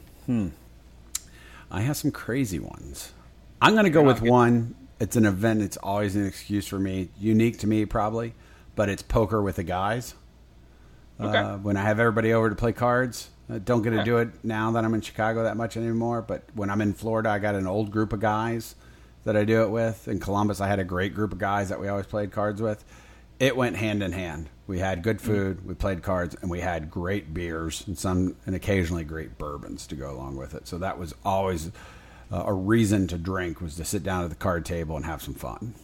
I 1.70 1.80
have 1.82 1.97
some 1.97 2.11
crazy 2.11 2.59
ones. 2.59 3.12
I'm 3.61 3.72
going 3.74 3.84
to 3.84 3.91
go 3.91 4.03
with 4.03 4.22
one. 4.22 4.74
It's 5.01 5.16
an 5.16 5.26
event. 5.26 5.62
It's 5.62 5.76
always 5.76 6.16
an 6.16 6.26
excuse 6.26 6.66
for 6.66 6.78
me, 6.78 7.09
unique 7.20 7.59
to 7.61 7.66
me 7.66 7.84
probably, 7.84 8.34
but 8.74 8.89
it's 8.89 9.03
poker 9.03 9.43
with 9.43 9.57
the 9.57 9.62
guys. 9.64 10.14
Okay. 11.20 11.36
Uh, 11.36 11.59
when 11.59 11.76
I 11.76 11.82
have 11.82 11.99
everybody 12.01 12.32
over 12.32 12.49
to 12.49 12.57
play 12.57 12.72
cards, 12.72 13.28
I 13.51 13.59
don't 13.59 13.82
get 13.82 13.91
to 13.91 13.97
Yeah. 13.97 14.05
do 14.05 14.16
it 14.18 14.28
now 14.45 14.71
that 14.72 14.84
I'm 14.84 14.95
in 14.95 15.00
Chicago 15.00 15.42
that 15.42 15.57
much 15.57 15.76
anymore. 15.76 16.22
But 16.22 16.45
when 16.54 16.71
I'm 16.71 16.80
in 16.80 16.95
Florida, 16.95 17.29
I 17.30 17.38
got 17.38 17.54
an 17.54 17.67
old 17.67 17.91
group 17.91 18.12
of 18.12 18.21
guys 18.21 18.75
that 19.29 19.37
I 19.37 19.45
do 19.45 19.63
it 19.63 19.68
with. 19.68 20.09
In 20.09 20.21
Columbus, 20.21 20.59
I 20.59 20.68
had 20.68 20.79
a 20.79 20.84
great 20.84 21.14
group 21.14 21.33
of 21.33 21.38
guys 21.38 21.68
that 21.68 21.79
we 21.79 21.87
always 21.87 22.07
played 22.07 22.33
cards 22.33 22.63
with. 22.63 22.83
It 23.38 23.55
went 23.55 23.76
hand 23.76 24.03
in 24.03 24.13
hand. 24.13 24.49
We 24.67 24.79
had 24.79 25.03
good 25.03 25.21
food, 25.21 25.67
we 25.67 25.75
played 25.75 26.03
cards, 26.03 26.34
and 26.41 26.50
we 26.50 26.61
had 26.61 26.91
great 26.91 27.34
beers 27.34 27.84
and 27.87 27.96
some, 27.99 28.37
and 28.46 28.55
occasionally 28.55 29.05
great 29.05 29.37
bourbons 29.37 29.87
to 29.88 29.96
go 29.96 30.11
along 30.11 30.37
with 30.37 30.55
it. 30.55 30.67
So 30.67 30.79
that 30.79 30.99
was 30.99 31.14
always 31.26 31.71
uh, 32.33 32.45
a 32.46 32.53
reason 32.55 33.07
to 33.09 33.18
drink 33.18 33.61
was 33.61 33.76
to 33.76 33.84
sit 33.84 34.03
down 34.03 34.25
at 34.25 34.30
the 34.30 34.37
card 34.37 34.64
table 34.64 34.96
and 34.96 35.05
have 35.05 35.21
some 35.22 35.34
fun. 35.34 35.75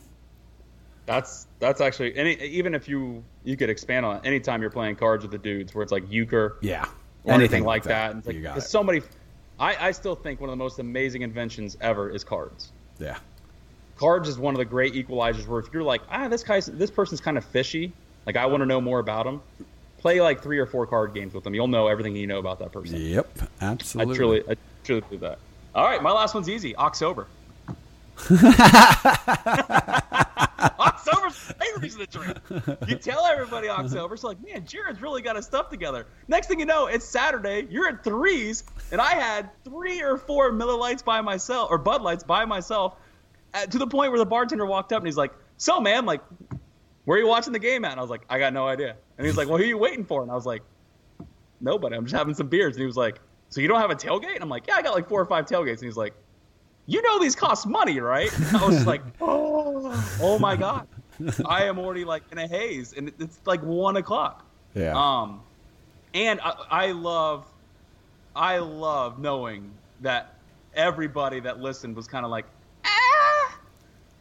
That's 1.05 1.47
that's 1.59 1.83
actually 1.83 2.17
any 2.17 2.33
even 2.43 2.75
if 2.75 2.89
you 2.89 3.23
you 3.45 3.59
could 3.59 3.69
expand 3.69 4.07
on 4.07 4.17
it. 4.17 4.23
Anytime 4.25 4.63
you're 4.63 4.71
playing 4.71 4.97
cards 4.97 5.23
with 5.23 5.33
the 5.33 5.39
dudes, 5.39 5.75
where 5.75 5.83
it's 5.83 5.93
like 5.93 6.11
euchre 6.11 6.57
Yeah, 6.63 6.87
or 7.25 7.35
anything, 7.35 7.63
like 7.65 7.83
that. 7.85 8.13
And 8.13 8.19
it's 8.21 8.27
like 8.27 8.37
you 8.37 8.43
got 8.43 8.57
it. 8.57 8.63
so 8.63 8.83
many. 8.83 9.03
I, 9.61 9.89
I 9.89 9.91
still 9.93 10.15
think 10.17 10.41
one 10.41 10.49
of 10.49 10.53
the 10.53 10.65
most 10.65 10.79
amazing 10.79 11.21
inventions 11.21 11.77
ever 11.83 12.09
is 12.09 12.25
cards. 12.25 12.73
yeah, 12.99 13.19
Cards 13.97 14.29
is 14.29 14.39
one 14.39 14.55
of 14.55 14.59
the 14.59 14.65
great 14.65 14.95
equalizers 14.95 15.47
where 15.47 15.61
if 15.61 15.73
you're 15.73 15.83
like, 15.83 16.03
ah, 16.11 16.29
this 16.29 16.43
guy's 16.43 16.67
this 16.67 16.91
person's 16.91 17.21
kind 17.21 17.39
of 17.39 17.45
fishy, 17.45 17.93
like 18.27 18.37
I 18.37 18.47
want 18.47 18.63
to 18.63 18.67
know 18.67 18.81
more 18.81 18.99
about 18.99 19.27
him. 19.27 19.41
Play 19.99 20.21
like 20.21 20.43
three 20.43 20.59
or 20.59 20.67
four 20.67 20.87
card 20.87 21.15
games 21.15 21.33
with 21.33 21.45
them. 21.45 21.55
You'll 21.55 21.69
know 21.69 21.87
everything 21.87 22.15
you 22.15 22.27
know 22.27 22.39
about 22.39 22.59
that 22.59 22.73
person. 22.73 23.01
yep, 23.01 23.27
absolutely. 23.61 24.15
I 24.15 24.17
truly, 24.17 24.43
I 24.51 24.57
truly 24.85 25.01
believe 25.03 25.21
that. 25.21 25.39
All 25.75 25.85
right, 25.85 26.03
my 26.03 26.13
last 26.13 26.35
one's 26.35 26.49
easy. 26.49 26.77
October. 26.77 27.27
October's 30.79 31.53
the 31.75 31.81
reason 31.81 32.01
to 32.01 32.07
drink. 32.07 32.39
You 32.89 32.97
tell 32.97 33.27
everybody 33.27 33.69
October, 33.69 34.17
so 34.17 34.29
like, 34.29 34.43
man, 34.45 34.65
Jared's 34.67 35.03
really 35.03 35.23
got 35.23 35.37
his 35.37 35.45
stuff 35.47 35.69
together. 35.71 36.07
Next 36.29 36.47
thing 36.47 36.61
you 36.61 36.67
know, 36.67 36.87
it's 36.87 37.05
Saturday. 37.05 37.67
You're 37.71 37.89
at 37.89 38.05
threes, 38.05 38.65
and 38.93 39.01
I 39.01 39.15
had 39.15 39.51
three 39.65 40.03
or 40.03 40.17
four 40.17 40.53
Miller 40.53 40.77
Lites 40.77 41.03
by 41.03 41.21
myself 41.21 41.71
or 41.71 41.79
Bud 41.79 42.03
Lights 42.03 42.25
by 42.25 42.45
myself, 42.45 42.95
to 43.71 43.79
the 43.79 43.87
point 43.87 44.11
where 44.11 44.19
the 44.19 44.27
bartender 44.27 44.67
walked 44.67 44.93
up 44.93 44.99
and 44.99 45.07
he's 45.07 45.17
like, 45.17 45.33
"So, 45.57 45.81
man, 45.81 46.05
like, 46.07 46.21
where 47.05 47.19
are 47.19 47.21
you 47.21 47.29
watching 47.29 47.53
the 47.53 47.59
game 47.59 47.85
at?" 47.85 47.93
And 47.93 48.01
I 48.01 48.03
was 48.03 48.11
like, 48.11 48.25
"I 48.29 48.39
got 48.39 48.53
no 48.53 48.67
idea." 48.67 48.97
And 49.17 49.27
he's 49.27 49.37
like, 49.37 49.49
"Well, 49.49 49.59
who 49.59 49.65
are 49.65 49.67
you 49.67 49.79
waiting 49.79 50.05
for?" 50.05 50.23
And 50.23 50.31
I 50.31 50.35
was 50.35 50.47
like, 50.47 50.63
nobody. 51.65 51.97
I'm 51.97 52.05
just 52.05 52.15
having 52.15 52.35
some 52.35 52.49
beers. 52.49 52.75
And 52.75 52.81
he 52.81 52.87
was 52.87 52.97
like, 52.97 53.21
so 53.49 53.61
you 53.61 53.69
don't 53.69 53.81
have 53.81 53.91
a 53.91 53.97
tailgate? 53.97 54.35
And 54.35 54.43
I'm 54.43 54.49
like, 54.49 54.67
yeah, 54.67 54.75
I 54.77 54.83
got 54.83 54.95
like 54.95 55.09
four 55.09 55.21
or 55.21 55.27
five 55.27 55.47
tailgates. 55.47 55.79
And 55.79 55.85
he's 55.85 55.97
like, 55.97 56.15
you 56.87 57.01
know 57.03 57.19
these 57.19 57.35
cost 57.35 57.67
money, 57.67 57.99
right? 57.99 58.33
And 58.39 58.57
I 58.57 58.67
was 58.67 58.87
like, 58.87 59.03
oh, 59.21 60.19
oh 60.21 60.39
my 60.39 60.55
god, 60.55 60.87
I 61.47 61.65
am 61.65 61.79
already 61.79 62.05
like 62.05 62.25
in 62.31 62.39
a 62.39 62.47
haze, 62.47 62.93
and 62.93 63.11
it's 63.19 63.41
like 63.47 63.63
one 63.63 63.97
o'clock. 63.97 64.45
Yeah. 64.75 64.93
Um, 64.95 65.41
and 66.13 66.41
I, 66.43 66.55
I 66.71 66.93
love, 66.93 67.47
I 68.37 68.59
love 68.59 69.19
knowing 69.19 69.71
that 70.03 70.35
everybody 70.75 71.41
that 71.41 71.61
listened 71.61 71.97
was 71.97 72.07
kind 72.07 72.27
of 72.27 72.31
like, 72.31 72.45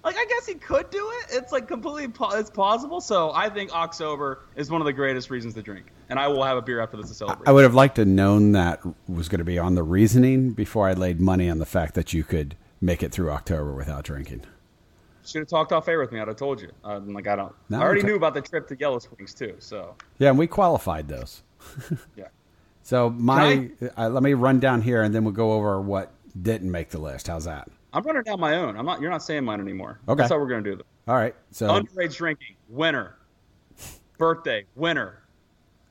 like 0.03 0.17
I 0.17 0.25
guess 0.25 0.45
he 0.45 0.55
could 0.55 0.89
do 0.89 1.11
it. 1.19 1.37
It's 1.37 1.51
like 1.51 1.67
completely, 1.67 2.07
po- 2.09 2.35
it's 2.35 2.49
plausible. 2.49 3.01
So 3.01 3.31
I 3.31 3.49
think 3.49 3.73
October 3.73 4.41
is 4.55 4.69
one 4.69 4.81
of 4.81 4.85
the 4.85 4.93
greatest 4.93 5.29
reasons 5.29 5.53
to 5.53 5.61
drink, 5.61 5.87
and 6.09 6.19
I 6.19 6.27
will 6.27 6.43
have 6.43 6.57
a 6.57 6.61
beer 6.61 6.81
after 6.81 6.97
this 6.97 7.07
to 7.09 7.13
celebrate. 7.13 7.47
I 7.47 7.51
would 7.51 7.63
have 7.63 7.73
liked 7.73 7.95
to 7.95 8.05
known 8.05 8.51
that 8.51 8.81
was 9.07 9.29
going 9.29 9.39
to 9.39 9.45
be 9.45 9.57
on 9.57 9.75
the 9.75 9.83
reasoning 9.83 10.51
before 10.51 10.87
I 10.87 10.93
laid 10.93 11.21
money 11.21 11.49
on 11.49 11.59
the 11.59 11.65
fact 11.65 11.93
that 11.95 12.13
you 12.13 12.23
could 12.23 12.55
make 12.81 13.01
it 13.01 13.11
through 13.11 13.31
October 13.31 13.73
without 13.73 14.03
drinking. 14.03 14.43
Should 15.25 15.39
have 15.39 15.47
talked 15.47 15.71
off 15.71 15.87
air 15.87 15.99
with 15.99 16.11
me. 16.11 16.19
I'd 16.19 16.27
have 16.27 16.35
told 16.35 16.61
you. 16.61 16.69
I'm 16.83 17.13
like 17.13 17.27
I 17.27 17.37
don't. 17.37 17.55
No, 17.69 17.79
I 17.79 17.81
already 17.81 18.01
okay. 18.01 18.07
knew 18.07 18.15
about 18.15 18.33
the 18.33 18.41
trip 18.41 18.67
to 18.67 18.77
Yellow 18.77 18.99
Springs 18.99 19.33
too. 19.33 19.55
So 19.59 19.95
Yeah, 20.19 20.29
and 20.29 20.37
we 20.37 20.47
qualified 20.47 21.07
those. 21.07 21.43
yeah. 22.17 22.27
So 22.81 23.09
my, 23.09 23.69
uh, 23.97 24.09
let 24.09 24.21
me 24.21 24.33
run 24.33 24.59
down 24.59 24.81
here, 24.81 25.01
and 25.01 25.15
then 25.15 25.23
we'll 25.23 25.33
go 25.33 25.53
over 25.53 25.79
what 25.79 26.11
didn't 26.39 26.69
make 26.69 26.89
the 26.89 26.97
list. 26.97 27.27
How's 27.27 27.45
that? 27.45 27.69
I'm 27.93 28.03
running 28.03 28.23
down 28.23 28.39
my 28.39 28.55
own. 28.55 28.75
I'm 28.75 28.85
not. 28.85 29.01
You're 29.01 29.11
not 29.11 29.23
saying 29.23 29.45
mine 29.45 29.61
anymore. 29.61 29.99
Okay. 30.07 30.17
That's 30.17 30.31
how 30.31 30.39
we're 30.39 30.49
gonna 30.49 30.63
do 30.63 30.75
this. 30.75 30.85
All 31.07 31.15
right. 31.15 31.35
So 31.51 31.67
Underage 31.67 32.15
drinking, 32.15 32.55
winner. 32.69 33.15
Birthday, 34.17 34.65
winner. 34.75 35.23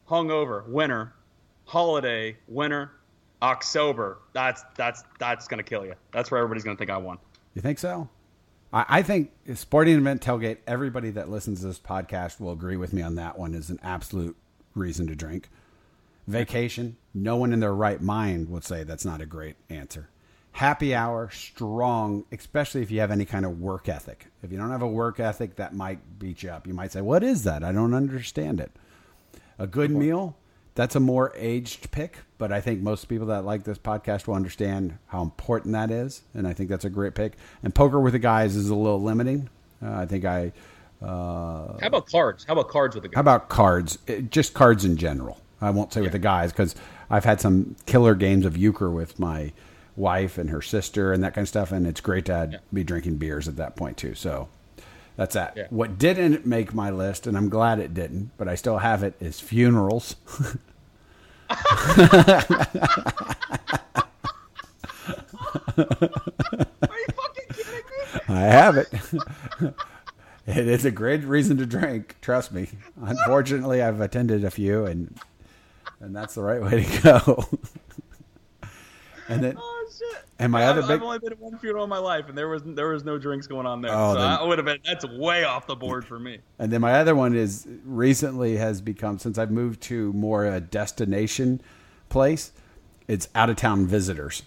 Hungover, 0.08 0.66
winner. 0.68 1.14
Holiday, 1.64 2.36
winner. 2.48 2.92
October, 3.42 4.18
that's 4.32 4.64
that's 4.76 5.02
that's 5.18 5.48
gonna 5.48 5.62
kill 5.62 5.84
you. 5.84 5.94
That's 6.12 6.30
where 6.30 6.38
everybody's 6.38 6.64
gonna 6.64 6.76
think 6.76 6.90
I 6.90 6.96
won. 6.96 7.18
You 7.54 7.62
think 7.62 7.78
so? 7.78 8.08
I, 8.72 8.84
I 8.88 9.02
think 9.02 9.32
sporting 9.54 9.96
event 9.96 10.22
tailgate. 10.22 10.58
Everybody 10.66 11.10
that 11.10 11.28
listens 11.28 11.60
to 11.60 11.66
this 11.66 11.80
podcast 11.80 12.40
will 12.40 12.52
agree 12.52 12.76
with 12.76 12.92
me 12.92 13.02
on 13.02 13.16
that 13.16 13.38
one. 13.38 13.54
Is 13.54 13.68
an 13.70 13.80
absolute 13.82 14.36
reason 14.74 15.06
to 15.08 15.16
drink. 15.16 15.48
Vacation. 16.28 16.96
No 17.12 17.36
one 17.36 17.52
in 17.52 17.58
their 17.60 17.74
right 17.74 18.00
mind 18.00 18.48
would 18.48 18.64
say 18.64 18.84
that's 18.84 19.04
not 19.04 19.20
a 19.20 19.26
great 19.26 19.56
answer. 19.68 20.08
Happy 20.52 20.94
hour, 20.94 21.30
strong, 21.30 22.24
especially 22.30 22.82
if 22.82 22.90
you 22.90 23.00
have 23.00 23.10
any 23.10 23.24
kind 23.24 23.44
of 23.46 23.60
work 23.60 23.88
ethic. 23.88 24.26
If 24.42 24.52
you 24.52 24.58
don't 24.58 24.70
have 24.70 24.82
a 24.82 24.86
work 24.88 25.18
ethic, 25.18 25.56
that 25.56 25.74
might 25.74 26.18
beat 26.18 26.42
you 26.42 26.50
up. 26.50 26.66
You 26.66 26.74
might 26.74 26.92
say, 26.92 27.00
"What 27.00 27.22
is 27.22 27.44
that? 27.44 27.64
I 27.64 27.72
don't 27.72 27.94
understand 27.94 28.60
it." 28.60 28.70
A 29.58 29.66
good 29.66 29.90
meal. 29.90 30.36
That's 30.74 30.94
a 30.94 31.00
more 31.00 31.32
aged 31.36 31.90
pick, 31.90 32.18
but 32.38 32.52
I 32.52 32.60
think 32.60 32.80
most 32.82 33.06
people 33.06 33.26
that 33.28 33.44
like 33.44 33.64
this 33.64 33.78
podcast 33.78 34.26
will 34.26 34.34
understand 34.34 34.98
how 35.06 35.22
important 35.22 35.72
that 35.72 35.90
is, 35.90 36.22
and 36.34 36.46
I 36.46 36.52
think 36.52 36.68
that's 36.70 36.84
a 36.84 36.90
great 36.90 37.14
pick. 37.14 37.34
And 37.62 37.74
poker 37.74 37.98
with 38.00 38.12
the 38.12 38.18
guys 38.18 38.54
is 38.56 38.68
a 38.68 38.74
little 38.74 39.00
limiting. 39.02 39.48
Uh, 39.82 39.92
I 39.92 40.06
think 40.06 40.24
I. 40.24 40.52
Uh, 41.02 41.78
How 41.80 41.86
about 41.88 42.06
cards? 42.10 42.44
How 42.44 42.52
about 42.52 42.68
cards 42.68 42.94
with 42.94 43.02
the 43.02 43.08
guy? 43.08 43.16
how 43.16 43.20
about 43.22 43.48
cards? 43.48 43.98
It- 44.06 44.30
just 44.30 44.54
cards 44.54 44.84
in 44.84 44.96
general. 44.96 45.38
I 45.60 45.70
won't 45.70 45.92
say 45.92 46.00
with 46.00 46.12
the 46.12 46.18
guys 46.18 46.52
because 46.52 46.74
I've 47.10 47.24
had 47.24 47.40
some 47.40 47.76
killer 47.86 48.14
games 48.14 48.44
of 48.46 48.56
euchre 48.56 48.90
with 48.90 49.18
my 49.18 49.52
wife 49.96 50.38
and 50.38 50.50
her 50.50 50.62
sister 50.62 51.12
and 51.12 51.22
that 51.22 51.34
kind 51.34 51.44
of 51.44 51.48
stuff, 51.48 51.72
and 51.72 51.86
it's 51.86 52.00
great 52.00 52.24
to 52.26 52.60
be 52.72 52.84
drinking 52.84 53.16
beers 53.16 53.48
at 53.48 53.56
that 53.56 53.76
point 53.76 53.96
too. 53.96 54.14
So 54.14 54.48
that's 55.16 55.34
that. 55.34 55.54
Yeah. 55.56 55.66
What 55.70 55.98
didn't 55.98 56.46
make 56.46 56.74
my 56.74 56.90
list, 56.90 57.26
and 57.26 57.36
I'm 57.36 57.48
glad 57.48 57.78
it 57.78 57.94
didn't, 57.94 58.30
but 58.38 58.48
I 58.48 58.54
still 58.54 58.78
have 58.78 59.02
it, 59.02 59.14
is 59.20 59.40
funerals. 59.40 60.16
Are 61.50 61.56
you 65.78 67.06
fucking 67.14 67.48
kidding 67.50 67.74
me? 67.74 68.20
I 68.28 68.40
have 68.40 68.76
it. 68.76 68.88
it 70.46 70.68
is 70.68 70.84
a 70.84 70.90
great 70.90 71.24
reason 71.24 71.58
to 71.58 71.66
drink. 71.66 72.16
Trust 72.20 72.52
me. 72.52 72.68
Unfortunately, 73.00 73.82
I've 73.82 74.00
attended 74.00 74.44
a 74.44 74.50
few, 74.50 74.86
and 74.86 75.18
and 76.00 76.16
that's 76.16 76.34
the 76.34 76.42
right 76.42 76.62
way 76.62 76.84
to 76.84 77.02
go. 77.02 77.44
and 79.28 79.44
then 79.44 79.56
Oh! 79.58 79.71
And 80.42 80.52
my 80.52 80.64
I've, 80.64 80.70
other 80.78 80.82
big- 80.82 80.90
I've 80.90 81.02
only 81.02 81.18
been 81.18 81.30
to 81.30 81.36
one 81.36 81.58
funeral 81.58 81.84
in 81.84 81.90
my 81.90 81.98
life, 81.98 82.28
and 82.28 82.36
there 82.36 82.48
was 82.48 82.62
there 82.64 82.88
was 82.88 83.04
no 83.04 83.18
drinks 83.18 83.46
going 83.46 83.66
on 83.66 83.80
there. 83.80 83.92
Oh, 83.92 84.14
so 84.14 84.20
then- 84.20 84.30
I 84.30 84.42
would 84.42 84.58
have 84.58 84.64
been. 84.64 84.78
That's 84.84 85.06
way 85.06 85.44
off 85.44 85.66
the 85.66 85.76
board 85.76 86.04
for 86.04 86.18
me. 86.18 86.38
And 86.58 86.72
then 86.72 86.80
my 86.80 86.94
other 86.94 87.14
one 87.14 87.34
is 87.34 87.66
recently 87.84 88.56
has 88.56 88.80
become 88.80 89.18
since 89.18 89.38
I've 89.38 89.50
moved 89.50 89.80
to 89.82 90.12
more 90.12 90.44
a 90.46 90.60
destination 90.60 91.60
place. 92.08 92.52
It's 93.08 93.28
out 93.34 93.50
of 93.50 93.56
town 93.56 93.86
visitors. 93.86 94.42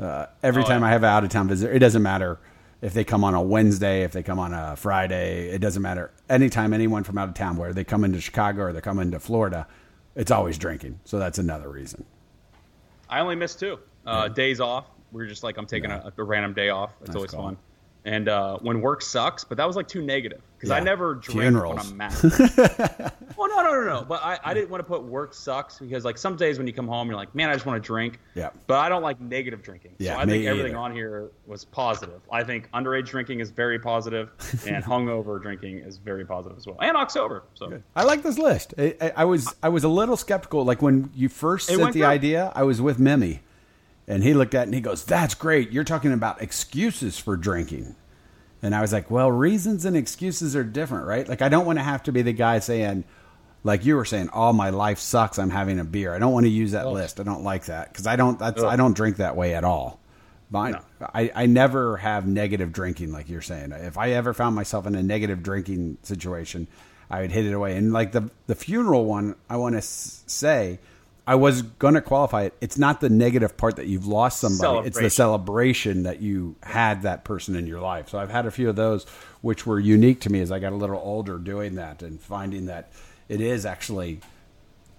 Uh, 0.00 0.26
every 0.42 0.62
Oh, 0.62 0.66
time 0.66 0.82
yeah. 0.82 0.88
I 0.88 0.90
have 0.90 1.02
an 1.02 1.08
out 1.10 1.24
of 1.24 1.30
town 1.30 1.48
visitor, 1.48 1.72
it 1.72 1.78
doesn't 1.78 2.02
matter 2.02 2.38
if 2.82 2.92
they 2.92 3.04
come 3.04 3.24
on 3.24 3.32
a 3.34 3.40
Wednesday, 3.40 4.02
if 4.02 4.12
they 4.12 4.22
come 4.22 4.38
on 4.38 4.52
a 4.52 4.76
Friday. 4.76 5.48
It 5.48 5.60
doesn't 5.60 5.82
matter. 5.82 6.10
Anytime 6.28 6.72
anyone 6.74 7.02
from 7.04 7.16
out 7.16 7.28
of 7.28 7.34
town, 7.34 7.56
where 7.56 7.72
they 7.72 7.84
come 7.84 8.04
into 8.04 8.20
Chicago 8.20 8.64
or 8.64 8.72
they 8.74 8.82
come 8.82 8.98
into 8.98 9.18
Florida, 9.18 9.66
it's 10.14 10.30
always 10.30 10.58
drinking. 10.58 11.00
So 11.04 11.18
that's 11.18 11.38
another 11.38 11.68
reason. 11.70 12.04
I 13.08 13.20
only 13.20 13.36
missed 13.36 13.58
two 13.60 13.78
uh, 14.06 14.28
days 14.28 14.60
off. 14.60 14.84
We 15.12 15.22
are 15.22 15.26
just 15.26 15.42
like 15.42 15.56
I'm 15.58 15.66
taking 15.66 15.90
a, 15.90 16.12
a 16.16 16.22
random 16.24 16.52
day 16.54 16.68
off. 16.70 16.92
It's 17.00 17.08
Nice 17.08 17.16
always 17.16 17.30
call. 17.30 17.42
fun. 17.44 17.56
And 18.04 18.28
uh, 18.28 18.58
when 18.58 18.82
work 18.82 19.02
sucks, 19.02 19.42
but 19.42 19.56
that 19.58 19.66
was 19.66 19.74
like 19.74 19.88
too 19.88 20.00
negative 20.00 20.40
because 20.56 20.70
I 20.70 20.78
never 20.78 21.16
drink 21.16 21.40
Funerals. 21.40 21.90
when 21.90 21.90
I'm 21.90 21.96
mad. 21.96 22.14
well, 23.36 23.48
no, 23.48 23.62
no, 23.64 23.72
no, 23.72 23.82
no. 23.84 24.04
But 24.08 24.22
I, 24.22 24.38
I 24.44 24.54
didn't 24.54 24.70
want 24.70 24.78
to 24.80 24.84
put 24.86 25.02
work 25.02 25.34
sucks 25.34 25.80
because 25.80 26.04
like 26.04 26.16
some 26.16 26.36
days 26.36 26.56
when 26.56 26.68
you 26.68 26.72
come 26.72 26.86
home, 26.86 27.08
you're 27.08 27.16
like, 27.16 27.34
man, 27.34 27.50
I 27.50 27.54
just 27.54 27.66
want 27.66 27.82
to 27.82 27.84
drink. 27.84 28.20
Yeah. 28.36 28.50
But 28.68 28.78
I 28.78 28.88
don't 28.88 29.02
like 29.02 29.20
negative 29.20 29.60
drinking. 29.60 29.96
Yeah, 29.98 30.14
So 30.14 30.20
I 30.20 30.26
think 30.26 30.44
everything 30.46 30.72
either. 30.74 30.78
on 30.78 30.94
here 30.94 31.30
was 31.48 31.64
positive. 31.64 32.20
I 32.30 32.44
think 32.44 32.70
underage 32.70 33.06
drinking 33.06 33.40
is 33.40 33.50
very 33.50 33.80
positive, 33.80 34.30
and 34.68 34.84
hungover 34.84 35.42
drinking 35.42 35.78
is 35.80 35.96
very 35.98 36.24
positive 36.24 36.56
as 36.58 36.64
well, 36.64 36.76
and 36.80 36.96
October. 36.96 37.42
So 37.54 37.82
I 37.96 38.04
like 38.04 38.22
this 38.22 38.38
list. 38.38 38.72
I, 38.78 38.94
I, 39.00 39.12
I 39.16 39.24
was 39.24 39.52
I 39.64 39.68
was 39.68 39.82
a 39.82 39.88
little 39.88 40.16
skeptical. 40.16 40.64
Like 40.64 40.80
when 40.80 41.10
you 41.12 41.28
first 41.28 41.68
It 41.70 41.78
sent 41.78 41.92
the 41.92 42.00
good. 42.00 42.06
idea, 42.06 42.52
I 42.54 42.62
was 42.62 42.80
with 42.80 43.00
Mimi, 43.00 43.40
and 44.08 44.22
he 44.22 44.34
looked 44.34 44.54
at 44.54 44.60
it 44.60 44.64
and 44.64 44.74
he 44.74 44.80
goes, 44.80 45.04
"That's 45.04 45.34
great. 45.34 45.70
You're 45.72 45.84
talking 45.84 46.12
about 46.12 46.40
excuses 46.42 47.18
for 47.18 47.36
drinking." 47.36 47.96
And 48.62 48.74
I 48.74 48.80
was 48.80 48.92
like, 48.92 49.10
"Well, 49.10 49.30
reasons 49.30 49.84
and 49.84 49.96
excuses 49.96 50.56
are 50.56 50.64
different, 50.64 51.06
right? 51.06 51.28
Like 51.28 51.42
I 51.42 51.48
don't 51.48 51.66
want 51.66 51.78
to 51.78 51.84
have 51.84 52.02
to 52.04 52.12
be 52.12 52.22
the 52.22 52.32
guy 52.32 52.58
saying, 52.58 53.04
like 53.64 53.84
you 53.84 53.96
were 53.96 54.04
saying, 54.04 54.30
"Oh, 54.32 54.52
my 54.52 54.70
life 54.70 54.98
sucks. 54.98 55.38
I'm 55.38 55.50
having 55.50 55.78
a 55.78 55.84
beer." 55.84 56.14
I 56.14 56.18
don't 56.18 56.32
want 56.32 56.44
to 56.46 56.50
use 56.50 56.72
that 56.72 56.88
list. 56.88 57.20
I 57.20 57.22
don't 57.22 57.42
like 57.44 57.66
that 57.66 57.92
because 57.92 58.06
I 58.06 58.16
don't. 58.16 58.38
That's 58.38 58.62
I 58.62 58.76
don't 58.76 58.94
drink 58.96 59.16
that 59.18 59.36
way 59.36 59.54
at 59.54 59.64
all. 59.64 60.00
Mine, 60.48 60.72
No. 61.00 61.08
I, 61.12 61.32
I 61.34 61.46
never 61.46 61.96
have 61.96 62.24
negative 62.28 62.72
drinking 62.72 63.10
like 63.10 63.28
you're 63.28 63.42
saying. 63.42 63.72
If 63.72 63.98
I 63.98 64.10
ever 64.10 64.32
found 64.32 64.54
myself 64.54 64.86
in 64.86 64.94
a 64.94 65.02
negative 65.02 65.42
drinking 65.42 65.98
situation, 66.04 66.68
I 67.10 67.20
would 67.22 67.32
hit 67.32 67.46
it 67.46 67.52
away. 67.52 67.76
And 67.76 67.92
like 67.92 68.12
the 68.12 68.30
the 68.46 68.54
funeral 68.54 69.04
one, 69.06 69.34
I 69.50 69.56
want 69.56 69.72
to 69.72 69.78
s- 69.78 70.22
say, 70.28 70.78
I 71.28 71.34
was 71.34 71.62
going 71.62 71.94
to 71.94 72.00
qualify 72.00 72.42
it. 72.44 72.54
It's 72.60 72.78
not 72.78 73.00
the 73.00 73.08
negative 73.10 73.56
part 73.56 73.76
that 73.76 73.86
you've 73.86 74.06
lost 74.06 74.38
somebody. 74.38 74.86
It's 74.86 74.98
the 74.98 75.10
celebration 75.10 76.04
that 76.04 76.20
you 76.20 76.54
had 76.62 77.02
that 77.02 77.24
person 77.24 77.56
in 77.56 77.66
your 77.66 77.80
life. 77.80 78.08
So 78.10 78.18
I've 78.18 78.30
had 78.30 78.46
a 78.46 78.50
few 78.52 78.68
of 78.68 78.76
those, 78.76 79.04
which 79.40 79.66
were 79.66 79.80
unique 79.80 80.20
to 80.20 80.30
me 80.30 80.40
as 80.40 80.52
I 80.52 80.60
got 80.60 80.72
a 80.72 80.76
little 80.76 81.00
older 81.02 81.38
doing 81.38 81.74
that 81.74 82.02
and 82.02 82.20
finding 82.20 82.66
that 82.66 82.92
it 83.28 83.40
is 83.40 83.66
actually 83.66 84.20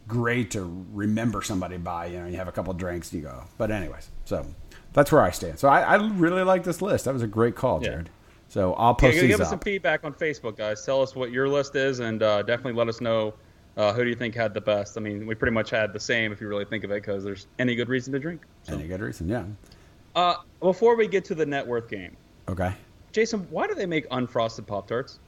great 0.07 0.51
to 0.51 0.85
remember 0.93 1.41
somebody 1.41 1.77
by. 1.77 2.07
You 2.07 2.19
know, 2.19 2.27
you 2.27 2.35
have 2.37 2.47
a 2.49 2.51
couple 2.51 2.73
drinks 2.73 3.11
and 3.13 3.21
you 3.21 3.27
go. 3.29 3.43
But 3.57 3.71
anyways, 3.71 4.09
so 4.25 4.45
that's 4.93 5.11
where 5.13 5.21
I 5.21 5.31
stand. 5.31 5.59
So 5.59 5.69
I, 5.69 5.81
I 5.81 5.95
really 5.95 6.43
like 6.43 6.63
this 6.65 6.81
list. 6.81 7.05
That 7.05 7.13
was 7.13 7.23
a 7.23 7.27
great 7.27 7.55
call, 7.55 7.81
Yeah. 7.81 7.89
Jared. 7.89 8.09
So 8.49 8.73
I'll 8.75 8.89
Yeah, 8.91 8.93
post 9.09 9.13
give 9.15 9.21
these 9.23 9.35
us 9.35 9.41
up. 9.41 9.47
some 9.47 9.59
feedback 9.59 10.03
on 10.05 10.13
Facebook, 10.13 10.57
guys. 10.57 10.85
Tell 10.85 11.01
us 11.01 11.15
what 11.15 11.31
your 11.31 11.49
list 11.49 11.75
is, 11.75 11.99
and 11.99 12.23
uh, 12.23 12.41
definitely 12.43 12.73
let 12.73 12.87
us 12.87 13.01
know 13.01 13.33
uh, 13.77 13.93
who 13.93 14.03
do 14.03 14.09
you 14.09 14.15
think 14.15 14.35
had 14.35 14.53
the 14.53 14.59
best. 14.61 14.97
I 14.97 15.01
mean, 15.01 15.25
we 15.27 15.35
pretty 15.35 15.53
much 15.53 15.69
had 15.69 15.93
the 15.93 15.99
same 15.99 16.31
if 16.31 16.41
you 16.41 16.47
really 16.47 16.65
think 16.65 16.83
of 16.83 16.91
it, 16.91 16.95
because 16.95 17.23
there's 17.23 17.47
any 17.59 17.75
good 17.75 17.87
reason 17.89 18.11
to 18.13 18.19
drink. 18.19 18.41
So, 18.63 18.73
Any 18.73 18.87
good 18.87 18.99
reason? 19.01 19.29
Yeah. 19.29 19.45
uh, 20.15 20.35
before 20.59 20.95
we 20.97 21.07
get 21.07 21.23
to 21.25 21.35
the 21.35 21.45
net 21.45 21.65
worth 21.65 21.87
game, 21.89 22.17
Okay. 22.49 22.73
Jason, 23.11 23.41
why 23.49 23.67
do 23.67 23.75
they 23.75 23.85
make 23.85 24.07
unfrosted 24.09 24.65
Pop 24.67 24.87
Tarts? 24.87 25.19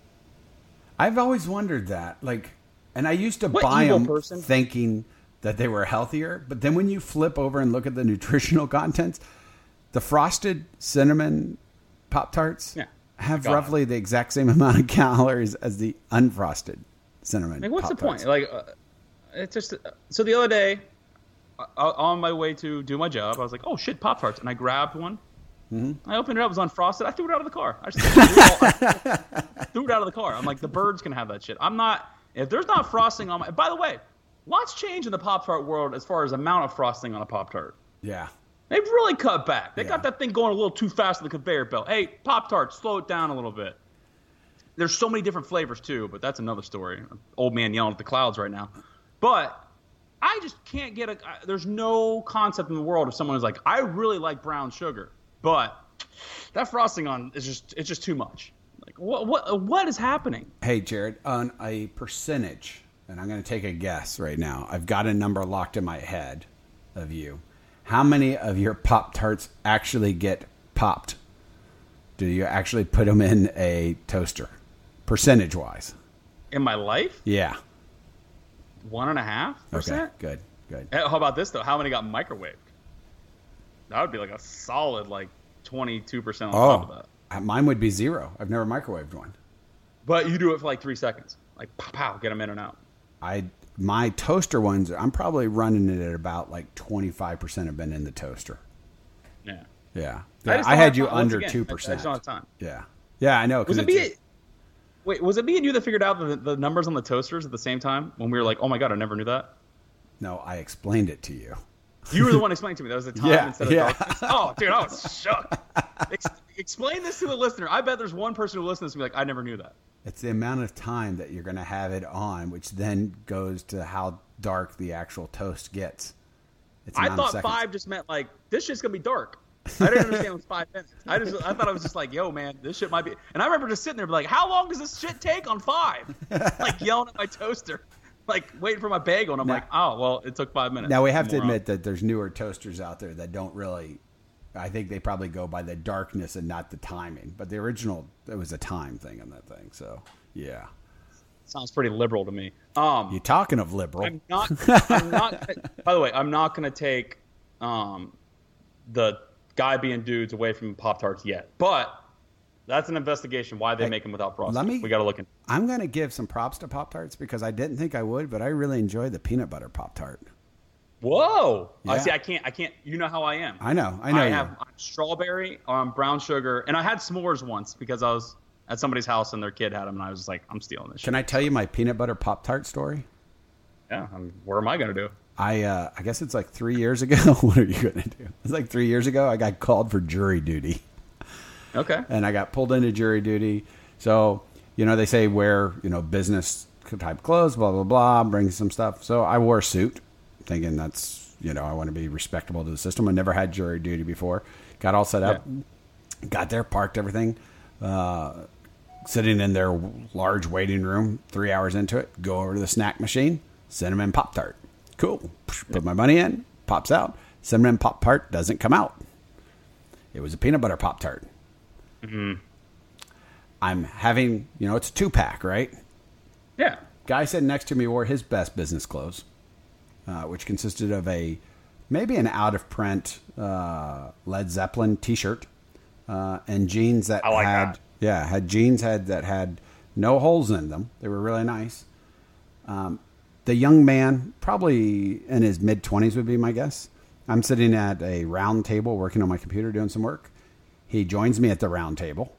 I've 0.97 1.17
always 1.17 1.47
wondered 1.47 1.87
that. 1.87 2.17
Like, 2.21 2.49
and 2.95 3.07
I 3.07 3.11
used 3.13 3.39
to 3.41 3.47
What 3.47 3.63
buy 3.63 3.85
them 3.85 4.05
person? 4.05 4.41
thinking 4.41 5.05
that 5.41 5.57
they 5.57 5.67
were 5.67 5.85
healthier, 5.85 6.43
but 6.47 6.61
then 6.61 6.75
when 6.75 6.89
you 6.89 6.99
flip 6.99 7.37
over 7.39 7.59
and 7.61 7.71
look 7.71 7.85
at 7.85 7.95
the 7.95 8.03
nutritional 8.05 8.67
contents, 8.67 9.19
the 9.93 10.01
frosted 10.01 10.65
cinnamon 10.79 11.57
Pop 12.09 12.31
Tarts 12.31 12.75
Yeah. 12.75 12.85
have 13.17 13.45
roughly 13.45 13.85
the 13.85 13.95
exact 13.95 14.33
same 14.33 14.49
amount 14.49 14.79
of 14.79 14.87
calories 14.87 15.55
as 15.55 15.77
the 15.77 15.95
unfrosted 16.11 16.79
cinnamon. 17.29 17.61
Like, 17.61 17.71
what's 17.71 17.89
the 17.89 17.95
Pop-Tarts. 17.95 18.23
point? 18.25 18.29
Like, 18.43 18.49
uh, 18.51 18.71
it's 19.33 19.53
just 19.53 19.73
so 20.09 20.23
the 20.23 20.33
other 20.33 20.47
day, 20.47 20.79
uh, 21.59 21.91
on 21.95 22.19
my 22.19 22.31
way 22.33 22.53
to 22.55 22.81
do 22.83 22.97
my 22.97 23.07
job, 23.09 23.35
I 23.39 23.43
was 23.43 23.51
like, 23.51 23.61
"Oh 23.65 23.77
shit, 23.77 23.99
Pop 23.99 24.19
Tarts!" 24.21 24.39
and 24.39 24.49
I 24.49 24.53
grabbed 24.53 24.95
one. 24.95 25.17
Mm-hmm. 25.71 26.09
I 26.09 26.15
opened 26.17 26.39
it 26.39 26.41
up, 26.41 26.47
it 26.51 26.57
was 26.57 26.57
unfrosted. 26.57 27.05
I 27.05 27.11
threw 27.11 27.29
it 27.29 27.31
out 27.31 27.41
of 27.41 27.45
the 27.45 27.51
car. 27.51 27.77
I 27.83 27.91
just 27.91 28.03
threw 28.03 28.23
it, 28.23 28.37
all- 28.39 29.37
I 29.57 29.65
threw 29.73 29.85
it 29.85 29.91
out 29.91 30.01
of 30.01 30.07
the 30.07 30.11
car. 30.11 30.33
I'm 30.33 30.43
like, 30.45 30.59
the 30.59 30.67
birds 30.67 30.99
can 31.03 31.11
have 31.11 31.27
that 31.27 31.43
shit. 31.43 31.57
I'm 31.61 31.75
not. 31.77 32.09
If 32.33 32.49
there's 32.49 32.65
not 32.65 32.89
frosting 32.89 33.29
on 33.29 33.39
my. 33.41 33.51
By 33.51 33.69
the 33.69 33.75
way, 33.75 33.97
lots 34.47 34.73
changed 34.73 35.05
in 35.07 35.11
the 35.11 35.19
Pop 35.19 35.45
Tart 35.45 35.65
world 35.65 35.93
as 35.93 36.03
far 36.03 36.23
as 36.23 36.31
amount 36.31 36.63
of 36.65 36.75
frosting 36.75 37.13
on 37.13 37.21
a 37.21 37.25
Pop 37.25 37.51
Tart. 37.51 37.75
Yeah. 38.01 38.27
They've 38.69 38.83
really 38.83 39.15
cut 39.15 39.45
back. 39.45 39.75
They 39.75 39.83
Yeah. 39.83 39.89
got 39.89 40.03
that 40.03 40.17
thing 40.19 40.31
going 40.31 40.51
a 40.51 40.55
little 40.55 40.71
too 40.71 40.89
fast 40.89 41.21
on 41.21 41.25
the 41.25 41.29
conveyor 41.29 41.65
belt. 41.65 41.87
Hey, 41.87 42.07
Pop 42.23 42.49
Tart, 42.49 42.73
slow 42.73 42.97
it 42.99 43.07
down 43.07 43.29
a 43.29 43.35
little 43.35 43.51
bit. 43.51 43.75
There's 44.79 44.97
so 44.97 45.09
many 45.09 45.21
different 45.21 45.45
flavors 45.45 45.81
too, 45.81 46.07
but 46.07 46.21
that's 46.21 46.39
another 46.39 46.61
story. 46.61 47.01
Old 47.35 47.53
man 47.53 47.73
yelling 47.73 47.91
at 47.91 47.97
the 47.97 48.05
clouds 48.05 48.37
right 48.37 48.49
now. 48.49 48.69
But 49.19 49.61
I 50.21 50.39
just 50.41 50.63
can't 50.63 50.95
get 50.95 51.09
a. 51.09 51.17
There's 51.45 51.65
no 51.65 52.21
concept 52.21 52.69
in 52.69 52.77
the 52.77 52.81
world 52.81 53.09
of 53.09 53.13
someone 53.13 53.35
who's 53.35 53.43
like, 53.43 53.57
I 53.65 53.79
really 53.79 54.19
like 54.19 54.41
brown 54.41 54.71
sugar, 54.71 55.11
but 55.41 55.77
that 56.53 56.71
frosting 56.71 57.07
on 57.07 57.33
is 57.35 57.45
just 57.45 57.73
it's 57.75 57.89
just 57.89 58.03
too 58.03 58.15
much. 58.15 58.53
Like 58.85 58.97
what 58.97 59.27
what 59.27 59.61
what 59.61 59.89
is 59.89 59.97
happening? 59.97 60.49
Hey, 60.63 60.79
Jared, 60.79 61.17
on 61.25 61.51
a 61.61 61.87
percentage, 61.87 62.81
and 63.09 63.19
I'm 63.19 63.27
going 63.27 63.43
to 63.43 63.47
take 63.47 63.65
a 63.65 63.73
guess 63.73 64.17
right 64.17 64.39
now. 64.39 64.65
I've 64.71 64.85
got 64.85 65.07
a 65.07 65.13
number 65.13 65.43
locked 65.43 65.75
in 65.75 65.83
my 65.83 65.99
head 65.99 66.45
of 66.95 67.11
you. 67.11 67.41
How 67.83 68.03
many 68.03 68.37
of 68.37 68.57
your 68.57 68.75
Pop 68.75 69.13
Tarts 69.13 69.49
actually 69.65 70.13
get 70.13 70.45
popped? 70.73 71.15
Do 72.15 72.25
you 72.25 72.45
actually 72.45 72.85
put 72.85 73.07
them 73.07 73.19
in 73.19 73.51
a 73.57 73.97
toaster? 74.07 74.49
Percentage 75.09 75.55
wise. 75.55 75.95
In 76.51 76.61
my 76.61 76.75
life, 76.75 77.19
Yeah. 77.23 77.55
one 78.91 79.09
and 79.09 79.17
a 79.17 79.23
half 79.23 79.55
Okay. 79.57 79.65
percent. 79.71 80.19
Good. 80.19 80.39
Good. 80.69 80.87
Eh, 80.91 80.99
How 80.99 81.17
about 81.17 81.35
this 81.35 81.49
though? 81.49 81.63
How 81.63 81.79
many 81.79 81.89
got 81.89 82.03
microwaved? 82.03 82.53
That 83.89 84.01
would 84.01 84.11
be 84.11 84.19
like 84.19 84.29
a 84.29 84.37
solid 84.37 85.07
like 85.07 85.29
twenty 85.63 85.99
two 85.99 86.21
percent 86.21 86.53
on 86.53 86.79
top 86.79 86.89
of 86.91 87.05
that. 87.31 87.43
Mine 87.43 87.65
would 87.65 87.79
be 87.79 87.89
zero. 87.89 88.31
I've 88.39 88.51
never 88.51 88.67
microwaved 88.67 89.15
one. 89.15 89.33
But 90.05 90.29
you 90.29 90.37
do 90.37 90.53
it 90.53 90.59
for 90.59 90.65
like 90.67 90.79
three 90.79 90.95
seconds, 90.95 91.37
like 91.57 91.75
pow 91.77 91.89
pow, 91.91 92.17
get 92.17 92.29
them 92.29 92.41
in 92.41 92.51
and 92.51 92.59
out. 92.59 92.77
I 93.19 93.45
my 93.79 94.09
toaster 94.09 94.61
ones. 94.61 94.91
I'm 94.91 95.09
probably 95.09 95.47
running 95.47 95.89
it 95.89 96.05
at 96.07 96.13
about 96.13 96.51
like 96.51 96.73
25 96.75 97.39
percent 97.39 97.65
have 97.65 97.75
been 97.77 97.93
in 97.93 98.03
the 98.03 98.11
toaster. 98.11 98.59
Yeah. 99.43 99.63
Yeah. 99.95 100.21
I 100.45 100.59
I, 100.59 100.75
had 100.75 100.95
you 100.95 101.09
under 101.09 101.37
again, 101.39 101.49
two 101.49 101.61
I- 101.61 101.63
I 101.63 101.65
percent. 101.73 101.95
just 101.95 102.03
don't 102.03 102.13
have 102.13 102.21
time. 102.21 102.45
Yeah. 102.59 102.83
Yeah, 103.17 103.39
I 103.39 103.47
know. 103.47 103.65
'cause 103.65 103.77
Was 103.77 103.77
it 103.79 103.87
me? 103.87 104.11
Wait, 105.09 105.23
was 105.23 105.37
it 105.37 105.45
me 105.45 105.57
and 105.57 105.65
you 105.65 105.71
that 105.71 105.81
figured 105.83 106.03
out 106.03 106.19
the, 106.19 106.35
the 106.35 106.55
numbers 106.55 106.85
on 106.85 106.93
the 106.93 107.01
toasters 107.01 107.43
at 107.43 107.49
the 107.51 107.57
same 107.57 107.79
time 107.79 108.13
when 108.17 108.29
we 108.29 108.37
were 108.37 108.45
like, 108.45 108.59
"Oh 108.61 108.67
my 108.67 108.77
god, 108.77 108.91
I 108.91 108.95
never 108.95 109.15
knew 109.15 109.23
that." 109.23 109.53
no, 110.19 110.37
I 110.45 110.57
explained 110.57 111.09
it 111.09 111.23
to 111.23 111.33
you. 111.33 111.55
You 112.11 112.25
were 112.25 112.31
the 112.31 112.37
one 112.37 112.51
explaining 112.51 112.75
to 112.77 112.83
me 112.83 112.89
that 112.89 112.95
was 112.95 113.05
the 113.05 113.11
time 113.19 113.29
Yeah, 113.31 113.47
instead 113.47 113.67
of 113.69 113.73
yeah. 113.73 113.91
darkness. 113.93 114.19
Oh, 114.21 114.53
dude, 114.57 114.69
I 114.69 114.83
was 114.83 115.19
shook. 115.19 115.51
Ex- 116.11 116.27
explain 116.57 117.01
this 117.01 117.17
to 117.19 117.25
the 117.25 117.35
listener. 117.35 117.67
I 117.71 117.81
bet 117.81 117.97
there's 117.97 118.13
one 118.13 118.35
person 118.35 118.59
who 118.61 118.67
listens 118.67 118.91
to 118.91 118.99
me 118.99 119.03
like, 119.03 119.13
"I 119.15 119.23
never 119.23 119.41
knew 119.41 119.57
that." 119.57 119.73
It's 120.05 120.21
the 120.21 120.29
amount 120.29 120.61
of 120.61 120.75
time 120.75 121.17
that 121.17 121.31
you're 121.31 121.41
going 121.43 121.55
to 121.55 121.63
have 121.63 121.91
it 121.91 122.05
on, 122.05 122.51
which 122.51 122.69
then 122.69 123.15
goes 123.25 123.63
to 123.63 123.83
how 123.83 124.19
dark 124.39 124.77
the 124.77 124.93
actual 124.93 125.27
toast 125.29 125.73
gets. 125.73 126.13
It's 126.85 126.99
I 126.99 127.15
thought 127.15 127.31
seconds. 127.31 127.51
five 127.51 127.71
just 127.71 127.87
meant 127.87 128.07
like 128.07 128.27
this 128.51 128.65
shit's 128.67 128.81
gonna 128.83 128.91
be 128.91 128.99
dark. 128.99 129.39
I 129.79 129.85
didn't 129.87 130.05
understand 130.05 130.27
it 130.27 130.33
was 130.33 130.45
five 130.45 130.67
minutes. 130.73 130.95
I 131.07 131.19
just 131.19 131.35
I 131.45 131.53
thought 131.53 131.67
I 131.67 131.71
was 131.71 131.81
just 131.83 131.95
like, 131.95 132.13
yo, 132.13 132.31
man, 132.31 132.57
this 132.61 132.77
shit 132.77 132.91
might 132.91 133.05
be. 133.05 133.13
And 133.33 133.41
I 133.43 133.45
remember 133.45 133.67
just 133.67 133.83
sitting 133.83 133.97
there, 133.97 134.07
be 134.07 134.13
like, 134.13 134.25
how 134.25 134.49
long 134.49 134.69
does 134.69 134.79
this 134.79 134.97
shit 134.99 135.19
take 135.21 135.49
on 135.49 135.59
five? 135.59 136.13
like 136.59 136.79
yelling 136.81 137.09
at 137.09 137.15
my 137.17 137.25
toaster, 137.25 137.83
like 138.27 138.51
waiting 138.59 138.79
for 138.79 138.89
my 138.89 138.99
bagel, 138.99 139.33
and 139.33 139.41
I'm 139.41 139.47
Now- 139.47 139.53
like, 139.55 139.65
oh, 139.73 139.99
well, 139.99 140.21
it 140.25 140.35
took 140.35 140.53
five 140.53 140.73
minutes. 140.73 140.89
Now 140.89 141.03
we 141.03 141.11
have 141.11 141.27
to 141.29 141.37
admit 141.37 141.65
that 141.67 141.83
there's 141.83 142.03
newer 142.03 142.29
toasters 142.29 142.79
out 142.81 142.99
there 142.99 143.13
that 143.15 143.31
don't 143.31 143.53
really. 143.55 143.99
I 144.55 144.67
think 144.67 144.89
they 144.89 144.99
probably 144.99 145.27
go 145.27 145.47
by 145.47 145.61
the 145.61 145.75
darkness 145.75 146.35
and 146.35 146.47
not 146.47 146.71
the 146.71 146.77
timing. 146.77 147.35
But 147.37 147.49
the 147.49 147.57
original, 147.57 148.07
it 148.27 148.35
was 148.35 148.51
a 148.51 148.57
time 148.57 148.97
thing 148.97 149.21
on 149.21 149.29
that 149.29 149.45
thing. 149.45 149.69
So 149.71 150.01
yeah, 150.33 150.65
sounds 151.45 151.71
pretty 151.71 151.91
liberal 151.91 152.25
to 152.25 152.31
me. 152.31 152.51
Um, 152.75 153.11
you 153.13 153.19
talking 153.19 153.59
of 153.59 153.73
liberal? 153.73 154.05
I'm 154.05 154.21
not. 154.27 154.51
I'm 154.89 155.11
not. 155.11 155.49
by 155.83 155.93
the 155.93 155.99
way, 155.99 156.11
I'm 156.13 156.31
not 156.31 156.55
gonna 156.55 156.71
take 156.71 157.19
um, 157.61 158.15
the 158.91 159.19
guy 159.59 159.75
being 159.77 160.01
dudes 160.03 160.31
away 160.31 160.53
from 160.53 160.73
Pop 160.73 160.99
Tarts 161.01 161.25
yet, 161.25 161.49
but 161.57 161.93
that's 162.65 162.87
an 162.87 162.95
investigation 162.95 163.59
why 163.59 163.75
they 163.75 163.83
Hey, 163.83 163.89
make 163.89 164.03
them 164.03 164.11
without 164.13 164.35
frosting. 164.37 164.55
let 164.55 164.65
me- 164.65 164.79
we 164.79 164.87
got 164.89 164.99
to 164.99 165.03
look 165.03 165.19
in. 165.19 165.25
I'm 165.49 165.67
going 165.67 165.79
to 165.81 165.87
give 165.87 166.13
some 166.13 166.27
props 166.27 166.57
to 166.59 166.67
Pop 166.67 166.91
Tarts 166.91 167.15
because 167.15 167.43
I 167.43 167.51
didn't 167.51 167.75
think 167.77 167.93
I 167.93 168.03
would, 168.03 168.29
but 168.29 168.41
I 168.41 168.47
really 168.47 168.79
enjoy 168.79 169.09
the 169.09 169.19
peanut 169.19 169.49
butter 169.49 169.67
Pop 169.67 169.95
Tart. 169.95 170.21
Whoa! 171.01 171.71
I 171.87 171.95
Yeah. 171.95 171.99
see. 172.01 172.11
I 172.11 172.17
can't. 172.17 172.45
I 172.45 172.51
can't. 172.51 172.73
You 172.83 172.97
know 172.97 173.07
how 173.07 173.23
I 173.23 173.35
am. 173.35 173.57
I 173.61 173.73
know, 173.73 173.99
I 174.03 174.11
know 174.11 174.21
I 174.21 174.27
have 174.27 174.49
I'm 174.59 174.67
strawberry, 174.77 175.59
um, 175.67 175.91
brown 175.91 176.19
sugar, 176.19 176.59
and 176.67 176.75
I 176.75 176.81
had 176.83 176.97
s'mores 176.99 177.41
once 177.41 177.73
because 177.73 178.03
I 178.03 178.11
was 178.11 178.35
at 178.67 178.79
somebody's 178.79 179.05
house 179.05 179.31
and 179.33 179.41
their 179.41 179.51
kid 179.51 179.71
had 179.73 179.85
them, 179.85 179.95
and 179.95 180.03
I 180.03 180.09
was 180.09 180.27
like, 180.27 180.43
I'm 180.49 180.59
stealing 180.61 180.91
this. 180.91 181.01
Can 181.01 181.15
I 181.15 181.21
tell 181.21 181.41
you 181.41 181.51
my 181.51 181.65
peanut 181.65 181.97
butter 181.97 182.15
Pop 182.15 182.43
Tart 182.43 182.65
story? 182.65 183.05
Yeah. 183.89 184.07
I'm, 184.13 184.31
where 184.45 184.57
am 184.59 184.67
I 184.67 184.77
gonna 184.77 184.93
do? 184.93 185.09
I 185.39 185.63
uh, 185.63 185.89
I 185.97 186.03
guess 186.03 186.21
it's 186.21 186.33
like 186.33 186.49
three 186.49 186.75
years 186.75 187.01
ago. 187.01 187.15
what 187.41 187.57
are 187.57 187.63
you 187.63 187.81
going 187.81 188.01
to 188.01 188.09
do? 188.09 188.27
It's 188.43 188.53
like 188.53 188.67
three 188.67 188.87
years 188.87 189.07
ago. 189.07 189.27
I 189.27 189.37
got 189.37 189.59
called 189.59 189.89
for 189.89 190.01
jury 190.01 190.41
duty. 190.41 190.81
Okay. 191.75 192.03
and 192.09 192.25
I 192.25 192.31
got 192.31 192.51
pulled 192.51 192.71
into 192.71 192.91
jury 192.91 193.21
duty. 193.21 193.65
So, 193.99 194.41
you 194.75 194.85
know, 194.85 194.95
they 194.95 195.05
say 195.05 195.27
wear, 195.27 195.73
you 195.83 195.89
know, 195.89 196.01
business 196.01 196.67
type 196.97 197.21
clothes, 197.21 197.55
blah, 197.55 197.71
blah, 197.71 197.83
blah, 197.83 198.23
bring 198.23 198.49
some 198.49 198.71
stuff. 198.71 199.03
So 199.03 199.23
I 199.23 199.37
wore 199.37 199.59
a 199.59 199.63
suit 199.63 199.99
thinking 200.43 200.75
that's, 200.75 201.35
you 201.39 201.53
know, 201.53 201.63
I 201.63 201.73
want 201.73 201.87
to 201.87 201.91
be 201.91 202.07
respectable 202.07 202.63
to 202.63 202.71
the 202.71 202.77
system. 202.77 203.07
I 203.07 203.11
never 203.11 203.33
had 203.33 203.51
jury 203.51 203.79
duty 203.79 204.03
before. 204.03 204.43
Got 204.79 204.95
all 204.95 205.05
set 205.05 205.21
up, 205.21 205.47
got 206.27 206.49
there, 206.49 206.63
parked 206.63 206.97
everything, 206.97 207.37
uh, 207.81 208.33
sitting 209.05 209.39
in 209.39 209.53
their 209.53 209.79
large 210.13 210.47
waiting 210.47 210.81
room, 210.81 211.19
three 211.27 211.51
hours 211.51 211.75
into 211.75 211.97
it, 211.97 212.09
go 212.21 212.39
over 212.39 212.55
to 212.55 212.59
the 212.59 212.67
snack 212.67 212.99
machine, 212.99 213.41
cinnamon 213.67 214.11
Pop 214.11 214.33
Tart. 214.33 214.55
Cool. 214.99 215.31
Put 215.71 215.83
my 215.83 215.93
money 215.93 216.17
in, 216.17 216.45
pops 216.67 216.91
out. 216.91 217.17
Cinnamon 217.41 217.77
Pop 217.77 218.01
Tart 218.03 218.31
doesn't 218.31 218.59
come 218.59 218.73
out. 218.73 218.95
It 220.13 220.19
was 220.19 220.33
a 220.33 220.37
peanut 220.37 220.61
butter 220.61 220.77
Pop 220.77 220.99
Tart. 220.99 221.23
hmm 222.07 222.33
I'm 223.61 223.83
having, 223.85 224.47
you 224.57 224.67
know, 224.67 224.75
it's 224.77 224.89
a 224.89 224.93
two 224.93 225.09
pack, 225.09 225.43
right? 225.43 225.73
Yeah. 226.57 226.77
Guy 227.07 227.25
sitting 227.25 227.47
next 227.47 227.65
to 227.69 227.75
me 227.75 227.87
wore 227.87 228.05
his 228.05 228.21
best 228.23 228.55
business 228.55 228.85
clothes, 228.85 229.23
uh, 230.07 230.23
which 230.23 230.45
consisted 230.45 230.91
of 230.91 231.07
a 231.07 231.39
maybe 231.89 232.15
an 232.15 232.27
out 232.27 232.53
of 232.55 232.69
print 232.69 233.19
uh, 233.37 234.11
Led 234.25 234.49
Zeppelin 234.51 234.95
t 234.97 235.15
shirt 235.15 235.45
uh, 236.07 236.39
and 236.47 236.69
jeans 236.69 237.07
that 237.07 237.23
like 237.25 237.45
had 237.47 237.73
that. 237.73 237.79
yeah 237.99 238.25
had 238.27 238.47
jeans 238.47 238.81
had 238.81 239.07
that 239.07 239.23
had 239.23 239.59
no 239.95 240.19
holes 240.19 240.51
in 240.51 240.69
them. 240.69 240.89
They 241.01 241.07
were 241.07 241.19
really 241.19 241.43
nice. 241.43 241.85
Um, 242.65 242.99
the 243.49 243.55
young 243.55 243.83
man, 243.83 244.31
probably 244.41 245.27
in 245.27 245.41
his 245.41 245.59
mid 245.59 245.81
twenties, 245.81 246.15
would 246.15 246.27
be 246.27 246.37
my 246.37 246.51
guess. 246.51 246.87
I'm 247.27 247.41
sitting 247.41 247.73
at 247.73 247.99
a 247.99 248.25
round 248.25 248.63
table 248.63 248.95
working 248.95 249.23
on 249.23 249.29
my 249.29 249.37
computer 249.37 249.71
doing 249.71 249.89
some 249.89 250.03
work. 250.03 250.29
He 250.85 251.03
joins 251.03 251.39
me 251.39 251.49
at 251.49 251.59
the 251.59 251.67
round 251.67 251.97
table 251.97 252.31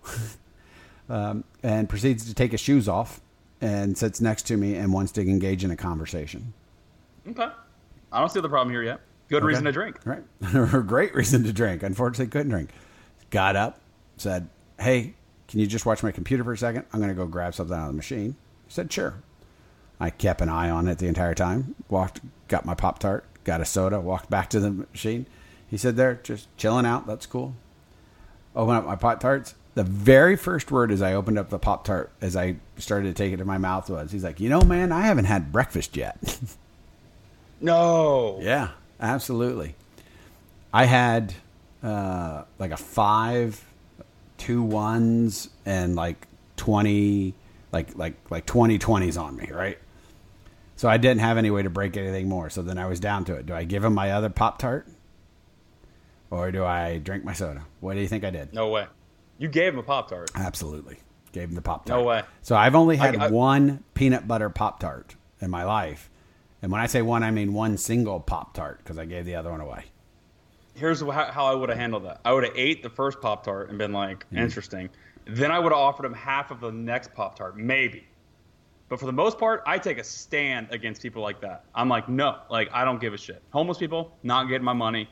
um, 1.08 1.42
and 1.64 1.88
proceeds 1.88 2.26
to 2.26 2.34
take 2.34 2.52
his 2.52 2.60
shoes 2.60 2.88
off 2.88 3.20
and 3.60 3.98
sits 3.98 4.20
next 4.20 4.44
to 4.44 4.56
me 4.56 4.76
and 4.76 4.92
wants 4.92 5.10
to 5.12 5.20
engage 5.22 5.64
in 5.64 5.72
a 5.72 5.76
conversation. 5.76 6.54
Okay. 7.28 7.48
I 8.12 8.20
don't 8.20 8.30
see 8.30 8.40
the 8.40 8.48
problem 8.48 8.72
here 8.72 8.84
yet. 8.84 9.00
Good 9.28 9.42
reason 9.42 9.64
to 9.64 9.72
drink. 9.72 9.98
Right. 10.04 10.22
Great 10.86 11.12
reason 11.12 11.42
to 11.42 11.52
drink. 11.52 11.82
Unfortunately, 11.82 12.30
couldn't 12.30 12.50
drink. 12.50 12.70
Got 13.30 13.56
up, 13.56 13.80
said, 14.16 14.48
Hey, 14.78 15.14
can 15.48 15.58
you 15.58 15.66
just 15.66 15.86
watch 15.86 16.04
my 16.04 16.12
computer 16.12 16.44
for 16.44 16.52
a 16.52 16.58
second? 16.58 16.84
I'm 16.92 17.00
going 17.00 17.10
to 17.10 17.16
go 17.16 17.26
grab 17.26 17.52
something 17.52 17.76
out 17.76 17.86
of 17.86 17.88
the 17.88 17.96
machine. 17.96 18.36
He 18.66 18.72
said, 18.72 18.92
Sure. 18.92 19.14
I 20.00 20.10
kept 20.10 20.40
an 20.40 20.48
eye 20.48 20.70
on 20.70 20.88
it 20.88 20.98
the 20.98 21.06
entire 21.06 21.34
time. 21.34 21.74
Walked, 21.88 22.20
got 22.48 22.64
my 22.64 22.74
Pop 22.74 22.98
Tart, 22.98 23.24
got 23.44 23.60
a 23.60 23.64
soda, 23.64 24.00
walked 24.00 24.30
back 24.30 24.48
to 24.50 24.60
the 24.60 24.70
machine. 24.70 25.26
He 25.68 25.76
said, 25.76 25.96
There, 25.96 26.18
just 26.22 26.48
chilling 26.56 26.86
out. 26.86 27.06
That's 27.06 27.26
cool. 27.26 27.54
Open 28.56 28.74
up 28.74 28.86
my 28.86 28.96
Pop 28.96 29.20
Tarts. 29.20 29.54
The 29.74 29.84
very 29.84 30.36
first 30.36 30.72
word 30.72 30.90
as 30.90 31.00
I 31.00 31.12
opened 31.14 31.38
up 31.38 31.50
the 31.50 31.58
Pop 31.58 31.84
Tart, 31.84 32.10
as 32.20 32.34
I 32.34 32.56
started 32.78 33.08
to 33.08 33.22
take 33.22 33.32
it 33.32 33.36
to 33.36 33.44
my 33.44 33.58
mouth, 33.58 33.88
was, 33.90 34.10
He's 34.10 34.24
like, 34.24 34.40
You 34.40 34.48
know, 34.48 34.62
man, 34.62 34.90
I 34.90 35.02
haven't 35.02 35.26
had 35.26 35.52
breakfast 35.52 35.96
yet. 35.96 36.18
No. 37.60 38.38
Yeah, 38.40 38.70
absolutely. 39.00 39.74
I 40.72 40.86
had 40.86 41.34
uh, 41.82 42.44
like 42.58 42.70
a 42.70 42.76
five, 42.76 43.62
two 44.38 44.62
ones, 44.62 45.50
and 45.66 45.94
like 45.94 46.26
twenty, 46.56 47.34
like 47.72 47.96
like 47.96 48.14
like 48.30 48.46
twenty 48.46 48.78
twenties 48.78 49.16
on 49.16 49.36
me, 49.36 49.50
right? 49.52 49.78
So 50.80 50.88
I 50.88 50.96
didn't 50.96 51.20
have 51.20 51.36
any 51.36 51.50
way 51.50 51.62
to 51.62 51.68
break 51.68 51.98
anything 51.98 52.26
more. 52.26 52.48
So 52.48 52.62
then 52.62 52.78
I 52.78 52.86
was 52.86 53.00
down 53.00 53.26
to 53.26 53.34
it. 53.34 53.44
Do 53.44 53.52
I 53.52 53.64
give 53.64 53.84
him 53.84 53.92
my 53.92 54.12
other 54.12 54.30
Pop 54.30 54.56
Tart, 54.56 54.88
or 56.30 56.50
do 56.50 56.64
I 56.64 56.96
drink 56.96 57.22
my 57.22 57.34
soda? 57.34 57.66
What 57.80 57.96
do 57.96 58.00
you 58.00 58.08
think 58.08 58.24
I 58.24 58.30
did? 58.30 58.54
No 58.54 58.68
way. 58.68 58.86
You 59.36 59.48
gave 59.48 59.74
him 59.74 59.78
a 59.78 59.82
Pop 59.82 60.08
Tart. 60.08 60.30
Absolutely, 60.34 60.96
gave 61.32 61.50
him 61.50 61.54
the 61.54 61.60
Pop 61.60 61.84
Tart. 61.84 62.00
No 62.00 62.06
way. 62.06 62.22
So 62.40 62.56
I've 62.56 62.74
only 62.74 62.96
had 62.96 63.14
I- 63.14 63.26
I- 63.26 63.28
one 63.28 63.84
peanut 63.92 64.26
butter 64.26 64.48
Pop 64.48 64.80
Tart 64.80 65.16
in 65.38 65.50
my 65.50 65.64
life, 65.64 66.08
and 66.62 66.72
when 66.72 66.80
I 66.80 66.86
say 66.86 67.02
one, 67.02 67.22
I 67.22 67.30
mean 67.30 67.52
one 67.52 67.76
single 67.76 68.18
Pop 68.18 68.54
Tart 68.54 68.78
because 68.78 68.96
I 68.96 69.04
gave 69.04 69.26
the 69.26 69.34
other 69.34 69.50
one 69.50 69.60
away. 69.60 69.84
Here's 70.72 71.02
how, 71.02 71.30
how 71.30 71.44
I 71.44 71.54
would 71.54 71.68
have 71.68 71.76
handled 71.76 72.06
that. 72.06 72.22
I 72.24 72.32
would 72.32 72.44
have 72.44 72.56
ate 72.56 72.82
the 72.82 72.88
first 72.88 73.20
Pop 73.20 73.44
Tart 73.44 73.68
and 73.68 73.76
been 73.76 73.92
like, 73.92 74.24
mm-hmm. 74.28 74.38
interesting. 74.38 74.88
Then 75.26 75.50
I 75.50 75.58
would 75.58 75.72
have 75.72 75.78
offered 75.78 76.06
him 76.06 76.14
half 76.14 76.50
of 76.50 76.60
the 76.60 76.72
next 76.72 77.12
Pop 77.12 77.36
Tart, 77.36 77.58
maybe. 77.58 78.06
But 78.90 78.98
for 79.00 79.06
the 79.06 79.12
most 79.12 79.38
part, 79.38 79.62
I 79.66 79.78
take 79.78 79.96
a 79.98 80.04
stand 80.04 80.66
against 80.72 81.00
people 81.00 81.22
like 81.22 81.40
that. 81.40 81.64
I'm 81.74 81.88
like, 81.88 82.08
no, 82.08 82.36
like 82.50 82.68
I 82.72 82.84
don't 82.84 83.00
give 83.00 83.14
a 83.14 83.16
shit. 83.16 83.40
Homeless 83.52 83.78
people 83.78 84.12
not 84.24 84.48
getting 84.48 84.64
my 84.64 84.72
money. 84.74 85.08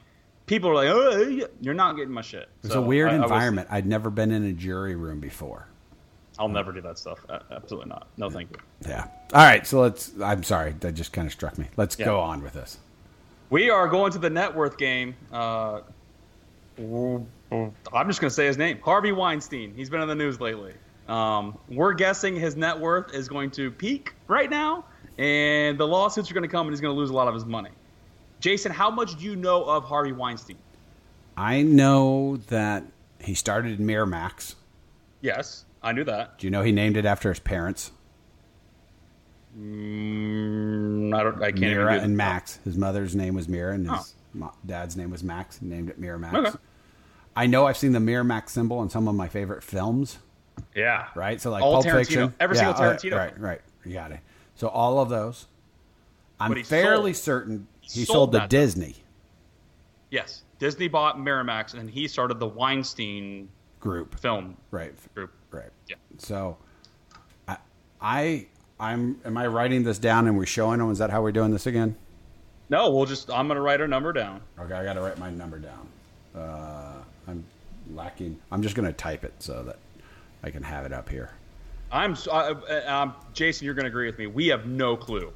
People 0.47 0.69
are 0.71 0.75
like, 0.75 0.89
oh, 0.91 1.47
you're 1.61 1.75
not 1.75 1.95
getting 1.97 2.13
my 2.13 2.21
shit. 2.23 2.49
It's 2.65 2.73
So 2.75 2.83
a 2.83 2.87
weird 2.87 3.11
I- 3.11 3.15
I 3.15 3.19
was- 3.21 3.31
environment. 3.31 3.69
I'd 3.71 3.87
never 3.87 4.11
been 4.11 4.33
in 4.33 4.45
a 4.45 4.53
jury 4.53 4.97
room 4.97 5.21
before. 5.21 5.69
I'll 6.41 6.49
never 6.49 6.73
do 6.73 6.81
that 6.83 6.99
stuff. 6.99 7.19
Absolutely 7.51 7.89
not. 7.89 8.07
No, 8.17 8.31
thank 8.31 8.51
you. 8.51 8.57
Yeah. 8.89 9.07
All 9.33 9.45
right. 9.45 9.67
So 9.67 9.81
let's. 9.81 10.13
I'm 10.23 10.43
sorry. 10.45 10.75
That 10.81 10.93
just 10.93 11.13
kind 11.13 11.27
of 11.27 11.33
struck 11.33 11.57
me. 11.59 11.67
Let's 11.77 11.99
Yeah. 11.99 12.05
go 12.07 12.21
on 12.21 12.43
with 12.43 12.53
this. 12.55 12.79
We 13.51 13.71
are 13.71 13.89
going 13.89 14.13
to 14.13 14.19
the 14.19 14.31
net 14.31 14.55
worth 14.55 14.77
game. 14.79 15.15
Uh, 15.33 15.81
I'm 16.79 17.27
just 18.07 18.21
going 18.21 18.29
to 18.29 18.31
say 18.31 18.47
his 18.47 18.57
name 18.59 18.79
Harvey 18.83 19.11
Weinstein. 19.13 19.73
He's 19.75 19.91
been 19.91 20.01
in 20.01 20.09
the 20.09 20.15
news 20.15 20.41
lately. 20.41 20.75
Um, 21.09 21.56
we're 21.68 21.94
guessing 21.94 22.36
his 22.36 22.55
net 22.56 22.78
worth 22.78 23.14
is 23.14 23.28
going 23.28 23.51
to 23.52 23.70
peak 23.70 24.14
right 24.26 24.51
now, 24.51 24.85
and 25.16 25.78
the 25.78 25.86
lawsuits 25.86 26.30
are 26.30 26.35
going 26.35 26.43
to 26.43 26.48
come 26.48 26.66
and 26.66 26.74
he's 26.74 26.80
going 26.82 26.94
to 26.94 26.98
lose 26.98 27.10
a 27.10 27.14
lot 27.14 27.28
of 27.28 27.35
his 27.35 27.47
money. 27.47 27.70
Jason, 28.40 28.70
how 28.70 28.90
much 28.90 29.16
do 29.18 29.24
you 29.24 29.35
know 29.35 29.64
of 29.64 29.85
Harvey 29.85 30.12
Weinstein? 30.12 30.59
I 31.36 31.62
know 31.62 32.36
that 32.48 32.85
he 33.20 33.35
started 33.35 33.80
in 33.80 33.86
Miramax. 33.86 34.55
Yes, 35.22 35.64
I 35.82 35.93
knew 35.93 36.05
that. 36.05 36.39
Do 36.39 36.47
you 36.47 36.51
know 36.51 36.62
he 36.62 36.72
named 36.72 36.97
it 36.97 37.05
after 37.06 37.28
his 37.30 37.40
parents? 37.40 37.90
Mm, 39.59 41.14
I 41.14 41.22
don't. 41.22 41.43
I 41.43 41.51
can't. 41.51 41.60
Mira 41.60 41.94
and 41.98 42.16
Max. 42.16 42.59
His 42.64 42.76
mother's 42.76 43.16
name 43.16 43.35
was 43.35 43.48
Mira, 43.48 43.74
and 43.74 43.90
his 43.90 44.14
Oh. 44.40 44.52
dad's 44.66 44.97
name 44.97 45.10
was 45.10 45.24
Max. 45.24 45.59
He 45.59 45.66
named 45.66 45.89
it 45.89 46.01
Miramax. 46.01 46.35
Okay. 46.35 46.59
I 47.35 47.47
know 47.47 47.66
I've 47.66 47.76
seen 47.78 47.93
the 47.93 47.98
Miramax 47.98 48.51
symbol 48.51 48.82
in 48.82 48.90
some 48.90 49.09
of 49.09 49.14
my 49.14 49.26
favorite 49.28 49.62
films. 49.64 50.18
Yeah. 50.74 51.06
Right, 51.14 51.40
so 51.40 51.51
like 51.51 51.62
All 51.62 51.74
Pulp 51.74 51.86
Tarantino. 51.86 51.97
Fiction, 51.98 52.35
Every 52.40 52.56
Yeah, 52.56 52.62
single 52.74 52.82
all 52.85 52.90
right, 52.90 52.98
Tarantino. 53.01 53.16
Right, 53.16 53.40
right, 53.40 53.60
You 53.85 53.93
got 53.94 54.12
it. 54.12 54.20
So 54.55 54.68
all 54.68 55.01
of 55.01 55.09
those. 55.09 55.47
I'm 56.40 56.62
fairly 56.64 57.12
sold- 57.12 57.24
certain 57.24 57.66
he, 57.80 58.05
sold, 58.05 58.06
sold 58.06 58.32
to 58.32 58.39
that, 58.39 58.51
though. 58.51 58.59
Disney 58.59 58.97
Yes. 60.10 60.43
Disney 60.59 60.89
bought 60.89 61.18
Miramax, 61.18 61.74
and 61.74 61.89
he 61.89 62.09
started 62.09 62.40
the 62.40 62.47
Weinstein 62.48 63.48
group. 63.80 64.18
film 64.18 64.56
Right, 64.70 64.93
group. 65.14 65.32
right. 65.51 65.70
Yeah. 65.89 65.97
So, 66.16 66.56
I, 67.47 67.56
I, 68.01 68.47
I'm. 68.80 69.20
Am 69.24 69.36
I 69.36 69.47
writing 69.47 69.85
this 69.85 69.98
down 69.98 70.26
and 70.26 70.36
we're 70.36 70.47
showing 70.47 70.78
them? 70.78 70.90
Is 70.90 70.98
that 70.98 71.10
how 71.10 71.22
we're 71.22 71.32
doing 71.32 71.51
this 71.52 71.66
again? 71.66 71.94
No, 72.70 72.90
we'll 72.90 73.06
just. 73.06 73.30
I'm 73.30 73.47
gonna 73.48 73.60
write 73.60 73.80
our 73.80 73.86
number 73.89 74.12
down. 74.12 74.40
Okay, 74.59 74.74
I 74.74 74.82
got 74.85 74.94
to 74.94 75.01
write 75.01 75.18
my 75.18 75.30
number 75.30 75.59
down. 75.59 75.89
Uh, 76.35 76.94
I'm 77.28 77.44
lacking. 77.94 78.39
I'm 78.51 78.62
just 78.62 78.74
going 78.74 78.86
to 78.86 78.93
type 78.93 79.24
it 79.24 79.35
so 79.39 79.62
that 79.64 79.76
I 80.43 80.51
can 80.51 80.62
have 80.62 80.86
it 80.86 80.93
up 80.93 81.09
here. 81.09 81.31
I'm. 81.90 82.15
Uh, 82.27 82.31
uh, 82.31 82.82
um, 82.86 83.15
Jason, 83.32 83.65
you're 83.65 83.74
gonna 83.74 83.89
agree 83.89 84.06
with 84.06 84.19
me. 84.19 84.27
We 84.27 84.48
have 84.48 84.66
no 84.66 84.97
clue. 84.97 85.32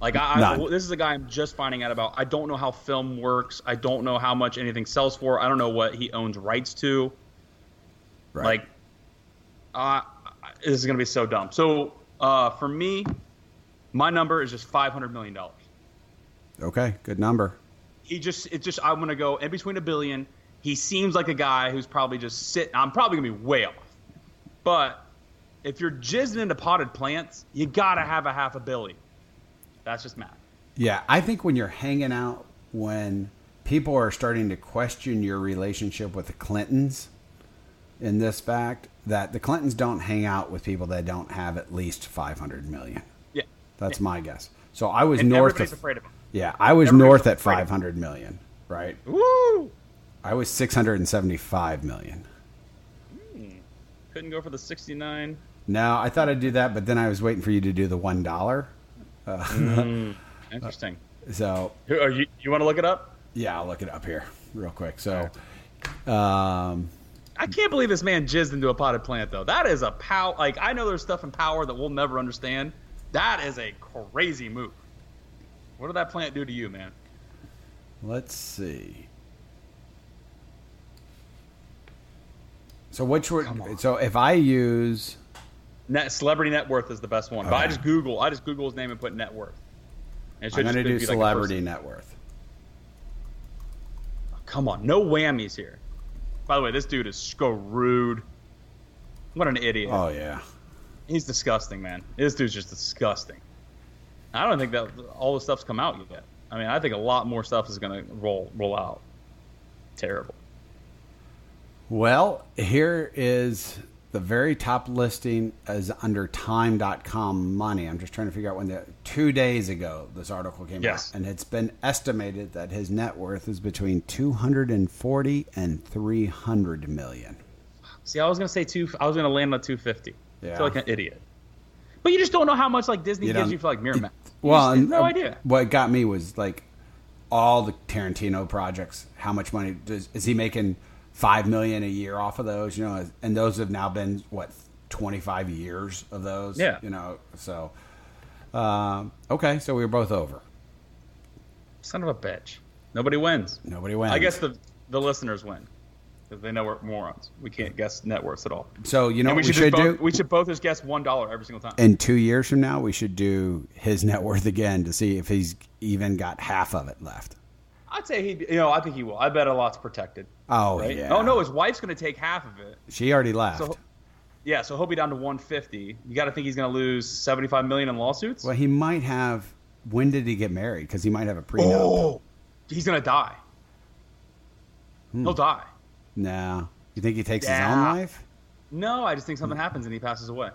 Like 0.00 0.14
I, 0.14 0.54
I, 0.54 0.56
this 0.68 0.84
is 0.84 0.90
a 0.92 0.96
guy 0.96 1.12
I'm 1.12 1.26
just 1.28 1.56
finding 1.56 1.82
out 1.82 1.90
about. 1.90 2.14
I 2.16 2.24
don't 2.24 2.48
know 2.48 2.56
how 2.56 2.70
film 2.70 3.20
works. 3.20 3.60
I 3.66 3.74
don't 3.74 4.04
know 4.04 4.18
how 4.18 4.34
much 4.34 4.56
anything 4.58 4.86
sells 4.86 5.16
for. 5.16 5.40
I 5.40 5.48
don't 5.48 5.58
know 5.58 5.70
what 5.70 5.94
he 5.94 6.12
owns 6.12 6.36
rights 6.38 6.74
to. 6.74 7.10
Right. 8.32 8.44
Like, 8.44 8.68
uh, 9.74 10.02
this 10.60 10.74
is 10.74 10.86
gonna 10.86 10.98
be 10.98 11.04
so 11.04 11.26
dumb. 11.26 11.50
So, 11.50 11.94
uh, 12.20 12.50
for 12.50 12.68
me, 12.68 13.04
my 13.92 14.10
number 14.10 14.40
is 14.42 14.50
just 14.52 14.66
500 14.66 15.12
million 15.12 15.34
dollars. 15.34 15.54
okay, 16.62 16.94
good 17.02 17.18
number. 17.18 17.56
he 18.02 18.20
just 18.20 18.46
it's 18.52 18.64
just 18.64 18.78
I'm 18.84 19.00
gonna 19.00 19.16
go 19.16 19.36
in 19.36 19.50
between 19.50 19.76
a 19.78 19.80
billion. 19.80 20.26
He 20.60 20.74
seems 20.76 21.14
like 21.14 21.28
a 21.28 21.34
guy 21.34 21.70
who's 21.70 21.86
probably 21.86 22.18
just 22.18 22.50
sitting. 22.50 22.74
I'm 22.74 22.92
probably 22.92 23.18
gonna 23.18 23.32
be 23.32 23.44
way 23.44 23.64
off, 23.64 23.74
but 24.64 25.04
if 25.64 25.80
you're 25.80 25.90
jizzing 25.90 26.40
into 26.40 26.54
potted 26.54 26.92
plants, 26.94 27.44
you 27.52 27.66
gotta 27.66 28.02
have 28.02 28.26
a 28.26 28.32
half 28.32 28.54
a 28.54 28.60
billion. 28.60 28.96
That's 29.84 30.02
just 30.02 30.16
math. 30.16 30.36
Yeah, 30.76 31.02
I 31.08 31.20
think 31.20 31.44
when 31.44 31.56
you're 31.56 31.66
hanging 31.68 32.12
out, 32.12 32.44
when 32.72 33.30
people 33.64 33.94
are 33.94 34.10
starting 34.10 34.48
to 34.50 34.56
question 34.56 35.22
your 35.22 35.38
relationship 35.38 36.14
with 36.14 36.26
the 36.26 36.32
Clintons, 36.34 37.08
in 38.00 38.18
this 38.18 38.40
fact, 38.40 38.88
that 39.06 39.32
the 39.32 39.40
Clintons 39.40 39.74
don't 39.74 40.00
hang 40.00 40.24
out 40.24 40.50
with 40.50 40.62
people 40.62 40.86
that 40.88 41.04
don't 41.04 41.32
have 41.32 41.56
at 41.56 41.74
least 41.74 42.06
500 42.06 42.68
million. 42.70 43.02
Yeah, 43.32 43.42
That's 43.78 43.98
my 44.00 44.20
guess. 44.20 44.50
So 44.72 44.88
I 44.88 45.04
was 45.04 45.20
and 45.20 45.28
north 45.28 45.58
of. 45.58 45.72
afraid 45.72 45.96
of. 45.96 46.04
Yeah, 46.30 46.54
I 46.60 46.74
was 46.74 46.88
everybody's 46.88 47.08
north 47.08 47.26
at 47.26 47.38
afraid 47.38 47.54
of 47.54 47.68
500 47.68 47.96
million, 47.96 48.38
right? 48.68 48.96
Woo! 49.06 49.70
I 50.22 50.34
was 50.34 50.48
675 50.50 51.82
million. 51.84 52.24
Couldn't 54.18 54.32
go 54.32 54.42
for 54.42 54.50
the 54.50 54.58
69. 54.58 55.38
No, 55.68 55.96
I 55.96 56.08
thought 56.08 56.28
I'd 56.28 56.40
do 56.40 56.50
that, 56.50 56.74
but 56.74 56.86
then 56.86 56.98
I 56.98 57.08
was 57.08 57.22
waiting 57.22 57.40
for 57.40 57.52
you 57.52 57.60
to 57.60 57.72
do 57.72 57.86
the 57.86 57.96
one 57.96 58.24
dollar. 58.24 58.66
Interesting. 60.52 60.96
So 61.30 61.70
Are 61.88 62.10
you 62.10 62.26
you 62.40 62.50
want 62.50 62.62
to 62.62 62.64
look 62.64 62.78
it 62.78 62.84
up? 62.84 63.14
yeah, 63.34 63.56
I'll 63.56 63.66
look 63.68 63.80
it 63.80 63.88
up 63.88 64.04
here 64.04 64.24
real 64.54 64.72
quick. 64.72 64.98
So, 64.98 65.30
um, 66.08 66.88
I 67.36 67.46
can't 67.46 67.70
believe 67.70 67.90
this 67.90 68.02
man 68.02 68.26
jizzed 68.26 68.52
into 68.52 68.70
a 68.70 68.74
potted 68.74 69.04
plant 69.04 69.30
though. 69.30 69.44
That 69.44 69.66
is 69.66 69.82
a 69.82 69.92
pow. 69.92 70.34
Like 70.36 70.58
I 70.60 70.72
know 70.72 70.84
there's 70.88 71.02
stuff 71.02 71.22
in 71.22 71.30
power 71.30 71.64
that 71.64 71.74
we'll 71.74 71.88
never 71.88 72.18
understand. 72.18 72.72
That 73.12 73.40
is 73.46 73.60
a 73.60 73.72
crazy 73.80 74.48
move. 74.48 74.72
What 75.76 75.86
did 75.86 75.94
that 75.94 76.10
plant 76.10 76.34
do 76.34 76.44
to 76.44 76.52
you, 76.52 76.68
man? 76.68 76.90
let's 78.02 78.34
see. 78.34 79.07
So 82.90 83.04
which 83.04 83.30
would 83.30 83.78
so 83.80 83.96
if 83.96 84.16
I 84.16 84.32
use 84.32 85.16
Net 85.88 86.12
celebrity 86.12 86.50
net 86.50 86.68
worth 86.68 86.90
is 86.90 87.00
the 87.00 87.08
best 87.08 87.30
one. 87.30 87.46
But 87.46 87.54
I 87.54 87.66
just 87.66 87.82
Google 87.82 88.20
I 88.20 88.28
just 88.30 88.44
Google 88.44 88.66
his 88.66 88.74
name 88.74 88.90
and 88.90 89.00
put 89.00 89.14
net 89.14 89.32
worth. 89.32 89.60
And 90.40 90.52
I'm 90.54 90.62
going 90.62 90.74
to 90.74 90.82
just 90.82 90.84
do 90.84 90.98
be 90.98 91.06
like 91.06 91.16
celebrity 91.16 91.60
net 91.60 91.82
worth. 91.82 92.14
Come 94.46 94.68
on, 94.68 94.86
no 94.86 95.02
whammies 95.02 95.56
here. 95.56 95.78
By 96.46 96.56
the 96.56 96.62
way, 96.62 96.70
this 96.70 96.86
dude 96.86 97.06
is 97.06 97.16
screwed. 97.16 98.22
What 99.34 99.48
an 99.48 99.56
idiot. 99.56 99.90
Oh 99.92 100.08
yeah. 100.08 100.40
He's 101.06 101.24
disgusting, 101.24 101.80
man. 101.80 102.02
This 102.16 102.34
dude's 102.34 102.52
just 102.52 102.68
disgusting. 102.68 103.40
I 104.34 104.46
don't 104.46 104.58
think 104.58 104.72
that 104.72 104.90
all 105.18 105.34
the 105.34 105.40
stuff's 105.40 105.64
come 105.64 105.80
out 105.80 105.98
yet. 106.10 106.22
I 106.50 106.58
mean, 106.58 106.66
I 106.66 106.78
think 106.80 106.94
a 106.94 106.98
lot 106.98 107.26
more 107.26 107.42
stuff 107.42 107.68
is 107.70 107.78
going 107.78 108.04
to 108.04 108.14
roll 108.14 108.52
roll 108.54 108.76
out. 108.76 109.00
Terrible. 109.96 110.34
Well, 111.90 112.44
here 112.56 113.10
is 113.14 113.78
the 114.12 114.20
very 114.20 114.54
top 114.54 114.88
listing 114.88 115.52
is 115.66 115.90
under 116.02 116.26
time.com 116.28 117.54
money. 117.56 117.86
I'm 117.86 117.98
just 117.98 118.12
trying 118.12 118.26
to 118.28 118.32
figure 118.32 118.50
out 118.50 118.56
when 118.56 118.68
the 118.68 118.84
two 119.04 119.32
days 119.32 119.68
ago 119.68 120.08
this 120.14 120.30
article 120.30 120.64
came 120.66 120.82
Yes. 120.82 121.10
out. 121.10 121.16
And 121.16 121.26
it's 121.26 121.44
been 121.44 121.72
estimated 121.82 122.52
that 122.52 122.70
his 122.70 122.90
net 122.90 123.16
worth 123.16 123.48
is 123.48 123.60
between 123.60 124.02
240 124.02 125.46
and 125.56 125.84
300 125.84 126.88
million. 126.88 127.36
See, 128.04 128.20
I 128.20 128.28
was 128.28 128.38
going 128.38 128.48
to 128.48 128.52
say 128.52 128.64
two. 128.64 128.88
I 129.00 129.06
was 129.06 129.16
going 129.16 129.24
to 129.24 129.30
land 129.30 129.52
on 129.54 129.60
250. 129.60 130.12
I 130.42 130.46
Yeah. 130.46 130.56
feel 130.56 130.66
like 130.66 130.76
an 130.76 130.84
idiot. 130.86 131.20
But 132.02 132.12
you 132.12 132.18
just 132.18 132.32
don't 132.32 132.46
know 132.46 132.54
how 132.54 132.68
much 132.68 132.88
like 132.88 133.04
Disney 133.04 133.26
You 133.26 133.32
gives 133.32 133.50
you 133.52 133.58
for 133.58 133.66
like 133.66 133.80
Miramax. 133.80 134.10
Well, 134.40 134.76
just 134.76 134.88
no 134.88 135.00
uh, 135.02 135.06
idea. 135.06 135.36
What 135.42 135.70
got 135.70 135.90
me 135.90 136.04
was 136.04 136.38
like 136.38 136.62
all 137.30 137.62
the 137.62 137.74
Tarantino 137.88 138.48
projects. 138.48 139.06
How 139.16 139.32
much 139.32 139.52
money 139.52 139.76
does 139.84 140.08
is 140.14 140.24
he 140.24 140.32
making? 140.34 140.76
Five 141.18 141.48
million 141.48 141.82
a 141.82 141.86
year 141.88 142.16
off 142.16 142.38
of 142.38 142.46
those, 142.46 142.78
you 142.78 142.84
know, 142.84 143.04
and 143.22 143.36
those 143.36 143.56
have 143.56 143.70
now 143.70 143.88
been 143.88 144.22
what 144.30 144.52
twenty 144.88 145.18
five 145.18 145.50
years 145.50 146.04
of 146.12 146.22
those, 146.22 146.60
Yeah. 146.60 146.78
you 146.80 146.90
know. 146.90 147.18
So, 147.34 147.72
um, 148.54 149.10
okay, 149.28 149.58
so 149.58 149.74
we 149.74 149.82
were 149.82 149.88
both 149.88 150.12
over. 150.12 150.40
Son 151.82 152.04
of 152.04 152.08
a 152.08 152.14
bitch. 152.14 152.58
Nobody 152.94 153.16
wins. 153.16 153.58
Nobody 153.64 153.96
wins. 153.96 154.12
I 154.12 154.20
guess 154.20 154.38
the 154.38 154.56
the 154.90 155.00
listeners 155.00 155.44
win 155.44 155.66
because 156.28 156.40
they 156.40 156.52
know 156.52 156.62
we're 156.64 156.80
morons. 156.82 157.30
We 157.42 157.50
can't 157.50 157.76
guess 157.76 158.04
net 158.04 158.22
worths 158.22 158.46
at 158.46 158.52
all. 158.52 158.68
so. 158.84 159.08
You 159.08 159.24
know 159.24 159.30
And 159.30 159.38
what 159.38 159.44
we 159.44 159.48
we 159.48 159.52
should, 159.54 159.62
should 159.64 159.72
both, 159.72 159.98
do 159.98 160.02
we 160.04 160.12
should 160.12 160.28
both 160.28 160.46
just 160.46 160.62
guess 160.62 160.84
one 160.84 161.02
dollar 161.02 161.32
every 161.32 161.44
single 161.46 161.60
time. 161.60 161.74
in 161.78 161.96
two 161.96 162.14
years 162.14 162.48
from 162.48 162.60
now. 162.60 162.78
We 162.78 162.92
should 162.92 163.16
do 163.16 163.66
his 163.74 164.04
net 164.04 164.22
worth 164.22 164.46
again 164.46 164.84
to 164.84 164.92
see 164.92 165.18
if 165.18 165.26
he's 165.26 165.56
even 165.80 166.16
got 166.16 166.38
half 166.40 166.76
of 166.76 166.88
it 166.88 167.02
left. 167.02 167.34
I'd 167.90 168.06
say 168.06 168.22
he, 168.22 168.30
you 168.50 168.56
know, 168.56 168.70
I 168.70 168.80
think 168.80 168.94
he 168.96 169.02
will. 169.02 169.18
I 169.18 169.28
bet 169.28 169.46
a 169.46 169.54
lot's 169.54 169.76
protected. 169.78 170.26
Oh 170.48 170.78
Right? 170.80 170.96
yeah. 170.96 171.14
Oh 171.14 171.22
no, 171.22 171.38
his 171.38 171.48
wife's 171.50 171.80
going 171.80 171.94
to 171.94 172.04
take 172.04 172.16
half 172.16 172.44
of 172.46 172.58
it. 172.60 172.76
she 172.88 173.12
already 173.12 173.32
left. 173.32 173.58
So, 173.58 173.76
yeah, 174.44 174.62
so 174.62 174.76
he'll 174.76 174.86
be 174.86 174.96
down 174.96 175.10
to 175.10 175.14
150. 175.16 175.96
You 176.08 176.14
got 176.14 176.26
to 176.26 176.32
think 176.32 176.46
he's 176.46 176.56
going 176.56 176.70
to 176.72 176.76
lose 176.78 177.08
75 177.08 177.64
million 177.66 177.88
in 177.88 177.96
lawsuits. 177.98 178.44
well, 178.44 178.54
he 178.54 178.66
might 178.66 179.02
have. 179.02 179.44
When 179.90 180.10
did 180.10 180.26
he 180.26 180.36
get 180.36 180.50
married? 180.50 180.86
Because 180.86 181.02
he 181.02 181.10
might 181.10 181.26
have 181.26 181.36
a 181.38 181.42
prenup. 181.42 181.64
Oh, 181.74 182.20
he's 182.68 182.84
going 182.84 182.98
to 183.00 183.04
die. 183.04 183.34
Hmm. 185.12 185.22
He'll 185.24 185.34
die. 185.34 185.64
No, 186.16 186.68
you 186.94 187.02
think 187.02 187.16
he 187.16 187.22
takes 187.22 187.46
his 187.46 187.58
own 187.58 187.80
life? 187.80 188.22
No, 188.70 189.04
I 189.04 189.14
just 189.14 189.26
think 189.26 189.38
something 189.38 189.56
happens 189.58 189.86
and 189.86 189.92
he 189.92 189.98
passes 189.98 190.28
away. 190.28 190.50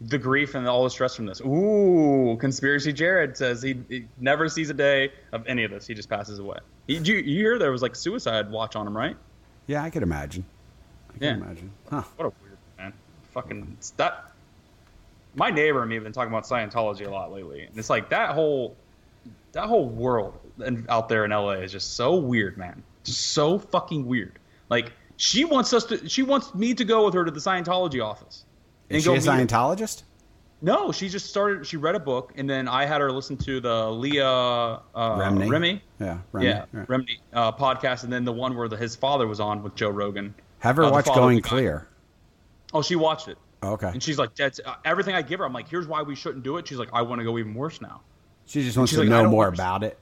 The 0.00 0.18
grief 0.18 0.54
and 0.54 0.66
all 0.68 0.84
the 0.84 0.90
stress 0.90 1.16
from 1.16 1.26
this. 1.26 1.40
Ooh, 1.40 2.36
conspiracy 2.40 2.92
Jared 2.92 3.36
says 3.36 3.60
he, 3.62 3.80
he 3.88 4.06
never 4.20 4.48
sees 4.48 4.70
a 4.70 4.74
day 4.74 5.12
of 5.32 5.44
any 5.48 5.64
of 5.64 5.72
this. 5.72 5.86
He 5.88 5.94
just 5.94 6.08
passes 6.08 6.38
away. 6.38 6.58
He, 6.86 6.98
you, 6.98 7.16
you 7.16 7.36
hear 7.40 7.58
there 7.58 7.72
was 7.72 7.82
like 7.82 7.96
suicide 7.96 8.48
watch 8.50 8.76
on 8.76 8.86
him, 8.86 8.96
right? 8.96 9.16
Yeah, 9.66 9.82
I 9.82 9.90
could 9.90 10.04
imagine. 10.04 10.44
I 11.10 11.12
can 11.18 11.22
Yeah. 11.22 11.34
imagine. 11.44 11.70
Huh. 11.90 12.02
What 12.16 12.26
a 12.26 12.32
weird 12.42 12.58
man. 12.78 12.92
Fucking 13.32 13.76
that. 13.96 14.30
my 15.34 15.50
neighbor 15.50 15.80
and 15.80 15.88
me 15.88 15.96
have 15.96 16.04
been 16.04 16.12
talking 16.12 16.32
about 16.32 16.44
Scientology 16.44 17.06
a 17.06 17.10
lot 17.10 17.32
lately, 17.32 17.64
and 17.64 17.76
it's 17.76 17.90
like 17.90 18.08
that 18.10 18.30
whole 18.30 18.76
that 19.52 19.66
whole 19.66 19.86
world 19.88 20.38
out 20.88 21.08
there 21.08 21.24
in 21.24 21.30
LA 21.32 21.52
is 21.52 21.72
just 21.72 21.96
so 21.96 22.14
weird, 22.16 22.56
man. 22.56 22.82
Just 23.02 23.28
so 23.32 23.58
fucking 23.58 24.06
weird. 24.06 24.38
Like 24.70 24.92
she 25.16 25.44
wants 25.44 25.72
us 25.72 25.84
to, 25.86 26.08
she 26.08 26.22
wants 26.22 26.54
me 26.54 26.72
to 26.74 26.84
go 26.84 27.04
with 27.04 27.14
her 27.14 27.24
to 27.24 27.30
the 27.32 27.40
Scientology 27.40 28.04
office. 28.04 28.44
Is 28.88 29.04
she 29.04 29.10
a. 29.10 29.16
Scientologist? 29.16 30.02
No, 30.60 30.90
she 30.90 31.08
just 31.08 31.26
started. 31.26 31.66
She 31.66 31.76
read 31.76 31.94
a 31.94 32.00
book, 32.00 32.32
and 32.36 32.50
then 32.50 32.66
I 32.66 32.84
had 32.84 33.00
her 33.00 33.12
listen 33.12 33.36
to 33.38 33.60
the 33.60 33.88
Leah 33.90 34.26
uh, 34.26 34.80
Remini? 34.94 35.48
Remy, 35.48 35.82
Yeah, 36.00 36.18
Remini, 36.32 36.44
yeah, 36.44 36.64
yeah. 36.74 36.84
Remini 36.86 37.18
uh, 37.32 37.52
podcast, 37.52 38.02
and 38.04 38.12
then 38.12 38.24
the 38.24 38.32
one 38.32 38.56
where 38.56 38.66
the, 38.68 38.76
his 38.76 38.96
father 38.96 39.26
was 39.28 39.38
on 39.38 39.62
with 39.62 39.74
Joe 39.76 39.90
Rogan. 39.90 40.34
Have 40.58 40.76
her 40.76 40.84
Uh, 40.84 40.90
watch 40.90 41.06
Going. 41.06 41.40
Clear. 41.42 41.86
Oh, 42.74 42.82
she 42.82 42.96
watched 42.96 43.28
it, 43.28 43.38
Okay. 43.62 43.88
and 43.88 44.02
she's 44.02 44.18
like, 44.18 44.34
"That's 44.34 44.58
uh, 44.64 44.74
everything 44.84 45.14
I 45.14 45.22
give 45.22 45.38
her." 45.38 45.46
I'm 45.46 45.52
like, 45.52 45.68
"Here's 45.68 45.86
why 45.86 46.02
we 46.02 46.16
shouldn't 46.16 46.42
do 46.42 46.56
it." 46.56 46.66
She's 46.66 46.78
like, 46.78 46.90
"I 46.92 47.02
want 47.02 47.20
to 47.20 47.24
go 47.24 47.38
even 47.38 47.54
worse 47.54 47.80
now." 47.80 48.00
She 48.46 48.62
just 48.64 48.76
wants 48.76 48.92
to 48.94 49.00
like, 49.00 49.08
know 49.08 49.30
more 49.30 49.46
about 49.48 49.84
it. 49.84 49.96